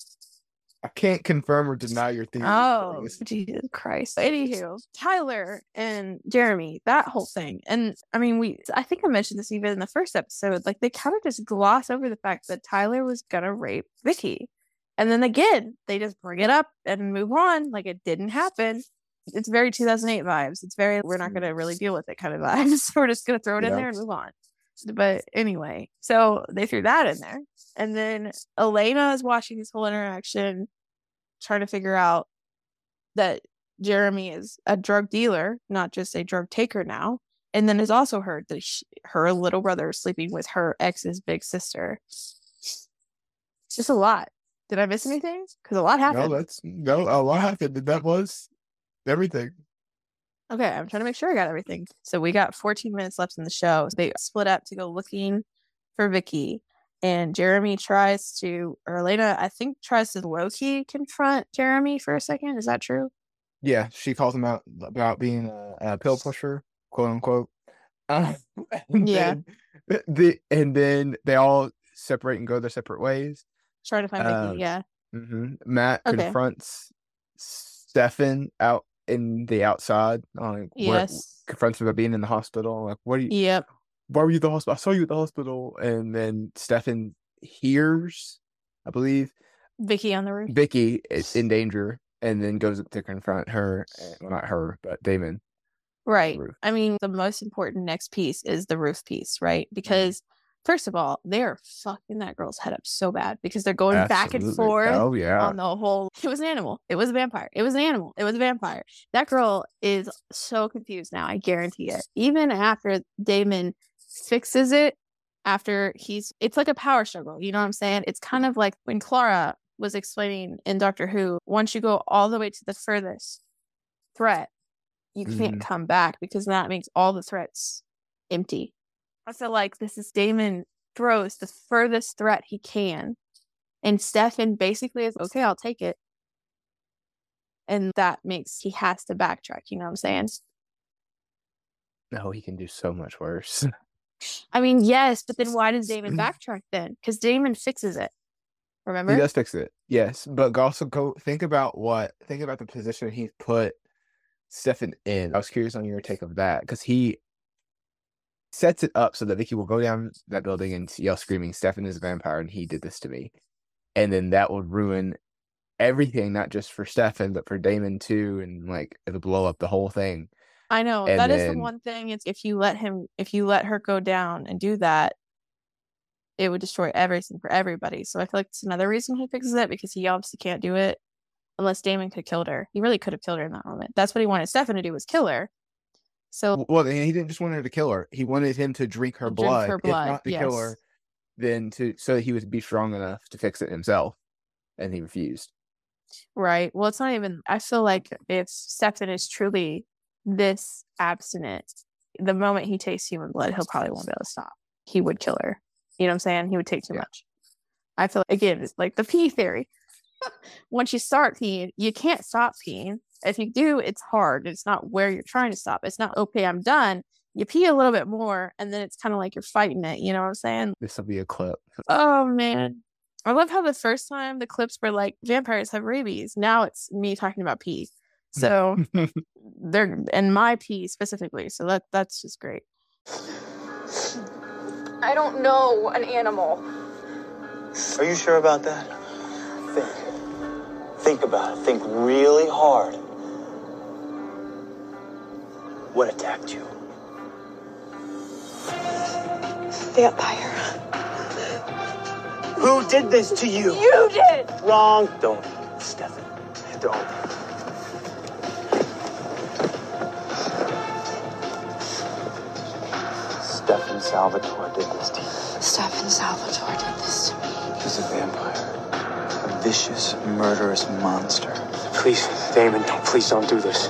I 0.82 0.88
can't 0.88 1.22
confirm 1.22 1.68
or 1.68 1.76
deny 1.76 2.10
your 2.10 2.24
theory. 2.24 2.46
Oh, 2.46 3.06
Jesus 3.24 3.68
Christ. 3.70 4.16
Anywho, 4.16 4.80
Tyler 4.94 5.62
and 5.74 6.20
Jeremy, 6.26 6.80
that 6.86 7.06
whole 7.06 7.26
thing. 7.26 7.60
And 7.66 7.94
I 8.14 8.18
mean, 8.18 8.38
we, 8.38 8.58
I 8.74 8.82
think 8.82 9.02
I 9.04 9.08
mentioned 9.08 9.38
this 9.38 9.52
even 9.52 9.72
in 9.72 9.78
the 9.78 9.86
first 9.86 10.16
episode. 10.16 10.64
Like, 10.64 10.80
they 10.80 10.88
kind 10.88 11.14
of 11.14 11.22
just 11.22 11.44
gloss 11.44 11.90
over 11.90 12.08
the 12.08 12.16
fact 12.16 12.48
that 12.48 12.64
Tyler 12.64 13.04
was 13.04 13.22
going 13.22 13.44
to 13.44 13.52
rape 13.52 13.86
Vicki. 14.04 14.48
And 14.96 15.10
then 15.10 15.22
again, 15.22 15.76
they 15.86 15.98
just 15.98 16.20
bring 16.22 16.40
it 16.40 16.50
up 16.50 16.68
and 16.86 17.12
move 17.12 17.32
on 17.32 17.70
like 17.70 17.86
it 17.86 18.00
didn't 18.04 18.30
happen. 18.30 18.82
It's 19.34 19.48
very 19.48 19.70
2008 19.70 20.24
vibes. 20.24 20.62
It's 20.62 20.74
very, 20.74 21.00
we're 21.02 21.16
not 21.16 21.32
going 21.32 21.42
to 21.42 21.50
really 21.54 21.74
deal 21.74 21.94
with 21.94 22.08
it 22.08 22.18
kind 22.18 22.34
of 22.34 22.40
vibes. 22.40 22.92
we're 22.96 23.06
just 23.06 23.26
going 23.26 23.38
to 23.38 23.42
throw 23.42 23.58
it 23.58 23.64
in 23.64 23.74
there 23.76 23.88
and 23.88 23.96
move 23.98 24.10
on. 24.10 24.30
But 24.94 25.24
anyway, 25.34 25.90
so 26.00 26.44
they 26.50 26.66
threw 26.66 26.82
that 26.82 27.06
in 27.06 27.18
there. 27.18 27.40
And 27.76 27.94
then 27.94 28.32
Elena 28.58 29.12
is 29.12 29.22
watching 29.22 29.58
this 29.58 29.70
whole 29.70 29.86
interaction, 29.86 30.68
trying 31.42 31.60
to 31.60 31.66
figure 31.66 31.94
out 31.94 32.28
that 33.16 33.42
Jeremy 33.80 34.30
is 34.30 34.58
a 34.66 34.76
drug 34.76 35.10
dealer, 35.10 35.58
not 35.68 35.92
just 35.92 36.14
a 36.14 36.24
drug 36.24 36.48
taker 36.50 36.84
now. 36.84 37.18
And 37.52 37.68
then 37.68 37.78
has 37.80 37.90
also 37.90 38.20
heard 38.20 38.46
that 38.48 38.62
she, 38.62 38.86
her 39.06 39.32
little 39.32 39.60
brother 39.60 39.90
is 39.90 39.98
sleeping 39.98 40.32
with 40.32 40.46
her 40.48 40.76
ex's 40.78 41.20
big 41.20 41.42
sister. 41.42 42.00
It's 42.06 42.88
just 43.74 43.88
a 43.90 43.94
lot. 43.94 44.28
Did 44.68 44.78
I 44.78 44.86
miss 44.86 45.04
anything? 45.04 45.44
Because 45.62 45.76
a 45.76 45.82
lot 45.82 45.98
No, 45.98 46.04
happened. 46.06 46.32
that's 46.32 46.60
no. 46.62 47.00
A 47.02 47.18
lot 47.22 47.40
happened. 47.40 47.74
That 47.74 48.04
was 48.04 48.48
everything. 49.06 49.52
Okay, 50.52 50.68
I'm 50.68 50.88
trying 50.88 51.00
to 51.00 51.04
make 51.04 51.14
sure 51.16 51.30
I 51.30 51.34
got 51.34 51.48
everything. 51.48 51.86
So 52.02 52.20
we 52.20 52.32
got 52.32 52.54
14 52.54 52.92
minutes 52.92 53.18
left 53.18 53.38
in 53.38 53.44
the 53.44 53.50
show. 53.50 53.88
They 53.96 54.12
split 54.18 54.48
up 54.48 54.64
to 54.66 54.76
go 54.76 54.90
looking 54.90 55.44
for 55.96 56.08
Vicki, 56.08 56.60
and 57.02 57.34
Jeremy 57.34 57.76
tries 57.76 58.32
to, 58.40 58.76
or 58.86 58.98
Elena, 58.98 59.36
I 59.38 59.48
think, 59.48 59.80
tries 59.80 60.12
to 60.12 60.26
low 60.26 60.50
key 60.50 60.84
confront 60.84 61.46
Jeremy 61.54 61.98
for 61.98 62.16
a 62.16 62.20
second. 62.20 62.58
Is 62.58 62.66
that 62.66 62.80
true? 62.80 63.10
Yeah, 63.62 63.88
she 63.92 64.14
calls 64.14 64.34
him 64.34 64.44
out 64.44 64.62
about 64.82 65.18
being 65.18 65.46
a, 65.46 65.76
a 65.92 65.98
pill 65.98 66.16
pusher, 66.18 66.64
quote 66.90 67.10
unquote. 67.10 67.48
Uh, 68.08 68.34
and 68.88 69.06
Yeah. 69.08 69.34
Then, 69.86 70.04
the 70.08 70.38
and 70.50 70.74
then 70.74 71.16
they 71.24 71.36
all 71.36 71.70
separate 71.94 72.38
and 72.38 72.46
go 72.46 72.58
their 72.58 72.70
separate 72.70 73.00
ways. 73.00 73.44
Trying 73.86 74.02
to 74.02 74.08
find 74.08 74.24
Uh, 74.24 74.52
Vicki. 74.52 74.60
Yeah. 74.60 74.82
hmm 75.12 75.54
Matt 75.64 76.04
Okay. 76.06 76.22
confronts 76.22 76.92
Stefan 77.36 78.50
out 78.60 78.84
in 79.10 79.46
the 79.46 79.64
outside. 79.64 80.22
Like, 80.34 80.70
Yes. 80.76 81.42
confronts 81.46 81.80
him 81.80 81.86
about 81.86 81.96
being 81.96 82.14
in 82.14 82.20
the 82.20 82.26
hospital. 82.26 82.86
Like, 82.86 82.98
what 83.04 83.18
are 83.18 83.22
you? 83.22 83.28
Yep. 83.30 83.66
Why 84.08 84.22
were 84.22 84.30
you 84.30 84.36
at 84.36 84.42
the 84.42 84.50
hospital? 84.50 84.72
I 84.74 84.76
saw 84.76 84.90
you 84.90 85.02
at 85.02 85.08
the 85.08 85.14
hospital. 85.16 85.76
And 85.80 86.14
then 86.14 86.52
Stefan 86.56 87.14
hears, 87.42 88.40
I 88.86 88.90
believe, 88.90 89.32
Vicki 89.78 90.14
on 90.14 90.24
the 90.24 90.32
roof. 90.32 90.50
Vicki 90.52 91.00
is 91.10 91.34
in 91.36 91.48
danger, 91.48 92.00
and 92.22 92.42
then 92.42 92.58
goes 92.58 92.80
up 92.80 92.90
to 92.90 93.02
confront 93.02 93.48
her. 93.48 93.86
uh, 94.00 94.04
Well, 94.20 94.30
not 94.30 94.46
her, 94.46 94.78
but 94.82 95.02
Damon. 95.02 95.40
Right. 96.06 96.38
I 96.62 96.70
mean, 96.70 96.96
the 97.00 97.08
most 97.08 97.40
important 97.42 97.84
next 97.84 98.10
piece 98.10 98.42
is 98.42 98.66
the 98.66 98.76
roof 98.78 99.04
piece, 99.04 99.38
right? 99.40 99.68
Because 99.72 100.22
First 100.64 100.86
of 100.88 100.94
all, 100.94 101.20
they're 101.24 101.58
fucking 101.82 102.18
that 102.18 102.36
girl's 102.36 102.58
head 102.58 102.72
up 102.74 102.80
so 102.84 103.10
bad 103.10 103.38
because 103.42 103.64
they're 103.64 103.72
going 103.72 104.06
back 104.08 104.34
and 104.34 104.54
forth 104.54 104.94
Oh 104.94 105.14
yeah. 105.14 105.40
on 105.46 105.56
the 105.56 105.76
whole. 105.76 106.10
It 106.22 106.28
was 106.28 106.40
an 106.40 106.46
animal. 106.46 106.80
It 106.88 106.96
was 106.96 107.08
a 107.08 107.12
vampire. 107.14 107.48
It 107.54 107.62
was 107.62 107.74
an 107.74 107.80
animal. 107.80 108.12
It 108.18 108.24
was 108.24 108.34
a 108.34 108.38
vampire. 108.38 108.82
That 109.14 109.26
girl 109.26 109.64
is 109.80 110.10
so 110.30 110.68
confused 110.68 111.12
now. 111.12 111.26
I 111.26 111.38
guarantee 111.38 111.90
it. 111.90 112.06
Even 112.14 112.50
after 112.50 113.00
Damon 113.22 113.74
fixes 114.26 114.70
it, 114.72 114.96
after 115.46 115.94
he's, 115.96 116.32
it's 116.40 116.58
like 116.58 116.68
a 116.68 116.74
power 116.74 117.06
struggle. 117.06 117.40
You 117.40 117.52
know 117.52 117.58
what 117.60 117.64
I'm 117.64 117.72
saying? 117.72 118.04
It's 118.06 118.20
kind 118.20 118.44
of 118.44 118.58
like 118.58 118.74
when 118.84 119.00
Clara 119.00 119.56
was 119.78 119.94
explaining 119.94 120.58
in 120.66 120.76
Doctor 120.76 121.06
Who. 121.06 121.38
Once 121.46 121.74
you 121.74 121.80
go 121.80 122.02
all 122.06 122.28
the 122.28 122.38
way 122.38 122.50
to 122.50 122.64
the 122.66 122.74
furthest 122.74 123.40
threat, 124.14 124.50
you 125.14 125.24
can't 125.24 125.56
Mhm. 125.56 125.60
come 125.62 125.86
back 125.86 126.18
because 126.20 126.44
that 126.44 126.68
makes 126.68 126.88
all 126.94 127.14
the 127.14 127.22
threats 127.22 127.82
empty. 128.30 128.74
I 129.26 129.32
feel 129.32 129.50
like 129.50 129.78
this 129.78 129.98
is 129.98 130.10
Damon 130.10 130.64
throws 130.96 131.36
the 131.36 131.46
furthest 131.46 132.18
threat 132.18 132.44
he 132.46 132.58
can. 132.58 133.16
And 133.82 134.00
Stefan 134.00 134.56
basically 134.56 135.04
is 135.04 135.16
okay, 135.18 135.42
I'll 135.42 135.56
take 135.56 135.80
it. 135.80 135.96
And 137.68 137.92
that 137.96 138.18
makes 138.24 138.58
he 138.60 138.70
has 138.70 139.04
to 139.04 139.14
backtrack, 139.14 139.70
you 139.70 139.78
know 139.78 139.84
what 139.84 139.90
I'm 139.90 139.96
saying? 139.96 140.28
No, 142.10 142.30
he 142.32 142.40
can 142.40 142.56
do 142.56 142.66
so 142.66 142.92
much 142.92 143.20
worse. 143.20 143.64
I 144.52 144.60
mean, 144.60 144.82
yes, 144.82 145.22
but 145.22 145.36
then 145.36 145.52
why 145.52 145.70
does 145.70 145.86
Damon 145.86 146.16
backtrack 146.18 146.62
then? 146.72 146.96
Because 147.00 147.18
Damon 147.18 147.54
fixes 147.54 147.96
it. 147.96 148.10
Remember? 148.86 149.12
He 149.14 149.20
does 149.20 149.32
fix 149.32 149.54
it, 149.54 149.72
yes. 149.88 150.26
But 150.28 150.56
also 150.56 150.84
go 150.84 151.14
think 151.20 151.42
about 151.42 151.78
what 151.78 152.12
think 152.26 152.42
about 152.42 152.58
the 152.58 152.66
position 152.66 153.10
he's 153.10 153.30
put 153.38 153.74
Stefan 154.48 154.94
in. 155.04 155.34
I 155.34 155.38
was 155.38 155.48
curious 155.48 155.76
on 155.76 155.84
your 155.84 156.00
take 156.00 156.22
of 156.22 156.34
that 156.36 156.62
because 156.62 156.82
he 156.82 157.18
sets 158.52 158.82
it 158.82 158.90
up 158.94 159.16
so 159.16 159.24
that 159.24 159.38
Vicki 159.38 159.54
will 159.54 159.64
go 159.64 159.80
down 159.80 160.10
that 160.28 160.42
building 160.42 160.74
and 160.74 160.92
yell 160.98 161.16
screaming, 161.16 161.52
Stefan 161.52 161.86
is 161.86 161.96
a 161.96 162.00
vampire 162.00 162.40
and 162.40 162.50
he 162.50 162.66
did 162.66 162.82
this 162.82 163.00
to 163.00 163.08
me. 163.08 163.32
And 163.94 164.12
then 164.12 164.30
that 164.30 164.50
would 164.50 164.70
ruin 164.70 165.14
everything, 165.78 166.32
not 166.32 166.50
just 166.50 166.72
for 166.72 166.84
Stefan, 166.84 167.32
but 167.32 167.48
for 167.48 167.58
Damon 167.58 167.98
too, 167.98 168.40
and 168.40 168.68
like 168.68 168.98
it'll 169.06 169.20
blow 169.20 169.46
up 169.46 169.58
the 169.58 169.68
whole 169.68 169.88
thing. 169.88 170.28
I 170.68 170.84
know 170.84 171.06
And 171.06 171.18
that 171.18 171.30
is 171.32 171.52
the 171.52 171.58
one 171.58 171.80
thing. 171.80 172.10
It's 172.10 172.24
if 172.26 172.44
you 172.44 172.56
let 172.56 172.76
him, 172.76 173.06
if 173.18 173.34
you 173.34 173.46
let 173.46 173.64
her 173.64 173.80
go 173.80 173.98
down 173.98 174.46
and 174.46 174.60
do 174.60 174.76
that, 174.76 175.14
it 176.38 176.48
would 176.48 176.60
destroy 176.60 176.92
everything 176.94 177.38
for 177.40 177.50
everybody. 177.50 178.04
So 178.04 178.20
I 178.20 178.24
feel 178.24 178.38
like 178.38 178.46
it's 178.46 178.62
another 178.62 178.88
reason 178.88 179.16
he 179.16 179.26
fixes 179.26 179.54
it 179.54 179.68
because 179.68 179.92
he 179.92 180.06
obviously 180.06 180.38
can't 180.38 180.62
do 180.62 180.76
it 180.76 180.98
unless 181.58 181.82
Damon 181.82 182.08
could 182.08 182.20
have 182.20 182.24
killed 182.24 182.46
her. 182.46 182.68
He 182.72 182.80
really 182.80 182.98
could 182.98 183.12
have 183.12 183.20
killed 183.20 183.38
her 183.38 183.44
in 183.44 183.52
that 183.52 183.66
moment. 183.66 183.92
That's 183.96 184.14
what 184.14 184.20
he 184.20 184.26
wanted 184.26 184.48
Stefan 184.48 184.76
to 184.76 184.82
do 184.82 184.92
was 184.92 185.04
kill 185.04 185.26
her. 185.26 185.50
So 186.30 186.64
Well, 186.68 186.84
he 186.84 187.12
didn't 187.12 187.28
just 187.28 187.40
want 187.40 187.54
her 187.54 187.62
to 187.62 187.70
kill 187.70 187.90
her. 187.90 188.08
He 188.12 188.24
wanted 188.24 188.56
him 188.56 188.72
to 188.74 188.86
drink 188.86 189.16
her 189.18 189.28
Drink 189.28 189.36
blood, 189.36 189.68
her 189.68 189.78
blood, 189.78 190.06
if 190.06 190.10
not 190.10 190.24
to 190.24 190.32
kill 190.32 190.50
yes. 190.50 190.56
her, 190.56 190.78
then 191.38 191.70
to 191.72 191.94
so 191.98 192.16
that 192.16 192.22
he 192.22 192.32
would 192.32 192.50
be 192.50 192.60
strong 192.60 192.94
enough 192.94 193.28
to 193.30 193.38
fix 193.38 193.62
it 193.62 193.70
himself. 193.70 194.16
And 194.78 194.94
he 194.94 195.00
refused. 195.00 195.52
right, 196.34 196.74
well, 196.74 196.88
it's 196.88 197.00
not 197.00 197.12
even. 197.12 197.42
I 197.46 197.58
feel 197.58 197.82
like 197.82 198.08
if 198.28 198.48
Stefan 198.48 199.08
is 199.08 199.28
truly 199.28 199.84
this 200.24 200.84
abstinent, 200.98 201.72
the 202.18 202.34
moment 202.34 202.66
he 202.66 202.78
tastes 202.78 203.08
human 203.08 203.32
blood, 203.32 203.54
he'll 203.54 203.64
probably 203.66 203.90
won't 203.90 204.06
be 204.06 204.12
able 204.12 204.24
to 204.24 204.30
stop. 204.30 204.52
He 204.84 205.00
would 205.00 205.20
kill 205.20 205.36
her. 205.42 205.60
You 205.98 206.06
know 206.06 206.10
what 206.10 206.14
I'm 206.14 206.18
saying? 206.20 206.48
He 206.50 206.56
would 206.56 206.66
take 206.66 206.84
too 206.84 206.94
Yeah. 206.94 207.00
much. 207.00 207.24
I 207.98 208.08
feel 208.08 208.24
like, 208.28 208.36
again, 208.36 208.62
it's 208.62 208.74
like 208.78 208.96
the 208.96 209.04
pee 209.04 209.28
theory. 209.28 209.68
Once 210.70 210.92
you 210.92 210.98
start 210.98 211.38
peeing, 211.38 211.70
you 211.76 211.92
can't 211.92 212.24
stop 212.24 212.54
peeing. 212.66 212.98
If 213.24 213.38
you 213.38 213.50
do, 213.50 213.78
it's 213.78 214.02
hard. 214.02 214.46
It's 214.46 214.66
not 214.66 214.90
where 214.90 215.10
you're 215.10 215.22
trying 215.22 215.50
to 215.50 215.56
stop. 215.56 215.80
It's 215.84 215.98
not 215.98 216.16
okay, 216.16 216.46
I'm 216.46 216.62
done. 216.62 217.02
You 217.34 217.44
pee 217.44 217.66
a 217.66 217.74
little 217.74 217.92
bit 217.92 218.08
more, 218.08 218.52
and 218.58 218.72
then 218.72 218.82
it's 218.82 218.96
kind 218.96 219.12
of 219.12 219.18
like 219.18 219.34
you're 219.34 219.42
fighting 219.42 219.84
it. 219.84 220.00
You 220.00 220.12
know 220.12 220.22
what 220.22 220.28
I'm 220.28 220.34
saying? 220.34 220.74
This 220.80 220.96
will 220.96 221.04
be 221.04 221.18
a 221.18 221.26
clip. 221.26 221.58
Oh 221.88 222.26
man. 222.26 222.82
I 223.24 223.32
love 223.32 223.50
how 223.50 223.60
the 223.62 223.74
first 223.74 224.08
time 224.08 224.38
the 224.38 224.46
clips 224.46 224.78
were 224.82 224.90
like 224.90 225.16
vampires 225.24 225.70
have 225.70 225.82
rabies. 225.82 226.34
Now 226.36 226.62
it's 226.62 226.90
me 226.90 227.14
talking 227.16 227.42
about 227.42 227.60
pee. 227.60 227.88
So 228.32 228.76
they're 229.60 230.04
and 230.12 230.32
my 230.32 230.56
pee 230.56 230.88
specifically. 230.88 231.48
So 231.48 231.66
that 231.66 231.82
that's 231.92 232.22
just 232.22 232.40
great. 232.40 232.62
I 235.02 235.12
don't 235.14 235.42
know 235.42 235.88
an 235.88 236.04
animal. 236.04 236.62
Are 237.98 238.04
you 238.04 238.14
sure 238.14 238.36
about 238.36 238.62
that? 238.64 238.86
Think. 239.74 241.00
Think 241.00 241.22
about 241.22 241.56
it. 241.56 241.60
Think 241.62 241.82
really 241.86 242.48
hard. 242.48 242.96
What 245.92 246.14
attacked 246.14 246.54
you? 246.54 246.64
Vampire. 249.94 250.50
Who 252.58 252.88
did 252.88 253.10
this 253.10 253.32
to 253.40 253.48
you? 253.48 253.74
You 253.74 254.08
did! 254.12 254.48
Wrong. 254.62 255.08
Don't, 255.20 255.44
Stefan. 255.80 256.22
Don't. 256.80 256.94
Stefan 263.42 264.00
Salvatore 264.00 264.70
did 264.74 264.86
this 264.92 265.10
to 265.10 265.20
you. 265.20 265.60
Stefan 265.60 266.08
Salvatore 266.08 266.76
did 266.76 267.02
this 267.02 267.30
to 267.30 267.36
me. 267.36 267.82
He's 267.82 267.98
a 267.98 268.02
vampire. 268.02 268.76
A 268.92 269.60
vicious, 269.62 270.14
murderous 270.36 270.88
monster. 271.02 271.52
Please, 271.94 272.28
Damon, 272.54 272.82
don't, 272.82 273.04
please 273.04 273.28
don't 273.28 273.48
do 273.48 273.60
this. 273.60 273.88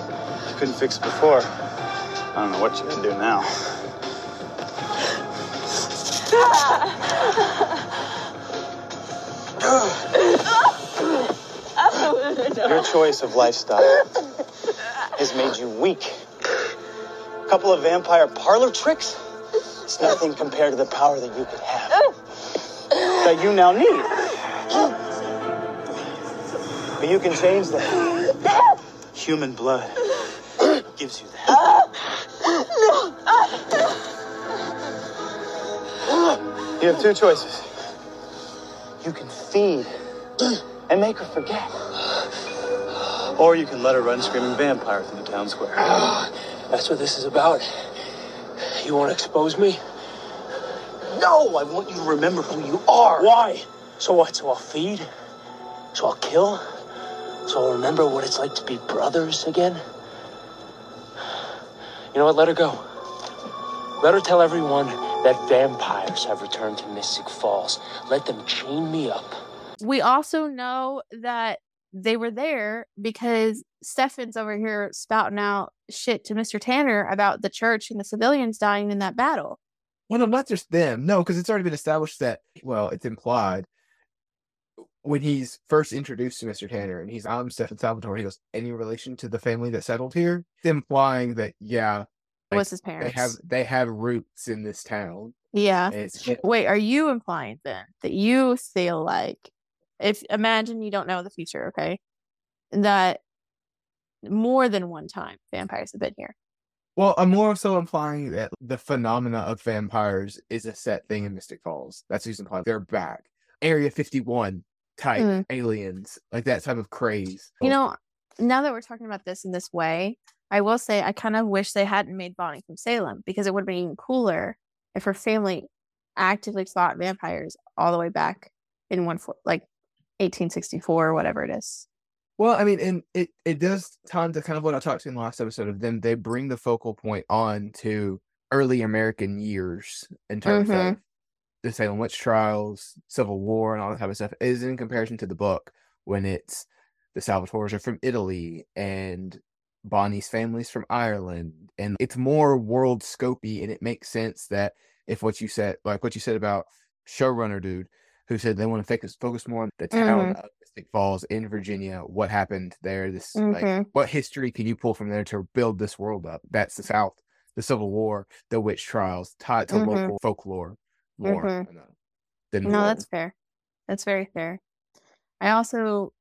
You 0.48 0.54
couldn't 0.56 0.74
fix 0.74 0.96
it 0.96 1.02
before. 1.02 1.42
I 2.32 2.42
don't 2.42 2.52
know 2.52 2.60
what 2.60 2.78
you 2.78 2.88
can 2.88 3.02
do 3.02 3.10
now. 3.10 3.40
Your 12.68 12.84
choice 12.84 13.22
of 13.22 13.34
lifestyle 13.34 13.82
has 15.18 15.34
made 15.34 15.56
you 15.56 15.68
weak. 15.68 16.12
A 16.42 17.48
couple 17.48 17.72
of 17.72 17.82
vampire 17.82 18.28
parlor 18.28 18.70
tricks? 18.70 19.18
It's 19.82 20.00
nothing 20.00 20.34
compared 20.34 20.70
to 20.70 20.76
the 20.76 20.86
power 20.86 21.18
that 21.18 21.36
you 21.36 21.44
could 21.44 21.60
have. 21.60 22.14
That 22.90 23.40
you 23.42 23.52
now 23.52 23.72
need. 23.72 24.04
But 27.00 27.08
you 27.08 27.18
can 27.18 27.34
change 27.34 27.68
that. 27.70 28.80
Human 29.14 29.52
blood 29.52 29.90
gives 30.96 31.20
you 31.20 31.26
that. 31.28 31.69
You 36.80 36.88
have 36.88 37.02
two 37.02 37.12
choices. 37.12 37.62
You 39.04 39.12
can 39.12 39.28
feed 39.28 39.86
and 40.88 40.98
make 40.98 41.18
her 41.18 41.26
forget. 41.26 41.70
Or 43.38 43.54
you 43.54 43.66
can 43.66 43.82
let 43.82 43.94
her 43.94 44.00
run 44.00 44.22
screaming 44.22 44.56
vampire 44.56 45.02
through 45.02 45.22
the 45.22 45.30
town 45.30 45.50
square. 45.50 45.74
That's 46.70 46.88
what 46.88 46.98
this 46.98 47.18
is 47.18 47.24
about. 47.24 47.60
You 48.86 48.96
want 48.96 49.10
to 49.10 49.12
expose 49.14 49.58
me? 49.58 49.78
No, 51.18 51.54
I 51.56 51.64
want 51.64 51.90
you 51.90 51.96
to 51.96 52.02
remember 52.02 52.40
who 52.40 52.66
you 52.66 52.80
are. 52.88 53.22
Why? 53.22 53.62
So 53.98 54.14
what? 54.14 54.34
So 54.34 54.48
I'll 54.48 54.54
feed? 54.54 55.06
So 55.92 56.06
I'll 56.06 56.14
kill? 56.14 56.56
So 57.46 57.62
I'll 57.62 57.72
remember 57.74 58.08
what 58.08 58.24
it's 58.24 58.38
like 58.38 58.54
to 58.54 58.64
be 58.64 58.78
brothers 58.88 59.44
again? 59.44 59.76
You 62.14 62.20
know 62.20 62.24
what? 62.24 62.36
Let 62.36 62.48
her 62.48 62.54
go. 62.54 62.82
Let 64.02 64.14
her 64.14 64.20
tell 64.20 64.40
everyone 64.40 65.09
that 65.24 65.48
vampires 65.48 66.24
have 66.24 66.42
returned 66.42 66.78
to 66.78 66.88
Mystic 66.88 67.28
Falls. 67.28 67.78
Let 68.08 68.26
them 68.26 68.44
chain 68.46 68.90
me 68.90 69.10
up. 69.10 69.34
We 69.82 70.00
also 70.00 70.46
know 70.46 71.02
that 71.10 71.58
they 71.92 72.16
were 72.16 72.30
there 72.30 72.86
because 73.00 73.64
Stefan's 73.82 74.36
over 74.36 74.56
here 74.56 74.90
spouting 74.92 75.38
out 75.38 75.72
shit 75.90 76.24
to 76.24 76.34
Mr. 76.34 76.60
Tanner 76.60 77.06
about 77.08 77.42
the 77.42 77.50
church 77.50 77.90
and 77.90 77.98
the 77.98 78.04
civilians 78.04 78.58
dying 78.58 78.90
in 78.90 78.98
that 79.00 79.16
battle. 79.16 79.58
Well, 80.08 80.20
no, 80.20 80.26
not 80.26 80.48
just 80.48 80.70
them. 80.70 81.06
No, 81.06 81.18
because 81.18 81.38
it's 81.38 81.50
already 81.50 81.64
been 81.64 81.72
established 81.72 82.20
that, 82.20 82.40
well, 82.62 82.88
it's 82.88 83.04
implied 83.04 83.64
when 85.02 85.22
he's 85.22 85.58
first 85.68 85.92
introduced 85.92 86.40
to 86.40 86.46
Mr. 86.46 86.68
Tanner 86.68 87.00
and 87.00 87.10
he's, 87.10 87.26
I'm 87.26 87.50
Stefan 87.50 87.78
Salvatore. 87.78 88.16
He 88.16 88.24
goes, 88.24 88.38
any 88.52 88.72
relation 88.72 89.16
to 89.18 89.28
the 89.28 89.38
family 89.38 89.70
that 89.70 89.84
settled 89.84 90.14
here? 90.14 90.44
It's 90.58 90.70
implying 90.70 91.34
that, 91.34 91.54
yeah, 91.60 92.04
It 92.50 92.56
was 92.56 92.70
his 92.70 92.80
they 92.80 93.10
have 93.10 93.30
they 93.44 93.64
have 93.64 93.88
roots 93.88 94.48
in 94.48 94.62
this 94.62 94.82
town. 94.82 95.34
Yeah. 95.52 95.90
Wait, 96.42 96.66
are 96.66 96.76
you 96.76 97.10
implying 97.10 97.60
then 97.64 97.84
that 98.02 98.12
you 98.12 98.56
feel 98.56 99.04
like 99.04 99.38
if 99.98 100.22
imagine 100.30 100.82
you 100.82 100.90
don't 100.90 101.06
know 101.06 101.22
the 101.22 101.30
future, 101.30 101.68
okay? 101.68 101.98
That 102.72 103.20
more 104.28 104.68
than 104.68 104.88
one 104.88 105.08
time 105.08 105.36
vampires 105.52 105.92
have 105.92 106.00
been 106.00 106.14
here. 106.16 106.34
Well, 106.96 107.14
I'm 107.16 107.30
more 107.30 107.54
so 107.56 107.78
implying 107.78 108.32
that 108.32 108.50
the 108.60 108.76
phenomena 108.78 109.38
of 109.38 109.62
vampires 109.62 110.40
is 110.50 110.66
a 110.66 110.74
set 110.74 111.06
thing 111.08 111.24
in 111.24 111.34
Mystic 111.34 111.60
Falls. 111.62 112.04
That's 112.10 112.24
who's 112.24 112.40
implying. 112.40 112.64
They're 112.66 112.80
back. 112.80 113.24
Area 113.62 113.90
51 113.90 114.64
type 114.98 115.22
Mm. 115.22 115.44
aliens, 115.50 116.18
like 116.32 116.44
that 116.44 116.62
type 116.62 116.76
of 116.76 116.90
craze. 116.90 117.52
You 117.62 117.70
know, 117.70 117.94
now 118.38 118.62
that 118.62 118.72
we're 118.72 118.82
talking 118.82 119.06
about 119.06 119.24
this 119.24 119.44
in 119.44 119.52
this 119.52 119.72
way, 119.72 120.18
I 120.50 120.60
will 120.62 120.78
say 120.78 121.02
I 121.02 121.12
kind 121.12 121.36
of 121.36 121.46
wish 121.46 121.72
they 121.72 121.84
hadn't 121.84 122.16
made 122.16 122.36
Bonnie 122.36 122.62
from 122.66 122.76
Salem 122.76 123.22
because 123.26 123.46
it 123.46 123.54
would 123.54 123.62
have 123.62 123.66
been 123.66 123.76
even 123.84 123.96
cooler 123.96 124.56
if 124.94 125.04
her 125.04 125.14
family 125.14 125.68
actively 126.16 126.64
fought 126.64 126.98
vampires 126.98 127.56
all 127.76 127.92
the 127.92 127.98
way 127.98 128.08
back 128.08 128.52
in 128.90 129.04
one 129.06 129.18
like 129.44 129.64
1864 130.18 131.08
or 131.08 131.14
whatever 131.14 131.44
it 131.44 131.50
is. 131.50 131.88
Well, 132.38 132.58
I 132.58 132.64
mean, 132.64 132.80
and 132.80 133.02
it, 133.14 133.30
it 133.44 133.58
does 133.58 133.98
time 134.08 134.32
to 134.32 134.40
kind 134.42 134.56
of 134.56 134.64
what 134.64 134.74
I 134.74 134.80
talked 134.80 135.02
to 135.02 135.08
in 135.08 135.14
the 135.14 135.20
last 135.20 135.40
episode 135.40 135.68
of 135.68 135.80
them. 135.80 136.00
They 136.00 136.14
bring 136.14 136.48
the 136.48 136.56
focal 136.56 136.94
point 136.94 137.26
on 137.28 137.72
to 137.78 138.20
early 138.50 138.80
American 138.82 139.38
years 139.38 140.08
in 140.30 140.40
terms 140.40 140.70
Mhm. 140.70 140.94
of 140.94 141.00
the 141.62 141.72
Salem 141.72 141.98
witch 141.98 142.18
trials, 142.18 142.98
Civil 143.08 143.40
War, 143.40 143.74
and 143.74 143.82
all 143.82 143.90
that 143.90 143.98
type 144.00 144.10
of 144.10 144.16
stuff. 144.16 144.34
Is 144.40 144.62
in 144.62 144.76
comparison 144.76 145.18
to 145.18 145.26
the 145.26 145.34
book 145.36 145.72
when 146.04 146.26
it's 146.26 146.66
the 147.14 147.20
Salvatores 147.20 147.72
are 147.74 147.78
from 147.80 147.98
Italy 148.02 148.66
and 148.76 149.40
Bonnie's 149.84 150.28
family's 150.28 150.70
from 150.70 150.84
Ireland, 150.90 151.70
and 151.78 151.96
it's 152.00 152.16
more 152.16 152.56
world 152.58 153.02
scopy, 153.02 153.62
and 153.62 153.72
it 153.72 153.82
makes 153.82 154.08
sense 154.10 154.46
that 154.48 154.74
if 155.06 155.22
what 155.22 155.40
you 155.40 155.48
said, 155.48 155.76
like 155.84 156.02
what 156.04 156.14
you 156.14 156.20
said 156.20 156.36
about 156.36 156.66
showrunner 157.08 157.62
dude, 157.62 157.88
who 158.28 158.38
said 158.38 158.56
they 158.56 158.66
want 158.66 158.82
to 158.82 158.86
focus 158.86 159.16
focus 159.20 159.48
more 159.48 159.62
on 159.64 159.70
the 159.78 159.88
town 159.88 160.32
of 160.32 160.48
Mystic 160.60 160.88
Falls 160.92 161.24
in 161.24 161.48
Virginia, 161.48 162.00
what 162.00 162.30
happened 162.30 162.76
there, 162.82 163.10
this 163.10 163.42
like 163.50 163.68
Mhm. 163.68 163.92
what 163.92 164.08
history 164.10 164.52
can 164.52 164.66
you 164.66 164.76
pull 164.76 164.94
from 164.94 165.08
there 165.10 165.24
to 165.24 165.48
build 165.54 165.78
this 165.78 165.98
world 165.98 166.26
up? 166.26 166.42
That's 166.50 166.76
the 166.76 166.82
South, 166.84 167.14
the 167.56 167.62
Civil 167.62 167.90
War, 167.90 168.26
the 168.50 168.60
witch 168.60 168.84
trials, 168.86 169.34
tied 169.38 169.68
to 169.70 169.78
Mhm. 169.78 169.78
local 169.78 170.18
folklore 170.22 170.76
lore. 171.18 171.50
Mhm. 171.50 171.68
and, 171.68 171.78
uh, 171.78 171.82
No, 172.64 172.84
World. 172.84 172.86
that's 172.86 173.06
fair. 173.06 173.36
That's 173.88 174.04
very 174.04 174.26
fair. 174.26 174.60
I 175.40 175.50
also 175.52 176.14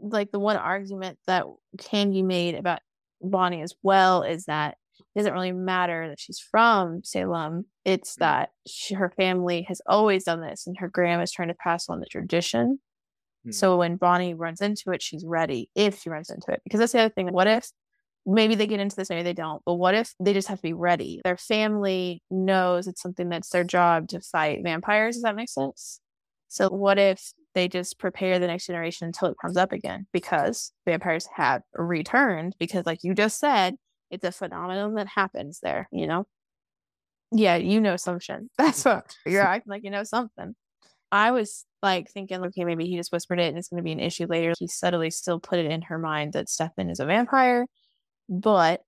like 0.00 0.30
the 0.30 0.38
one 0.38 0.56
argument 0.56 1.18
that 1.26 1.44
can 1.78 2.10
be 2.10 2.22
made 2.22 2.54
about 2.54 2.80
Bonnie 3.20 3.62
as 3.62 3.74
well 3.82 4.22
is 4.22 4.44
that 4.46 4.76
it 4.98 5.18
doesn't 5.18 5.32
really 5.32 5.52
matter 5.52 6.08
that 6.08 6.20
she's 6.20 6.38
from 6.38 7.02
Salem. 7.02 7.66
It's 7.84 8.16
that 8.16 8.50
she, 8.66 8.94
her 8.94 9.12
family 9.16 9.62
has 9.62 9.80
always 9.86 10.24
done 10.24 10.40
this, 10.40 10.66
and 10.66 10.76
her 10.78 10.88
grandma 10.88 11.22
is 11.22 11.32
trying 11.32 11.48
to 11.48 11.54
pass 11.54 11.88
on 11.88 12.00
the 12.00 12.06
tradition. 12.06 12.78
Hmm. 13.44 13.52
So 13.52 13.78
when 13.78 13.96
Bonnie 13.96 14.34
runs 14.34 14.60
into 14.60 14.90
it, 14.92 15.02
she's 15.02 15.24
ready 15.24 15.70
if 15.74 16.00
she 16.00 16.10
runs 16.10 16.30
into 16.30 16.52
it. 16.52 16.60
Because 16.64 16.80
that's 16.80 16.92
the 16.92 17.00
other 17.00 17.14
thing. 17.14 17.32
What 17.32 17.46
if 17.46 17.70
maybe 18.26 18.54
they 18.54 18.66
get 18.66 18.80
into 18.80 18.96
this, 18.96 19.10
maybe 19.10 19.22
they 19.22 19.32
don't, 19.32 19.62
but 19.64 19.74
what 19.74 19.94
if 19.94 20.14
they 20.20 20.32
just 20.32 20.48
have 20.48 20.58
to 20.58 20.62
be 20.62 20.72
ready? 20.72 21.20
Their 21.24 21.38
family 21.38 22.22
knows 22.30 22.86
it's 22.86 23.02
something 23.02 23.28
that's 23.28 23.48
their 23.48 23.64
job 23.64 24.08
to 24.08 24.20
fight 24.20 24.60
vampires. 24.62 25.16
Does 25.16 25.22
that 25.22 25.36
make 25.36 25.48
sense? 25.48 26.00
So 26.48 26.68
what 26.68 26.98
if 26.98 27.32
they 27.54 27.68
just 27.68 27.98
prepare 27.98 28.38
the 28.38 28.46
next 28.46 28.66
generation 28.66 29.06
until 29.06 29.28
it 29.28 29.36
comes 29.40 29.56
up 29.56 29.72
again? 29.72 30.06
Because 30.12 30.72
vampires 30.86 31.28
have 31.36 31.62
returned, 31.74 32.54
because 32.58 32.86
like 32.86 33.00
you 33.02 33.14
just 33.14 33.38
said, 33.38 33.76
it's 34.10 34.24
a 34.24 34.32
phenomenon 34.32 34.94
that 34.94 35.08
happens 35.08 35.60
there, 35.62 35.88
you 35.92 36.06
know? 36.06 36.26
Yeah, 37.32 37.56
you 37.56 37.80
know 37.80 37.96
some 37.96 38.18
shit. 38.18 38.40
That's 38.58 38.84
what 38.84 39.14
you're 39.24 39.42
acting 39.42 39.70
like 39.70 39.84
you 39.84 39.90
know 39.90 40.04
something. 40.04 40.54
I 41.12 41.32
was 41.32 41.64
like 41.82 42.08
thinking, 42.10 42.44
okay, 42.46 42.64
maybe 42.64 42.86
he 42.86 42.96
just 42.96 43.12
whispered 43.12 43.40
it 43.40 43.48
and 43.48 43.58
it's 43.58 43.68
going 43.68 43.78
to 43.78 43.84
be 43.84 43.92
an 43.92 44.00
issue 44.00 44.26
later. 44.26 44.52
He 44.58 44.66
subtly 44.66 45.10
still 45.10 45.40
put 45.40 45.58
it 45.58 45.66
in 45.66 45.82
her 45.82 45.98
mind 45.98 46.34
that 46.34 46.48
Stefan 46.48 46.90
is 46.90 47.00
a 47.00 47.06
vampire. 47.06 47.66
But 48.28 48.82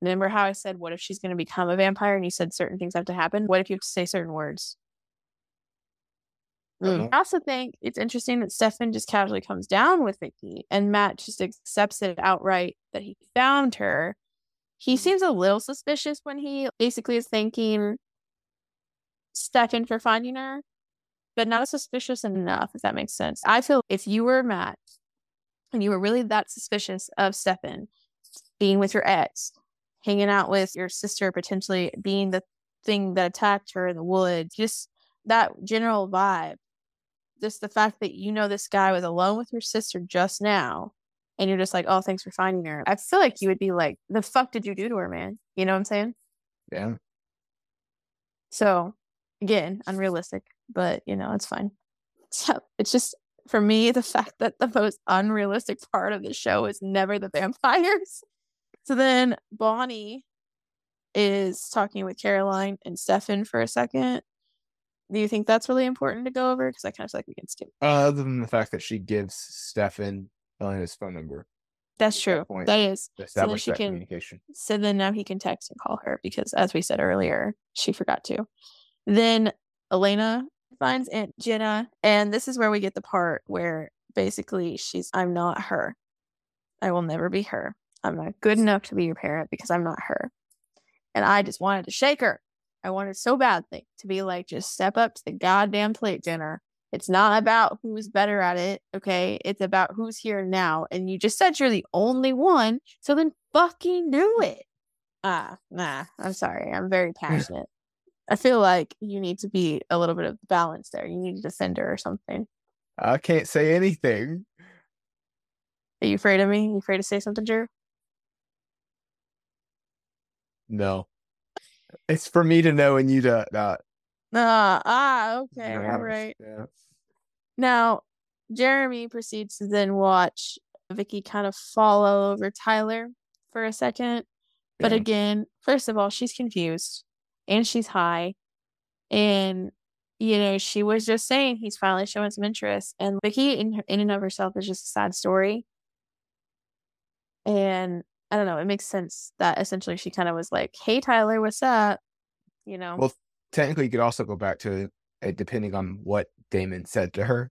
remember 0.00 0.28
how 0.28 0.44
I 0.44 0.52
said, 0.52 0.78
what 0.78 0.92
if 0.92 1.00
she's 1.00 1.18
going 1.18 1.30
to 1.30 1.36
become 1.36 1.68
a 1.68 1.76
vampire? 1.76 2.14
And 2.14 2.24
you 2.24 2.30
said 2.30 2.54
certain 2.54 2.78
things 2.78 2.94
have 2.94 3.06
to 3.06 3.14
happen. 3.14 3.46
What 3.46 3.60
if 3.60 3.70
you 3.70 3.74
have 3.74 3.80
to 3.80 3.88
say 3.88 4.06
certain 4.06 4.32
words? 4.32 4.76
Uh-huh. 6.82 7.08
I 7.12 7.18
also 7.18 7.40
think 7.40 7.76
it's 7.80 7.98
interesting 7.98 8.40
that 8.40 8.52
Stefan 8.52 8.92
just 8.92 9.08
casually 9.08 9.40
comes 9.40 9.66
down 9.66 10.04
with 10.04 10.18
Vicki 10.20 10.66
and 10.70 10.92
Matt 10.92 11.18
just 11.18 11.40
accepts 11.40 12.02
it 12.02 12.18
outright 12.18 12.76
that 12.92 13.02
he 13.02 13.16
found 13.34 13.76
her. 13.76 14.16
He 14.78 14.96
seems 14.96 15.22
a 15.22 15.30
little 15.30 15.60
suspicious 15.60 16.20
when 16.24 16.38
he 16.38 16.68
basically 16.78 17.16
is 17.16 17.26
thanking 17.28 17.96
Stefan 19.32 19.86
for 19.86 19.98
finding 19.98 20.36
her, 20.36 20.60
but 21.36 21.48
not 21.48 21.68
suspicious 21.68 22.24
enough, 22.24 22.72
if 22.74 22.82
that 22.82 22.94
makes 22.94 23.14
sense. 23.14 23.40
I 23.46 23.60
feel 23.60 23.82
if 23.88 24.06
you 24.06 24.24
were 24.24 24.42
Matt 24.42 24.78
and 25.72 25.82
you 25.82 25.90
were 25.90 25.98
really 25.98 26.22
that 26.22 26.50
suspicious 26.50 27.08
of 27.16 27.34
Stefan 27.34 27.88
being 28.58 28.78
with 28.78 28.94
your 28.94 29.06
ex, 29.08 29.52
hanging 30.04 30.28
out 30.28 30.50
with 30.50 30.74
your 30.74 30.88
sister, 30.88 31.32
potentially 31.32 31.92
being 32.00 32.30
the 32.30 32.42
thing 32.84 33.14
that 33.14 33.28
attacked 33.28 33.72
her 33.74 33.88
in 33.88 33.96
the 33.96 34.04
woods, 34.04 34.54
just 34.54 34.88
that 35.24 35.52
general 35.64 36.08
vibe, 36.08 36.56
just 37.44 37.60
the 37.60 37.68
fact 37.68 38.00
that 38.00 38.14
you 38.14 38.32
know 38.32 38.48
this 38.48 38.68
guy 38.68 38.90
was 38.92 39.04
alone 39.04 39.36
with 39.36 39.52
your 39.52 39.60
sister 39.60 40.00
just 40.00 40.40
now, 40.40 40.92
and 41.38 41.48
you're 41.48 41.58
just 41.58 41.74
like, 41.74 41.84
oh, 41.86 42.00
thanks 42.00 42.22
for 42.22 42.30
finding 42.30 42.64
her. 42.64 42.82
I 42.86 42.96
feel 42.96 43.18
like 43.18 43.42
you 43.42 43.48
would 43.48 43.58
be 43.58 43.72
like, 43.72 43.98
the 44.08 44.22
fuck 44.22 44.50
did 44.50 44.64
you 44.64 44.74
do 44.74 44.88
to 44.88 44.96
her, 44.96 45.08
man? 45.08 45.38
You 45.56 45.66
know 45.66 45.72
what 45.72 45.78
I'm 45.78 45.84
saying? 45.84 46.14
Yeah. 46.72 46.94
So 48.50 48.94
again, 49.42 49.82
unrealistic, 49.86 50.44
but 50.72 51.02
you 51.06 51.16
know, 51.16 51.32
it's 51.32 51.46
fine. 51.46 51.70
So 52.30 52.58
it's 52.80 52.90
just 52.90 53.14
for 53.46 53.60
me, 53.60 53.92
the 53.92 54.02
fact 54.02 54.40
that 54.40 54.58
the 54.58 54.68
most 54.74 54.98
unrealistic 55.06 55.78
part 55.92 56.12
of 56.12 56.24
the 56.24 56.34
show 56.34 56.64
is 56.64 56.82
never 56.82 57.16
the 57.16 57.28
vampires. 57.28 58.24
So 58.82 58.96
then 58.96 59.36
Bonnie 59.52 60.24
is 61.14 61.68
talking 61.68 62.04
with 62.04 62.20
Caroline 62.20 62.78
and 62.84 62.98
Stefan 62.98 63.44
for 63.44 63.60
a 63.60 63.68
second. 63.68 64.22
Do 65.12 65.20
you 65.20 65.28
think 65.28 65.46
that's 65.46 65.68
really 65.68 65.84
important 65.84 66.24
to 66.26 66.30
go 66.30 66.50
over? 66.50 66.70
Because 66.70 66.84
I 66.84 66.90
kind 66.90 67.04
of 67.06 67.10
feel 67.10 67.18
like 67.18 67.28
we 67.28 67.34
can 67.34 67.48
skip. 67.48 67.68
Uh, 67.82 67.86
other 67.86 68.22
than 68.22 68.40
the 68.40 68.48
fact 68.48 68.72
that 68.72 68.82
she 68.82 68.98
gives 68.98 69.34
Stefan 69.34 70.30
Elena's 70.60 70.94
phone 70.94 71.14
number 71.14 71.46
That's 71.98 72.20
true. 72.20 72.36
that 72.36 72.48
point 72.48 72.66
That 72.66 72.78
is. 72.78 73.10
So 73.26 73.46
then 73.46 73.56
she 73.56 73.72
can. 73.72 73.88
communication. 73.88 74.40
So 74.54 74.78
then 74.78 74.96
now 74.96 75.12
he 75.12 75.24
can 75.24 75.38
text 75.38 75.70
and 75.70 75.78
call 75.78 76.00
her 76.04 76.20
because, 76.22 76.52
as 76.54 76.72
we 76.72 76.80
said 76.82 77.00
earlier, 77.00 77.54
she 77.74 77.92
forgot 77.92 78.24
to. 78.24 78.46
Then 79.06 79.52
Elena 79.92 80.44
finds 80.78 81.08
Aunt 81.08 81.34
Jenna, 81.38 81.88
and 82.02 82.32
this 82.32 82.48
is 82.48 82.58
where 82.58 82.70
we 82.70 82.80
get 82.80 82.94
the 82.94 83.02
part 83.02 83.42
where 83.46 83.90
basically 84.14 84.76
she's, 84.76 85.10
I'm 85.12 85.34
not 85.34 85.60
her. 85.60 85.96
I 86.80 86.90
will 86.92 87.02
never 87.02 87.28
be 87.28 87.42
her. 87.42 87.76
I'm 88.02 88.16
not 88.16 88.34
good 88.40 88.58
enough 88.58 88.82
to 88.84 88.94
be 88.94 89.04
your 89.04 89.14
parent 89.14 89.50
because 89.50 89.70
I'm 89.70 89.84
not 89.84 89.98
her. 90.06 90.30
And 91.14 91.24
I 91.24 91.42
just 91.42 91.60
wanted 91.60 91.84
to 91.86 91.90
shake 91.90 92.20
her. 92.20 92.40
I 92.84 92.90
wanted 92.90 93.16
so 93.16 93.36
badly 93.36 93.86
to 93.98 94.06
be 94.06 94.22
like, 94.22 94.46
just 94.46 94.70
step 94.70 94.98
up 94.98 95.14
to 95.14 95.22
the 95.24 95.32
goddamn 95.32 95.94
plate, 95.94 96.22
Jenna. 96.22 96.60
It's 96.92 97.08
not 97.08 97.42
about 97.42 97.78
who's 97.82 98.08
better 98.08 98.40
at 98.40 98.58
it, 98.58 98.82
okay? 98.94 99.40
It's 99.44 99.62
about 99.62 99.92
who's 99.96 100.18
here 100.18 100.44
now. 100.44 100.86
And 100.92 101.10
you 101.10 101.18
just 101.18 101.38
said 101.38 101.58
you're 101.58 101.70
the 101.70 101.86
only 101.92 102.32
one, 102.32 102.80
so 103.00 103.14
then 103.14 103.32
fucking 103.52 104.10
do 104.10 104.38
it. 104.42 104.64
Ah, 105.24 105.56
nah, 105.70 106.04
I'm 106.20 106.34
sorry. 106.34 106.70
I'm 106.70 106.90
very 106.90 107.12
passionate. 107.20 107.66
I 108.28 108.36
feel 108.36 108.60
like 108.60 108.94
you 109.00 109.18
need 109.18 109.38
to 109.40 109.48
be 109.48 109.80
a 109.90 109.98
little 109.98 110.14
bit 110.14 110.26
of 110.26 110.38
balance 110.46 110.90
there. 110.90 111.06
You 111.06 111.16
need 111.16 111.38
a 111.38 111.42
defender 111.42 111.90
or 111.90 111.96
something. 111.96 112.46
I 112.98 113.18
can't 113.18 113.48
say 113.48 113.74
anything. 113.74 114.44
Are 116.00 116.06
you 116.06 116.14
afraid 116.16 116.40
of 116.40 116.48
me? 116.48 116.66
you 116.68 116.76
afraid 116.76 116.98
to 116.98 117.02
say 117.02 117.18
something, 117.18 117.44
Drew? 117.44 117.66
No. 120.68 121.08
It's 122.08 122.28
for 122.28 122.44
me 122.44 122.62
to 122.62 122.72
know 122.72 122.96
and 122.96 123.10
you 123.10 123.20
to 123.22 123.46
not. 123.52 123.80
Ah, 124.34 124.82
ah, 124.84 125.38
okay, 125.40 125.72
Yeah, 125.72 125.92
all 125.94 126.02
right. 126.02 126.36
Yeah. 126.40 126.64
Now, 127.56 128.02
Jeremy 128.52 129.08
proceeds 129.08 129.58
to 129.58 129.66
then 129.66 129.94
watch 129.94 130.58
Vicki 130.92 131.22
kind 131.22 131.46
of 131.46 131.54
fall 131.54 132.04
all 132.04 132.32
over 132.32 132.50
Tyler 132.50 133.08
for 133.52 133.64
a 133.64 133.72
second. 133.72 134.24
But 134.78 134.92
Yeah. 134.92 134.96
again, 134.96 135.46
first 135.60 135.88
of 135.88 135.96
all, 135.96 136.10
she's 136.10 136.32
confused 136.32 137.04
and 137.46 137.66
she's 137.66 137.86
high. 137.86 138.34
And, 139.10 139.70
you 140.18 140.38
know, 140.38 140.58
she 140.58 140.82
was 140.82 141.06
just 141.06 141.26
saying 141.26 141.56
he's 141.56 141.76
finally 141.76 142.06
showing 142.06 142.30
some 142.30 142.44
interest. 142.44 142.94
And 142.98 143.20
Vicki, 143.22 143.52
in, 143.52 143.82
in 143.86 144.00
and 144.00 144.10
of 144.10 144.20
herself, 144.20 144.56
is 144.56 144.66
just 144.66 144.84
a 144.84 144.88
sad 144.88 145.14
story. 145.14 145.64
And 147.46 148.02
I 148.30 148.36
don't 148.36 148.46
know, 148.46 148.58
it 148.58 148.64
makes 148.64 148.86
sense 148.86 149.32
that 149.38 149.58
essentially 149.60 149.96
she 149.96 150.10
kind 150.10 150.28
of 150.28 150.34
was 150.34 150.50
like, 150.50 150.74
hey, 150.84 151.00
Tyler, 151.00 151.40
what's 151.40 151.62
up? 151.62 152.00
You 152.66 152.78
know? 152.78 152.96
Well, 152.98 153.12
technically, 153.52 153.84
you 153.84 153.90
could 153.90 154.00
also 154.00 154.24
go 154.24 154.36
back 154.36 154.58
to 154.60 154.90
it 155.22 155.36
depending 155.36 155.74
on 155.74 156.00
what 156.02 156.28
Damon 156.50 156.84
said 156.84 157.12
to 157.14 157.24
her. 157.24 157.50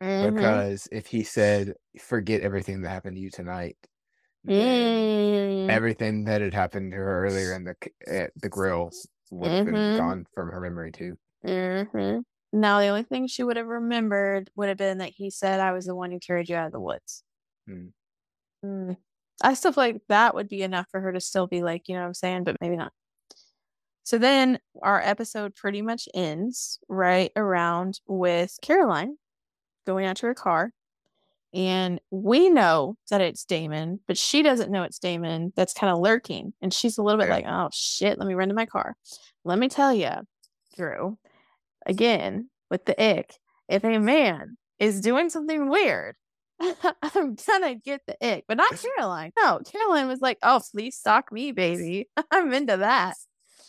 Mhm. 0.00 0.34
Because 0.34 0.88
if 0.92 1.06
he 1.06 1.22
said, 1.24 1.74
forget 2.00 2.42
everything 2.42 2.82
that 2.82 2.90
happened 2.90 3.16
to 3.16 3.20
you 3.22 3.30
tonight, 3.30 3.76
Mm. 4.46 5.68
everything 5.68 6.24
that 6.24 6.40
had 6.40 6.54
happened 6.54 6.92
to 6.92 6.96
her 6.98 7.24
earlier 7.26 7.54
in 7.54 7.64
the 7.64 7.76
at 8.06 8.32
the 8.36 8.48
grill 8.48 8.90
would 9.30 9.52
have 9.52 9.64
been 9.64 9.74
Mhm. 9.74 9.96
gone 9.96 10.26
from 10.34 10.50
her 10.50 10.60
memory 10.60 10.92
too. 10.92 11.16
hmm 11.42 12.18
Now, 12.52 12.80
the 12.80 12.88
only 12.88 13.02
thing 13.04 13.26
she 13.26 13.42
would 13.42 13.56
have 13.56 13.66
remembered 13.66 14.50
would 14.56 14.68
have 14.68 14.78
been 14.78 14.98
that 14.98 15.10
he 15.16 15.30
said, 15.30 15.60
I 15.60 15.72
was 15.72 15.86
the 15.86 15.94
one 15.94 16.10
who 16.12 16.18
carried 16.20 16.48
you 16.48 16.56
out 16.56 16.66
of 16.66 16.72
the 16.72 16.80
woods. 16.80 17.24
Hmm. 17.66 17.88
Mm. 18.64 18.96
I 19.42 19.54
still 19.54 19.72
feel 19.72 19.84
like 19.84 20.02
that 20.08 20.34
would 20.34 20.48
be 20.48 20.62
enough 20.62 20.86
for 20.90 21.00
her 21.00 21.12
to 21.12 21.20
still 21.20 21.46
be 21.46 21.62
like, 21.62 21.88
you 21.88 21.94
know 21.94 22.02
what 22.02 22.08
I'm 22.08 22.14
saying? 22.14 22.44
But 22.44 22.56
maybe 22.60 22.76
not. 22.76 22.92
So 24.04 24.18
then 24.18 24.58
our 24.82 25.00
episode 25.00 25.54
pretty 25.54 25.82
much 25.82 26.08
ends 26.14 26.78
right 26.88 27.30
around 27.36 28.00
with 28.06 28.56
Caroline 28.62 29.16
going 29.86 30.06
out 30.06 30.16
to 30.16 30.26
her 30.26 30.34
car. 30.34 30.72
And 31.54 32.00
we 32.10 32.48
know 32.48 32.96
that 33.10 33.20
it's 33.20 33.44
Damon, 33.44 34.00
but 34.08 34.16
she 34.16 34.42
doesn't 34.42 34.70
know 34.70 34.84
it's 34.84 34.98
Damon 34.98 35.52
that's 35.54 35.74
kind 35.74 35.92
of 35.92 35.98
lurking. 35.98 36.54
And 36.62 36.72
she's 36.72 36.96
a 36.96 37.02
little 37.02 37.20
bit 37.20 37.28
like, 37.28 37.44
oh 37.46 37.68
shit, 37.72 38.18
let 38.18 38.26
me 38.26 38.34
run 38.34 38.48
to 38.48 38.54
my 38.54 38.66
car. 38.66 38.96
Let 39.44 39.58
me 39.58 39.68
tell 39.68 39.92
you, 39.92 40.10
Drew, 40.76 41.18
again 41.84 42.48
with 42.70 42.86
the 42.86 43.00
ick, 43.00 43.34
if 43.68 43.84
a 43.84 43.98
man 43.98 44.56
is 44.78 45.00
doing 45.02 45.28
something 45.28 45.68
weird, 45.68 46.16
I'm 47.14 47.34
gonna 47.34 47.74
get 47.74 48.00
the 48.06 48.16
ick, 48.26 48.44
but 48.48 48.56
not 48.56 48.72
Caroline. 48.96 49.32
No, 49.38 49.60
Caroline 49.70 50.08
was 50.08 50.20
like, 50.20 50.38
"Oh, 50.42 50.60
please 50.72 50.96
stalk 50.96 51.32
me, 51.32 51.52
baby. 51.52 52.08
I'm 52.30 52.52
into 52.52 52.76
that." 52.78 53.14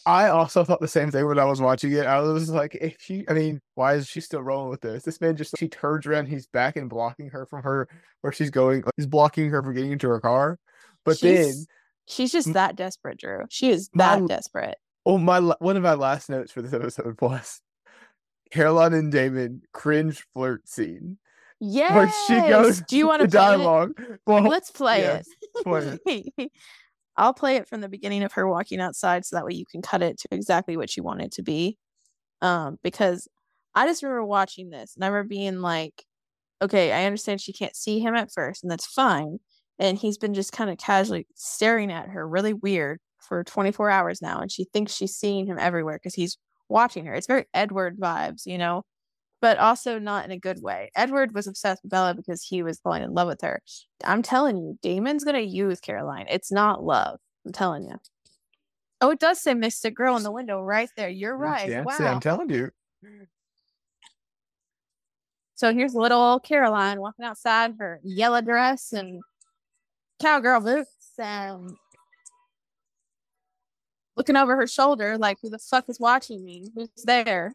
I 0.05 0.27
also 0.27 0.65
thought 0.65 0.81
the 0.81 0.87
same 0.87 1.11
thing 1.11 1.25
when 1.25 1.39
I 1.39 1.45
was 1.45 1.61
watching 1.61 1.93
it. 1.93 2.05
I 2.05 2.19
was 2.19 2.49
like, 2.49 2.75
if 2.75 2.97
she, 2.99 3.23
I 3.29 3.33
mean, 3.33 3.61
why 3.75 3.93
is 3.93 4.05
she 4.07 4.19
still 4.19 4.41
rolling 4.43 4.69
with 4.69 4.81
this? 4.81 5.03
This 5.03 5.21
man 5.21 5.37
just, 5.37 5.55
she 5.57 5.69
turns 5.69 6.05
around, 6.05 6.25
he's 6.25 6.45
back 6.47 6.75
and 6.75 6.89
blocking 6.89 7.29
her 7.29 7.45
from 7.45 7.63
her 7.63 7.87
where 8.19 8.33
she's 8.33 8.49
going. 8.49 8.83
He's 8.97 9.05
blocking 9.05 9.49
her 9.49 9.63
from 9.63 9.73
getting 9.73 9.93
into 9.93 10.09
her 10.09 10.19
car. 10.19 10.59
But 11.05 11.21
then, 11.21 11.45
She's 11.45 11.67
she's 12.05 12.31
just 12.33 12.51
that 12.51 12.75
desperate, 12.75 13.17
Drew. 13.17 13.45
She 13.49 13.69
is 13.69 13.89
that 13.93 14.19
My- 14.19 14.27
desperate. 14.27 14.75
oh, 15.05 15.17
my, 15.17 15.39
one 15.39 15.77
of 15.77 15.83
my 15.83 15.93
last 15.93 16.29
notes 16.29 16.51
for 16.51 16.61
this 16.61 16.73
episode 16.73 17.15
was 17.21 17.61
Caroline 18.51 18.93
and 18.93 19.09
Damon 19.11 19.61
cringe 19.71 20.25
flirt 20.33 20.67
scene 20.67 21.17
Yes. 21.65 21.93
where 21.93 22.09
she 22.27 22.49
goes, 22.49 22.81
Do 22.81 22.97
you 22.97 23.07
want 23.07 23.21
to 23.21 23.27
play 23.29 23.39
it? 23.39 23.57
dialogue? 23.57 23.93
Well, 24.27 24.43
Let's 24.43 24.69
play 24.69 24.99
yes, 25.01 25.27
play 25.63 25.97
it. 26.05 26.51
I'll 27.17 27.33
play 27.33 27.55
it 27.55 27.69
from 27.69 27.79
the 27.79 27.87
beginning 27.87 28.23
of 28.23 28.33
her 28.33 28.47
walking 28.49 28.81
outside 28.81 29.23
so 29.23 29.35
that 29.35 29.45
way 29.45 29.53
you 29.53 29.65
can 29.65 29.81
cut 29.81 30.01
it 30.01 30.17
to 30.19 30.27
exactly 30.31 30.75
what 30.75 30.97
you 30.97 31.03
want 31.03 31.21
it 31.21 31.31
to 31.33 31.43
be. 31.43 31.77
Um, 32.41 32.79
because 32.83 33.29
I 33.75 33.85
just 33.85 34.03
remember 34.03 34.25
watching 34.25 34.71
this 34.71 34.95
and 34.95 35.05
I 35.05 35.07
remember 35.07 35.29
being 35.29 35.61
like, 35.61 36.03
okay, 36.61 36.91
I 36.91 37.05
understand 37.05 37.39
she 37.39 37.53
can't 37.53 37.75
see 37.75 37.99
him 37.99 38.15
at 38.15 38.31
first, 38.33 38.63
and 38.63 38.71
that's 38.71 38.85
fine. 38.85 39.39
And 39.79 39.97
he's 39.97 40.17
been 40.17 40.33
just 40.33 40.51
kind 40.51 40.69
of 40.69 40.77
casually 40.77 41.27
staring 41.35 41.91
at 41.91 42.09
her 42.09 42.27
really 42.27 42.53
weird 42.53 42.99
for 43.19 43.43
24 43.43 43.89
hours 43.89 44.21
now, 44.21 44.39
and 44.39 44.51
she 44.51 44.65
thinks 44.65 44.93
she's 44.93 45.15
seeing 45.15 45.45
him 45.45 45.57
everywhere 45.59 45.95
because 45.95 46.15
he's 46.15 46.37
watching 46.67 47.05
her. 47.05 47.13
It's 47.13 47.27
very 47.27 47.45
Edward 47.53 47.97
vibes, 47.99 48.45
you 48.45 48.57
know, 48.57 48.83
but 49.43 49.57
also 49.57 49.99
not 49.99 50.23
in 50.23 50.31
a 50.31 50.39
good 50.39 50.61
way. 50.61 50.89
Edward 50.95 51.35
was 51.35 51.47
obsessed 51.47 51.83
with 51.83 51.91
Bella 51.91 52.13
because 52.13 52.41
he 52.41 52.63
was 52.63 52.79
falling 52.79 53.03
in 53.03 53.13
love 53.13 53.27
with 53.27 53.41
her. 53.41 53.61
I'm 54.05 54.21
telling 54.21 54.55
you, 54.55 54.79
Damon's 54.81 55.25
gonna 55.25 55.39
use 55.39 55.81
Caroline. 55.81 56.27
It's 56.29 56.49
not 56.49 56.81
love. 56.81 57.19
I'm 57.45 57.51
telling 57.51 57.83
you. 57.83 57.99
Oh, 59.01 59.09
it 59.09 59.19
does 59.19 59.41
say 59.41 59.53
Mystic 59.53 59.95
Girl 59.95 60.15
in 60.15 60.23
the 60.23 60.31
window 60.31 60.61
right 60.61 60.89
there. 60.95 61.09
You're 61.09 61.35
right. 61.35 61.67
Yeah, 61.67 61.81
wow. 61.81 61.97
I'm 61.99 62.21
telling 62.21 62.49
you. 62.51 62.71
So 65.55 65.73
here's 65.73 65.93
little 65.93 66.21
old 66.21 66.45
Caroline 66.45 67.01
walking 67.01 67.25
outside 67.25 67.71
in 67.71 67.77
her 67.79 67.99
yellow 68.01 68.39
dress 68.39 68.93
and 68.93 69.21
cowgirl 70.21 70.61
boots 70.61 71.19
and 71.19 71.75
looking 74.15 74.37
over 74.37 74.55
her 74.55 74.67
shoulder 74.67 75.17
like, 75.17 75.39
who 75.41 75.49
the 75.49 75.59
fuck 75.59 75.89
is 75.89 75.99
watching 75.99 76.45
me? 76.45 76.69
Who's 76.73 76.87
there? 77.03 77.53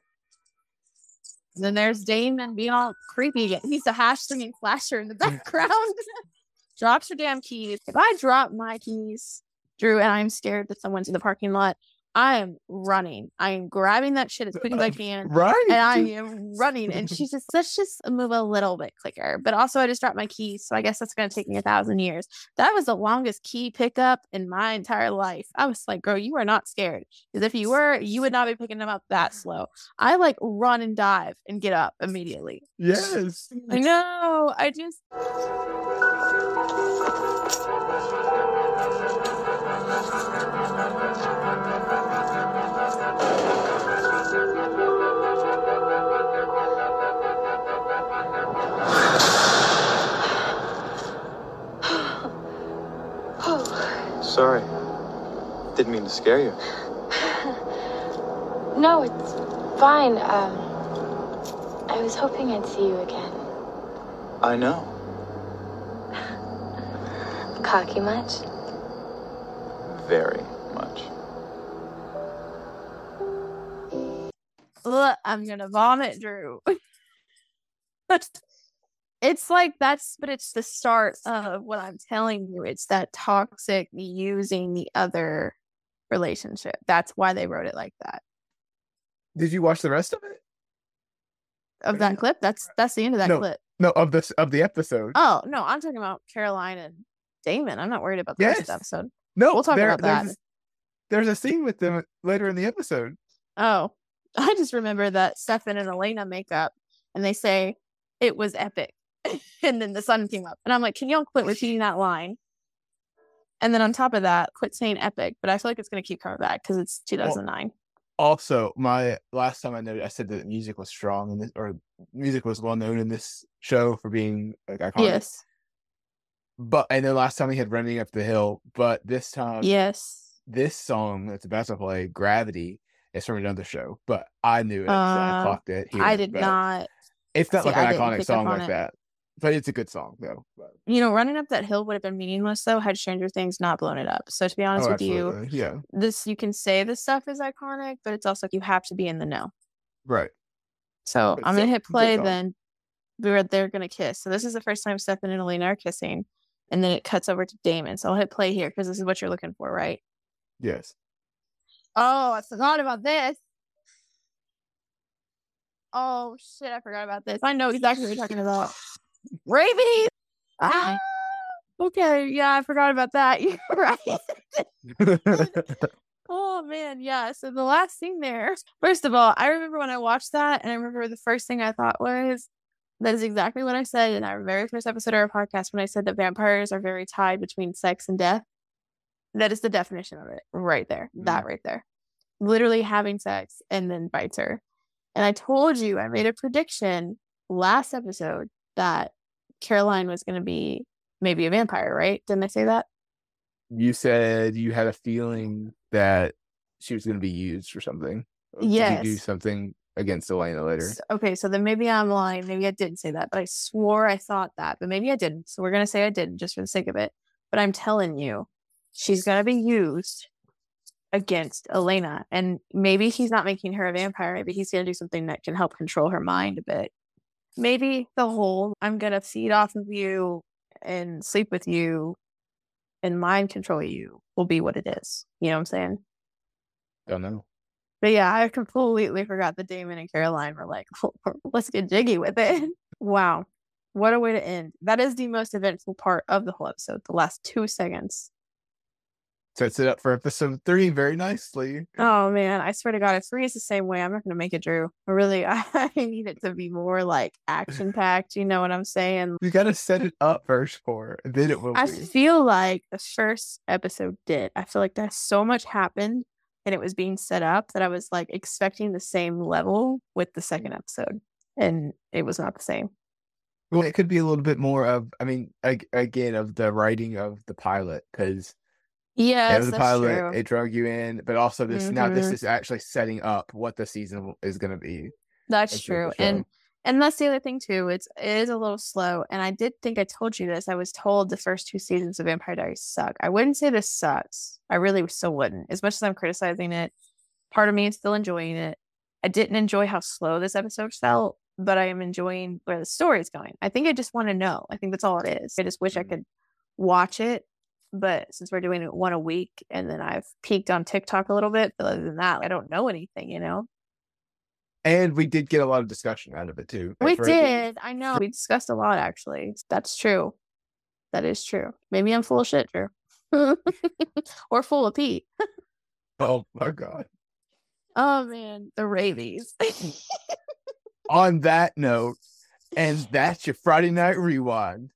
And 1.58 1.64
then 1.64 1.74
there's 1.74 2.04
Damon 2.04 2.54
being 2.54 2.70
all 2.70 2.94
creepy. 3.08 3.58
He's 3.64 3.86
a 3.86 3.92
hash 3.92 4.20
slinging 4.20 4.52
flasher 4.58 5.00
in 5.00 5.08
the 5.08 5.14
background. 5.16 5.72
Drops 6.78 7.08
her 7.08 7.16
damn 7.16 7.40
keys. 7.40 7.80
If 7.86 7.96
I 7.96 8.14
drop 8.20 8.52
my 8.52 8.78
keys, 8.78 9.42
Drew, 9.78 9.98
and 9.98 10.10
I'm 10.10 10.30
scared 10.30 10.68
that 10.68 10.80
someone's 10.80 11.08
in 11.08 11.12
the 11.12 11.20
parking 11.20 11.52
lot, 11.52 11.76
I 12.14 12.38
am 12.38 12.56
running. 12.68 13.30
I 13.38 13.50
am 13.50 13.68
grabbing 13.68 14.14
that 14.14 14.30
shit 14.30 14.48
as 14.48 14.56
quick 14.56 14.72
as 14.72 14.80
I 14.80 14.90
can. 15.04 15.28
Right. 15.28 15.54
And 15.68 15.78
I 15.78 15.98
am 16.16 16.56
running. 16.56 16.92
And 16.92 17.08
she's 17.08 17.30
just, 17.30 17.46
let's 17.54 17.76
just 17.76 18.00
move 18.08 18.32
a 18.32 18.42
little 18.42 18.76
bit 18.76 18.92
quicker. 19.00 19.40
But 19.42 19.54
also, 19.54 19.80
I 19.80 19.86
just 19.86 20.00
dropped 20.00 20.16
my 20.16 20.26
keys. 20.26 20.64
So 20.66 20.74
I 20.74 20.82
guess 20.82 20.98
that's 20.98 21.14
going 21.14 21.28
to 21.28 21.34
take 21.34 21.48
me 21.48 21.56
a 21.56 21.62
thousand 21.62 21.98
years. 22.00 22.26
That 22.56 22.72
was 22.72 22.86
the 22.86 22.96
longest 22.96 23.42
key 23.42 23.70
pickup 23.70 24.20
in 24.32 24.48
my 24.48 24.72
entire 24.72 25.10
life. 25.10 25.46
I 25.54 25.66
was 25.66 25.84
like, 25.86 26.02
girl, 26.02 26.18
you 26.18 26.36
are 26.36 26.44
not 26.44 26.66
scared. 26.68 27.04
Because 27.32 27.46
if 27.46 27.54
you 27.54 27.70
were, 27.70 27.98
you 28.00 28.20
would 28.22 28.32
not 28.32 28.48
be 28.48 28.56
picking 28.56 28.78
them 28.78 28.88
up 28.88 29.02
that 29.10 29.34
slow. 29.34 29.66
I 29.98 30.16
like 30.16 30.36
run 30.40 30.80
and 30.80 30.96
dive 30.96 31.34
and 31.48 31.60
get 31.60 31.72
up 31.72 31.94
immediately. 32.00 32.62
Yes. 32.78 33.52
I 33.70 33.78
know. 33.78 34.52
I 34.56 34.70
just. 34.70 34.98
Sorry. 54.22 54.62
Didn't 55.74 55.92
mean 55.92 56.04
to 56.04 56.08
scare 56.08 56.38
you. 56.38 56.52
No, 58.76 59.02
it's 59.02 59.32
fine. 59.80 60.18
Um, 60.18 60.56
I 61.88 62.00
was 62.00 62.14
hoping 62.14 62.52
I'd 62.52 62.64
see 62.64 62.86
you 62.86 63.00
again. 63.00 63.32
I 64.40 64.54
know. 64.54 64.86
Cocky 67.64 67.98
much? 67.98 68.47
Very 70.08 70.42
much. 70.72 71.02
Ugh, 74.86 75.16
I'm 75.22 75.46
gonna 75.46 75.68
vomit, 75.68 76.18
Drew. 76.18 76.60
it's 79.20 79.50
like 79.50 79.74
that's, 79.78 80.16
but 80.18 80.30
it's 80.30 80.52
the 80.52 80.62
start 80.62 81.18
of 81.26 81.62
what 81.62 81.78
I'm 81.78 81.98
telling 82.08 82.48
you. 82.50 82.64
It's 82.64 82.86
that 82.86 83.12
toxic 83.12 83.88
using 83.92 84.72
the 84.72 84.88
other 84.94 85.54
relationship. 86.10 86.76
That's 86.86 87.12
why 87.14 87.34
they 87.34 87.46
wrote 87.46 87.66
it 87.66 87.74
like 87.74 87.92
that. 88.02 88.22
Did 89.36 89.52
you 89.52 89.60
watch 89.60 89.82
the 89.82 89.90
rest 89.90 90.14
of 90.14 90.20
it? 90.22 90.38
Of 91.82 91.98
that 91.98 92.16
clip, 92.16 92.40
that's 92.40 92.68
that's 92.78 92.94
the 92.94 93.04
end 93.04 93.14
of 93.14 93.18
that 93.18 93.28
no, 93.28 93.38
clip. 93.40 93.58
no, 93.78 93.90
of 93.90 94.10
this 94.10 94.30
of 94.32 94.50
the 94.50 94.62
episode. 94.62 95.12
Oh 95.14 95.42
no, 95.46 95.62
I'm 95.64 95.80
talking 95.80 95.98
about 95.98 96.22
Caroline 96.32 96.78
and 96.78 96.94
Damon. 97.44 97.78
I'm 97.78 97.90
not 97.90 98.02
worried 98.02 98.18
about 98.18 98.38
the 98.38 98.46
rest 98.46 98.60
of 98.60 98.66
the 98.66 98.72
episode. 98.72 99.10
No, 99.38 99.54
we'll 99.54 99.62
talk 99.62 99.76
there- 99.76 99.90
about 99.90 100.02
that. 100.02 100.24
There's, 100.24 100.36
there's 101.10 101.28
a 101.28 101.36
scene 101.36 101.64
with 101.64 101.78
them 101.78 102.02
later 102.22 102.48
in 102.48 102.56
the 102.56 102.66
episode. 102.66 103.16
Oh, 103.56 103.92
I 104.36 104.54
just 104.56 104.72
remember 104.72 105.08
that 105.08 105.38
Stefan 105.38 105.76
and 105.76 105.88
Elena 105.88 106.26
make 106.26 106.52
up 106.52 106.72
and 107.14 107.24
they 107.24 107.32
say 107.32 107.76
it 108.20 108.36
was 108.36 108.54
epic. 108.54 108.94
and 109.62 109.80
then 109.80 109.92
the 109.92 110.02
sun 110.02 110.28
came 110.28 110.46
up. 110.46 110.58
And 110.64 110.72
I'm 110.72 110.82
like, 110.82 110.94
can 110.94 111.08
y'all 111.08 111.24
quit 111.24 111.46
repeating 111.46 111.78
that 111.78 111.98
line? 111.98 112.36
And 113.60 113.74
then 113.74 113.82
on 113.82 113.92
top 113.92 114.14
of 114.14 114.22
that, 114.22 114.50
quit 114.54 114.74
saying 114.74 114.98
epic. 114.98 115.36
But 115.40 115.50
I 115.50 115.58
feel 115.58 115.70
like 115.70 115.78
it's 115.78 115.88
going 115.88 116.02
to 116.02 116.06
keep 116.06 116.20
coming 116.20 116.38
back 116.38 116.62
because 116.62 116.76
it's 116.76 117.00
2009. 117.00 117.72
Also, 118.18 118.72
my 118.76 119.18
last 119.32 119.60
time 119.60 119.74
I 119.74 119.80
noted, 119.80 120.02
I 120.02 120.08
said 120.08 120.28
that 120.28 120.46
music 120.46 120.78
was 120.78 120.88
strong 120.88 121.30
in 121.30 121.38
this, 121.38 121.52
or 121.54 121.74
music 122.12 122.44
was 122.44 122.60
well 122.60 122.76
known 122.76 122.98
in 122.98 123.08
this 123.08 123.44
show 123.60 123.96
for 123.96 124.10
being 124.10 124.54
like 124.68 124.80
iconic. 124.80 125.04
yes. 125.04 125.44
But 126.58 126.86
and 126.90 127.04
then 127.04 127.14
last 127.14 127.36
time 127.38 127.48
we 127.48 127.56
had 127.56 127.70
"Running 127.70 127.98
Up 128.00 128.10
the 128.10 128.24
Hill," 128.24 128.60
but 128.74 129.00
this 129.06 129.30
time, 129.30 129.62
yes. 129.62 130.40
this 130.46 130.74
song 130.74 131.26
that's 131.26 131.44
about 131.44 131.66
to 131.66 131.76
play, 131.76 132.08
"Gravity," 132.08 132.80
is 133.12 133.24
from 133.26 133.36
another 133.36 133.64
show. 133.64 134.00
But 134.06 134.26
I 134.42 134.62
knew 134.64 134.82
it, 134.82 134.86
so 134.88 135.20
I 135.20 135.30
Uh, 135.30 135.42
clocked 135.42 135.68
it. 135.68 135.88
here, 135.92 136.02
I 136.02 136.16
did 136.16 136.32
not. 136.32 136.88
It's 137.34 137.52
not 137.52 137.62
see, 137.62 137.70
like 137.70 137.76
an 137.76 137.94
iconic 137.94 138.24
song 138.24 138.46
like 138.46 138.62
it. 138.62 138.66
that, 138.68 138.94
but 139.40 139.52
it's 139.54 139.68
a 139.68 139.72
good 139.72 139.88
song 139.88 140.16
though. 140.18 140.44
But, 140.56 140.72
You 140.86 141.00
know, 141.00 141.12
running 141.12 141.36
up 141.36 141.46
that 141.50 141.64
hill 141.64 141.84
would 141.84 141.92
have 141.94 142.02
been 142.02 142.16
meaningless 142.16 142.64
though 142.64 142.80
had 142.80 142.98
Stranger 142.98 143.28
Things 143.28 143.60
not 143.60 143.78
blown 143.78 143.98
it 143.98 144.08
up. 144.08 144.24
So 144.28 144.48
to 144.48 144.56
be 144.56 144.64
honest 144.64 144.88
oh, 144.88 144.92
with 144.92 145.02
you, 145.02 145.46
yeah, 145.50 145.80
this 145.92 146.26
you 146.26 146.34
can 146.34 146.52
say 146.52 146.82
this 146.82 147.00
stuff 147.00 147.28
is 147.28 147.38
iconic, 147.40 147.98
but 148.04 148.14
it's 148.14 148.26
also 148.26 148.46
like 148.46 148.52
you 148.52 148.60
have 148.62 148.82
to 148.86 148.94
be 148.96 149.06
in 149.06 149.18
the 149.18 149.26
know. 149.26 149.50
right. 150.06 150.30
So 151.06 151.36
But 151.36 151.46
I'm 151.46 151.54
gonna 151.54 151.68
hit 151.68 151.84
play 151.84 152.16
then. 152.16 152.54
Where 153.18 153.42
they're 153.42 153.68
gonna 153.68 153.88
kiss. 153.88 154.20
So 154.20 154.30
this 154.30 154.44
is 154.44 154.52
the 154.54 154.60
first 154.60 154.84
time 154.84 154.98
Stefan 154.98 155.30
and 155.30 155.40
Elena 155.40 155.66
are 155.66 155.76
kissing, 155.76 156.24
and 156.70 156.82
then 156.82 156.92
it 156.92 157.04
cuts 157.04 157.28
over 157.28 157.44
to 157.44 157.58
Damon. 157.64 157.96
So 157.96 158.10
I'll 158.10 158.16
hit 158.16 158.30
play 158.30 158.54
here 158.54 158.68
because 158.68 158.86
this 158.86 158.98
is 158.98 159.04
what 159.04 159.20
you're 159.20 159.30
looking 159.30 159.54
for, 159.54 159.72
right? 159.72 160.00
Yes. 160.60 160.94
Oh, 161.96 162.32
I 162.32 162.42
forgot 162.42 162.80
about 162.80 163.02
this. 163.02 163.36
Oh 165.92 166.36
shit, 166.38 166.70
I 166.70 166.80
forgot 166.80 167.04
about 167.04 167.24
this. 167.24 167.40
I 167.42 167.54
know 167.54 167.70
exactly 167.70 168.04
what 168.04 168.14
you're 168.14 168.22
talking 168.22 168.38
about. 168.38 168.72
Rabies. 169.46 170.08
Ah. 170.60 170.98
Okay, 171.80 172.26
yeah, 172.28 172.54
I 172.54 172.62
forgot 172.62 172.90
about 172.90 173.12
that. 173.12 173.40
You're 173.42 173.58
right. 173.70 173.98
Oh 176.30 176.62
man, 176.62 177.00
yeah. 177.00 177.32
So 177.32 177.50
the 177.50 177.62
last 177.62 177.98
thing 177.98 178.20
there, 178.20 178.54
first 178.82 179.06
of 179.06 179.14
all, 179.14 179.32
I 179.38 179.48
remember 179.48 179.78
when 179.78 179.88
I 179.88 179.96
watched 179.96 180.32
that, 180.32 180.62
and 180.62 180.70
I 180.70 180.74
remember 180.74 181.08
the 181.08 181.16
first 181.16 181.46
thing 181.46 181.62
I 181.62 181.72
thought 181.72 182.02
was 182.02 182.50
that 183.00 183.14
is 183.14 183.22
exactly 183.22 183.62
what 183.62 183.76
I 183.76 183.82
said 183.82 184.12
in 184.12 184.24
our 184.24 184.42
very 184.42 184.68
first 184.68 184.86
episode 184.86 185.14
of 185.14 185.20
our 185.20 185.28
podcast 185.28 185.72
when 185.72 185.82
I 185.82 185.86
said 185.86 186.04
that 186.06 186.16
vampires 186.16 186.72
are 186.72 186.80
very 186.80 187.06
tied 187.06 187.40
between 187.40 187.74
sex 187.74 188.08
and 188.08 188.18
death. 188.18 188.42
That 189.34 189.52
is 189.52 189.60
the 189.60 189.68
definition 189.68 190.18
of 190.18 190.28
it 190.28 190.42
right 190.52 190.88
there. 190.88 191.10
That 191.14 191.44
mm. 191.44 191.48
right 191.48 191.60
there. 191.64 191.84
Literally 192.40 192.82
having 192.82 193.18
sex 193.18 193.62
and 193.70 193.90
then 193.90 194.08
bites 194.08 194.38
her. 194.38 194.62
And 195.14 195.24
I 195.24 195.32
told 195.32 195.78
you, 195.78 195.98
I 195.98 196.08
made 196.08 196.26
a 196.26 196.32
prediction 196.32 197.18
last 197.48 197.94
episode 197.94 198.48
that 198.76 199.12
Caroline 199.60 200.08
was 200.08 200.22
going 200.22 200.36
to 200.36 200.44
be 200.44 200.84
maybe 201.20 201.46
a 201.46 201.50
vampire, 201.50 201.94
right? 201.94 202.22
Didn't 202.26 202.44
I 202.44 202.48
say 202.48 202.64
that? 202.64 202.86
you 203.70 203.92
said 203.92 204.56
you 204.56 204.72
had 204.72 204.86
a 204.86 204.92
feeling 204.92 205.72
that 205.92 206.34
she 206.80 206.94
was 206.94 207.04
going 207.04 207.16
to 207.16 207.20
be 207.20 207.30
used 207.30 207.70
for 207.70 207.80
something. 207.80 208.24
Yes. 208.60 209.02
do 209.02 209.16
something 209.16 209.74
against 209.98 210.30
Elena 210.30 210.64
later? 210.64 210.90
Okay, 211.10 211.34
so 211.34 211.48
then 211.48 211.64
maybe 211.64 211.90
I'm 211.90 212.08
lying. 212.08 212.46
Maybe 212.46 212.66
I 212.66 212.70
didn't 212.70 212.98
say 212.98 213.10
that, 213.10 213.28
but 213.30 213.40
I 213.40 213.44
swore 213.44 214.06
I 214.06 214.16
thought 214.16 214.52
that, 214.56 214.78
but 214.80 214.88
maybe 214.88 215.10
I 215.10 215.16
didn't. 215.16 215.48
So 215.48 215.62
we're 215.62 215.72
gonna 215.72 215.86
say 215.86 216.06
I 216.06 216.10
didn't 216.10 216.38
just 216.38 216.54
for 216.54 216.62
the 216.62 216.66
sake 216.66 216.88
of 216.88 216.96
it. 216.96 217.12
But 217.50 217.60
I'm 217.60 217.72
telling 217.72 218.16
you, 218.18 218.46
she's 218.92 219.24
gonna 219.24 219.44
be 219.44 219.54
used 219.54 220.28
against 221.12 221.66
Elena, 221.70 222.24
and 222.30 222.60
maybe 222.72 223.08
he's 223.08 223.30
not 223.30 223.44
making 223.44 223.74
her 223.74 223.86
a 223.86 223.92
vampire. 223.92 224.34
Maybe 224.34 224.52
he's 224.52 224.70
gonna 224.70 224.84
do 224.84 224.94
something 224.94 225.26
that 225.26 225.42
can 225.42 225.54
help 225.54 225.76
control 225.76 226.10
her 226.10 226.20
mind 226.20 226.58
a 226.58 226.62
bit. 226.62 226.92
Maybe 227.56 228.08
the 228.16 228.28
whole 228.28 228.74
I'm 228.80 228.98
gonna 228.98 229.20
feed 229.20 229.50
off 229.50 229.74
of 229.74 229.86
you 229.88 230.42
and 230.80 231.24
sleep 231.24 231.48
with 231.50 231.66
you 231.66 232.14
and 233.02 233.20
mind 233.20 233.50
control 233.50 233.82
you 233.82 234.20
will 234.36 234.44
be 234.44 234.60
what 234.60 234.76
it 234.76 234.86
is. 234.86 235.26
You 235.40 235.48
know 235.48 235.56
what 235.56 235.60
I'm 235.60 235.66
saying? 235.66 235.98
Don't 237.08 237.22
know. 237.22 237.44
But 238.00 238.12
yeah, 238.12 238.32
I 238.32 238.48
completely 238.48 239.24
forgot 239.24 239.56
that 239.56 239.66
Damon 239.66 239.98
and 239.98 240.10
Caroline 240.10 240.54
were 240.54 240.66
like, 240.66 240.86
let's 241.44 241.70
get 241.70 241.88
jiggy 241.88 242.18
with 242.18 242.38
it. 242.38 242.68
Wow. 243.00 243.44
What 243.92 244.12
a 244.12 244.18
way 244.18 244.32
to 244.32 244.44
end. 244.44 244.72
That 244.82 244.98
is 244.98 245.14
the 245.14 245.28
most 245.28 245.54
eventful 245.54 245.94
part 245.94 246.24
of 246.26 246.44
the 246.44 246.50
whole 246.50 246.66
episode, 246.66 247.00
the 247.06 247.12
last 247.12 247.44
two 247.44 247.68
seconds. 247.68 248.32
Sets 249.56 249.80
it 249.80 249.88
up 249.88 250.00
for 250.00 250.12
episode 250.12 250.60
three 250.64 250.88
very 250.88 251.16
nicely. 251.16 251.86
Oh 251.98 252.30
man, 252.30 252.60
I 252.60 252.72
swear 252.72 252.92
to 252.92 253.00
God, 253.00 253.16
if 253.16 253.24
three 253.28 253.44
is 253.44 253.54
the 253.54 253.60
same 253.60 253.86
way, 253.86 254.02
I'm 254.02 254.12
not 254.12 254.22
gonna 254.22 254.36
make 254.36 254.52
it, 254.52 254.62
Drew. 254.62 254.88
I 255.06 255.10
really 255.10 255.44
I, 255.46 255.90
need 255.96 256.28
it 256.28 256.40
to 256.42 256.54
be 256.54 256.70
more 256.70 257.02
like 257.02 257.34
action 257.48 257.92
packed. 257.92 258.36
You 258.36 258.44
know 258.44 258.60
what 258.60 258.70
I'm 258.72 258.84
saying? 258.84 259.36
You 259.42 259.50
gotta 259.50 259.74
set 259.74 260.02
it 260.02 260.14
up 260.20 260.44
first 260.46 260.80
for 260.84 261.18
then 261.24 261.50
it 261.50 261.60
will 261.60 261.76
I 261.76 261.86
be. 261.86 261.92
feel 261.92 262.44
like 262.44 262.84
the 262.92 262.98
first 262.98 263.60
episode 263.66 264.16
did. 264.26 264.52
I 264.54 264.64
feel 264.64 264.80
like 264.80 264.94
there's 264.94 265.16
so 265.16 265.44
much 265.44 265.64
happened 265.64 266.24
and 266.68 266.74
it 266.74 266.80
was 266.80 266.92
being 266.92 267.16
set 267.16 267.42
up 267.42 267.72
that 267.72 267.80
I 267.80 267.88
was 267.88 268.08
like 268.12 268.26
expecting 268.28 268.92
the 268.92 269.00
same 269.00 269.40
level 269.40 270.02
with 270.14 270.34
the 270.34 270.42
second 270.42 270.74
episode. 270.74 271.22
And 271.56 271.94
it 272.12 272.24
was 272.24 272.38
not 272.38 272.54
the 272.54 272.62
same. 272.62 272.90
Well, 273.70 273.80
it 273.84 273.94
could 273.94 274.06
be 274.06 274.18
a 274.18 274.24
little 274.24 274.44
bit 274.44 274.58
more 274.58 274.84
of, 274.86 275.08
I 275.18 275.24
mean, 275.24 275.54
ag- 275.64 275.88
again, 275.94 276.34
of 276.34 276.54
the 276.54 276.70
writing 276.70 277.16
of 277.16 277.42
the 277.46 277.54
pilot, 277.54 278.04
because 278.12 278.54
yeah, 279.16 279.56
it 279.56 279.60
was 279.60 279.70
pilot, 279.70 280.18
true. 280.18 280.30
it 280.34 280.42
drug 280.42 280.74
you 280.74 280.84
in, 280.86 281.22
but 281.24 281.36
also 281.36 281.66
this 281.66 281.88
now 281.88 282.10
this 282.10 282.26
Mhm. 282.28 282.32
is 282.34 282.44
actually 282.44 282.80
setting 282.80 283.22
up 283.22 283.50
what 283.54 283.76
the 283.76 283.86
season 283.86 284.34
is 284.42 284.58
going 284.58 284.72
to 284.72 284.76
be. 284.76 285.08
That's 285.48 285.72
That's 285.72 285.82
true. 285.82 286.12
And 286.18 286.44
and 286.88 287.00
that's 287.02 287.16
the 287.18 287.28
other 287.28 287.40
thing 287.40 287.60
too. 287.60 287.88
It's 287.88 288.08
it 288.16 288.26
is 288.26 288.48
a 288.50 288.56
little 288.56 288.78
slow. 288.78 289.24
And 289.30 289.42
I 289.42 289.50
did 289.52 289.74
think 289.82 289.98
I 289.98 290.04
told 290.04 290.38
you 290.38 290.46
this. 290.46 290.68
I 290.68 290.74
was 290.74 290.92
told 290.92 291.30
the 291.30 291.36
first 291.36 291.68
two 291.68 291.78
seasons 291.78 292.18
of 292.20 292.26
Vampire 292.26 292.56
Diaries 292.56 292.82
suck. 292.82 293.16
I 293.20 293.28
wouldn't 293.28 293.56
say 293.58 293.70
this 293.70 293.90
sucks. 293.90 294.58
I 294.70 294.76
really 294.76 295.06
still 295.08 295.34
wouldn't. 295.36 295.66
As 295.70 295.82
much 295.82 295.94
as 295.94 296.02
I'm 296.02 296.14
criticizing 296.14 296.72
it, 296.72 296.92
part 297.52 297.68
of 297.68 297.74
me 297.76 297.86
is 297.86 297.96
still 297.96 298.14
enjoying 298.14 298.56
it. 298.56 298.78
I 299.24 299.28
didn't 299.28 299.56
enjoy 299.56 299.86
how 299.86 300.00
slow 300.00 300.40
this 300.40 300.56
episode 300.56 300.94
felt, 300.94 301.38
but 301.58 301.78
I 301.78 301.86
am 301.88 302.02
enjoying 302.02 302.60
where 302.64 302.78
the 302.80 302.86
story 302.86 303.20
is 303.20 303.30
going. 303.30 303.56
I 303.62 303.68
think 303.68 303.88
I 303.88 303.92
just 303.92 304.14
want 304.14 304.28
to 304.28 304.34
know. 304.34 304.66
I 304.70 304.76
think 304.78 304.92
that's 304.92 305.04
all 305.04 305.20
it 305.20 305.42
is. 305.42 305.56
I 305.58 305.64
just 305.64 305.80
wish 305.80 305.96
I 305.96 306.04
Mhm. 306.04 306.08
could 306.10 306.24
watch 306.78 307.20
it. 307.20 307.46
But 307.92 308.34
since 308.34 308.52
we're 308.52 308.60
doing 308.60 308.82
it 308.82 308.92
one 308.94 309.12
a 309.14 309.18
week 309.18 309.64
and 309.70 309.90
then 309.90 310.00
I've 310.02 310.26
peeked 310.42 310.70
on 310.70 310.84
TikTok 310.84 311.30
a 311.30 311.34
little 311.34 311.50
bit, 311.50 311.74
but 311.78 311.86
other 311.86 312.04
than 312.04 312.16
that, 312.16 312.42
I 312.44 312.48
don't 312.48 312.70
know 312.70 312.88
anything, 312.88 313.30
you 313.30 313.40
know? 313.40 313.66
And 314.88 315.14
we 315.14 315.26
did 315.26 315.50
get 315.50 315.60
a 315.60 315.66
lot 315.66 315.82
of 315.82 315.86
discussion 315.86 316.34
out 316.34 316.48
of 316.48 316.58
it 316.58 316.66
too. 316.66 316.96
We 317.02 317.14
did. 317.14 317.76
I 317.82 317.92
know. 317.92 318.16
We 318.18 318.28
discussed 318.28 318.70
a 318.70 318.74
lot, 318.74 318.96
actually. 318.96 319.54
That's 319.68 319.94
true. 319.98 320.32
That 321.12 321.26
is 321.26 321.44
true. 321.44 321.74
Maybe 321.90 322.10
I'm 322.14 322.22
full 322.22 322.40
of 322.40 322.46
shit, 322.46 322.70
Drew. 322.72 322.88
or 324.50 324.62
full 324.62 324.86
of 324.86 324.94
Pete. 324.94 325.26
Oh 326.18 326.46
my 326.54 326.70
god. 326.70 327.04
Oh, 327.96 328.24
man. 328.24 328.72
The 328.76 328.86
rabies. 328.86 329.54
On 331.10 331.40
that 331.40 331.74
note, 331.76 332.16
and 332.74 332.96
that's 333.12 333.46
your 333.46 333.54
Friday 333.62 333.90
night 333.90 334.18
rewind. 334.18 334.86